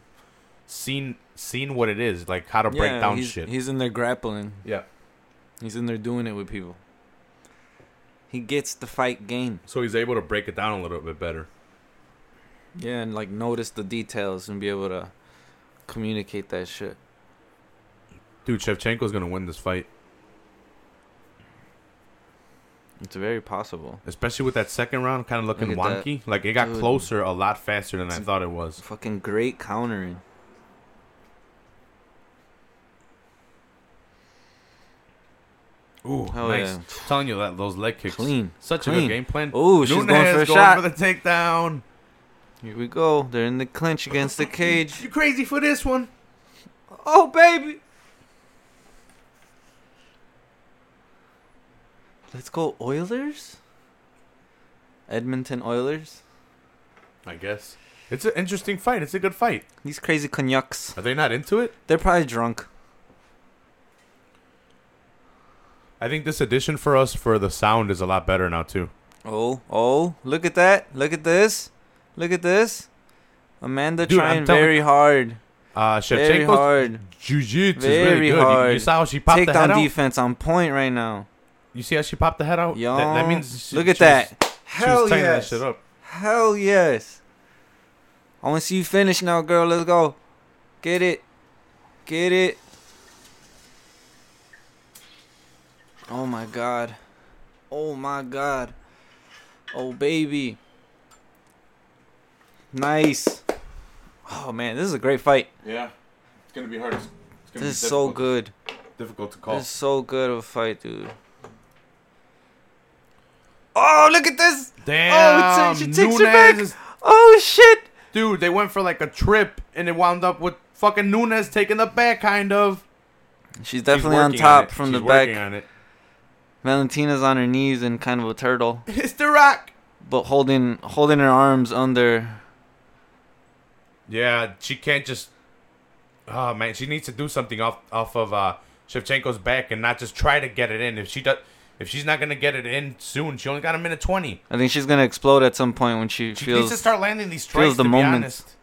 seen 0.67 1.17
seen 1.37 1.75
what 1.75 1.89
it 1.89 2.01
is, 2.01 2.29
like 2.29 2.49
how 2.49 2.63
to 2.63 2.71
break 2.71 2.93
yeah, 2.93 3.01
down 3.01 3.17
he's, 3.19 3.29
shit. 3.29 3.49
He's 3.49 3.69
in 3.69 3.79
there 3.79 3.89
grappling. 3.91 4.53
yeah. 4.65 4.83
He's 5.61 5.75
in 5.77 5.87
there 5.87 5.97
doing 5.97 6.27
it 6.27 6.33
with 6.33 6.51
people. 6.51 6.77
He 8.29 8.41
gets 8.41 8.75
the 8.75 8.87
fight 8.87 9.27
game. 9.27 9.61
So 9.65 9.81
he's 9.81 9.95
able 9.95 10.15
to 10.15 10.21
break 10.21 10.49
it 10.49 10.57
down 10.57 10.79
a 10.79 10.83
little 10.83 11.01
bit 11.01 11.19
better. 11.19 11.47
Yeah, 12.79 13.01
and 13.01 13.15
like 13.15 13.31
notice 13.31 13.71
the 13.71 13.85
details 13.85 14.51
and 14.51 14.61
be 14.61 14.69
able 14.69 14.89
to 14.91 15.09
communicate 15.87 16.51
that 16.51 16.69
shit. 16.69 16.97
Dude, 18.45 18.61
Shevchenko's 18.61 19.13
gonna 19.13 19.27
win 19.27 19.47
this 19.47 19.57
fight, 19.57 19.87
It's 23.01 23.17
very 23.17 23.41
possible. 23.41 24.01
especially 24.07 24.45
with 24.45 24.55
that 24.55 24.71
second 24.71 25.03
round, 25.03 25.27
kind 25.27 25.41
of 25.41 25.47
looking 25.47 25.69
Look 25.75 25.79
at 25.79 26.05
that. 26.05 26.05
wonky. 26.05 26.21
Like 26.27 26.45
it 26.45 26.53
got 26.53 26.67
Dude. 26.69 26.81
closer 26.81 27.21
a 27.23 27.33
lot 27.33 27.59
faster 27.59 27.97
than 27.99 28.11
I 28.11 28.19
thought 28.19 28.43
it 28.43 28.51
was. 28.51 28.81
Fucking 28.81 29.21
great 29.21 29.59
countering. 29.59 30.21
Ooh, 36.09 36.27
Hell 36.33 36.49
nice. 36.49 36.69
yeah. 36.69 36.79
Telling 37.09 37.29
you 37.29 37.37
that 37.39 37.57
those 37.57 37.77
leg 37.77 37.99
kicks, 37.99 38.17
Clean. 38.17 38.51
such 38.61 38.87
a 38.89 38.91
good 38.93 39.09
game 39.09 39.25
plan. 39.25 39.53
Ooh, 39.55 39.85
she's 39.87 39.97
Nunes 39.97 40.09
going 40.09 40.25
for 40.35 40.41
a 40.43 40.47
going 40.47 40.59
shot. 40.59 40.77
for 40.77 40.89
the 40.89 40.91
takedown. 40.91 41.83
Here 42.63 42.77
we 42.77 42.89
go. 42.89 43.25
They're 43.31 43.47
in 43.47 43.59
the 43.59 43.67
clinch 43.67 44.07
against 44.07 44.39
the 44.39 44.47
cage. 44.47 45.03
You 45.03 45.09
crazy 45.09 45.45
for 45.45 45.61
this 45.61 45.85
one? 45.85 46.09
Oh, 47.05 47.27
baby. 47.29 47.81
Let's 52.35 52.49
go, 52.49 52.75
Oilers? 52.81 53.57
Edmonton 55.09 55.63
Oilers? 55.63 56.23
I 57.27 57.37
guess 57.37 57.77
it's 58.11 58.25
an 58.25 58.33
interesting 58.37 58.79
fight. 58.79 59.03
It's 59.03 59.15
a 59.15 59.19
good 59.19 59.35
fight. 59.35 59.65
These 59.85 59.99
crazy 59.99 60.29
cognacs. 60.29 60.97
Are 60.97 61.03
they 61.03 61.15
not 61.15 61.33
into 61.33 61.59
it? 61.61 61.75
They're 61.87 61.99
probably 61.99 62.25
drunk. 62.27 62.67
I 66.01 66.09
think 66.09 66.25
this 66.25 66.41
addition 66.41 66.77
for 66.77 66.97
us 66.97 67.15
for 67.15 67.39
the 67.39 67.51
sound 67.51 67.91
is 67.91 68.01
a 68.01 68.07
lot 68.07 68.27
better 68.27 68.49
now 68.51 68.63
too. 68.63 68.91
Oh, 69.25 69.61
oh, 69.71 70.15
look 70.25 70.45
at 70.45 70.55
that. 70.55 70.87
Look 70.95 71.13
at 71.13 71.25
this. 71.25 71.71
Look 72.17 72.31
at 72.33 72.43
this. 72.43 72.89
Amanda 73.63 74.07
Dude, 74.07 74.19
trying 74.19 74.45
very 74.47 74.81
hard. 74.81 75.37
Uh, 75.75 76.01
Very 76.01 76.45
Shevchenko's 76.45 76.47
hard. 76.47 77.01
jiu-jitsu 77.21 77.79
is 77.81 77.85
Very 77.85 78.21
really 78.21 78.31
good. 78.41 78.67
You, 78.69 78.73
you 78.75 78.79
saw 78.79 78.93
how 78.99 79.05
she 79.05 79.21
popped 79.21 79.45
the 79.45 79.53
head 79.53 79.69
Takedown 79.69 79.71
out. 79.73 79.83
defense 79.83 80.17
on 80.17 80.35
point 80.35 80.73
right 80.73 80.89
now. 80.91 81.27
You 81.75 81.83
see 81.83 81.97
how 81.97 82.03
she 82.03 82.17
popped 82.17 82.39
the 82.39 82.47
head 82.47 82.59
out? 82.59 82.77
Yo, 82.79 82.97
that, 82.97 83.13
that 83.15 83.29
means 83.29 83.63
she, 83.67 83.77
look 83.77 83.87
at 83.87 83.91
was- 83.91 83.99
that. 83.99 84.29
she 84.41 84.85
Hell 84.85 85.03
was 85.03 85.11
yes. 85.11 85.51
that 85.51 85.57
shit 85.57 85.67
up. 85.67 85.79
Hell 86.03 86.57
yes. 86.57 87.21
I 88.43 88.49
want 88.49 88.63
to 88.63 88.67
see 88.67 88.79
you 88.79 88.85
finish 88.85 89.21
now, 89.23 89.43
girl. 89.43 89.67
Let's 89.67 89.85
go. 89.85 90.15
Get 90.81 91.03
it. 91.03 91.23
Get 92.07 92.33
it. 92.33 92.59
Oh 96.11 96.27
my 96.27 96.45
god. 96.47 96.97
Oh 97.71 97.95
my 97.95 98.23
god. 98.23 98.73
Oh 99.75 99.93
baby. 99.93 100.57
Nice. 102.73 103.43
Oh 104.31 104.53
man, 104.53 104.77
this 104.77 104.87
is 104.87 104.95
a 104.95 104.99
great 104.99 105.21
fight. 105.21 105.49
Yeah, 105.65 105.91
it's 106.45 106.53
gonna 106.53 106.69
be 106.69 106.79
hard. 106.79 106.95
It's, 106.95 107.09
it's 107.53 107.53
This 107.53 107.63
is 107.83 107.89
so 107.89 108.09
good. 108.11 108.51
Difficult 108.99 109.33
to 109.33 109.39
call. 109.39 109.55
This 109.57 109.65
is 109.65 109.71
so 109.71 110.03
good 110.03 110.31
of 110.31 110.39
a 110.39 110.43
fight, 110.43 110.81
dude. 110.81 111.11
Oh, 113.75 114.09
look 114.11 114.27
at 114.27 114.39
this. 114.39 114.73
Damn, 114.85 115.71
Oh, 115.73 115.75
she 115.75 115.87
takes 115.87 116.15
it 116.19 116.25
back. 116.25 116.59
Is- 116.59 116.75
Oh 117.03 117.41
shit. 117.43 117.81
Dude, 118.13 118.41
they 118.41 118.49
went 118.49 118.71
for 118.73 118.81
like 118.83 119.01
a 119.01 119.07
trip 119.07 119.61
and 119.75 119.89
it 119.89 119.95
wound 119.95 120.25
up 120.25 120.41
with 120.41 120.55
fucking 120.73 121.11
Nunes 121.11 121.49
taking 121.51 121.77
the 121.77 121.87
back, 121.87 122.21
kind 122.23 122.53
of. 122.53 122.83
She's 123.63 123.83
definitely 123.83 124.17
She's 124.17 124.25
on 124.25 124.33
top 124.49 124.65
it. 124.65 124.71
from 124.73 124.93
She's 124.93 125.01
the 125.01 125.07
back. 125.07 125.29
Working 126.67 126.73
on 126.73 126.87
it. 126.87 126.93
Valentina's 126.93 127.23
on 127.23 127.37
her 127.37 127.47
knees 127.47 127.83
and 127.83 128.01
kind 128.01 128.21
of 128.21 128.29
a 128.29 128.35
turtle, 128.35 128.83
It's 128.87 129.13
the 129.15 129.29
rock. 129.29 129.71
but 130.11 130.25
holding 130.25 130.79
holding 130.83 131.19
her 131.21 131.29
arms 131.29 131.73
under. 131.73 132.29
Yeah, 134.09 134.53
she 134.61 134.77
can't 134.77 135.05
just. 135.05 135.31
Oh 136.29 136.55
man, 136.55 136.75
she 136.75 136.87
needs 136.87 137.07
to 137.07 137.13
do 137.13 137.29
something 137.29 137.61
off 137.61 137.79
off 137.93 138.17
of 138.17 138.33
uh, 138.33 138.57
Shevchenko's 138.89 139.39
back 139.39 139.71
and 139.71 139.81
not 139.83 139.99
just 139.99 140.15
try 140.17 140.41
to 140.41 140.49
get 140.49 140.71
it 140.71 140.81
in. 140.81 140.99
If 140.99 141.09
she 141.09 141.21
does, 141.21 141.39
if 141.79 141.89
she's 141.89 142.05
not 142.05 142.21
gonna 142.21 142.35
get 142.35 142.55
it 142.55 142.67
in 142.67 142.95
soon, 142.99 143.37
she 143.37 143.49
only 143.49 143.61
got 143.61 143.75
a 143.75 143.79
minute 143.79 144.01
twenty. 144.01 144.43
I 144.51 144.57
think 144.57 144.71
she's 144.73 144.87
gonna 144.87 145.03
explode 145.05 145.43
at 145.43 145.55
some 145.57 145.73
point 145.73 145.99
when 145.99 146.09
she, 146.09 146.35
She 146.35 146.45
feels 146.47 146.61
needs 146.61 146.73
to 146.73 146.77
start 146.79 147.01
landing 147.01 147.31
these 147.31 147.43
strikes. 147.45 147.65
feels 147.65 147.77
the 147.77 147.83
to 147.85 147.89
moment. 147.89 148.13
Be 148.13 148.17
honest. 148.25 148.55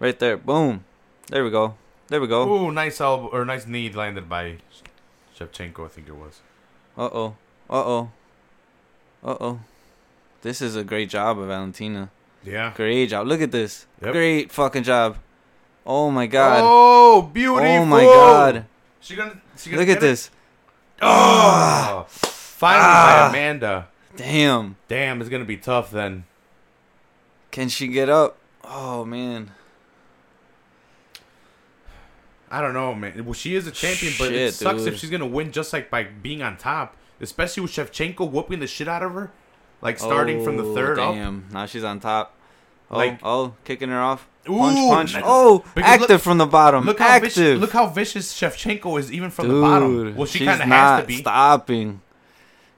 right 0.00 0.18
there. 0.18 0.36
Boom. 0.36 0.84
There 1.28 1.44
we 1.44 1.50
go. 1.50 1.74
There 2.08 2.20
we 2.20 2.26
go. 2.26 2.48
Ooh, 2.48 2.72
nice 2.72 3.00
elbow 3.00 3.26
or 3.28 3.44
nice 3.44 3.66
knee 3.66 3.90
landed 3.90 4.28
by 4.28 4.58
Shevchenko. 5.38 5.84
I 5.84 5.88
think 5.88 6.08
it 6.08 6.16
was. 6.16 6.40
Uh 6.98 7.08
oh. 7.12 7.36
Uh 7.70 7.74
oh. 7.86 8.10
Uh 9.24 9.36
oh. 9.40 9.60
This 10.42 10.60
is 10.60 10.74
a 10.76 10.82
great 10.84 11.08
job 11.08 11.38
of 11.38 11.46
Valentina. 11.48 12.10
Yeah. 12.44 12.72
Great 12.74 13.10
job. 13.10 13.26
Look 13.26 13.40
at 13.40 13.52
this. 13.52 13.86
Yep. 14.02 14.12
Great 14.12 14.52
fucking 14.52 14.82
job. 14.82 15.16
Oh 15.86 16.10
my 16.10 16.26
god. 16.26 16.60
Oh, 16.62 17.22
beautiful. 17.22 17.64
Oh 17.66 17.84
my 17.84 18.02
god. 18.02 18.64
She 19.00 19.14
gonna. 19.16 19.40
She 19.56 19.70
gonna 19.70 19.80
Look 19.82 19.88
at 19.88 19.98
it? 19.98 20.00
this. 20.00 20.30
Oh, 21.00 22.04
finally 22.08 22.84
Ah. 22.84 23.28
by 23.32 23.38
Amanda. 23.38 23.88
Damn. 24.16 24.76
Damn, 24.88 25.20
it's 25.20 25.30
gonna 25.30 25.44
be 25.44 25.56
tough 25.56 25.90
then. 25.92 26.24
Can 27.52 27.68
she 27.68 27.86
get 27.86 28.08
up? 28.08 28.36
Oh 28.64 29.04
man. 29.04 29.52
I 32.50 32.60
don't 32.60 32.72
know, 32.74 32.94
man. 32.94 33.24
Well, 33.24 33.34
she 33.34 33.54
is 33.54 33.66
a 33.66 33.70
champion, 33.70 34.12
but 34.18 34.32
it 34.32 34.54
sucks 34.54 34.84
dude. 34.84 34.94
if 34.94 35.00
she's 35.00 35.10
gonna 35.10 35.26
win 35.26 35.52
just 35.52 35.72
like 35.72 35.90
by 35.90 36.04
being 36.04 36.42
on 36.42 36.56
top, 36.56 36.96
especially 37.20 37.62
with 37.62 37.72
Shevchenko 37.72 38.30
whooping 38.30 38.60
the 38.60 38.66
shit 38.66 38.88
out 38.88 39.02
of 39.02 39.12
her, 39.12 39.30
like 39.82 39.98
starting 39.98 40.42
from 40.44 40.56
the 40.56 40.64
Oh, 40.64 40.74
third 40.74 40.98
up. 40.98 41.14
Damn. 41.14 41.46
Now 41.52 41.66
she's 41.66 41.84
on 41.84 42.00
top. 42.00 42.34
Oh, 42.90 42.96
Like- 42.96 43.20
oh, 43.22 43.54
kicking 43.64 43.90
her 43.90 44.00
off. 44.00 44.26
Ooh, 44.48 44.56
Punch, 44.56 45.12
punch. 45.12 45.22
Oh, 45.26 45.62
active 45.76 46.08
look- 46.08 46.20
from 46.22 46.38
the 46.38 46.46
bottom. 46.46 46.84
Look 46.86 47.00
how 47.00 47.08
active. 47.08 47.34
vicious, 47.34 47.60
look 47.60 47.72
how 47.72 47.86
vicious 47.86 48.32
Shevchenko 48.32 48.98
is 48.98 49.12
even 49.12 49.28
from 49.30 49.46
Dude, 49.46 49.56
the 49.56 49.60
bottom. 49.60 50.16
Well, 50.16 50.24
she 50.26 50.46
kind 50.46 50.62
of 50.62 50.68
has 50.68 51.02
to 51.02 51.06
be. 51.06 51.16
stopping. 51.18 52.00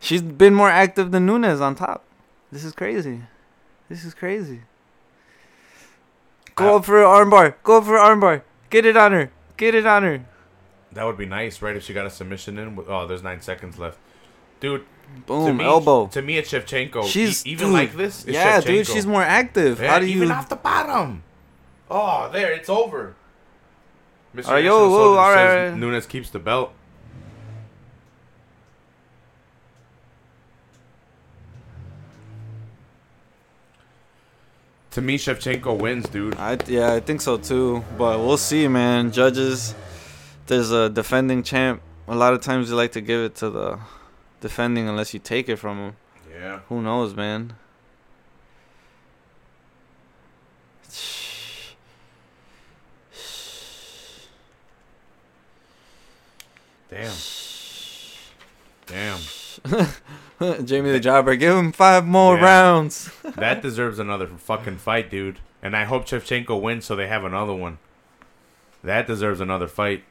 She's 0.01 0.21
been 0.23 0.55
more 0.55 0.69
active 0.71 1.13
than 1.13 1.27
Nunes 1.27 1.61
on 1.61 1.77
top. 1.77 2.03
This 2.51 2.65
is 2.65 2.73
crazy. 2.73 3.21
This 3.89 4.05
is 4.05 4.15
crazy. 4.15 4.63
Go 6.57 6.77
up 6.77 6.85
for 6.85 6.99
an 7.01 7.07
armbar. 7.07 7.55
Go 7.63 7.79
up 7.79 7.85
for 7.85 7.97
an 7.97 8.03
armbar. 8.21 8.43
Get 8.71 8.85
it 8.85 8.97
on 8.97 9.13
her. 9.13 9.31
Get 9.61 9.75
it 9.75 9.85
on 9.85 10.03
her. 10.05 10.25
That 10.93 11.05
would 11.05 11.19
be 11.19 11.27
nice, 11.27 11.61
right? 11.61 11.77
If 11.77 11.85
she 11.85 11.93
got 11.93 12.07
a 12.07 12.11
submission 12.11 12.57
in. 12.57 12.79
Oh, 12.89 13.07
there's 13.07 13.23
nine 13.23 13.43
seconds 13.43 13.79
left, 13.79 13.99
dude. 14.59 14.87
Boom, 15.27 15.47
to 15.49 15.53
me, 15.53 15.65
elbow. 15.65 16.07
To 16.07 16.23
me, 16.23 16.39
it's 16.39 16.51
Shevchenko. 16.51 17.05
She's 17.05 17.47
E- 17.47 17.51
even 17.51 17.67
dude, 17.67 17.75
like 17.75 17.95
this. 17.95 18.25
It's 18.25 18.33
yeah, 18.33 18.63
dude, 18.63 18.87
she's 18.87 19.07
more 19.07 19.23
active. 19.23 19.79
Yeah, 19.79 19.89
How 19.93 19.99
do 19.99 20.07
even 20.07 20.17
you? 20.17 20.25
Even 20.25 20.35
off 20.35 20.49
the 20.49 20.57
bottom? 20.57 21.23
Oh, 21.91 22.31
there, 22.33 22.53
it's 22.53 22.71
over. 22.71 23.15
Mr. 24.35 24.47
All 24.49 24.55
right, 24.55 24.65
yo, 24.65 24.71
National 24.71 24.91
whoa, 24.91 24.97
Soldier 24.99 25.21
all 25.21 25.35
says 25.35 25.71
right. 25.73 25.79
Nunes 25.79 26.07
keeps 26.07 26.31
the 26.31 26.39
belt. 26.39 26.73
To 34.93 35.01
me, 35.01 35.19
Shevchenko 35.19 35.79
wins, 35.79 36.09
dude. 36.09 36.37
I 36.37 36.59
yeah, 36.67 36.93
I 36.93 37.01
think 37.01 37.21
so 37.21 37.37
too. 37.37 37.85
But 37.97 38.19
we'll 38.19 38.37
see, 38.37 38.67
man. 38.67 39.13
Judges, 39.13 39.75
there's 40.47 40.73
a 40.73 40.91
defending 40.91 41.45
champ. 41.45 41.81
A 42.09 42.17
lot 42.17 42.35
of 42.35 42.41
times 42.41 42.71
you 42.71 42.75
like 42.75 42.93
to 42.93 43.01
give 43.01 43.21
it 43.21 43.37
to 43.37 43.51
the 43.51 43.79
defending 44.41 44.89
unless 44.89 45.15
you 45.15 45.21
take 45.21 45.49
it 45.49 45.57
from 45.57 45.79
him. 45.79 45.97
Yeah. 46.33 46.61
Who 46.69 46.83
knows, 46.83 47.15
man? 47.15 47.55
Damn. 56.89 57.15
Damn. 58.87 59.21
Jamie 60.65 60.91
the 60.91 61.01
Jobber, 61.01 61.37
give 61.37 61.57
him 61.57 61.73
five 61.73 62.07
more 62.07 62.37
Yeah. 62.37 62.45
rounds. 62.45 63.11
That 63.37 63.63
deserves 63.63 63.99
another 63.99 64.27
fucking 64.27 64.79
fight, 64.79 65.11
dude. 65.11 65.39
And 65.63 65.77
I 65.77 65.85
hope 65.85 66.07
Shevchenko 66.07 66.61
wins 66.61 66.85
so 66.87 66.97
they 66.97 67.07
have 67.09 67.25
another 67.25 67.55
one. 67.55 67.79
That 68.83 69.07
deserves 69.07 69.41
another 69.41 69.69
fight. 69.69 70.05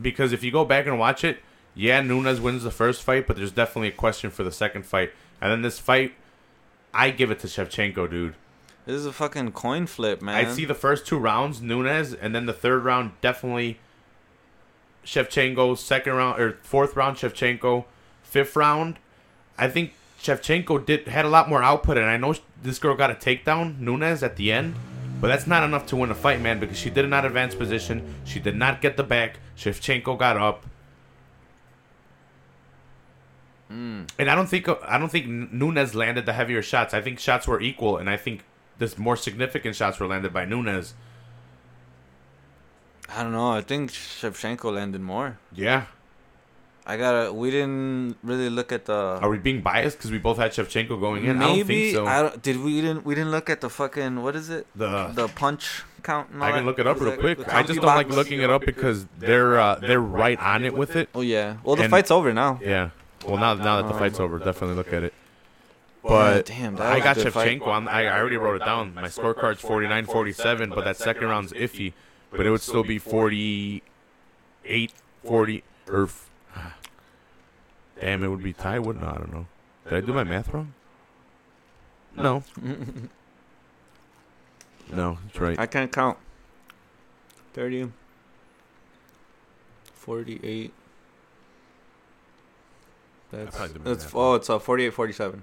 Because 0.00 0.32
if 0.32 0.42
you 0.42 0.50
go 0.50 0.64
back 0.64 0.86
and 0.86 0.98
watch 0.98 1.22
it, 1.24 1.38
yeah, 1.74 2.00
Nunes 2.00 2.40
wins 2.40 2.64
the 2.64 2.70
first 2.70 3.02
fight, 3.02 3.26
but 3.26 3.36
there's 3.36 3.52
definitely 3.52 3.88
a 3.88 3.92
question 3.92 4.30
for 4.30 4.42
the 4.42 4.50
second 4.52 4.84
fight. 4.84 5.12
And 5.40 5.52
then 5.52 5.62
this 5.62 5.78
fight, 5.78 6.14
I 6.92 7.10
give 7.10 7.30
it 7.30 7.38
to 7.40 7.46
Shevchenko, 7.46 8.10
dude. 8.10 8.34
This 8.86 8.96
is 8.96 9.06
a 9.06 9.12
fucking 9.12 9.52
coin 9.52 9.86
flip, 9.86 10.20
man. 10.22 10.34
I 10.34 10.50
see 10.52 10.64
the 10.64 10.74
first 10.74 11.06
two 11.06 11.18
rounds, 11.18 11.60
Nunes, 11.62 12.12
and 12.14 12.34
then 12.34 12.46
the 12.46 12.52
third 12.52 12.84
round, 12.84 13.12
definitely 13.20 13.78
Shevchenko. 15.04 15.76
Second 15.78 16.14
round 16.14 16.40
or 16.40 16.58
fourth 16.62 16.96
round, 16.96 17.16
Shevchenko. 17.16 17.84
Fifth 18.26 18.56
round, 18.56 18.98
I 19.56 19.68
think 19.68 19.94
Shevchenko 20.20 20.84
did 20.84 21.08
had 21.08 21.24
a 21.24 21.28
lot 21.28 21.48
more 21.48 21.62
output, 21.62 21.96
and 21.96 22.06
I 22.06 22.16
know 22.16 22.34
this 22.62 22.78
girl 22.78 22.96
got 22.96 23.10
a 23.10 23.14
takedown, 23.14 23.78
Nunes, 23.78 24.22
at 24.22 24.36
the 24.36 24.52
end, 24.52 24.74
but 25.20 25.28
that's 25.28 25.46
not 25.46 25.62
enough 25.62 25.86
to 25.86 25.96
win 25.96 26.10
a 26.10 26.14
fight, 26.14 26.40
man, 26.40 26.60
because 26.60 26.78
she 26.78 26.90
did 26.90 27.08
not 27.08 27.24
advance 27.24 27.54
position. 27.54 28.14
She 28.24 28.40
did 28.40 28.56
not 28.56 28.80
get 28.80 28.96
the 28.96 29.04
back. 29.04 29.38
Shevchenko 29.56 30.18
got 30.18 30.36
up. 30.36 30.66
Mm. 33.70 34.08
And 34.18 34.30
I 34.30 34.34
don't 34.34 34.48
think 34.48 34.68
I 34.68 34.98
don't 34.98 35.10
think 35.10 35.26
Nunes 35.26 35.94
landed 35.94 36.26
the 36.26 36.32
heavier 36.32 36.62
shots. 36.62 36.94
I 36.94 37.00
think 37.00 37.18
shots 37.18 37.48
were 37.48 37.60
equal, 37.60 37.96
and 37.96 38.08
I 38.10 38.16
think 38.16 38.44
this 38.78 38.98
more 38.98 39.16
significant 39.16 39.76
shots 39.76 39.98
were 39.98 40.06
landed 40.06 40.32
by 40.32 40.44
Nunes. 40.44 40.94
I 43.08 43.22
don't 43.22 43.32
know. 43.32 43.52
I 43.52 43.60
think 43.60 43.90
Shevchenko 43.90 44.74
landed 44.74 45.00
more. 45.00 45.38
Yeah. 45.52 45.86
I 46.88 46.96
gotta. 46.96 47.32
We 47.32 47.50
didn't 47.50 48.16
really 48.22 48.48
look 48.48 48.70
at 48.70 48.84
the. 48.84 48.94
Are 49.20 49.28
we 49.28 49.38
being 49.38 49.60
biased 49.60 49.98
because 49.98 50.12
we 50.12 50.18
both 50.18 50.36
had 50.38 50.52
Shevchenko 50.52 51.00
going 51.00 51.24
in? 51.24 51.38
I 51.42 51.46
don't 51.48 51.56
think 51.56 51.68
Maybe 51.68 51.92
so. 51.92 52.06
I 52.06 52.22
don't, 52.22 52.40
did 52.42 52.62
we 52.62 52.80
didn't 52.80 53.04
we 53.04 53.14
didn't 53.16 53.32
look 53.32 53.50
at 53.50 53.60
the 53.60 53.68
fucking 53.68 54.22
what 54.22 54.36
is 54.36 54.50
it 54.50 54.66
the 54.76 55.08
the 55.08 55.26
punch 55.28 55.82
count? 56.04 56.30
and 56.30 56.40
all 56.40 56.48
I 56.48 56.52
can 56.52 56.60
that? 56.60 56.66
look 56.66 56.78
it 56.78 56.86
up 56.86 57.00
real 57.00 57.10
that? 57.10 57.18
quick. 57.18 57.52
I 57.52 57.62
just 57.64 57.80
don't 57.80 57.86
like 57.86 58.08
looking 58.10 58.40
it 58.40 58.50
up 58.50 58.64
because 58.64 59.06
they're 59.18 59.58
uh, 59.58 59.74
they're 59.76 60.00
right 60.00 60.38
on 60.38 60.64
it 60.64 60.74
with 60.74 60.94
it. 60.94 61.08
Oh 61.12 61.22
yeah. 61.22 61.56
Well, 61.64 61.74
the 61.74 61.82
and- 61.84 61.90
fight's 61.90 62.12
over 62.12 62.32
now. 62.32 62.60
Yeah. 62.62 62.90
Well, 63.26 63.36
now 63.38 63.54
now 63.54 63.82
that 63.82 63.88
the 63.92 63.98
fight's 63.98 64.20
over, 64.20 64.38
definitely 64.38 64.76
look 64.76 64.92
at 64.92 65.02
it. 65.02 65.12
Yeah, 66.04 66.08
But 66.10 66.46
damn, 66.46 66.76
that 66.76 66.92
I 66.92 67.00
got 67.00 67.16
a 67.16 67.24
good 67.24 67.32
fight. 67.32 67.60
Shevchenko. 67.60 67.66
On, 67.66 67.88
I 67.88 68.04
I 68.06 68.16
already 68.20 68.36
wrote 68.36 68.62
it 68.62 68.64
down. 68.64 68.94
My 68.94 69.08
scorecard's 69.08 69.60
49-47, 69.60 70.72
but 70.72 70.84
that 70.84 70.96
second 70.96 71.26
round's 71.26 71.52
iffy. 71.52 71.94
But 72.30 72.46
it 72.46 72.50
would 72.50 72.60
still 72.60 72.84
be 72.84 72.98
48, 73.00 74.92
40, 75.24 75.64
or 75.88 76.04
f- 76.04 76.25
damn, 78.00 78.22
it 78.24 78.28
would 78.28 78.42
be 78.42 78.52
tied. 78.52 78.80
Wouldn't 78.80 79.04
it? 79.04 79.08
I 79.08 79.14
don't 79.14 79.32
know. 79.32 79.46
Did 79.84 79.94
I 79.94 80.00
do 80.00 80.12
my 80.12 80.24
math 80.24 80.52
wrong? 80.52 80.72
No, 82.16 82.42
no, 84.92 85.18
that's 85.26 85.40
right. 85.40 85.58
I 85.58 85.66
can't 85.66 85.92
count. 85.92 86.16
30, 87.52 87.90
48. 89.94 90.72
That's, 93.32 93.56
that's 93.58 94.14
oh, 94.14 94.34
it's 94.34 94.48
uh, 94.48 94.58
48, 94.58 94.90
47. 94.90 95.42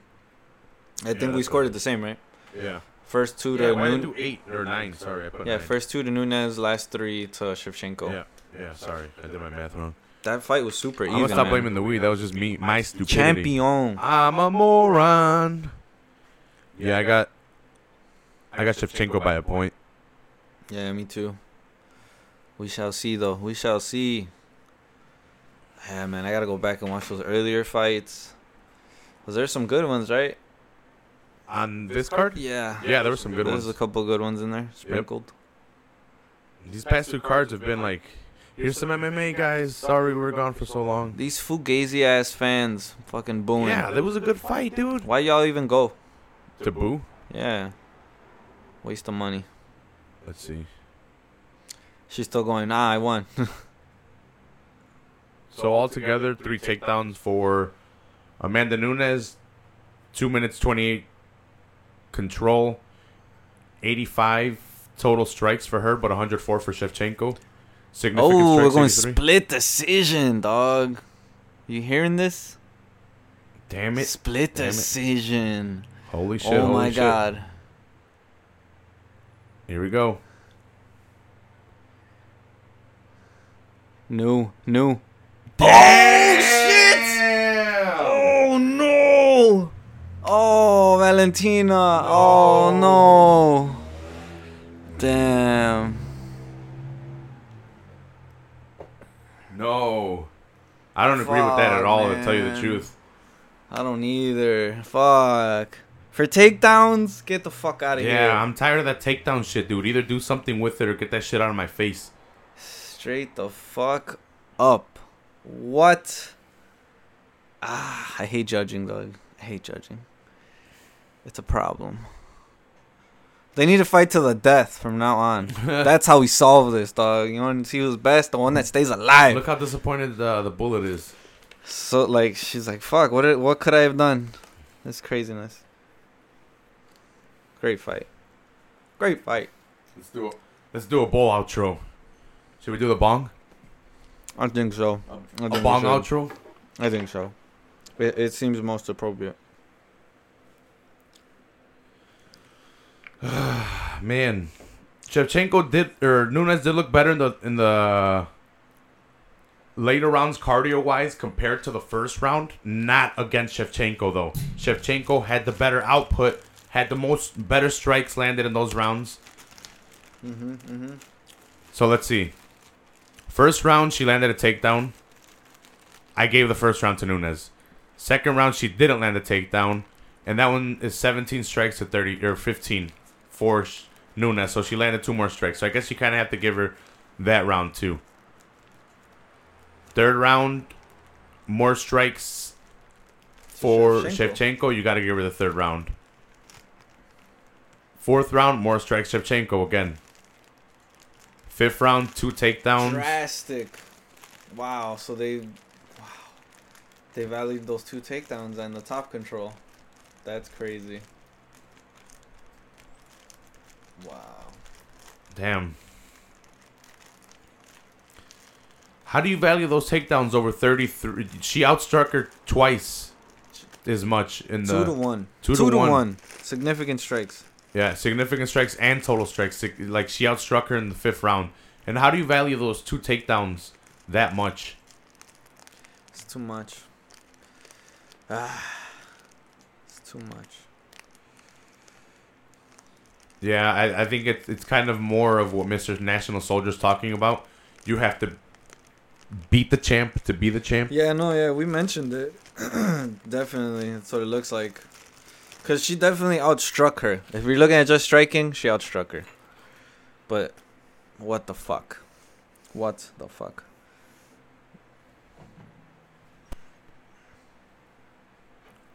I 1.06 1.14
think 1.14 1.22
we 1.22 1.28
that's 1.28 1.46
scored 1.46 1.66
it 1.68 1.74
the 1.74 1.80
same, 1.80 2.04
right? 2.04 2.18
Yeah. 2.60 2.80
First 3.06 3.38
two 3.38 3.56
Yeah, 3.56 3.68
to 3.68 3.74
why 3.74 3.84
did 3.86 3.88
I 3.88 3.98
Nun- 3.98 4.02
do 4.02 4.16
eight 4.18 4.40
or 4.52 4.64
nine? 4.64 4.94
Sorry, 4.94 5.26
I 5.28 5.30
put 5.30 5.46
yeah, 5.46 5.58
nine. 5.58 5.66
first 5.66 5.92
two 5.92 6.02
to 6.02 6.10
Nunes, 6.10 6.58
last 6.58 6.90
three 6.92 7.28
to 7.28 7.44
Shevchenko. 7.46 8.12
Yeah, 8.12 8.24
yeah. 8.60 8.74
Sorry, 8.74 9.10
I 9.24 9.28
did 9.28 9.40
my 9.40 9.50
math 9.50 9.76
wrong. 9.76 9.94
That 10.24 10.42
fight 10.42 10.64
was 10.64 10.78
super 10.78 11.04
easy. 11.04 11.12
I'm 11.12 11.18
even. 11.20 11.28
gonna 11.30 11.36
stop 11.36 11.46
man. 11.48 11.52
blaming 11.54 11.74
the 11.74 11.84
weed. 11.84 12.00
That 12.00 12.08
was 12.08 12.20
just 12.22 12.34
me, 12.34 12.58
my 12.58 12.82
stupidity. 12.82 13.14
Champion. 13.14 13.98
I'm 14.02 14.40
a 14.40 14.50
moron. 14.50 15.72
Yeah, 16.80 16.98
I 16.98 17.04
got, 17.04 17.30
I 18.52 18.64
got 18.66 18.76
Shevchenko 18.76 19.24
by 19.24 19.36
a 19.36 19.42
point. 19.42 19.74
Yeah, 20.70 20.92
me 20.94 21.06
too. 21.06 21.38
We 22.58 22.68
shall 22.68 22.92
see, 22.92 23.16
though. 23.16 23.36
We 23.36 23.54
shall 23.54 23.80
see. 23.80 24.28
Yeah, 25.88 26.06
man, 26.08 26.26
I 26.26 26.32
gotta 26.32 26.46
go 26.46 26.58
back 26.58 26.82
and 26.82 26.90
watch 26.90 27.10
those 27.10 27.22
earlier 27.22 27.64
fights. 27.64 28.34
Was 29.26 29.36
there 29.36 29.48
some 29.48 29.68
good 29.68 29.86
ones, 29.86 30.10
right? 30.10 30.38
On 31.50 31.88
this 31.88 32.08
card, 32.10 32.38
Yeah. 32.38 32.82
yeah, 32.86 33.04
there 33.04 33.12
were 33.12 33.18
some 33.18 33.34
good 33.34 33.46
ones. 33.46 33.58
There's 33.58 33.66
ones. 33.66 33.76
a 33.76 33.80
couple 33.80 34.06
good 34.06 34.22
ones 34.22 34.42
in 34.42 34.52
there, 34.52 34.70
sprinkled. 34.74 35.34
These 36.72 36.86
past 36.86 37.12
two 37.12 37.20
cards 37.20 37.52
have 37.52 37.60
been 37.62 37.82
like, 37.82 38.02
here's 38.56 38.78
some 38.78 38.90
MMA 38.90 39.36
guys. 39.36 39.76
Sorry 39.76 40.14
we 40.14 40.20
were 40.20 40.32
gone 40.32 40.54
for 40.54 40.66
so 40.66 40.84
long. 40.84 41.16
These 41.18 41.40
fugazi 41.40 42.04
ass 42.04 42.32
fans 42.32 42.96
fucking 43.06 43.44
booing. 43.44 43.68
Yeah, 43.70 43.92
that 43.92 44.04
was 44.04 44.16
a 44.16 44.22
good 44.22 44.40
fight, 44.40 44.76
dude. 44.76 45.06
Why 45.06 45.20
y'all 45.20 45.46
even 45.46 45.68
go? 45.68 45.94
To 46.62 46.72
boo. 46.72 47.02
Yeah. 47.34 47.72
Waste 48.84 49.08
of 49.08 49.14
money. 49.14 49.46
Let's 50.26 50.46
see. 50.46 50.66
She's 52.08 52.26
still 52.26 52.44
going, 52.44 52.70
nah, 52.70 52.92
I 52.92 52.98
won. 52.98 53.26
So 55.56 55.72
altogether, 55.74 56.34
three 56.34 56.58
takedowns 56.58 57.16
for 57.16 57.72
Amanda 58.42 58.76
Nunes, 58.76 59.38
two 60.12 60.28
minutes 60.28 60.58
twenty-eight 60.58 61.06
control, 62.12 62.80
eighty-five 63.84 64.60
total 64.98 65.26
strikes 65.26 65.68
for 65.68 65.82
her, 65.82 65.96
but 65.96 66.10
one 66.10 66.18
hundred 66.18 66.40
four 66.42 66.60
for 66.60 66.74
Shevchenko. 66.74 67.38
Significant 67.94 68.42
oh, 68.42 68.56
we're 68.56 68.70
going 68.72 68.86
83. 68.86 69.12
split 69.12 69.50
decision, 69.50 70.42
dog. 70.42 71.00
You 71.68 71.82
hearing 71.82 72.16
this? 72.16 72.58
Damn 73.70 74.00
it! 74.00 74.08
Split 74.08 74.56
Damn 74.56 74.66
it. 74.66 74.72
decision. 74.72 75.86
Holy 76.10 76.36
oh 76.36 76.38
shit! 76.38 76.54
oh 76.54 76.62
holy 76.62 76.74
my 76.74 76.90
shit. 76.90 76.96
god. 76.98 77.44
Here 79.68 79.82
we 79.82 79.92
go. 79.92 80.18
No, 84.10 84.52
no. 84.66 85.00
Oh 85.60 86.40
shit! 86.42 86.98
Oh 88.00 88.58
no! 88.60 89.72
Oh, 90.26 90.98
Valentina. 91.00 92.02
Oh 92.06 92.76
no. 92.76 93.76
Damn. 94.98 96.00
No, 99.56 100.28
I 100.96 101.08
don't 101.08 101.22
agree 101.22 101.42
with 101.42 101.58
that 101.58 101.74
at 101.74 101.80
Fuck, 101.80 101.88
all. 101.88 102.10
To 102.10 102.24
tell 102.24 102.34
you 102.34 102.52
the 102.52 102.60
truth. 102.60 102.96
I 103.72 103.82
don't 103.82 104.04
either. 104.04 104.82
Fuck. 104.84 105.80
For 106.12 106.28
takedowns, 106.28 107.26
get 107.26 107.44
the 107.44 107.50
fuck 107.50 107.82
out 107.82 107.98
of 107.98 108.04
here. 108.04 108.14
Yeah, 108.14 108.40
I'm 108.40 108.54
tired 108.54 108.78
of 108.78 108.86
that 108.86 109.02
takedown 109.02 109.44
shit, 109.44 109.68
dude. 109.68 109.88
Either 109.88 110.04
do 110.04 110.20
something 110.20 110.60
with 110.60 110.80
it 110.80 110.88
or 110.88 110.94
get 110.94 111.10
that 111.10 111.24
shit 111.24 111.42
out 111.42 111.50
of 111.50 111.56
my 111.56 111.66
face. 111.66 112.12
Straight 112.56 113.36
the 113.36 113.50
fuck 113.50 114.20
up. 114.60 115.00
What? 115.44 116.34
Ah, 117.64 118.16
I 118.20 118.26
hate 118.26 118.46
judging, 118.46 118.86
dog. 118.86 119.16
I 119.42 119.46
hate 119.46 119.64
judging. 119.64 120.06
It's 121.26 121.40
a 121.40 121.44
problem. 121.44 122.00
They 123.56 123.66
need 123.68 123.78
to 123.78 123.86
fight 123.86 124.10
to 124.12 124.20
the 124.20 124.34
death 124.34 124.78
from 124.80 124.98
now 124.98 125.18
on. 125.18 125.48
That's 125.66 126.08
how 126.08 126.20
we 126.20 126.28
solve 126.28 126.72
this, 126.72 126.92
dog. 126.92 127.30
You 127.30 127.42
want 127.42 127.66
to 127.66 127.70
see 127.70 127.80
who's 127.80 127.98
best? 127.98 128.32
The 128.32 128.40
one 128.40 128.56
that 128.56 128.66
stays 128.66 128.90
alive. 128.90 129.36
Look 129.36 129.46
how 129.46 129.56
disappointed 129.56 130.20
uh, 130.20 130.42
the 130.42 130.50
bullet 130.50 130.84
is. 130.86 131.14
So, 131.64 132.06
like, 132.06 132.36
she's 132.36 132.68
like, 132.68 132.82
"Fuck! 132.82 133.12
What? 133.12 133.22
Did, 133.22 133.38
what 133.38 133.60
could 133.60 133.74
I 133.74 133.82
have 133.82 133.96
done? 133.96 134.30
This 134.84 135.00
craziness." 135.02 135.62
Great 137.62 137.80
fight. 137.80 138.08
Great 139.00 139.24
fight. 139.24 139.50
Let's 139.96 140.10
do 140.10 140.28
a 140.28 140.32
let's 140.74 140.86
do 140.86 141.02
a 141.04 141.06
bowl 141.08 141.32
outro. 141.32 141.78
Should 142.62 142.72
we 142.72 142.78
do 142.80 142.88
the 142.88 142.96
bong? 142.96 143.30
I 144.38 144.48
think 144.48 144.74
so. 144.74 145.02
I 145.40 145.46
A 145.46 145.50
think 145.50 145.64
bong 145.64 145.82
so. 145.84 145.88
outro. 145.88 146.32
I 146.80 146.90
think 146.90 147.08
so. 147.08 147.32
It, 148.00 148.18
it 148.18 148.34
seems 148.34 148.60
most 148.62 148.90
appropriate. 148.90 149.36
Man, 154.02 154.50
Shevchenko 155.08 155.72
did 155.72 155.92
or 156.04 156.30
Nunes 156.30 156.64
did 156.64 156.76
look 156.76 156.92
better 156.92 157.12
in 157.12 157.20
the 157.20 157.38
in 157.42 157.56
the 157.56 158.28
later 159.78 160.10
rounds 160.10 160.38
cardio 160.38 160.84
wise 160.84 161.16
compared 161.16 161.64
to 161.64 161.72
the 161.72 161.80
first 161.80 162.22
round. 162.22 162.52
Not 162.66 163.14
against 163.16 163.58
Shevchenko 163.58 164.14
though. 164.14 164.34
Shevchenko 164.58 165.26
had 165.26 165.46
the 165.46 165.54
better 165.54 165.82
output, 165.84 166.42
had 166.70 166.90
the 166.90 166.98
most 166.98 167.48
better 167.48 167.70
strikes 167.70 168.18
landed 168.18 168.46
in 168.46 168.52
those 168.52 168.76
rounds. 168.76 169.20
Mm-hmm. 170.26 170.54
Mm-hmm. 170.56 170.96
So 171.72 171.88
let's 171.88 172.08
see. 172.08 172.34
First 173.30 173.64
round 173.64 173.94
she 173.94 174.04
landed 174.04 174.32
a 174.32 174.34
takedown. 174.34 174.92
I 176.18 176.28
gave 176.28 176.50
the 176.50 176.56
first 176.56 176.84
round 176.84 176.98
to 177.00 177.06
Nunes. 177.06 177.52
Second 177.96 178.36
round 178.36 178.56
she 178.56 178.68
didn't 178.68 179.00
land 179.00 179.16
a 179.16 179.22
takedown, 179.22 179.84
and 180.26 180.38
that 180.40 180.48
one 180.48 180.78
is 180.82 180.94
17 180.94 181.44
strikes 181.44 181.78
to 181.78 181.86
30 181.86 182.26
or 182.26 182.36
15 182.36 182.92
for 183.44 183.66
Nunes. 184.16 184.52
So 184.52 184.62
she 184.62 184.78
landed 184.78 185.04
two 185.04 185.14
more 185.14 185.28
strikes. 185.28 185.60
So 185.60 185.68
I 185.68 185.70
guess 185.70 185.92
you 185.92 185.98
kind 185.98 186.16
of 186.16 186.20
have 186.20 186.30
to 186.30 186.38
give 186.38 186.56
her 186.56 186.76
that 187.20 187.46
round 187.46 187.74
too. 187.74 188.00
Third 189.90 190.16
round, 190.16 190.66
more 191.46 191.76
strikes 191.76 192.54
for 193.48 194.04
Shevchenko. 194.04 194.58
Shevchenko. 194.60 194.76
You 194.76 194.82
got 194.82 194.94
to 194.94 195.02
give 195.02 195.18
her 195.18 195.24
the 195.24 195.30
third 195.30 195.56
round. 195.56 195.92
Fourth 197.98 198.32
round, 198.32 198.62
more 198.62 198.80
strikes 198.80 199.12
Shevchenko 199.12 199.68
again. 199.68 199.98
Fifth 201.50 201.82
round, 201.82 202.16
two 202.16 202.32
takedowns. 202.32 202.92
Drastic. 202.92 203.68
Wow. 204.56 204.96
So 204.96 205.16
they, 205.16 205.40
wow, 206.00 206.06
they 207.14 207.26
valued 207.26 207.68
those 207.68 207.84
two 207.84 208.00
takedowns 208.00 208.58
and 208.58 208.74
the 208.74 208.82
top 208.82 209.12
control. 209.12 209.54
That's 210.24 210.48
crazy. 210.48 211.02
Wow. 214.06 214.20
Damn. 215.36 215.76
How 219.06 219.22
do 219.22 219.30
you 219.30 219.38
value 219.38 219.68
those 219.68 219.90
takedowns 219.90 220.34
over 220.34 220.52
33? 220.52 221.28
She 221.42 221.62
outstruck 221.62 222.10
her 222.10 222.30
twice 222.46 223.12
as 223.86 224.04
much 224.04 224.42
in 224.42 224.64
the 224.64 224.80
two 224.80 224.86
to 224.86 224.92
one. 224.94 225.28
two 225.42 225.56
to 225.56 225.78
one. 225.78 226.18
Significant 226.42 227.00
strikes. 227.00 227.44
Yeah, 227.74 227.94
significant 227.94 228.50
strikes 228.50 228.76
and 228.76 229.04
total 229.04 229.26
strikes. 229.26 229.64
Like 229.80 230.10
she 230.10 230.24
outstruck 230.26 230.68
her 230.68 230.78
in 230.78 230.90
the 230.90 230.96
fifth 230.96 231.22
round. 231.24 231.52
And 231.86 231.98
how 231.98 232.10
do 232.10 232.18
you 232.18 232.24
value 232.26 232.56
those 232.56 232.82
two 232.82 232.98
takedowns 232.98 233.72
that 234.08 234.36
much? 234.36 234.78
It's 236.08 236.24
too 236.24 236.40
much. 236.40 236.82
Ah, 238.30 238.64
it's 239.88 240.12
too 240.12 240.20
much. 240.20 240.63
Yeah, 243.44 243.74
I, 243.74 244.04
I 244.04 244.06
think 244.06 244.26
it's 244.26 244.48
it's 244.48 244.64
kind 244.64 244.90
of 244.90 245.02
more 245.02 245.38
of 245.38 245.52
what 245.52 245.68
Mr. 245.68 246.00
National 246.00 246.40
Soldier's 246.40 246.78
talking 246.78 247.12
about. 247.12 247.46
You 247.84 247.98
have 247.98 248.18
to 248.20 248.32
beat 249.50 249.70
the 249.70 249.76
champ 249.76 250.24
to 250.24 250.34
be 250.34 250.50
the 250.50 250.62
champ. 250.62 250.92
Yeah, 250.92 251.12
no, 251.12 251.34
yeah, 251.34 251.52
we 251.52 251.66
mentioned 251.66 252.14
it. 252.14 252.34
definitely, 253.30 253.92
that's 253.92 254.14
what 254.14 254.22
it 254.22 254.28
looks 254.28 254.54
like. 254.54 254.80
Cause 255.66 255.84
she 255.84 255.96
definitely 255.96 256.38
outstruck 256.38 257.02
her. 257.02 257.22
If 257.34 257.44
you're 257.44 257.58
looking 257.58 257.76
at 257.76 257.88
just 257.88 258.06
striking, 258.06 258.54
she 258.54 258.70
outstruck 258.70 259.12
her. 259.12 259.26
But, 260.30 260.54
what 261.18 261.48
the 261.48 261.54
fuck? 261.54 261.98
What 262.72 263.10
the 263.18 263.28
fuck? 263.28 263.66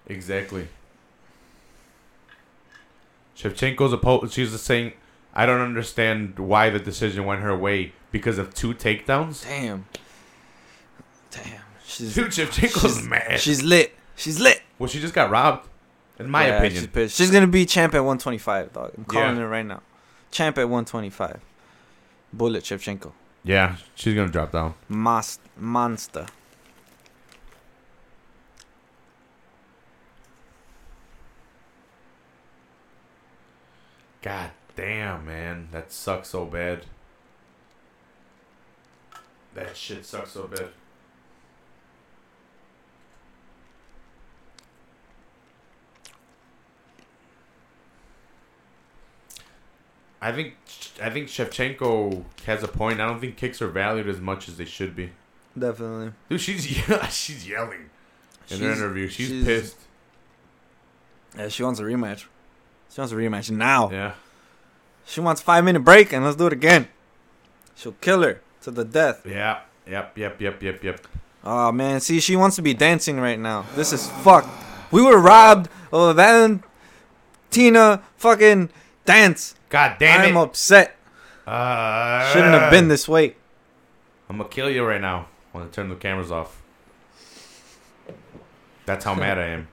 Exactly. 0.07 0.69
Shevchenko's 3.39 3.93
opponent. 3.93 4.33
She's 4.33 4.51
just 4.53 4.65
saying, 4.65 4.93
I 5.35 5.47
don't 5.47 5.61
understand 5.61 6.39
why 6.39 6.71
the 6.71 6.79
decision 6.79 7.25
went 7.25 7.43
her 7.43 7.57
way 7.57 7.93
because 8.11 8.39
of 8.39 8.53
two 8.55 8.75
takedowns. 8.75 9.45
Damn. 9.45 9.87
Damn. 11.31 11.61
She's 11.87 12.15
Dude, 12.15 12.29
Shevchenko's 12.31 12.97
she's, 12.97 13.03
mad. 13.09 13.41
she's 13.41 13.63
lit. 13.63 13.95
She's 14.17 14.41
lit. 14.41 14.63
well, 14.79 14.89
she 14.89 15.01
just 15.01 15.15
got 15.15 15.31
robbed, 15.31 15.69
in 16.19 16.29
my 16.29 16.49
Yeah, 16.49 16.57
opinion. 16.59 16.83
She's 16.83 16.87
pissed. 16.91 17.17
She's 17.17 17.31
gonna 17.31 17.47
be 17.47 17.65
champ 17.65 17.95
at 17.95 18.01
125, 18.01 18.73
dog. 18.73 18.93
I'm 18.97 19.05
calling 19.05 19.37
Yeah. 19.37 19.43
it 19.45 19.47
right 19.47 19.65
now. 19.67 19.83
Champ 20.31 20.59
at 20.59 20.69
125. 20.69 21.41
Bullet 22.33 22.65
Shevchenko. 22.65 23.13
Yeah, 23.45 23.77
she's 23.95 24.15
gonna 24.15 24.29
drop 24.31 24.53
down. 24.53 24.75
Mas- 24.89 25.39
monster. 25.57 26.27
God 34.23 34.51
damn, 34.77 35.27
man, 35.27 35.69
that 35.73 35.93
sucks 35.93 36.29
so 36.29 36.45
bad. 36.45 36.87
That 39.55 39.77
shit 39.77 40.05
sucks 40.05 40.33
so 40.33 40.47
bad. 40.47 40.69
I 50.21 50.33
think 50.33 50.55
I 51.03 51.11
think 51.11 51.29
Shevchenko 51.29 52.25
has 52.45 52.63
a 52.63 52.69
point. 52.69 53.01
I 53.01 53.07
don't 53.07 53.21
think 53.21 53.37
kicks 53.37 53.63
are 53.63 53.69
valued 53.69 54.09
as 54.09 54.21
much 54.21 54.49
as 54.49 54.57
they 54.57 54.65
should 54.65 54.97
be. 54.97 55.13
Definitely. 55.57 56.13
Dude, 56.29 56.41
she's 56.41 56.89
yeah, 56.89 57.07
she's 57.09 57.49
yelling 57.49 57.91
in 58.51 58.61
her 58.61 58.73
interview. 58.73 59.09
She's, 59.09 59.29
she's- 59.29 59.45
pissed. 59.45 59.77
Yeah, 61.37 61.49
she 61.49 61.63
wants 61.63 61.79
a 61.79 61.85
rematch. 61.85 62.25
She 62.91 63.01
wants 63.01 63.13
a 63.13 63.17
rematch 63.17 63.51
now. 63.51 63.91
Yeah. 63.91 64.13
She 65.07 65.21
wants 65.21 65.41
five 65.41 65.65
minute 65.65 65.81
break 65.81 66.13
and 66.13 66.25
let's 66.25 66.37
do 66.37 66.47
it 66.47 66.53
again. 66.53 66.89
She'll 67.75 67.93
kill 68.01 68.23
her 68.23 68.41
to 68.63 68.71
the 68.71 68.85
death. 68.85 69.23
Yeah. 69.25 69.61
Yep. 69.87 70.17
Yep. 70.19 70.41
Yep. 70.41 70.63
Yep. 70.63 70.85
Yep. 70.85 71.07
Oh 71.45 71.71
man, 71.73 72.01
see, 72.01 72.19
she 72.21 72.35
wants 72.37 72.57
to 72.57 72.63
be 72.63 72.75
dancing 72.75 73.19
right 73.21 73.39
now. 73.39 73.65
This 73.77 73.93
is 73.93 74.09
fucked. 74.09 74.49
We 74.91 75.01
were 75.03 75.19
robbed 75.19 75.69
of 75.93 76.11
a 76.11 76.15
Valentina 76.15 78.03
fucking 78.17 78.71
dance. 79.05 79.55
God 79.69 79.97
damn 79.99 80.25
it! 80.25 80.29
I'm 80.29 80.37
upset. 80.37 80.97
Uh, 81.47 82.31
Shouldn't 82.33 82.53
have 82.55 82.71
been 82.71 82.89
this 82.89 83.07
way. 83.09 83.37
I'm 84.29 84.37
gonna 84.39 84.49
kill 84.49 84.69
you 84.69 84.85
right 84.85 85.01
now. 85.01 85.29
I'm 85.55 85.61
gonna 85.61 85.71
turn 85.71 85.89
the 85.89 85.97
cameras 85.97 86.33
off. 86.33 86.61
That's 88.85 89.05
how 89.05 89.15
mad 89.15 89.39
I 89.39 89.47
am. 89.47 89.69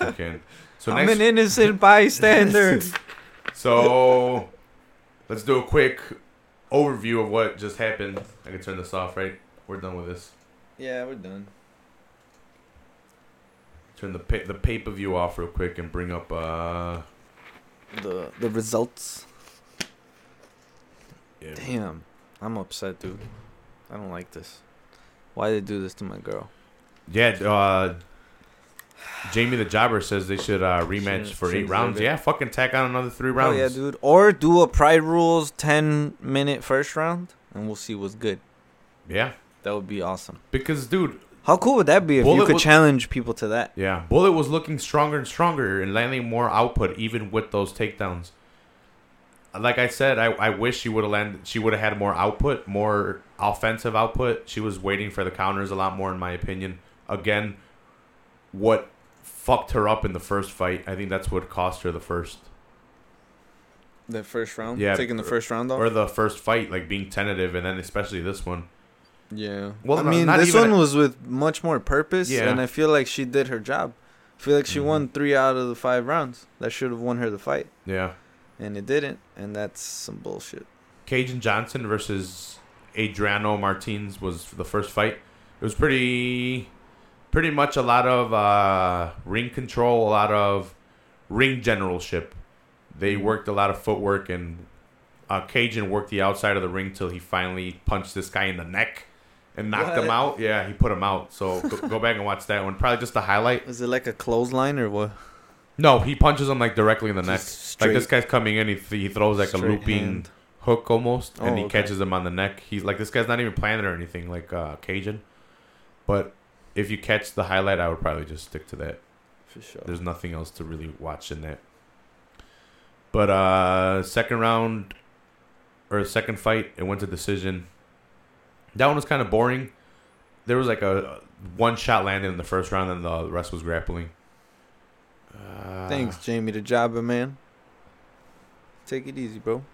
Okay. 0.00 0.40
So 0.80 0.92
I'm 0.92 1.10
an 1.10 1.20
innocent 1.20 1.78
bystander. 1.78 2.80
so 3.52 4.48
let's 5.28 5.42
do 5.42 5.58
a 5.58 5.62
quick 5.62 6.00
overview 6.72 7.22
of 7.22 7.28
what 7.28 7.58
just 7.58 7.76
happened. 7.76 8.18
I 8.46 8.50
can 8.50 8.62
turn 8.62 8.78
this 8.78 8.94
off, 8.94 9.14
right? 9.14 9.38
We're 9.66 9.76
done 9.78 9.94
with 9.96 10.06
this. 10.06 10.30
yeah, 10.78 11.04
we're 11.04 11.16
done. 11.16 11.46
Turn 13.98 14.14
the 14.14 14.18
pa- 14.18 14.46
the 14.46 14.54
pay 14.54 14.78
per 14.78 14.90
view 14.90 15.14
off 15.14 15.36
real 15.36 15.48
quick 15.48 15.76
and 15.78 15.92
bring 15.92 16.10
up 16.10 16.32
uh. 16.32 17.02
The 18.02 18.30
the 18.40 18.48
results. 18.48 19.26
yeah. 21.42 21.54
Damn, 21.56 22.04
I'm 22.40 22.56
upset, 22.56 23.00
dude. 23.00 23.18
I 23.90 23.96
don't 23.98 24.10
like 24.10 24.30
this. 24.30 24.60
Why 25.34 25.50
did 25.50 25.66
they 25.66 25.74
do 25.74 25.82
this 25.82 25.92
to 25.94 26.04
my 26.04 26.16
girl? 26.16 26.48
Yeah, 27.12 27.36
uh, 27.44 27.94
Jamie 29.32 29.56
the 29.56 29.64
Jobber 29.64 30.00
says 30.00 30.28
they 30.28 30.36
should 30.36 30.62
uh, 30.62 30.84
rematch 30.86 31.26
Should- 31.26 31.36
for 31.36 31.50
should 31.50 31.58
eight 31.58 31.68
rounds. 31.68 31.94
deserve 31.94 32.02
it. 32.02 32.04
Yeah, 32.04 32.16
fucking 32.16 32.50
tack 32.50 32.74
on 32.74 32.88
another 32.90 33.10
three 33.10 33.30
rounds. 33.30 33.58
yeah, 33.58 33.68
dude. 33.68 33.96
Or 34.00 34.32
do 34.32 34.60
a 34.62 34.66
Pride 34.68 35.02
Rules 35.02 35.50
10 35.52 36.14
minute 36.20 36.64
first 36.64 36.96
round, 36.96 37.34
and 37.54 37.66
we'll 37.66 37.76
see 37.76 37.94
what's 37.94 38.14
good. 38.14 38.40
Yeah, 39.08 39.32
That 39.62 39.74
would 39.74 39.86
be 39.88 40.00
awesome. 40.00 40.38
because 40.50 40.86
dude, 40.86 41.18
How 41.44 41.56
cool 41.56 41.76
would 41.76 41.86
that 41.86 42.06
be 42.06 42.18
if 42.18 42.26
you 42.26 42.44
could 42.46 42.54
was- 42.54 42.62
challenge 42.62 43.10
people 43.10 43.34
to 43.34 43.48
that? 43.48 43.72
yeah, 43.76 44.04
Bullet 44.08 44.32
was 44.32 44.48
looking 44.48 44.78
stronger 44.78 45.18
and 45.18 45.26
stronger 45.26 45.82
and 45.82 45.92
landing 45.92 46.28
more 46.28 46.48
output 46.48 46.96
even 46.98 47.30
with 47.30 47.50
those 47.50 47.72
takedowns. 47.72 48.30
Like 49.58 49.78
I 49.78 49.88
said, 49.88 50.16
I, 50.18 50.26
I 50.32 50.50
wish 50.50 50.78
she 50.78 50.88
would 50.88 51.02
have 51.02 51.10
landed. 51.10 51.40
She 51.44 51.58
would 51.58 51.72
have 51.72 51.82
had 51.82 51.98
more 51.98 52.14
output, 52.14 52.68
more 52.68 53.20
offensive 53.38 53.96
output. 53.96 54.44
She 54.48 54.60
was 54.60 54.78
waiting 54.78 55.10
for 55.10 55.24
the 55.24 55.30
counters 55.32 55.72
a 55.72 55.74
lot 55.74 55.96
more, 55.96 56.12
in 56.12 56.20
my 56.20 56.30
opinion. 56.30 56.78
Again, 57.08 57.56
what 58.52 58.88
fucked 59.22 59.72
her 59.72 59.88
up 59.88 60.04
in 60.04 60.12
the 60.12 60.20
first 60.20 60.50
fight? 60.50 60.84
I 60.86 60.94
think 60.96 61.10
that's 61.10 61.30
what 61.30 61.48
cost 61.50 61.82
her 61.82 61.92
the 61.92 62.00
first. 62.00 62.38
The 64.08 64.24
first 64.24 64.58
round? 64.58 64.80
Yeah, 64.80 64.96
Taking 64.96 65.16
the 65.16 65.22
first 65.22 65.50
round 65.50 65.70
off? 65.70 65.78
or 65.78 65.88
the 65.88 66.08
first 66.08 66.38
fight, 66.40 66.70
like 66.70 66.88
being 66.88 67.08
tentative, 67.10 67.54
and 67.54 67.64
then 67.64 67.78
especially 67.78 68.20
this 68.20 68.44
one. 68.44 68.64
yeah. 69.30 69.72
Well, 69.84 69.98
I 69.98 70.02
no, 70.02 70.10
mean, 70.10 70.26
not 70.26 70.40
this 70.40 70.52
one 70.52 70.70
a- 70.72 70.76
was 70.76 70.96
with 70.96 71.24
much 71.24 71.62
more 71.62 71.78
purpose, 71.78 72.28
Yeah. 72.28 72.48
and 72.50 72.60
I 72.60 72.66
feel 72.66 72.88
like 72.88 73.06
she 73.06 73.24
did 73.24 73.46
her 73.48 73.60
job. 73.60 73.92
I 74.38 74.42
feel 74.42 74.56
like 74.56 74.66
she 74.66 74.80
Mhm. 74.80 74.84
won 74.84 75.08
three 75.08 75.36
out 75.36 75.54
of 75.56 75.68
the 75.68 75.76
five 75.76 76.06
rounds. 76.08 76.46
That 76.58 76.72
should 76.72 76.90
have 76.90 76.98
won 77.00 77.18
her 77.18 77.30
the 77.30 77.38
fight, 77.38 77.68
Yeah, 77.86 78.14
and 78.58 78.76
it 78.76 78.86
didn't, 78.86 79.20
and 79.36 79.54
that's 79.54 79.80
some 79.80 80.16
bullshit. 80.16 80.66
Kajan 81.06 81.38
Johnson 81.38 81.86
versus 81.86 82.58
Adriano 82.98 83.56
Martins 83.56 84.20
was 84.20 84.46
the 84.50 84.64
first 84.64 84.90
fight. 84.90 85.12
It 85.60 85.64
was 85.64 85.74
pretty. 85.76 86.68
Pretty 87.30 87.50
much 87.50 87.76
a 87.76 87.82
lot 87.82 88.06
of 88.08 88.32
uh, 88.32 89.10
ring 89.24 89.50
control, 89.50 90.08
a 90.08 90.10
lot 90.10 90.32
of 90.32 90.74
ring 91.28 91.62
generalship. 91.62 92.34
They 92.98 93.16
worked 93.16 93.46
a 93.48 93.52
lot 93.52 93.70
of 93.70 93.80
footwork, 93.80 94.28
and 94.28 94.58
uh, 95.28 95.46
Kajan 95.46 95.88
worked 95.88 96.10
the 96.10 96.20
outside 96.22 96.56
of 96.56 96.62
the 96.62 96.68
ring 96.68 96.92
till 96.92 97.08
he 97.08 97.18
finally 97.20 97.80
punched 97.86 98.14
this 98.14 98.28
guy 98.28 98.46
in 98.46 98.56
the 98.56 98.64
neck 98.64 99.04
and 99.56 99.70
knocked 99.70 99.96
him 99.96 100.10
out. 100.10 100.40
Yeah, 100.40 100.66
he 100.66 100.72
put 100.72 100.90
him 100.90 101.02
out. 101.04 101.32
So 101.32 101.60
go, 101.60 101.88
go 101.88 101.98
back 102.00 102.16
and 102.16 102.24
watch 102.24 102.46
that 102.46 102.64
one. 102.64 102.74
Probably 102.74 102.98
just 102.98 103.14
a 103.14 103.20
highlight. 103.20 103.66
Is 103.68 103.80
it 103.80 103.86
like 103.86 104.06
a 104.08 104.12
clothesline 104.12 104.78
or 104.78 104.90
what? 104.90 105.12
No, 105.78 106.00
he 106.00 106.14
punches 106.16 106.48
him 106.48 106.58
like 106.58 106.74
directly 106.74 107.10
in 107.10 107.16
the 107.16 107.22
neck. 107.22 107.38
Just 107.40 107.80
Like 107.80 107.92
this 107.92 108.06
guy's 108.06 108.24
coming 108.26 108.56
in, 108.56 108.66
he, 108.68 108.74
he 108.74 109.08
throws 109.08 109.38
like 109.38 109.54
a 109.54 109.56
looping 109.56 109.98
hand. 109.98 110.30
hook 110.62 110.90
almost, 110.90 111.38
and 111.38 111.50
Oh, 111.50 111.54
he 111.56 111.62
okay. 111.64 111.80
catches 111.82 112.00
him 112.00 112.12
on 112.12 112.24
the 112.24 112.30
neck. 112.30 112.60
He's 112.68 112.82
like 112.84 112.98
this 112.98 113.08
guy's 113.10 113.28
not 113.28 113.40
even 113.40 113.52
planning 113.52 113.86
or 113.86 113.94
anything 113.94 114.28
like 114.28 114.52
uh, 114.52 114.76
Kajan. 114.82 115.20
But 116.06 116.34
if 116.80 116.90
you 116.90 116.98
catch 116.98 117.32
the 117.32 117.44
highlight, 117.44 117.78
I 117.78 117.88
would 117.88 118.00
probably 118.00 118.24
just 118.24 118.46
stick 118.46 118.66
to 118.68 118.76
that. 118.76 119.00
For 119.46 119.60
sure. 119.60 119.82
There's 119.84 120.00
nothing 120.00 120.32
else 120.32 120.50
to 120.52 120.64
really 120.64 120.92
watch 120.98 121.30
in 121.32 121.40
that. 121.42 121.58
But 123.12 123.30
uh 123.30 124.02
second 124.02 124.38
round 124.38 124.94
or 125.90 126.04
second 126.04 126.38
fight, 126.38 126.70
it 126.76 126.84
went 126.84 127.00
to 127.00 127.06
decision. 127.06 127.66
That 128.76 128.86
one 128.86 128.96
was 128.96 129.04
kind 129.04 129.20
of 129.20 129.30
boring. 129.30 129.72
There 130.46 130.56
was 130.56 130.68
like 130.68 130.82
a 130.82 131.20
one 131.56 131.76
shot 131.76 132.04
landed 132.04 132.28
in 132.28 132.36
the 132.36 132.44
first 132.44 132.70
round, 132.70 132.90
and 132.90 133.04
the 133.04 133.28
rest 133.28 133.52
was 133.52 133.62
grappling. 133.62 134.10
Uh, 135.34 135.88
Thanks, 135.88 136.24
Jamie 136.24 136.52
the 136.52 136.60
Jobber, 136.60 137.02
man. 137.02 137.36
Take 138.86 139.06
it 139.06 139.18
easy, 139.18 139.38
bro. 139.38 139.64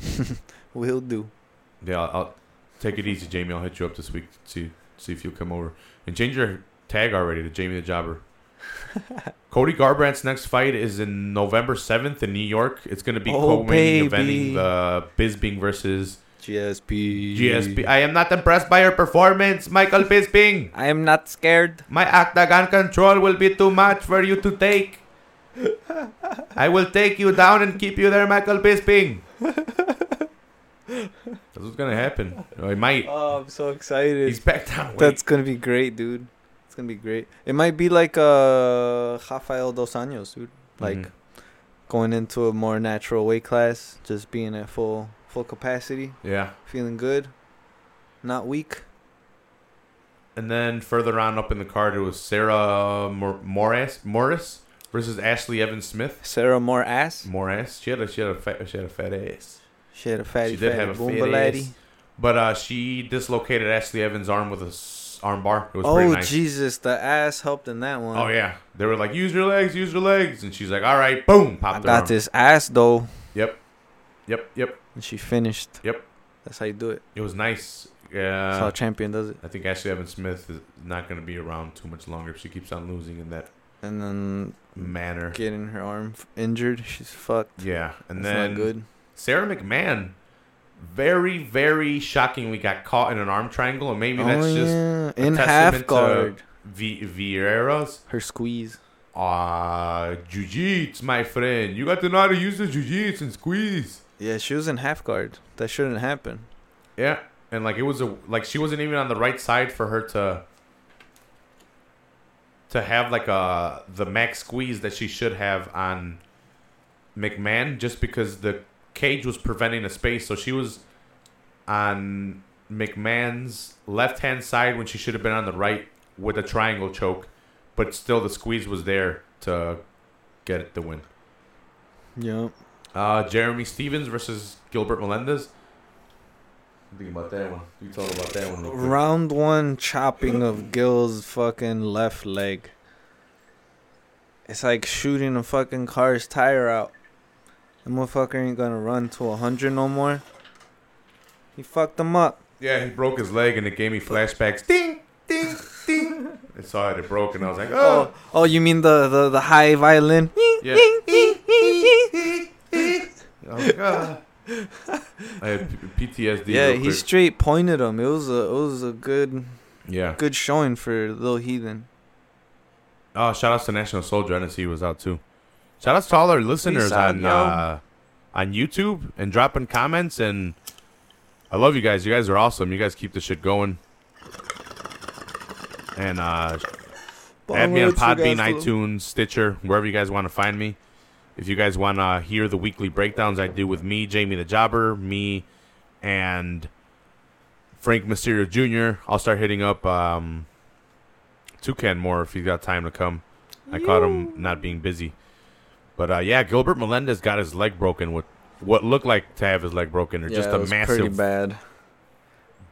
Will 0.74 1.00
do. 1.00 1.28
Yeah, 1.84 2.00
I'll, 2.00 2.10
I'll 2.16 2.34
take 2.80 2.98
it 2.98 3.06
easy, 3.06 3.26
Jamie. 3.26 3.54
I'll 3.54 3.62
hit 3.62 3.78
you 3.78 3.86
up 3.86 3.96
this 3.96 4.12
week 4.12 4.24
to 4.48 4.70
see 5.02 5.12
if 5.12 5.24
you'll 5.24 5.32
come 5.34 5.52
over 5.52 5.72
and 6.06 6.16
change 6.16 6.36
your 6.36 6.62
tag 6.88 7.12
already 7.14 7.42
to 7.42 7.50
Jamie 7.50 7.76
the 7.80 7.82
Jobber. 7.82 8.20
Cody 9.50 9.72
Garbrandt's 9.72 10.24
next 10.24 10.46
fight 10.46 10.74
is 10.74 11.00
in 11.00 11.32
November 11.32 11.74
seventh 11.76 12.22
in 12.22 12.32
New 12.32 12.38
York. 12.44 12.80
It's 12.84 13.02
going 13.02 13.14
to 13.14 13.20
be 13.20 13.30
Oh, 13.32 13.40
co-main 13.64 14.08
eventing 14.10 14.54
the 14.54 15.04
Bisping 15.18 15.58
versus 15.60 16.18
GSP. 16.40 17.36
GSP. 17.36 17.86
I 17.86 17.98
am 18.00 18.12
not 18.12 18.32
impressed 18.32 18.68
by 18.70 18.82
your 18.82 18.92
performance, 18.92 19.70
Michael 19.70 20.04
Bisping. 20.04 20.70
I 20.74 20.86
am 20.86 21.04
not 21.04 21.28
scared. 21.28 21.84
My 21.88 22.10
octagon 22.10 22.68
control 22.68 23.20
will 23.20 23.34
be 23.36 23.54
too 23.54 23.70
much 23.70 24.00
for 24.02 24.22
you 24.22 24.36
to 24.40 24.56
take. 24.56 25.00
I 26.56 26.68
will 26.68 26.86
take 26.90 27.18
you 27.18 27.32
down 27.32 27.62
and 27.62 27.78
keep 27.78 27.98
you 27.98 28.08
there, 28.10 28.26
Michael 28.26 28.58
Bisping. 28.58 29.20
That's 30.92 31.58
what's 31.58 31.76
gonna 31.76 31.96
happen. 31.96 32.44
Or 32.60 32.72
It 32.72 32.76
might. 32.78 33.06
Oh, 33.08 33.38
I'm 33.42 33.48
so 33.48 33.70
excited. 33.70 34.28
He's 34.28 34.40
back 34.40 34.66
down. 34.66 34.90
Wait. 34.90 34.98
That's 34.98 35.22
gonna 35.22 35.42
be 35.42 35.56
great, 35.56 35.96
dude. 35.96 36.26
It's 36.66 36.74
gonna 36.74 36.88
be 36.88 36.94
great. 36.94 37.28
It 37.46 37.54
might 37.54 37.76
be 37.76 37.88
like 37.88 38.16
uh 38.18 39.18
Rafael 39.30 39.72
dos 39.72 39.92
Anjos, 39.94 40.34
dude. 40.34 40.50
Like 40.80 40.98
Mhm. 40.98 41.10
going 41.88 42.12
into 42.12 42.48
a 42.48 42.52
more 42.52 42.78
natural 42.80 43.26
weight 43.26 43.44
class, 43.44 43.98
just 44.04 44.30
being 44.30 44.54
at 44.54 44.68
full 44.68 45.08
full 45.28 45.44
capacity, 45.44 46.12
yeah. 46.22 46.50
feeling 46.66 46.96
good, 46.96 47.28
not 48.22 48.46
weak. 48.46 48.82
And 50.36 50.50
then 50.50 50.80
further 50.80 51.18
on 51.20 51.38
up 51.38 51.52
in 51.52 51.58
the 51.58 51.64
card, 51.64 51.94
it 51.94 52.00
was 52.00 52.18
Sarah 52.20 53.10
Mor- 53.10 53.40
Morris 53.42 54.00
Morris 54.04 54.60
versus 54.90 55.18
Ashley 55.18 55.60
Evans 55.62 55.84
Smith. 55.86 56.20
Sarah 56.22 56.60
more 56.60 56.82
ass. 56.84 57.24
Morris. 57.26 57.78
She 57.78 57.90
had 57.90 58.00
a 58.00 58.06
she 58.08 58.20
had 58.22 58.30
a 58.30 58.34
fat, 58.34 58.68
she 58.68 58.76
had 58.78 58.86
a 58.86 58.90
fat 58.90 59.12
ass. 59.12 59.60
She 59.94 60.08
had 60.10 60.20
a 60.20 60.24
fatty, 60.24 60.50
She 60.52 60.56
did 60.56 60.72
fatty 60.74 60.86
have 60.86 61.00
a 61.00 61.26
laddie. 61.26 61.60
ass. 61.60 61.72
But 62.18 62.36
uh, 62.38 62.54
she 62.54 63.02
dislocated 63.02 63.68
Ashley 63.68 64.02
Evans' 64.02 64.28
arm 64.28 64.50
with 64.50 64.62
a 64.62 64.66
s- 64.66 65.18
arm 65.22 65.42
bar. 65.42 65.68
It 65.74 65.78
was 65.78 65.86
pretty 65.94 66.10
Oh 66.10 66.12
nice. 66.14 66.28
Jesus, 66.30 66.78
the 66.78 67.00
ass 67.02 67.40
helped 67.40 67.68
in 67.68 67.80
that 67.80 68.00
one. 68.00 68.16
Oh 68.16 68.28
yeah, 68.28 68.56
they 68.76 68.86
were 68.86 68.96
like, 68.96 69.14
"Use 69.14 69.32
your 69.32 69.46
legs, 69.46 69.74
use 69.74 69.92
your 69.92 70.02
legs," 70.02 70.42
and 70.44 70.54
she's 70.54 70.70
like, 70.70 70.82
"All 70.82 70.98
right, 70.98 71.24
boom, 71.26 71.54
I 71.54 71.60
popped 71.60 71.76
her 71.78 71.82
got 71.84 71.98
arm. 72.02 72.06
this 72.08 72.28
ass 72.34 72.68
though, 72.68 73.08
Yep, 73.34 73.58
yep, 74.26 74.50
yep. 74.54 74.78
and 74.94 75.02
she 75.02 75.16
finished. 75.16 75.70
Yep. 75.82 76.02
That's 76.44 76.58
how 76.58 76.66
you 76.66 76.72
do 76.74 76.90
it. 76.90 77.02
It 77.14 77.20
was 77.22 77.34
nice. 77.34 77.88
That's 78.12 78.58
how 78.58 78.64
Yeah, 78.64 78.68
a 78.68 78.72
champion 78.72 79.10
does 79.12 79.30
it. 79.30 79.36
I 79.42 79.48
think 79.48 79.64
Ashley 79.64 79.90
Evans 79.90 80.10
Smith 80.10 80.50
is 80.50 80.60
not 80.84 81.08
going 81.08 81.18
to 81.20 81.26
be 81.26 81.38
around 81.38 81.74
too 81.76 81.88
much 81.88 82.06
longer 82.08 82.32
if 82.32 82.38
she 82.38 82.48
keeps 82.50 82.70
on 82.72 82.92
losing 82.94 83.18
in 83.18 83.30
that 83.30 83.48
And 83.80 84.02
then 84.02 84.54
manner. 84.76 85.30
getting 85.30 85.68
her 85.68 85.80
arm 85.80 86.12
f- 86.14 86.26
injured, 86.36 86.84
she's 86.84 87.08
fucked. 87.10 87.62
Yeah, 87.62 87.92
and 88.10 88.22
That's 88.24 88.34
then 88.34 88.50
not 88.50 88.56
good. 88.56 88.84
Sarah 89.14 89.46
McMann, 89.54 90.10
very, 90.94 91.38
very 91.42 92.00
shocking. 92.00 92.50
We 92.50 92.58
got 92.58 92.84
caught 92.84 93.12
in 93.12 93.18
an 93.18 93.28
arm 93.28 93.48
triangle, 93.48 93.90
and 93.90 94.00
maybe 94.00 94.22
oh 94.22 94.26
that's 94.26 94.46
just 94.52 94.72
yeah, 94.72 95.12
a 95.16 95.26
in 95.26 95.36
half 95.36 95.86
guard. 95.86 96.42
v- 96.64 97.02
Vieira's. 97.02 98.00
Her 98.08 98.20
squeeze. 98.20 98.78
Ah, 99.14 100.14
jiu-jitsu, 100.28 101.04
my 101.04 101.22
friend. 101.22 101.76
You 101.76 101.84
got 101.84 102.00
to 102.00 102.08
know 102.08 102.18
how 102.18 102.28
to 102.28 102.36
use 102.36 102.58
the 102.58 102.66
jiu-jitsu 102.66 103.24
and 103.24 103.32
squeeze. 103.32 104.00
Yeah, 104.18 104.38
she 104.38 104.54
was 104.54 104.68
in 104.68 104.78
half 104.78 105.04
guard. 105.04 105.38
That 105.56 105.68
shouldn't 105.68 105.98
happen. 105.98 106.40
Yeah, 106.96 107.18
and 107.50 107.62
like 107.64 107.76
it 107.76 107.82
was 107.82 108.00
a 108.00 108.16
like 108.26 108.44
she 108.44 108.58
wasn't 108.58 108.80
even 108.80 108.94
on 108.94 109.08
the 109.08 109.16
right 109.16 109.40
side 109.40 109.70
for 109.72 109.88
her 109.88 110.00
to 110.08 110.44
to 112.70 112.82
have 112.82 113.12
like 113.12 113.28
a 113.28 113.82
the 113.94 114.06
max 114.06 114.38
squeeze 114.38 114.80
that 114.80 114.94
she 114.94 115.06
should 115.08 115.34
have 115.34 115.68
on 115.74 116.18
McMann 117.16 117.78
just 117.78 118.00
because 118.00 118.40
the 118.40 118.60
cage 118.94 119.26
was 119.26 119.38
preventing 119.38 119.84
a 119.84 119.90
space. 119.90 120.26
So 120.26 120.34
she 120.34 120.52
was 120.52 120.80
on 121.66 122.42
McMann's 122.70 123.74
left 123.86 124.20
hand 124.20 124.44
side 124.44 124.76
when 124.76 124.86
she 124.86 124.98
should 124.98 125.14
have 125.14 125.22
been 125.22 125.32
on 125.32 125.44
the 125.44 125.52
right 125.52 125.88
with 126.18 126.36
a 126.38 126.42
triangle 126.42 126.90
choke, 126.90 127.28
but 127.76 127.94
still 127.94 128.20
the 128.20 128.30
squeeze 128.30 128.68
was 128.68 128.84
there 128.84 129.22
to 129.40 129.78
get 130.44 130.74
the 130.74 130.82
win. 130.82 131.02
Yeah. 132.16 132.48
Uh, 132.94 133.26
Jeremy 133.28 133.64
Stephens 133.64 134.08
versus 134.08 134.56
Gilbert 134.70 135.00
Melendez. 135.00 135.48
Think 136.98 137.10
about 137.10 137.30
that 137.30 137.50
one. 137.50 137.60
You 137.80 137.88
talk 137.88 138.12
about 138.12 138.28
that 138.34 138.52
one. 138.52 138.62
Real 138.62 138.72
quick. 138.72 138.82
Round 138.82 139.32
one 139.32 139.76
chopping 139.78 140.42
of 140.42 140.72
Gil's 140.72 141.24
fucking 141.24 141.80
left 141.80 142.26
leg. 142.26 142.70
It's 144.46 144.62
like 144.62 144.84
shooting 144.84 145.36
a 145.36 145.42
fucking 145.42 145.86
car's 145.86 146.26
tire 146.26 146.68
out. 146.68 146.92
The 147.84 147.90
motherfucker 147.90 148.34
ain't 148.36 148.56
gonna 148.56 148.78
run 148.78 149.08
to 149.10 149.30
a 149.30 149.36
hundred 149.36 149.72
no 149.72 149.88
more. 149.88 150.22
He 151.56 151.62
fucked 151.62 151.98
him 151.98 152.14
up. 152.16 152.40
Yeah, 152.60 152.84
he 152.84 152.90
broke 152.90 153.18
his 153.18 153.32
leg 153.32 153.58
and 153.58 153.66
it 153.66 153.76
gave 153.76 153.90
me 153.92 154.00
flashbacks. 154.00 154.66
Ding, 154.66 155.00
ding, 155.26 155.56
ding. 155.86 156.38
I 156.56 156.62
saw 156.62 156.90
it, 156.90 156.98
it 156.98 157.08
broke, 157.08 157.34
and 157.34 157.44
I 157.44 157.48
was 157.48 157.58
like, 157.58 157.70
Oh, 157.72 158.12
oh, 158.12 158.14
oh, 158.34 158.44
you 158.44 158.60
mean 158.60 158.82
the 158.82 159.08
the, 159.08 159.28
the 159.30 159.40
high 159.40 159.74
violin? 159.74 160.30
yeah. 160.62 160.76
I 163.44 163.54
was 163.54 163.66
like, 163.66 163.78
ah. 163.80 164.18
I 165.40 165.48
had 165.48 165.70
PTSD. 165.96 166.48
Yeah, 166.48 166.72
he 166.72 166.90
straight 166.92 167.38
pointed 167.38 167.80
him. 167.80 168.00
It 168.00 168.06
was 168.06 168.28
a 168.28 168.42
it 168.46 168.52
was 168.52 168.82
a 168.82 168.92
good 168.92 169.44
yeah. 169.88 170.14
good 170.16 170.34
showing 170.34 170.76
for 170.76 171.12
Lil 171.12 171.36
Heathen. 171.36 171.86
Oh, 173.14 173.32
shout 173.32 173.52
outs 173.52 173.66
to 173.66 173.72
National 173.72 174.02
Soldier. 174.02 174.34
I 174.36 174.38
didn't 174.38 174.52
see 174.52 174.62
he 174.62 174.66
was 174.66 174.82
out 174.82 174.98
too. 174.98 175.20
Shout 175.82 175.96
outs 175.96 176.06
to 176.08 176.16
all 176.16 176.30
our 176.30 176.40
listeners 176.40 176.84
Peace 176.84 176.92
out, 176.92 177.16
on 177.16 177.24
uh, 177.24 177.80
on 178.34 178.52
YouTube 178.52 179.10
and 179.18 179.32
dropping 179.32 179.66
comments 179.66 180.20
and 180.20 180.54
I 181.50 181.56
love 181.56 181.74
you 181.74 181.82
guys. 181.82 182.06
You 182.06 182.12
guys 182.12 182.28
are 182.28 182.38
awesome. 182.38 182.70
You 182.70 182.78
guys 182.78 182.94
keep 182.94 183.12
the 183.12 183.20
shit 183.20 183.42
going. 183.42 183.78
And 185.96 186.20
uh, 186.20 186.58
add 187.52 187.70
me 187.72 187.82
on 187.82 187.92
Podbean, 187.92 188.36
iTunes, 188.36 189.00
Stitcher, 189.00 189.58
wherever 189.62 189.84
you 189.84 189.92
guys 189.92 190.08
want 190.08 190.24
to 190.24 190.28
find 190.28 190.56
me. 190.56 190.76
If 191.36 191.48
you 191.48 191.56
guys 191.56 191.76
want 191.76 191.98
to 191.98 192.20
hear 192.20 192.46
the 192.46 192.56
weekly 192.56 192.88
breakdowns 192.88 193.40
I 193.40 193.48
do 193.48 193.66
with 193.66 193.82
me, 193.82 194.06
Jamie 194.06 194.36
the 194.36 194.44
Jobber, 194.44 194.94
me, 194.96 195.44
and 196.00 196.68
Frank 197.80 198.06
Mysterio 198.06 198.48
Jr., 198.48 199.00
I'll 199.08 199.18
start 199.18 199.38
hitting 199.38 199.62
up 199.62 199.84
um, 199.84 200.46
Toucan 201.60 201.98
more 201.98 202.22
if 202.22 202.34
he's 202.34 202.44
got 202.44 202.62
time 202.62 202.84
to 202.84 202.90
come. 202.90 203.22
I 203.70 203.80
caught 203.80 204.02
him 204.02 204.40
not 204.40 204.62
being 204.62 204.78
busy. 204.78 205.12
But 206.02 206.10
uh, 206.10 206.18
yeah, 206.18 206.42
Gilbert 206.42 206.78
Melendez 206.78 207.20
got 207.20 207.38
his 207.38 207.54
leg 207.54 207.78
broken 207.78 208.12
with 208.12 208.24
what 208.58 208.82
looked 208.82 209.06
like 209.06 209.36
to 209.36 209.44
have 209.44 209.62
his 209.62 209.72
leg 209.72 209.92
broken, 209.92 210.24
or 210.24 210.28
Yeah, 210.28 210.34
just 210.36 210.48
a 210.48 210.58
was 210.58 210.68
pretty 210.68 210.86
massive. 211.04 211.16
bad. 211.16 211.56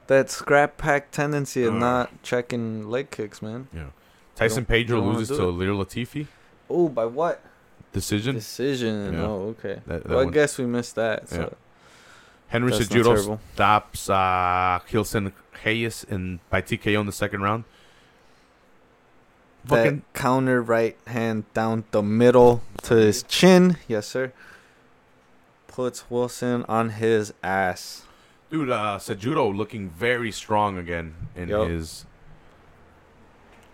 That 0.09 0.27
Skrap 0.27 0.77
Pack 0.77 1.13
tendency 1.13 1.63
of 1.63 1.75
Ugh. 1.75 1.79
not 1.81 2.23
checking 2.25 2.91
leg 2.91 3.13
kicks, 3.13 3.41
man. 3.41 3.69
Yeah. 3.73 3.91
Tyson 4.35 4.65
Pedro 4.65 5.01
loses 5.01 5.29
to. 5.39 5.45
Ilir 5.45 5.77
Latifi. 5.81 6.27
Oh, 6.69 6.89
by 6.89 7.07
what 7.07 7.41
Decision. 7.93 8.35
decision? 8.35 9.13
Yeah. 9.13 9.23
Oh, 9.23 9.55
okay. 9.57 9.81
That- 9.87 10.03
that 10.03 10.09
well, 10.09 10.27
I 10.29 10.31
guess 10.33 10.59
we 10.59 10.67
missed 10.67 10.97
that. 10.97 11.29
So 11.29 11.39
Yeah. 11.41 11.49
Henry 12.49 12.73
Cejudo 12.73 13.39
stops 13.55 14.11
uh, 14.11 14.81
Wilson 14.93 15.33
Reis 15.65 16.03
in 16.03 16.41
by 16.51 16.63
TKO 16.63 16.99
in 16.99 17.07
the 17.07 17.13
second 17.13 17.43
round. 17.43 17.63
Fucking 19.67 19.97
That 19.97 20.13
counter 20.15 20.63
right 20.63 20.97
hand 21.07 21.45
down 21.55 21.85
the 21.91 22.03
middle 22.03 22.63
to 22.83 22.95
his 22.95 23.23
chin. 23.23 23.77
Yes, 23.89 24.07
sir. 24.07 24.33
Puts 25.67 26.11
Wilson 26.11 26.65
on 26.69 26.91
his 26.91 27.33
ass. 27.43 28.03
dude, 28.51 28.71
uh, 28.71 28.99
Cejudo 28.99 29.55
looking 29.57 29.91
very 29.91 30.33
strong 30.33 30.77
again 30.77 31.15
in 31.37 31.49
Yup. 31.49 31.69
his 31.69 32.05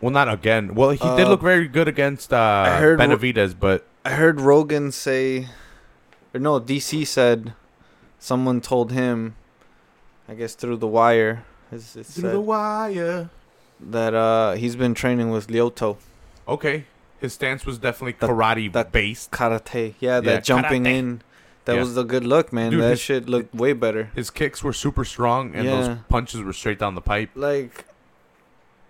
Well, 0.02 0.10
not 0.10 0.28
again. 0.28 0.74
Well, 0.74 0.90
he 0.90 0.98
did 0.98 1.26
Uh, 1.26 1.30
look 1.30 1.40
very 1.40 1.66
good 1.68 1.88
against 1.88 2.32
uh, 2.32 2.76
heard- 2.78 2.98
Benavidez, 2.98 3.54
but 3.58 3.86
I 4.04 4.10
heard 4.10 4.40
Rogan 4.40 4.92
say, 4.92 5.48
or 6.34 6.40
no, 6.40 6.60
DC 6.60 7.06
said, 7.06 7.54
someone 8.18 8.60
told 8.60 8.92
him, 8.92 9.34
I 10.28 10.34
guess 10.34 10.54
through 10.54 10.76
the 10.76 10.86
wire, 10.86 11.44
as 11.72 11.96
it 11.96 12.04
through 12.06 12.22
said, 12.24 12.32
the 12.34 12.40
wire. 12.40 13.30
That 13.80 14.14
uh 14.14 14.52
he's 14.52 14.76
been 14.76 14.94
training 14.94 15.30
with 15.30 15.48
Lyoto 15.48 15.96
Okay, 16.48 16.84
his 17.20 17.32
stance 17.32 17.66
was 17.66 17.78
definitely 17.78 18.16
That- 18.20 18.30
karate 18.30 18.72
that- 18.72 18.92
based. 18.92 19.30
karate. 19.32 19.94
Yeah, 20.00 20.14
Yeah, 20.16 20.20
that 20.20 20.44
jumping 20.44 20.84
karate. 20.84 20.94
in, 20.98 21.22
that 21.64 21.74
Yeah. 21.74 21.80
was 21.80 21.94
the 21.96 22.04
good 22.04 22.24
look, 22.24 22.52
man. 22.52 22.70
Dude, 22.70 22.82
that 22.82 22.90
his- 22.90 23.00
shit 23.00 23.28
looked 23.28 23.52
way 23.54 23.72
better. 23.72 24.10
His 24.14 24.30
kicks 24.30 24.62
were 24.62 24.72
super 24.72 25.04
strong, 25.04 25.54
and 25.54 25.64
Yeah. 25.64 25.80
those 25.80 25.96
punches 26.08 26.42
were 26.42 26.52
straight 26.52 26.78
down 26.78 26.94
the 26.94 27.00
pipe. 27.00 27.30
Like, 27.34 27.84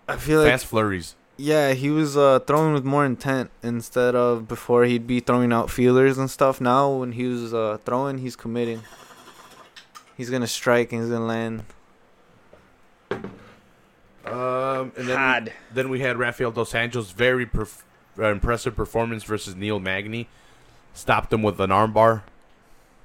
I 0.06 0.16
feel 0.16 0.40
like 0.42 0.50
Fast 0.50 0.66
flurries. 0.66 1.14
Yeah, 1.38 1.72
he 1.72 1.90
was 1.90 2.16
uh, 2.16 2.38
throwing 2.46 2.72
with 2.74 2.84
more 2.84 3.04
intent 3.04 3.50
instead 3.62 4.14
of 4.14 4.46
before 4.48 4.84
he'd 4.84 5.06
be 5.06 5.20
throwing 5.20 5.52
out 5.52 5.70
feelers 5.70 6.16
and 6.18 6.30
stuff. 6.30 6.60
Now 6.60 6.90
when 6.90 7.12
he 7.12 7.24
was 7.26 7.52
uh, 7.52 7.78
throwing, 7.84 8.18
he's 8.18 8.36
committing. 8.36 8.82
He's 10.16 10.30
gonna 10.30 10.46
strike 10.46 10.92
and 10.92 11.02
he's 11.02 11.10
gonna 11.10 11.26
land. 11.26 11.64
Um, 14.26 14.92
and 14.96 15.08
then 15.08 15.44
we, 15.44 15.50
then 15.74 15.88
we 15.88 16.00
had 16.00 16.16
Rafael 16.18 16.50
dos 16.50 16.72
Anjos, 16.72 17.12
very 17.12 17.46
perf- 17.46 17.82
uh, 18.18 18.26
impressive 18.26 18.74
performance 18.74 19.24
versus 19.24 19.54
Neil 19.54 19.78
Magny. 19.80 20.28
Stopped 20.94 21.32
him 21.32 21.42
with 21.42 21.60
an 21.60 21.70
armbar, 21.70 22.22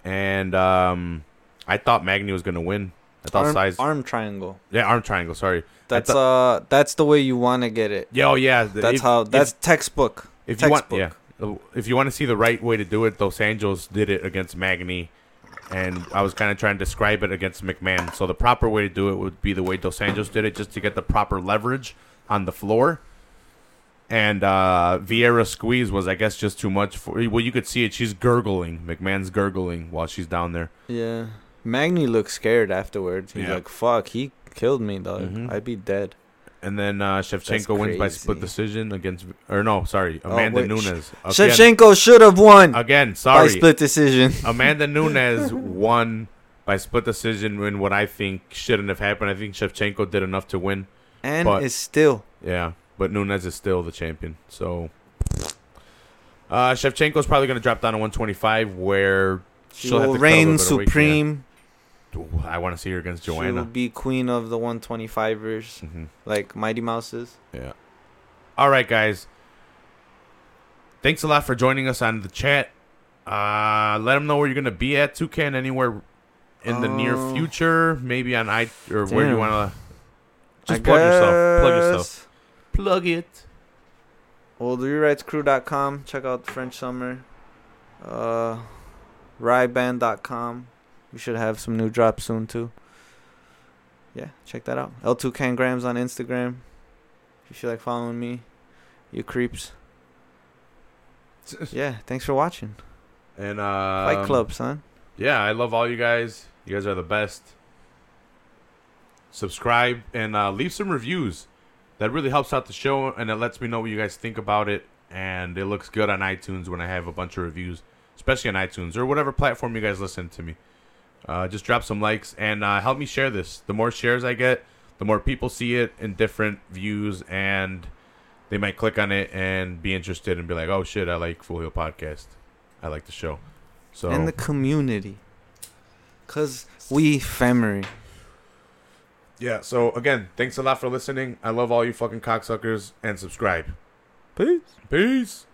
and 0.05 0.55
um, 0.55 1.23
I 1.67 1.77
thought 1.77 2.05
Magny 2.05 2.31
was 2.31 2.41
gonna 2.41 2.61
win. 2.61 2.91
I 3.25 3.29
thought 3.29 3.45
arm, 3.47 3.53
size, 3.53 3.77
arm 3.77 4.03
triangle. 4.03 4.59
yeah, 4.71 4.83
arm 4.85 5.01
triangle. 5.03 5.35
Sorry. 5.35 5.63
That's 5.89 6.09
thought- 6.09 6.61
uh, 6.61 6.65
that's 6.69 6.95
the 6.95 7.05
way 7.05 7.19
you 7.19 7.35
want 7.37 7.63
to 7.63 7.69
get 7.69 7.91
it. 7.91 8.07
Yeah, 8.11 8.29
oh 8.29 8.35
yeah. 8.35 8.63
That's 8.63 8.95
if- 8.95 9.01
how. 9.01 9.21
if- 9.21 9.29
That's 9.31 9.53
textbook. 9.61 10.29
if 10.47 10.61
you 10.61 10.69
want, 10.69 10.85
yeah, 10.91 11.11
if 11.75 11.87
you 11.87 11.95
want 11.95 12.07
to 12.07 12.11
see 12.11 12.25
the 12.25 12.37
right 12.37 12.63
way 12.63 12.77
to 12.77 12.85
do 12.85 13.03
it, 13.05 13.17
Dos 13.17 13.37
Anjos 13.39 13.91
did 13.91 14.09
it 14.09 14.25
against 14.25 14.55
Magny, 14.55 15.09
and 15.71 16.05
I 16.13 16.21
was 16.21 16.33
kind 16.33 16.51
of 16.51 16.57
trying 16.57 16.75
to 16.75 16.79
describe 16.79 17.23
it 17.23 17.31
against 17.31 17.63
McMann. 17.63 18.13
So 18.13 18.27
the 18.27 18.33
proper 18.35 18.67
way 18.69 18.81
to 18.83 18.89
do 18.89 19.09
it 19.09 19.15
would 19.15 19.41
be 19.41 19.53
the 19.53 19.63
way 19.63 19.77
Dos 19.77 19.99
Anjos 19.99 20.31
did 20.31 20.45
it, 20.45 20.55
just 20.55 20.71
to 20.73 20.79
get 20.79 20.95
the 20.95 21.01
proper 21.01 21.39
leverage 21.41 21.95
on 22.29 22.45
the 22.45 22.51
floor. 22.51 22.99
And 24.09 24.43
uh, 24.43 24.99
Vieira 25.01 25.47
squeeze 25.47 25.89
was, 25.91 26.07
I 26.07 26.15
guess, 26.15 26.35
just 26.35 26.59
too 26.59 26.69
much 26.69 26.97
for. 26.97 27.13
Well, 27.29 27.39
you 27.39 27.51
could 27.51 27.65
see 27.65 27.85
it. 27.85 27.93
She's 27.93 28.13
gurgling. 28.13 28.79
McMann's 28.85 29.29
gurgling 29.29 29.89
while 29.89 30.05
she's 30.07 30.27
down 30.27 30.51
there. 30.51 30.69
Yeah. 30.89 31.27
Magny 31.63 32.07
looked 32.07 32.31
scared 32.31 32.71
afterwards. 32.71 33.31
He's 33.33 33.43
Yeah. 33.47 33.53
like, 33.55 33.69
"Fuck, 33.69 34.09
he 34.09 34.31
killed 34.53 34.81
me, 34.81 34.99
dog. 34.99 35.21
Mhm. 35.33 35.51
I'd 35.53 35.63
be 35.63 35.77
dead." 35.77 36.15
And 36.63 36.77
then 36.77 37.01
uh, 37.01 37.19
Shevchenko 37.19 37.77
wins 37.79 37.97
by 37.97 38.07
split 38.09 38.39
decision 38.39 38.91
against, 38.91 39.25
or 39.49 39.63
no, 39.63 39.83
sorry, 39.85 40.21
Oh, 40.23 40.31
Amanda 40.33 40.59
wait, 40.61 40.67
Nunes. 40.67 40.85
Again, 40.85 41.05
Shevchenko 41.25 41.99
should 41.99 42.21
have 42.21 42.37
won 42.37 42.75
again, 42.75 43.15
sorry. 43.15 43.47
by 43.47 43.53
split 43.53 43.77
decision. 43.77 44.31
Amanda 44.45 44.85
Nunes 44.85 45.51
won 45.51 46.27
by 46.65 46.77
split 46.77 47.03
decision 47.05 47.61
in 47.63 47.79
what 47.79 47.91
I 47.91 48.05
think 48.05 48.41
shouldn't 48.49 48.89
have 48.89 48.99
happened. 48.99 49.31
I 49.31 49.33
think 49.33 49.55
Shevchenko 49.55 50.11
did 50.11 50.21
enough 50.21 50.47
to 50.49 50.59
win. 50.59 50.85
And 51.23 51.45
But- 51.47 51.63
is 51.63 51.73
still 51.73 52.23
Yeah, 52.45 52.73
but 52.97 53.11
Nunes 53.11 53.43
is 53.45 53.55
still 53.55 53.81
the 53.81 53.91
champion. 53.91 54.37
So 54.47 54.91
uh, 56.49 56.73
Shevchenko's 56.73 57.25
probably 57.25 57.47
going 57.47 57.57
to 57.57 57.63
drop 57.63 57.81
down 57.81 57.93
to 57.93 57.97
125, 57.97 58.75
where 58.75 59.41
she 59.73 59.87
she'll 59.87 59.99
have 59.99 60.09
will 60.09 60.15
to 60.15 60.21
reign 60.21 60.51
little 60.57 60.57
bit 60.57 60.71
of 60.71 60.77
weight, 60.77 60.83
yeah. 60.83 60.89
supreme. 60.91 61.43
I 62.43 62.57
want 62.57 62.75
to 62.75 62.81
see 62.81 62.91
her 62.91 62.99
against 62.99 63.23
Joanna. 63.23 63.47
She 63.47 63.51
will 63.53 63.65
be 63.65 63.89
queen 63.89 64.29
of 64.29 64.49
the 64.49 64.57
125ers, 64.57 65.79
hmm 65.79 66.05
like 66.25 66.55
Mighty 66.55 66.81
Mouses. 66.81 67.37
Yeah. 67.53 67.73
All 68.57 68.69
right, 68.69 68.87
guys. 68.87 69.27
Thanks 71.01 71.23
a 71.23 71.27
lot 71.27 71.45
for 71.45 71.55
joining 71.55 71.87
us 71.87 72.01
on 72.01 72.21
the 72.21 72.27
chat. 72.29 72.69
Uh, 73.25 73.97
let 74.01 74.15
them 74.15 74.27
know 74.27 74.37
where 74.37 74.47
you're 74.47 74.53
going 74.55 74.65
to 74.65 74.71
be 74.71 74.97
at, 74.97 75.15
Toucan, 75.15 75.55
anywhere 75.55 76.01
in 76.63 76.81
the 76.81 76.87
near 76.89 77.15
Uh, 77.15 77.33
future, 77.33 77.95
maybe 77.95 78.35
on 78.35 78.49
i 78.49 78.69
or 78.91 79.05
where 79.07 79.27
you 79.27 79.37
want 79.37 79.71
to. 79.71 79.77
Just 80.65 80.81
I 80.81 80.83
plug 80.83 80.99
yourself. 80.99 81.61
Plug 81.61 81.73
yourself. 81.75 82.29
Plug 82.73 83.07
it. 83.07 83.45
Well, 84.59 84.77
the 84.77 84.85
rewritescrew.com. 84.87 86.03
Check 86.05 86.23
out 86.23 86.45
the 86.45 86.51
French 86.51 86.77
Summer. 86.77 87.23
Uh, 88.03 88.59
Ryband.com. 89.41 90.67
We 91.11 91.19
should 91.19 91.35
have 91.35 91.59
some 91.59 91.77
new 91.77 91.89
drops 91.89 92.23
soon 92.23 92.47
too. 92.47 92.71
Yeah, 94.15 94.29
check 94.45 94.63
that 94.65 94.77
out. 94.77 94.91
L2 95.03 95.31
Cangrams 95.33 95.83
on 95.83 95.95
Instagram. 95.95 96.55
If 97.43 97.51
you 97.51 97.55
feel 97.55 97.69
like 97.69 97.79
following 97.79 98.19
me, 98.19 98.41
you 99.11 99.23
creeps. 99.23 99.71
Yeah, 101.71 101.97
thanks 102.05 102.23
for 102.23 102.33
watching. 102.33 102.75
And 103.37 103.59
uh, 103.59 104.05
Fight 104.13 104.25
Club, 104.25 104.53
son. 104.53 104.83
Yeah, 105.17 105.41
I 105.41 105.51
love 105.51 105.73
all 105.73 105.89
you 105.89 105.97
guys. 105.97 106.45
You 106.65 106.75
guys 106.75 106.85
are 106.85 106.95
the 106.95 107.03
best. 107.03 107.43
Subscribe 109.31 110.01
and 110.13 110.35
uh, 110.35 110.51
leave 110.51 110.71
some 110.71 110.89
reviews. 110.89 111.47
That 111.97 112.11
really 112.11 112.29
helps 112.29 112.53
out 112.53 112.67
the 112.67 112.73
show, 112.73 113.11
and 113.13 113.29
it 113.29 113.35
lets 113.35 113.59
me 113.59 113.67
know 113.67 113.81
what 113.81 113.89
you 113.89 113.97
guys 113.97 114.15
think 114.15 114.37
about 114.37 114.69
it. 114.69 114.85
And 115.09 115.57
it 115.57 115.65
looks 115.65 115.89
good 115.89 116.09
on 116.09 116.19
iTunes 116.19 116.67
when 116.69 116.79
I 116.79 116.87
have 116.87 117.05
a 117.07 117.11
bunch 117.11 117.37
of 117.37 117.43
reviews, 117.43 117.83
especially 118.15 118.49
on 118.49 118.55
iTunes 118.55 118.95
or 118.95 119.05
whatever 119.05 119.31
platform 119.31 119.75
you 119.75 119.81
guys 119.81 119.99
listen 119.99 120.29
to 120.29 120.43
me. 120.43 120.55
Uh, 121.27 121.47
just 121.47 121.65
drop 121.65 121.83
some 121.83 122.01
likes 122.01 122.35
and 122.37 122.63
uh, 122.63 122.79
help 122.81 122.97
me 122.97 123.05
share 123.05 123.29
this. 123.29 123.59
The 123.67 123.73
more 123.73 123.91
shares 123.91 124.23
I 124.23 124.33
get, 124.33 124.63
the 124.97 125.05
more 125.05 125.19
people 125.19 125.49
see 125.49 125.75
it 125.75 125.93
in 125.99 126.15
different 126.15 126.59
views, 126.69 127.23
and 127.29 127.87
they 128.49 128.57
might 128.57 128.77
click 128.77 128.99
on 128.99 129.11
it 129.11 129.29
and 129.33 129.81
be 129.81 129.95
interested 129.95 130.37
and 130.37 130.47
be 130.47 130.53
like, 130.53 130.69
"Oh 130.69 130.83
shit, 130.83 131.07
I 131.09 131.15
like 131.15 131.43
Full 131.43 131.59
Heel 131.59 131.71
Podcast. 131.71 132.25
I 132.83 132.87
like 132.87 133.05
the 133.05 133.11
show." 133.11 133.39
So 133.93 134.09
And 134.09 134.27
the 134.27 134.31
community. 134.31 135.17
Cause 136.27 136.65
we 136.89 137.19
family. 137.19 137.83
Yeah, 139.39 139.61
so 139.61 139.91
again, 139.93 140.29
thanks 140.37 140.57
a 140.57 140.63
lot 140.63 140.79
for 140.79 140.87
listening. 140.87 141.37
I 141.43 141.49
love 141.49 141.71
all 141.71 141.83
you 141.83 141.93
fucking 141.93 142.21
cocksuckers 142.21 142.91
and 143.01 143.17
subscribe. 143.19 143.73
Peace. 144.35 144.61
Peace. 144.89 145.45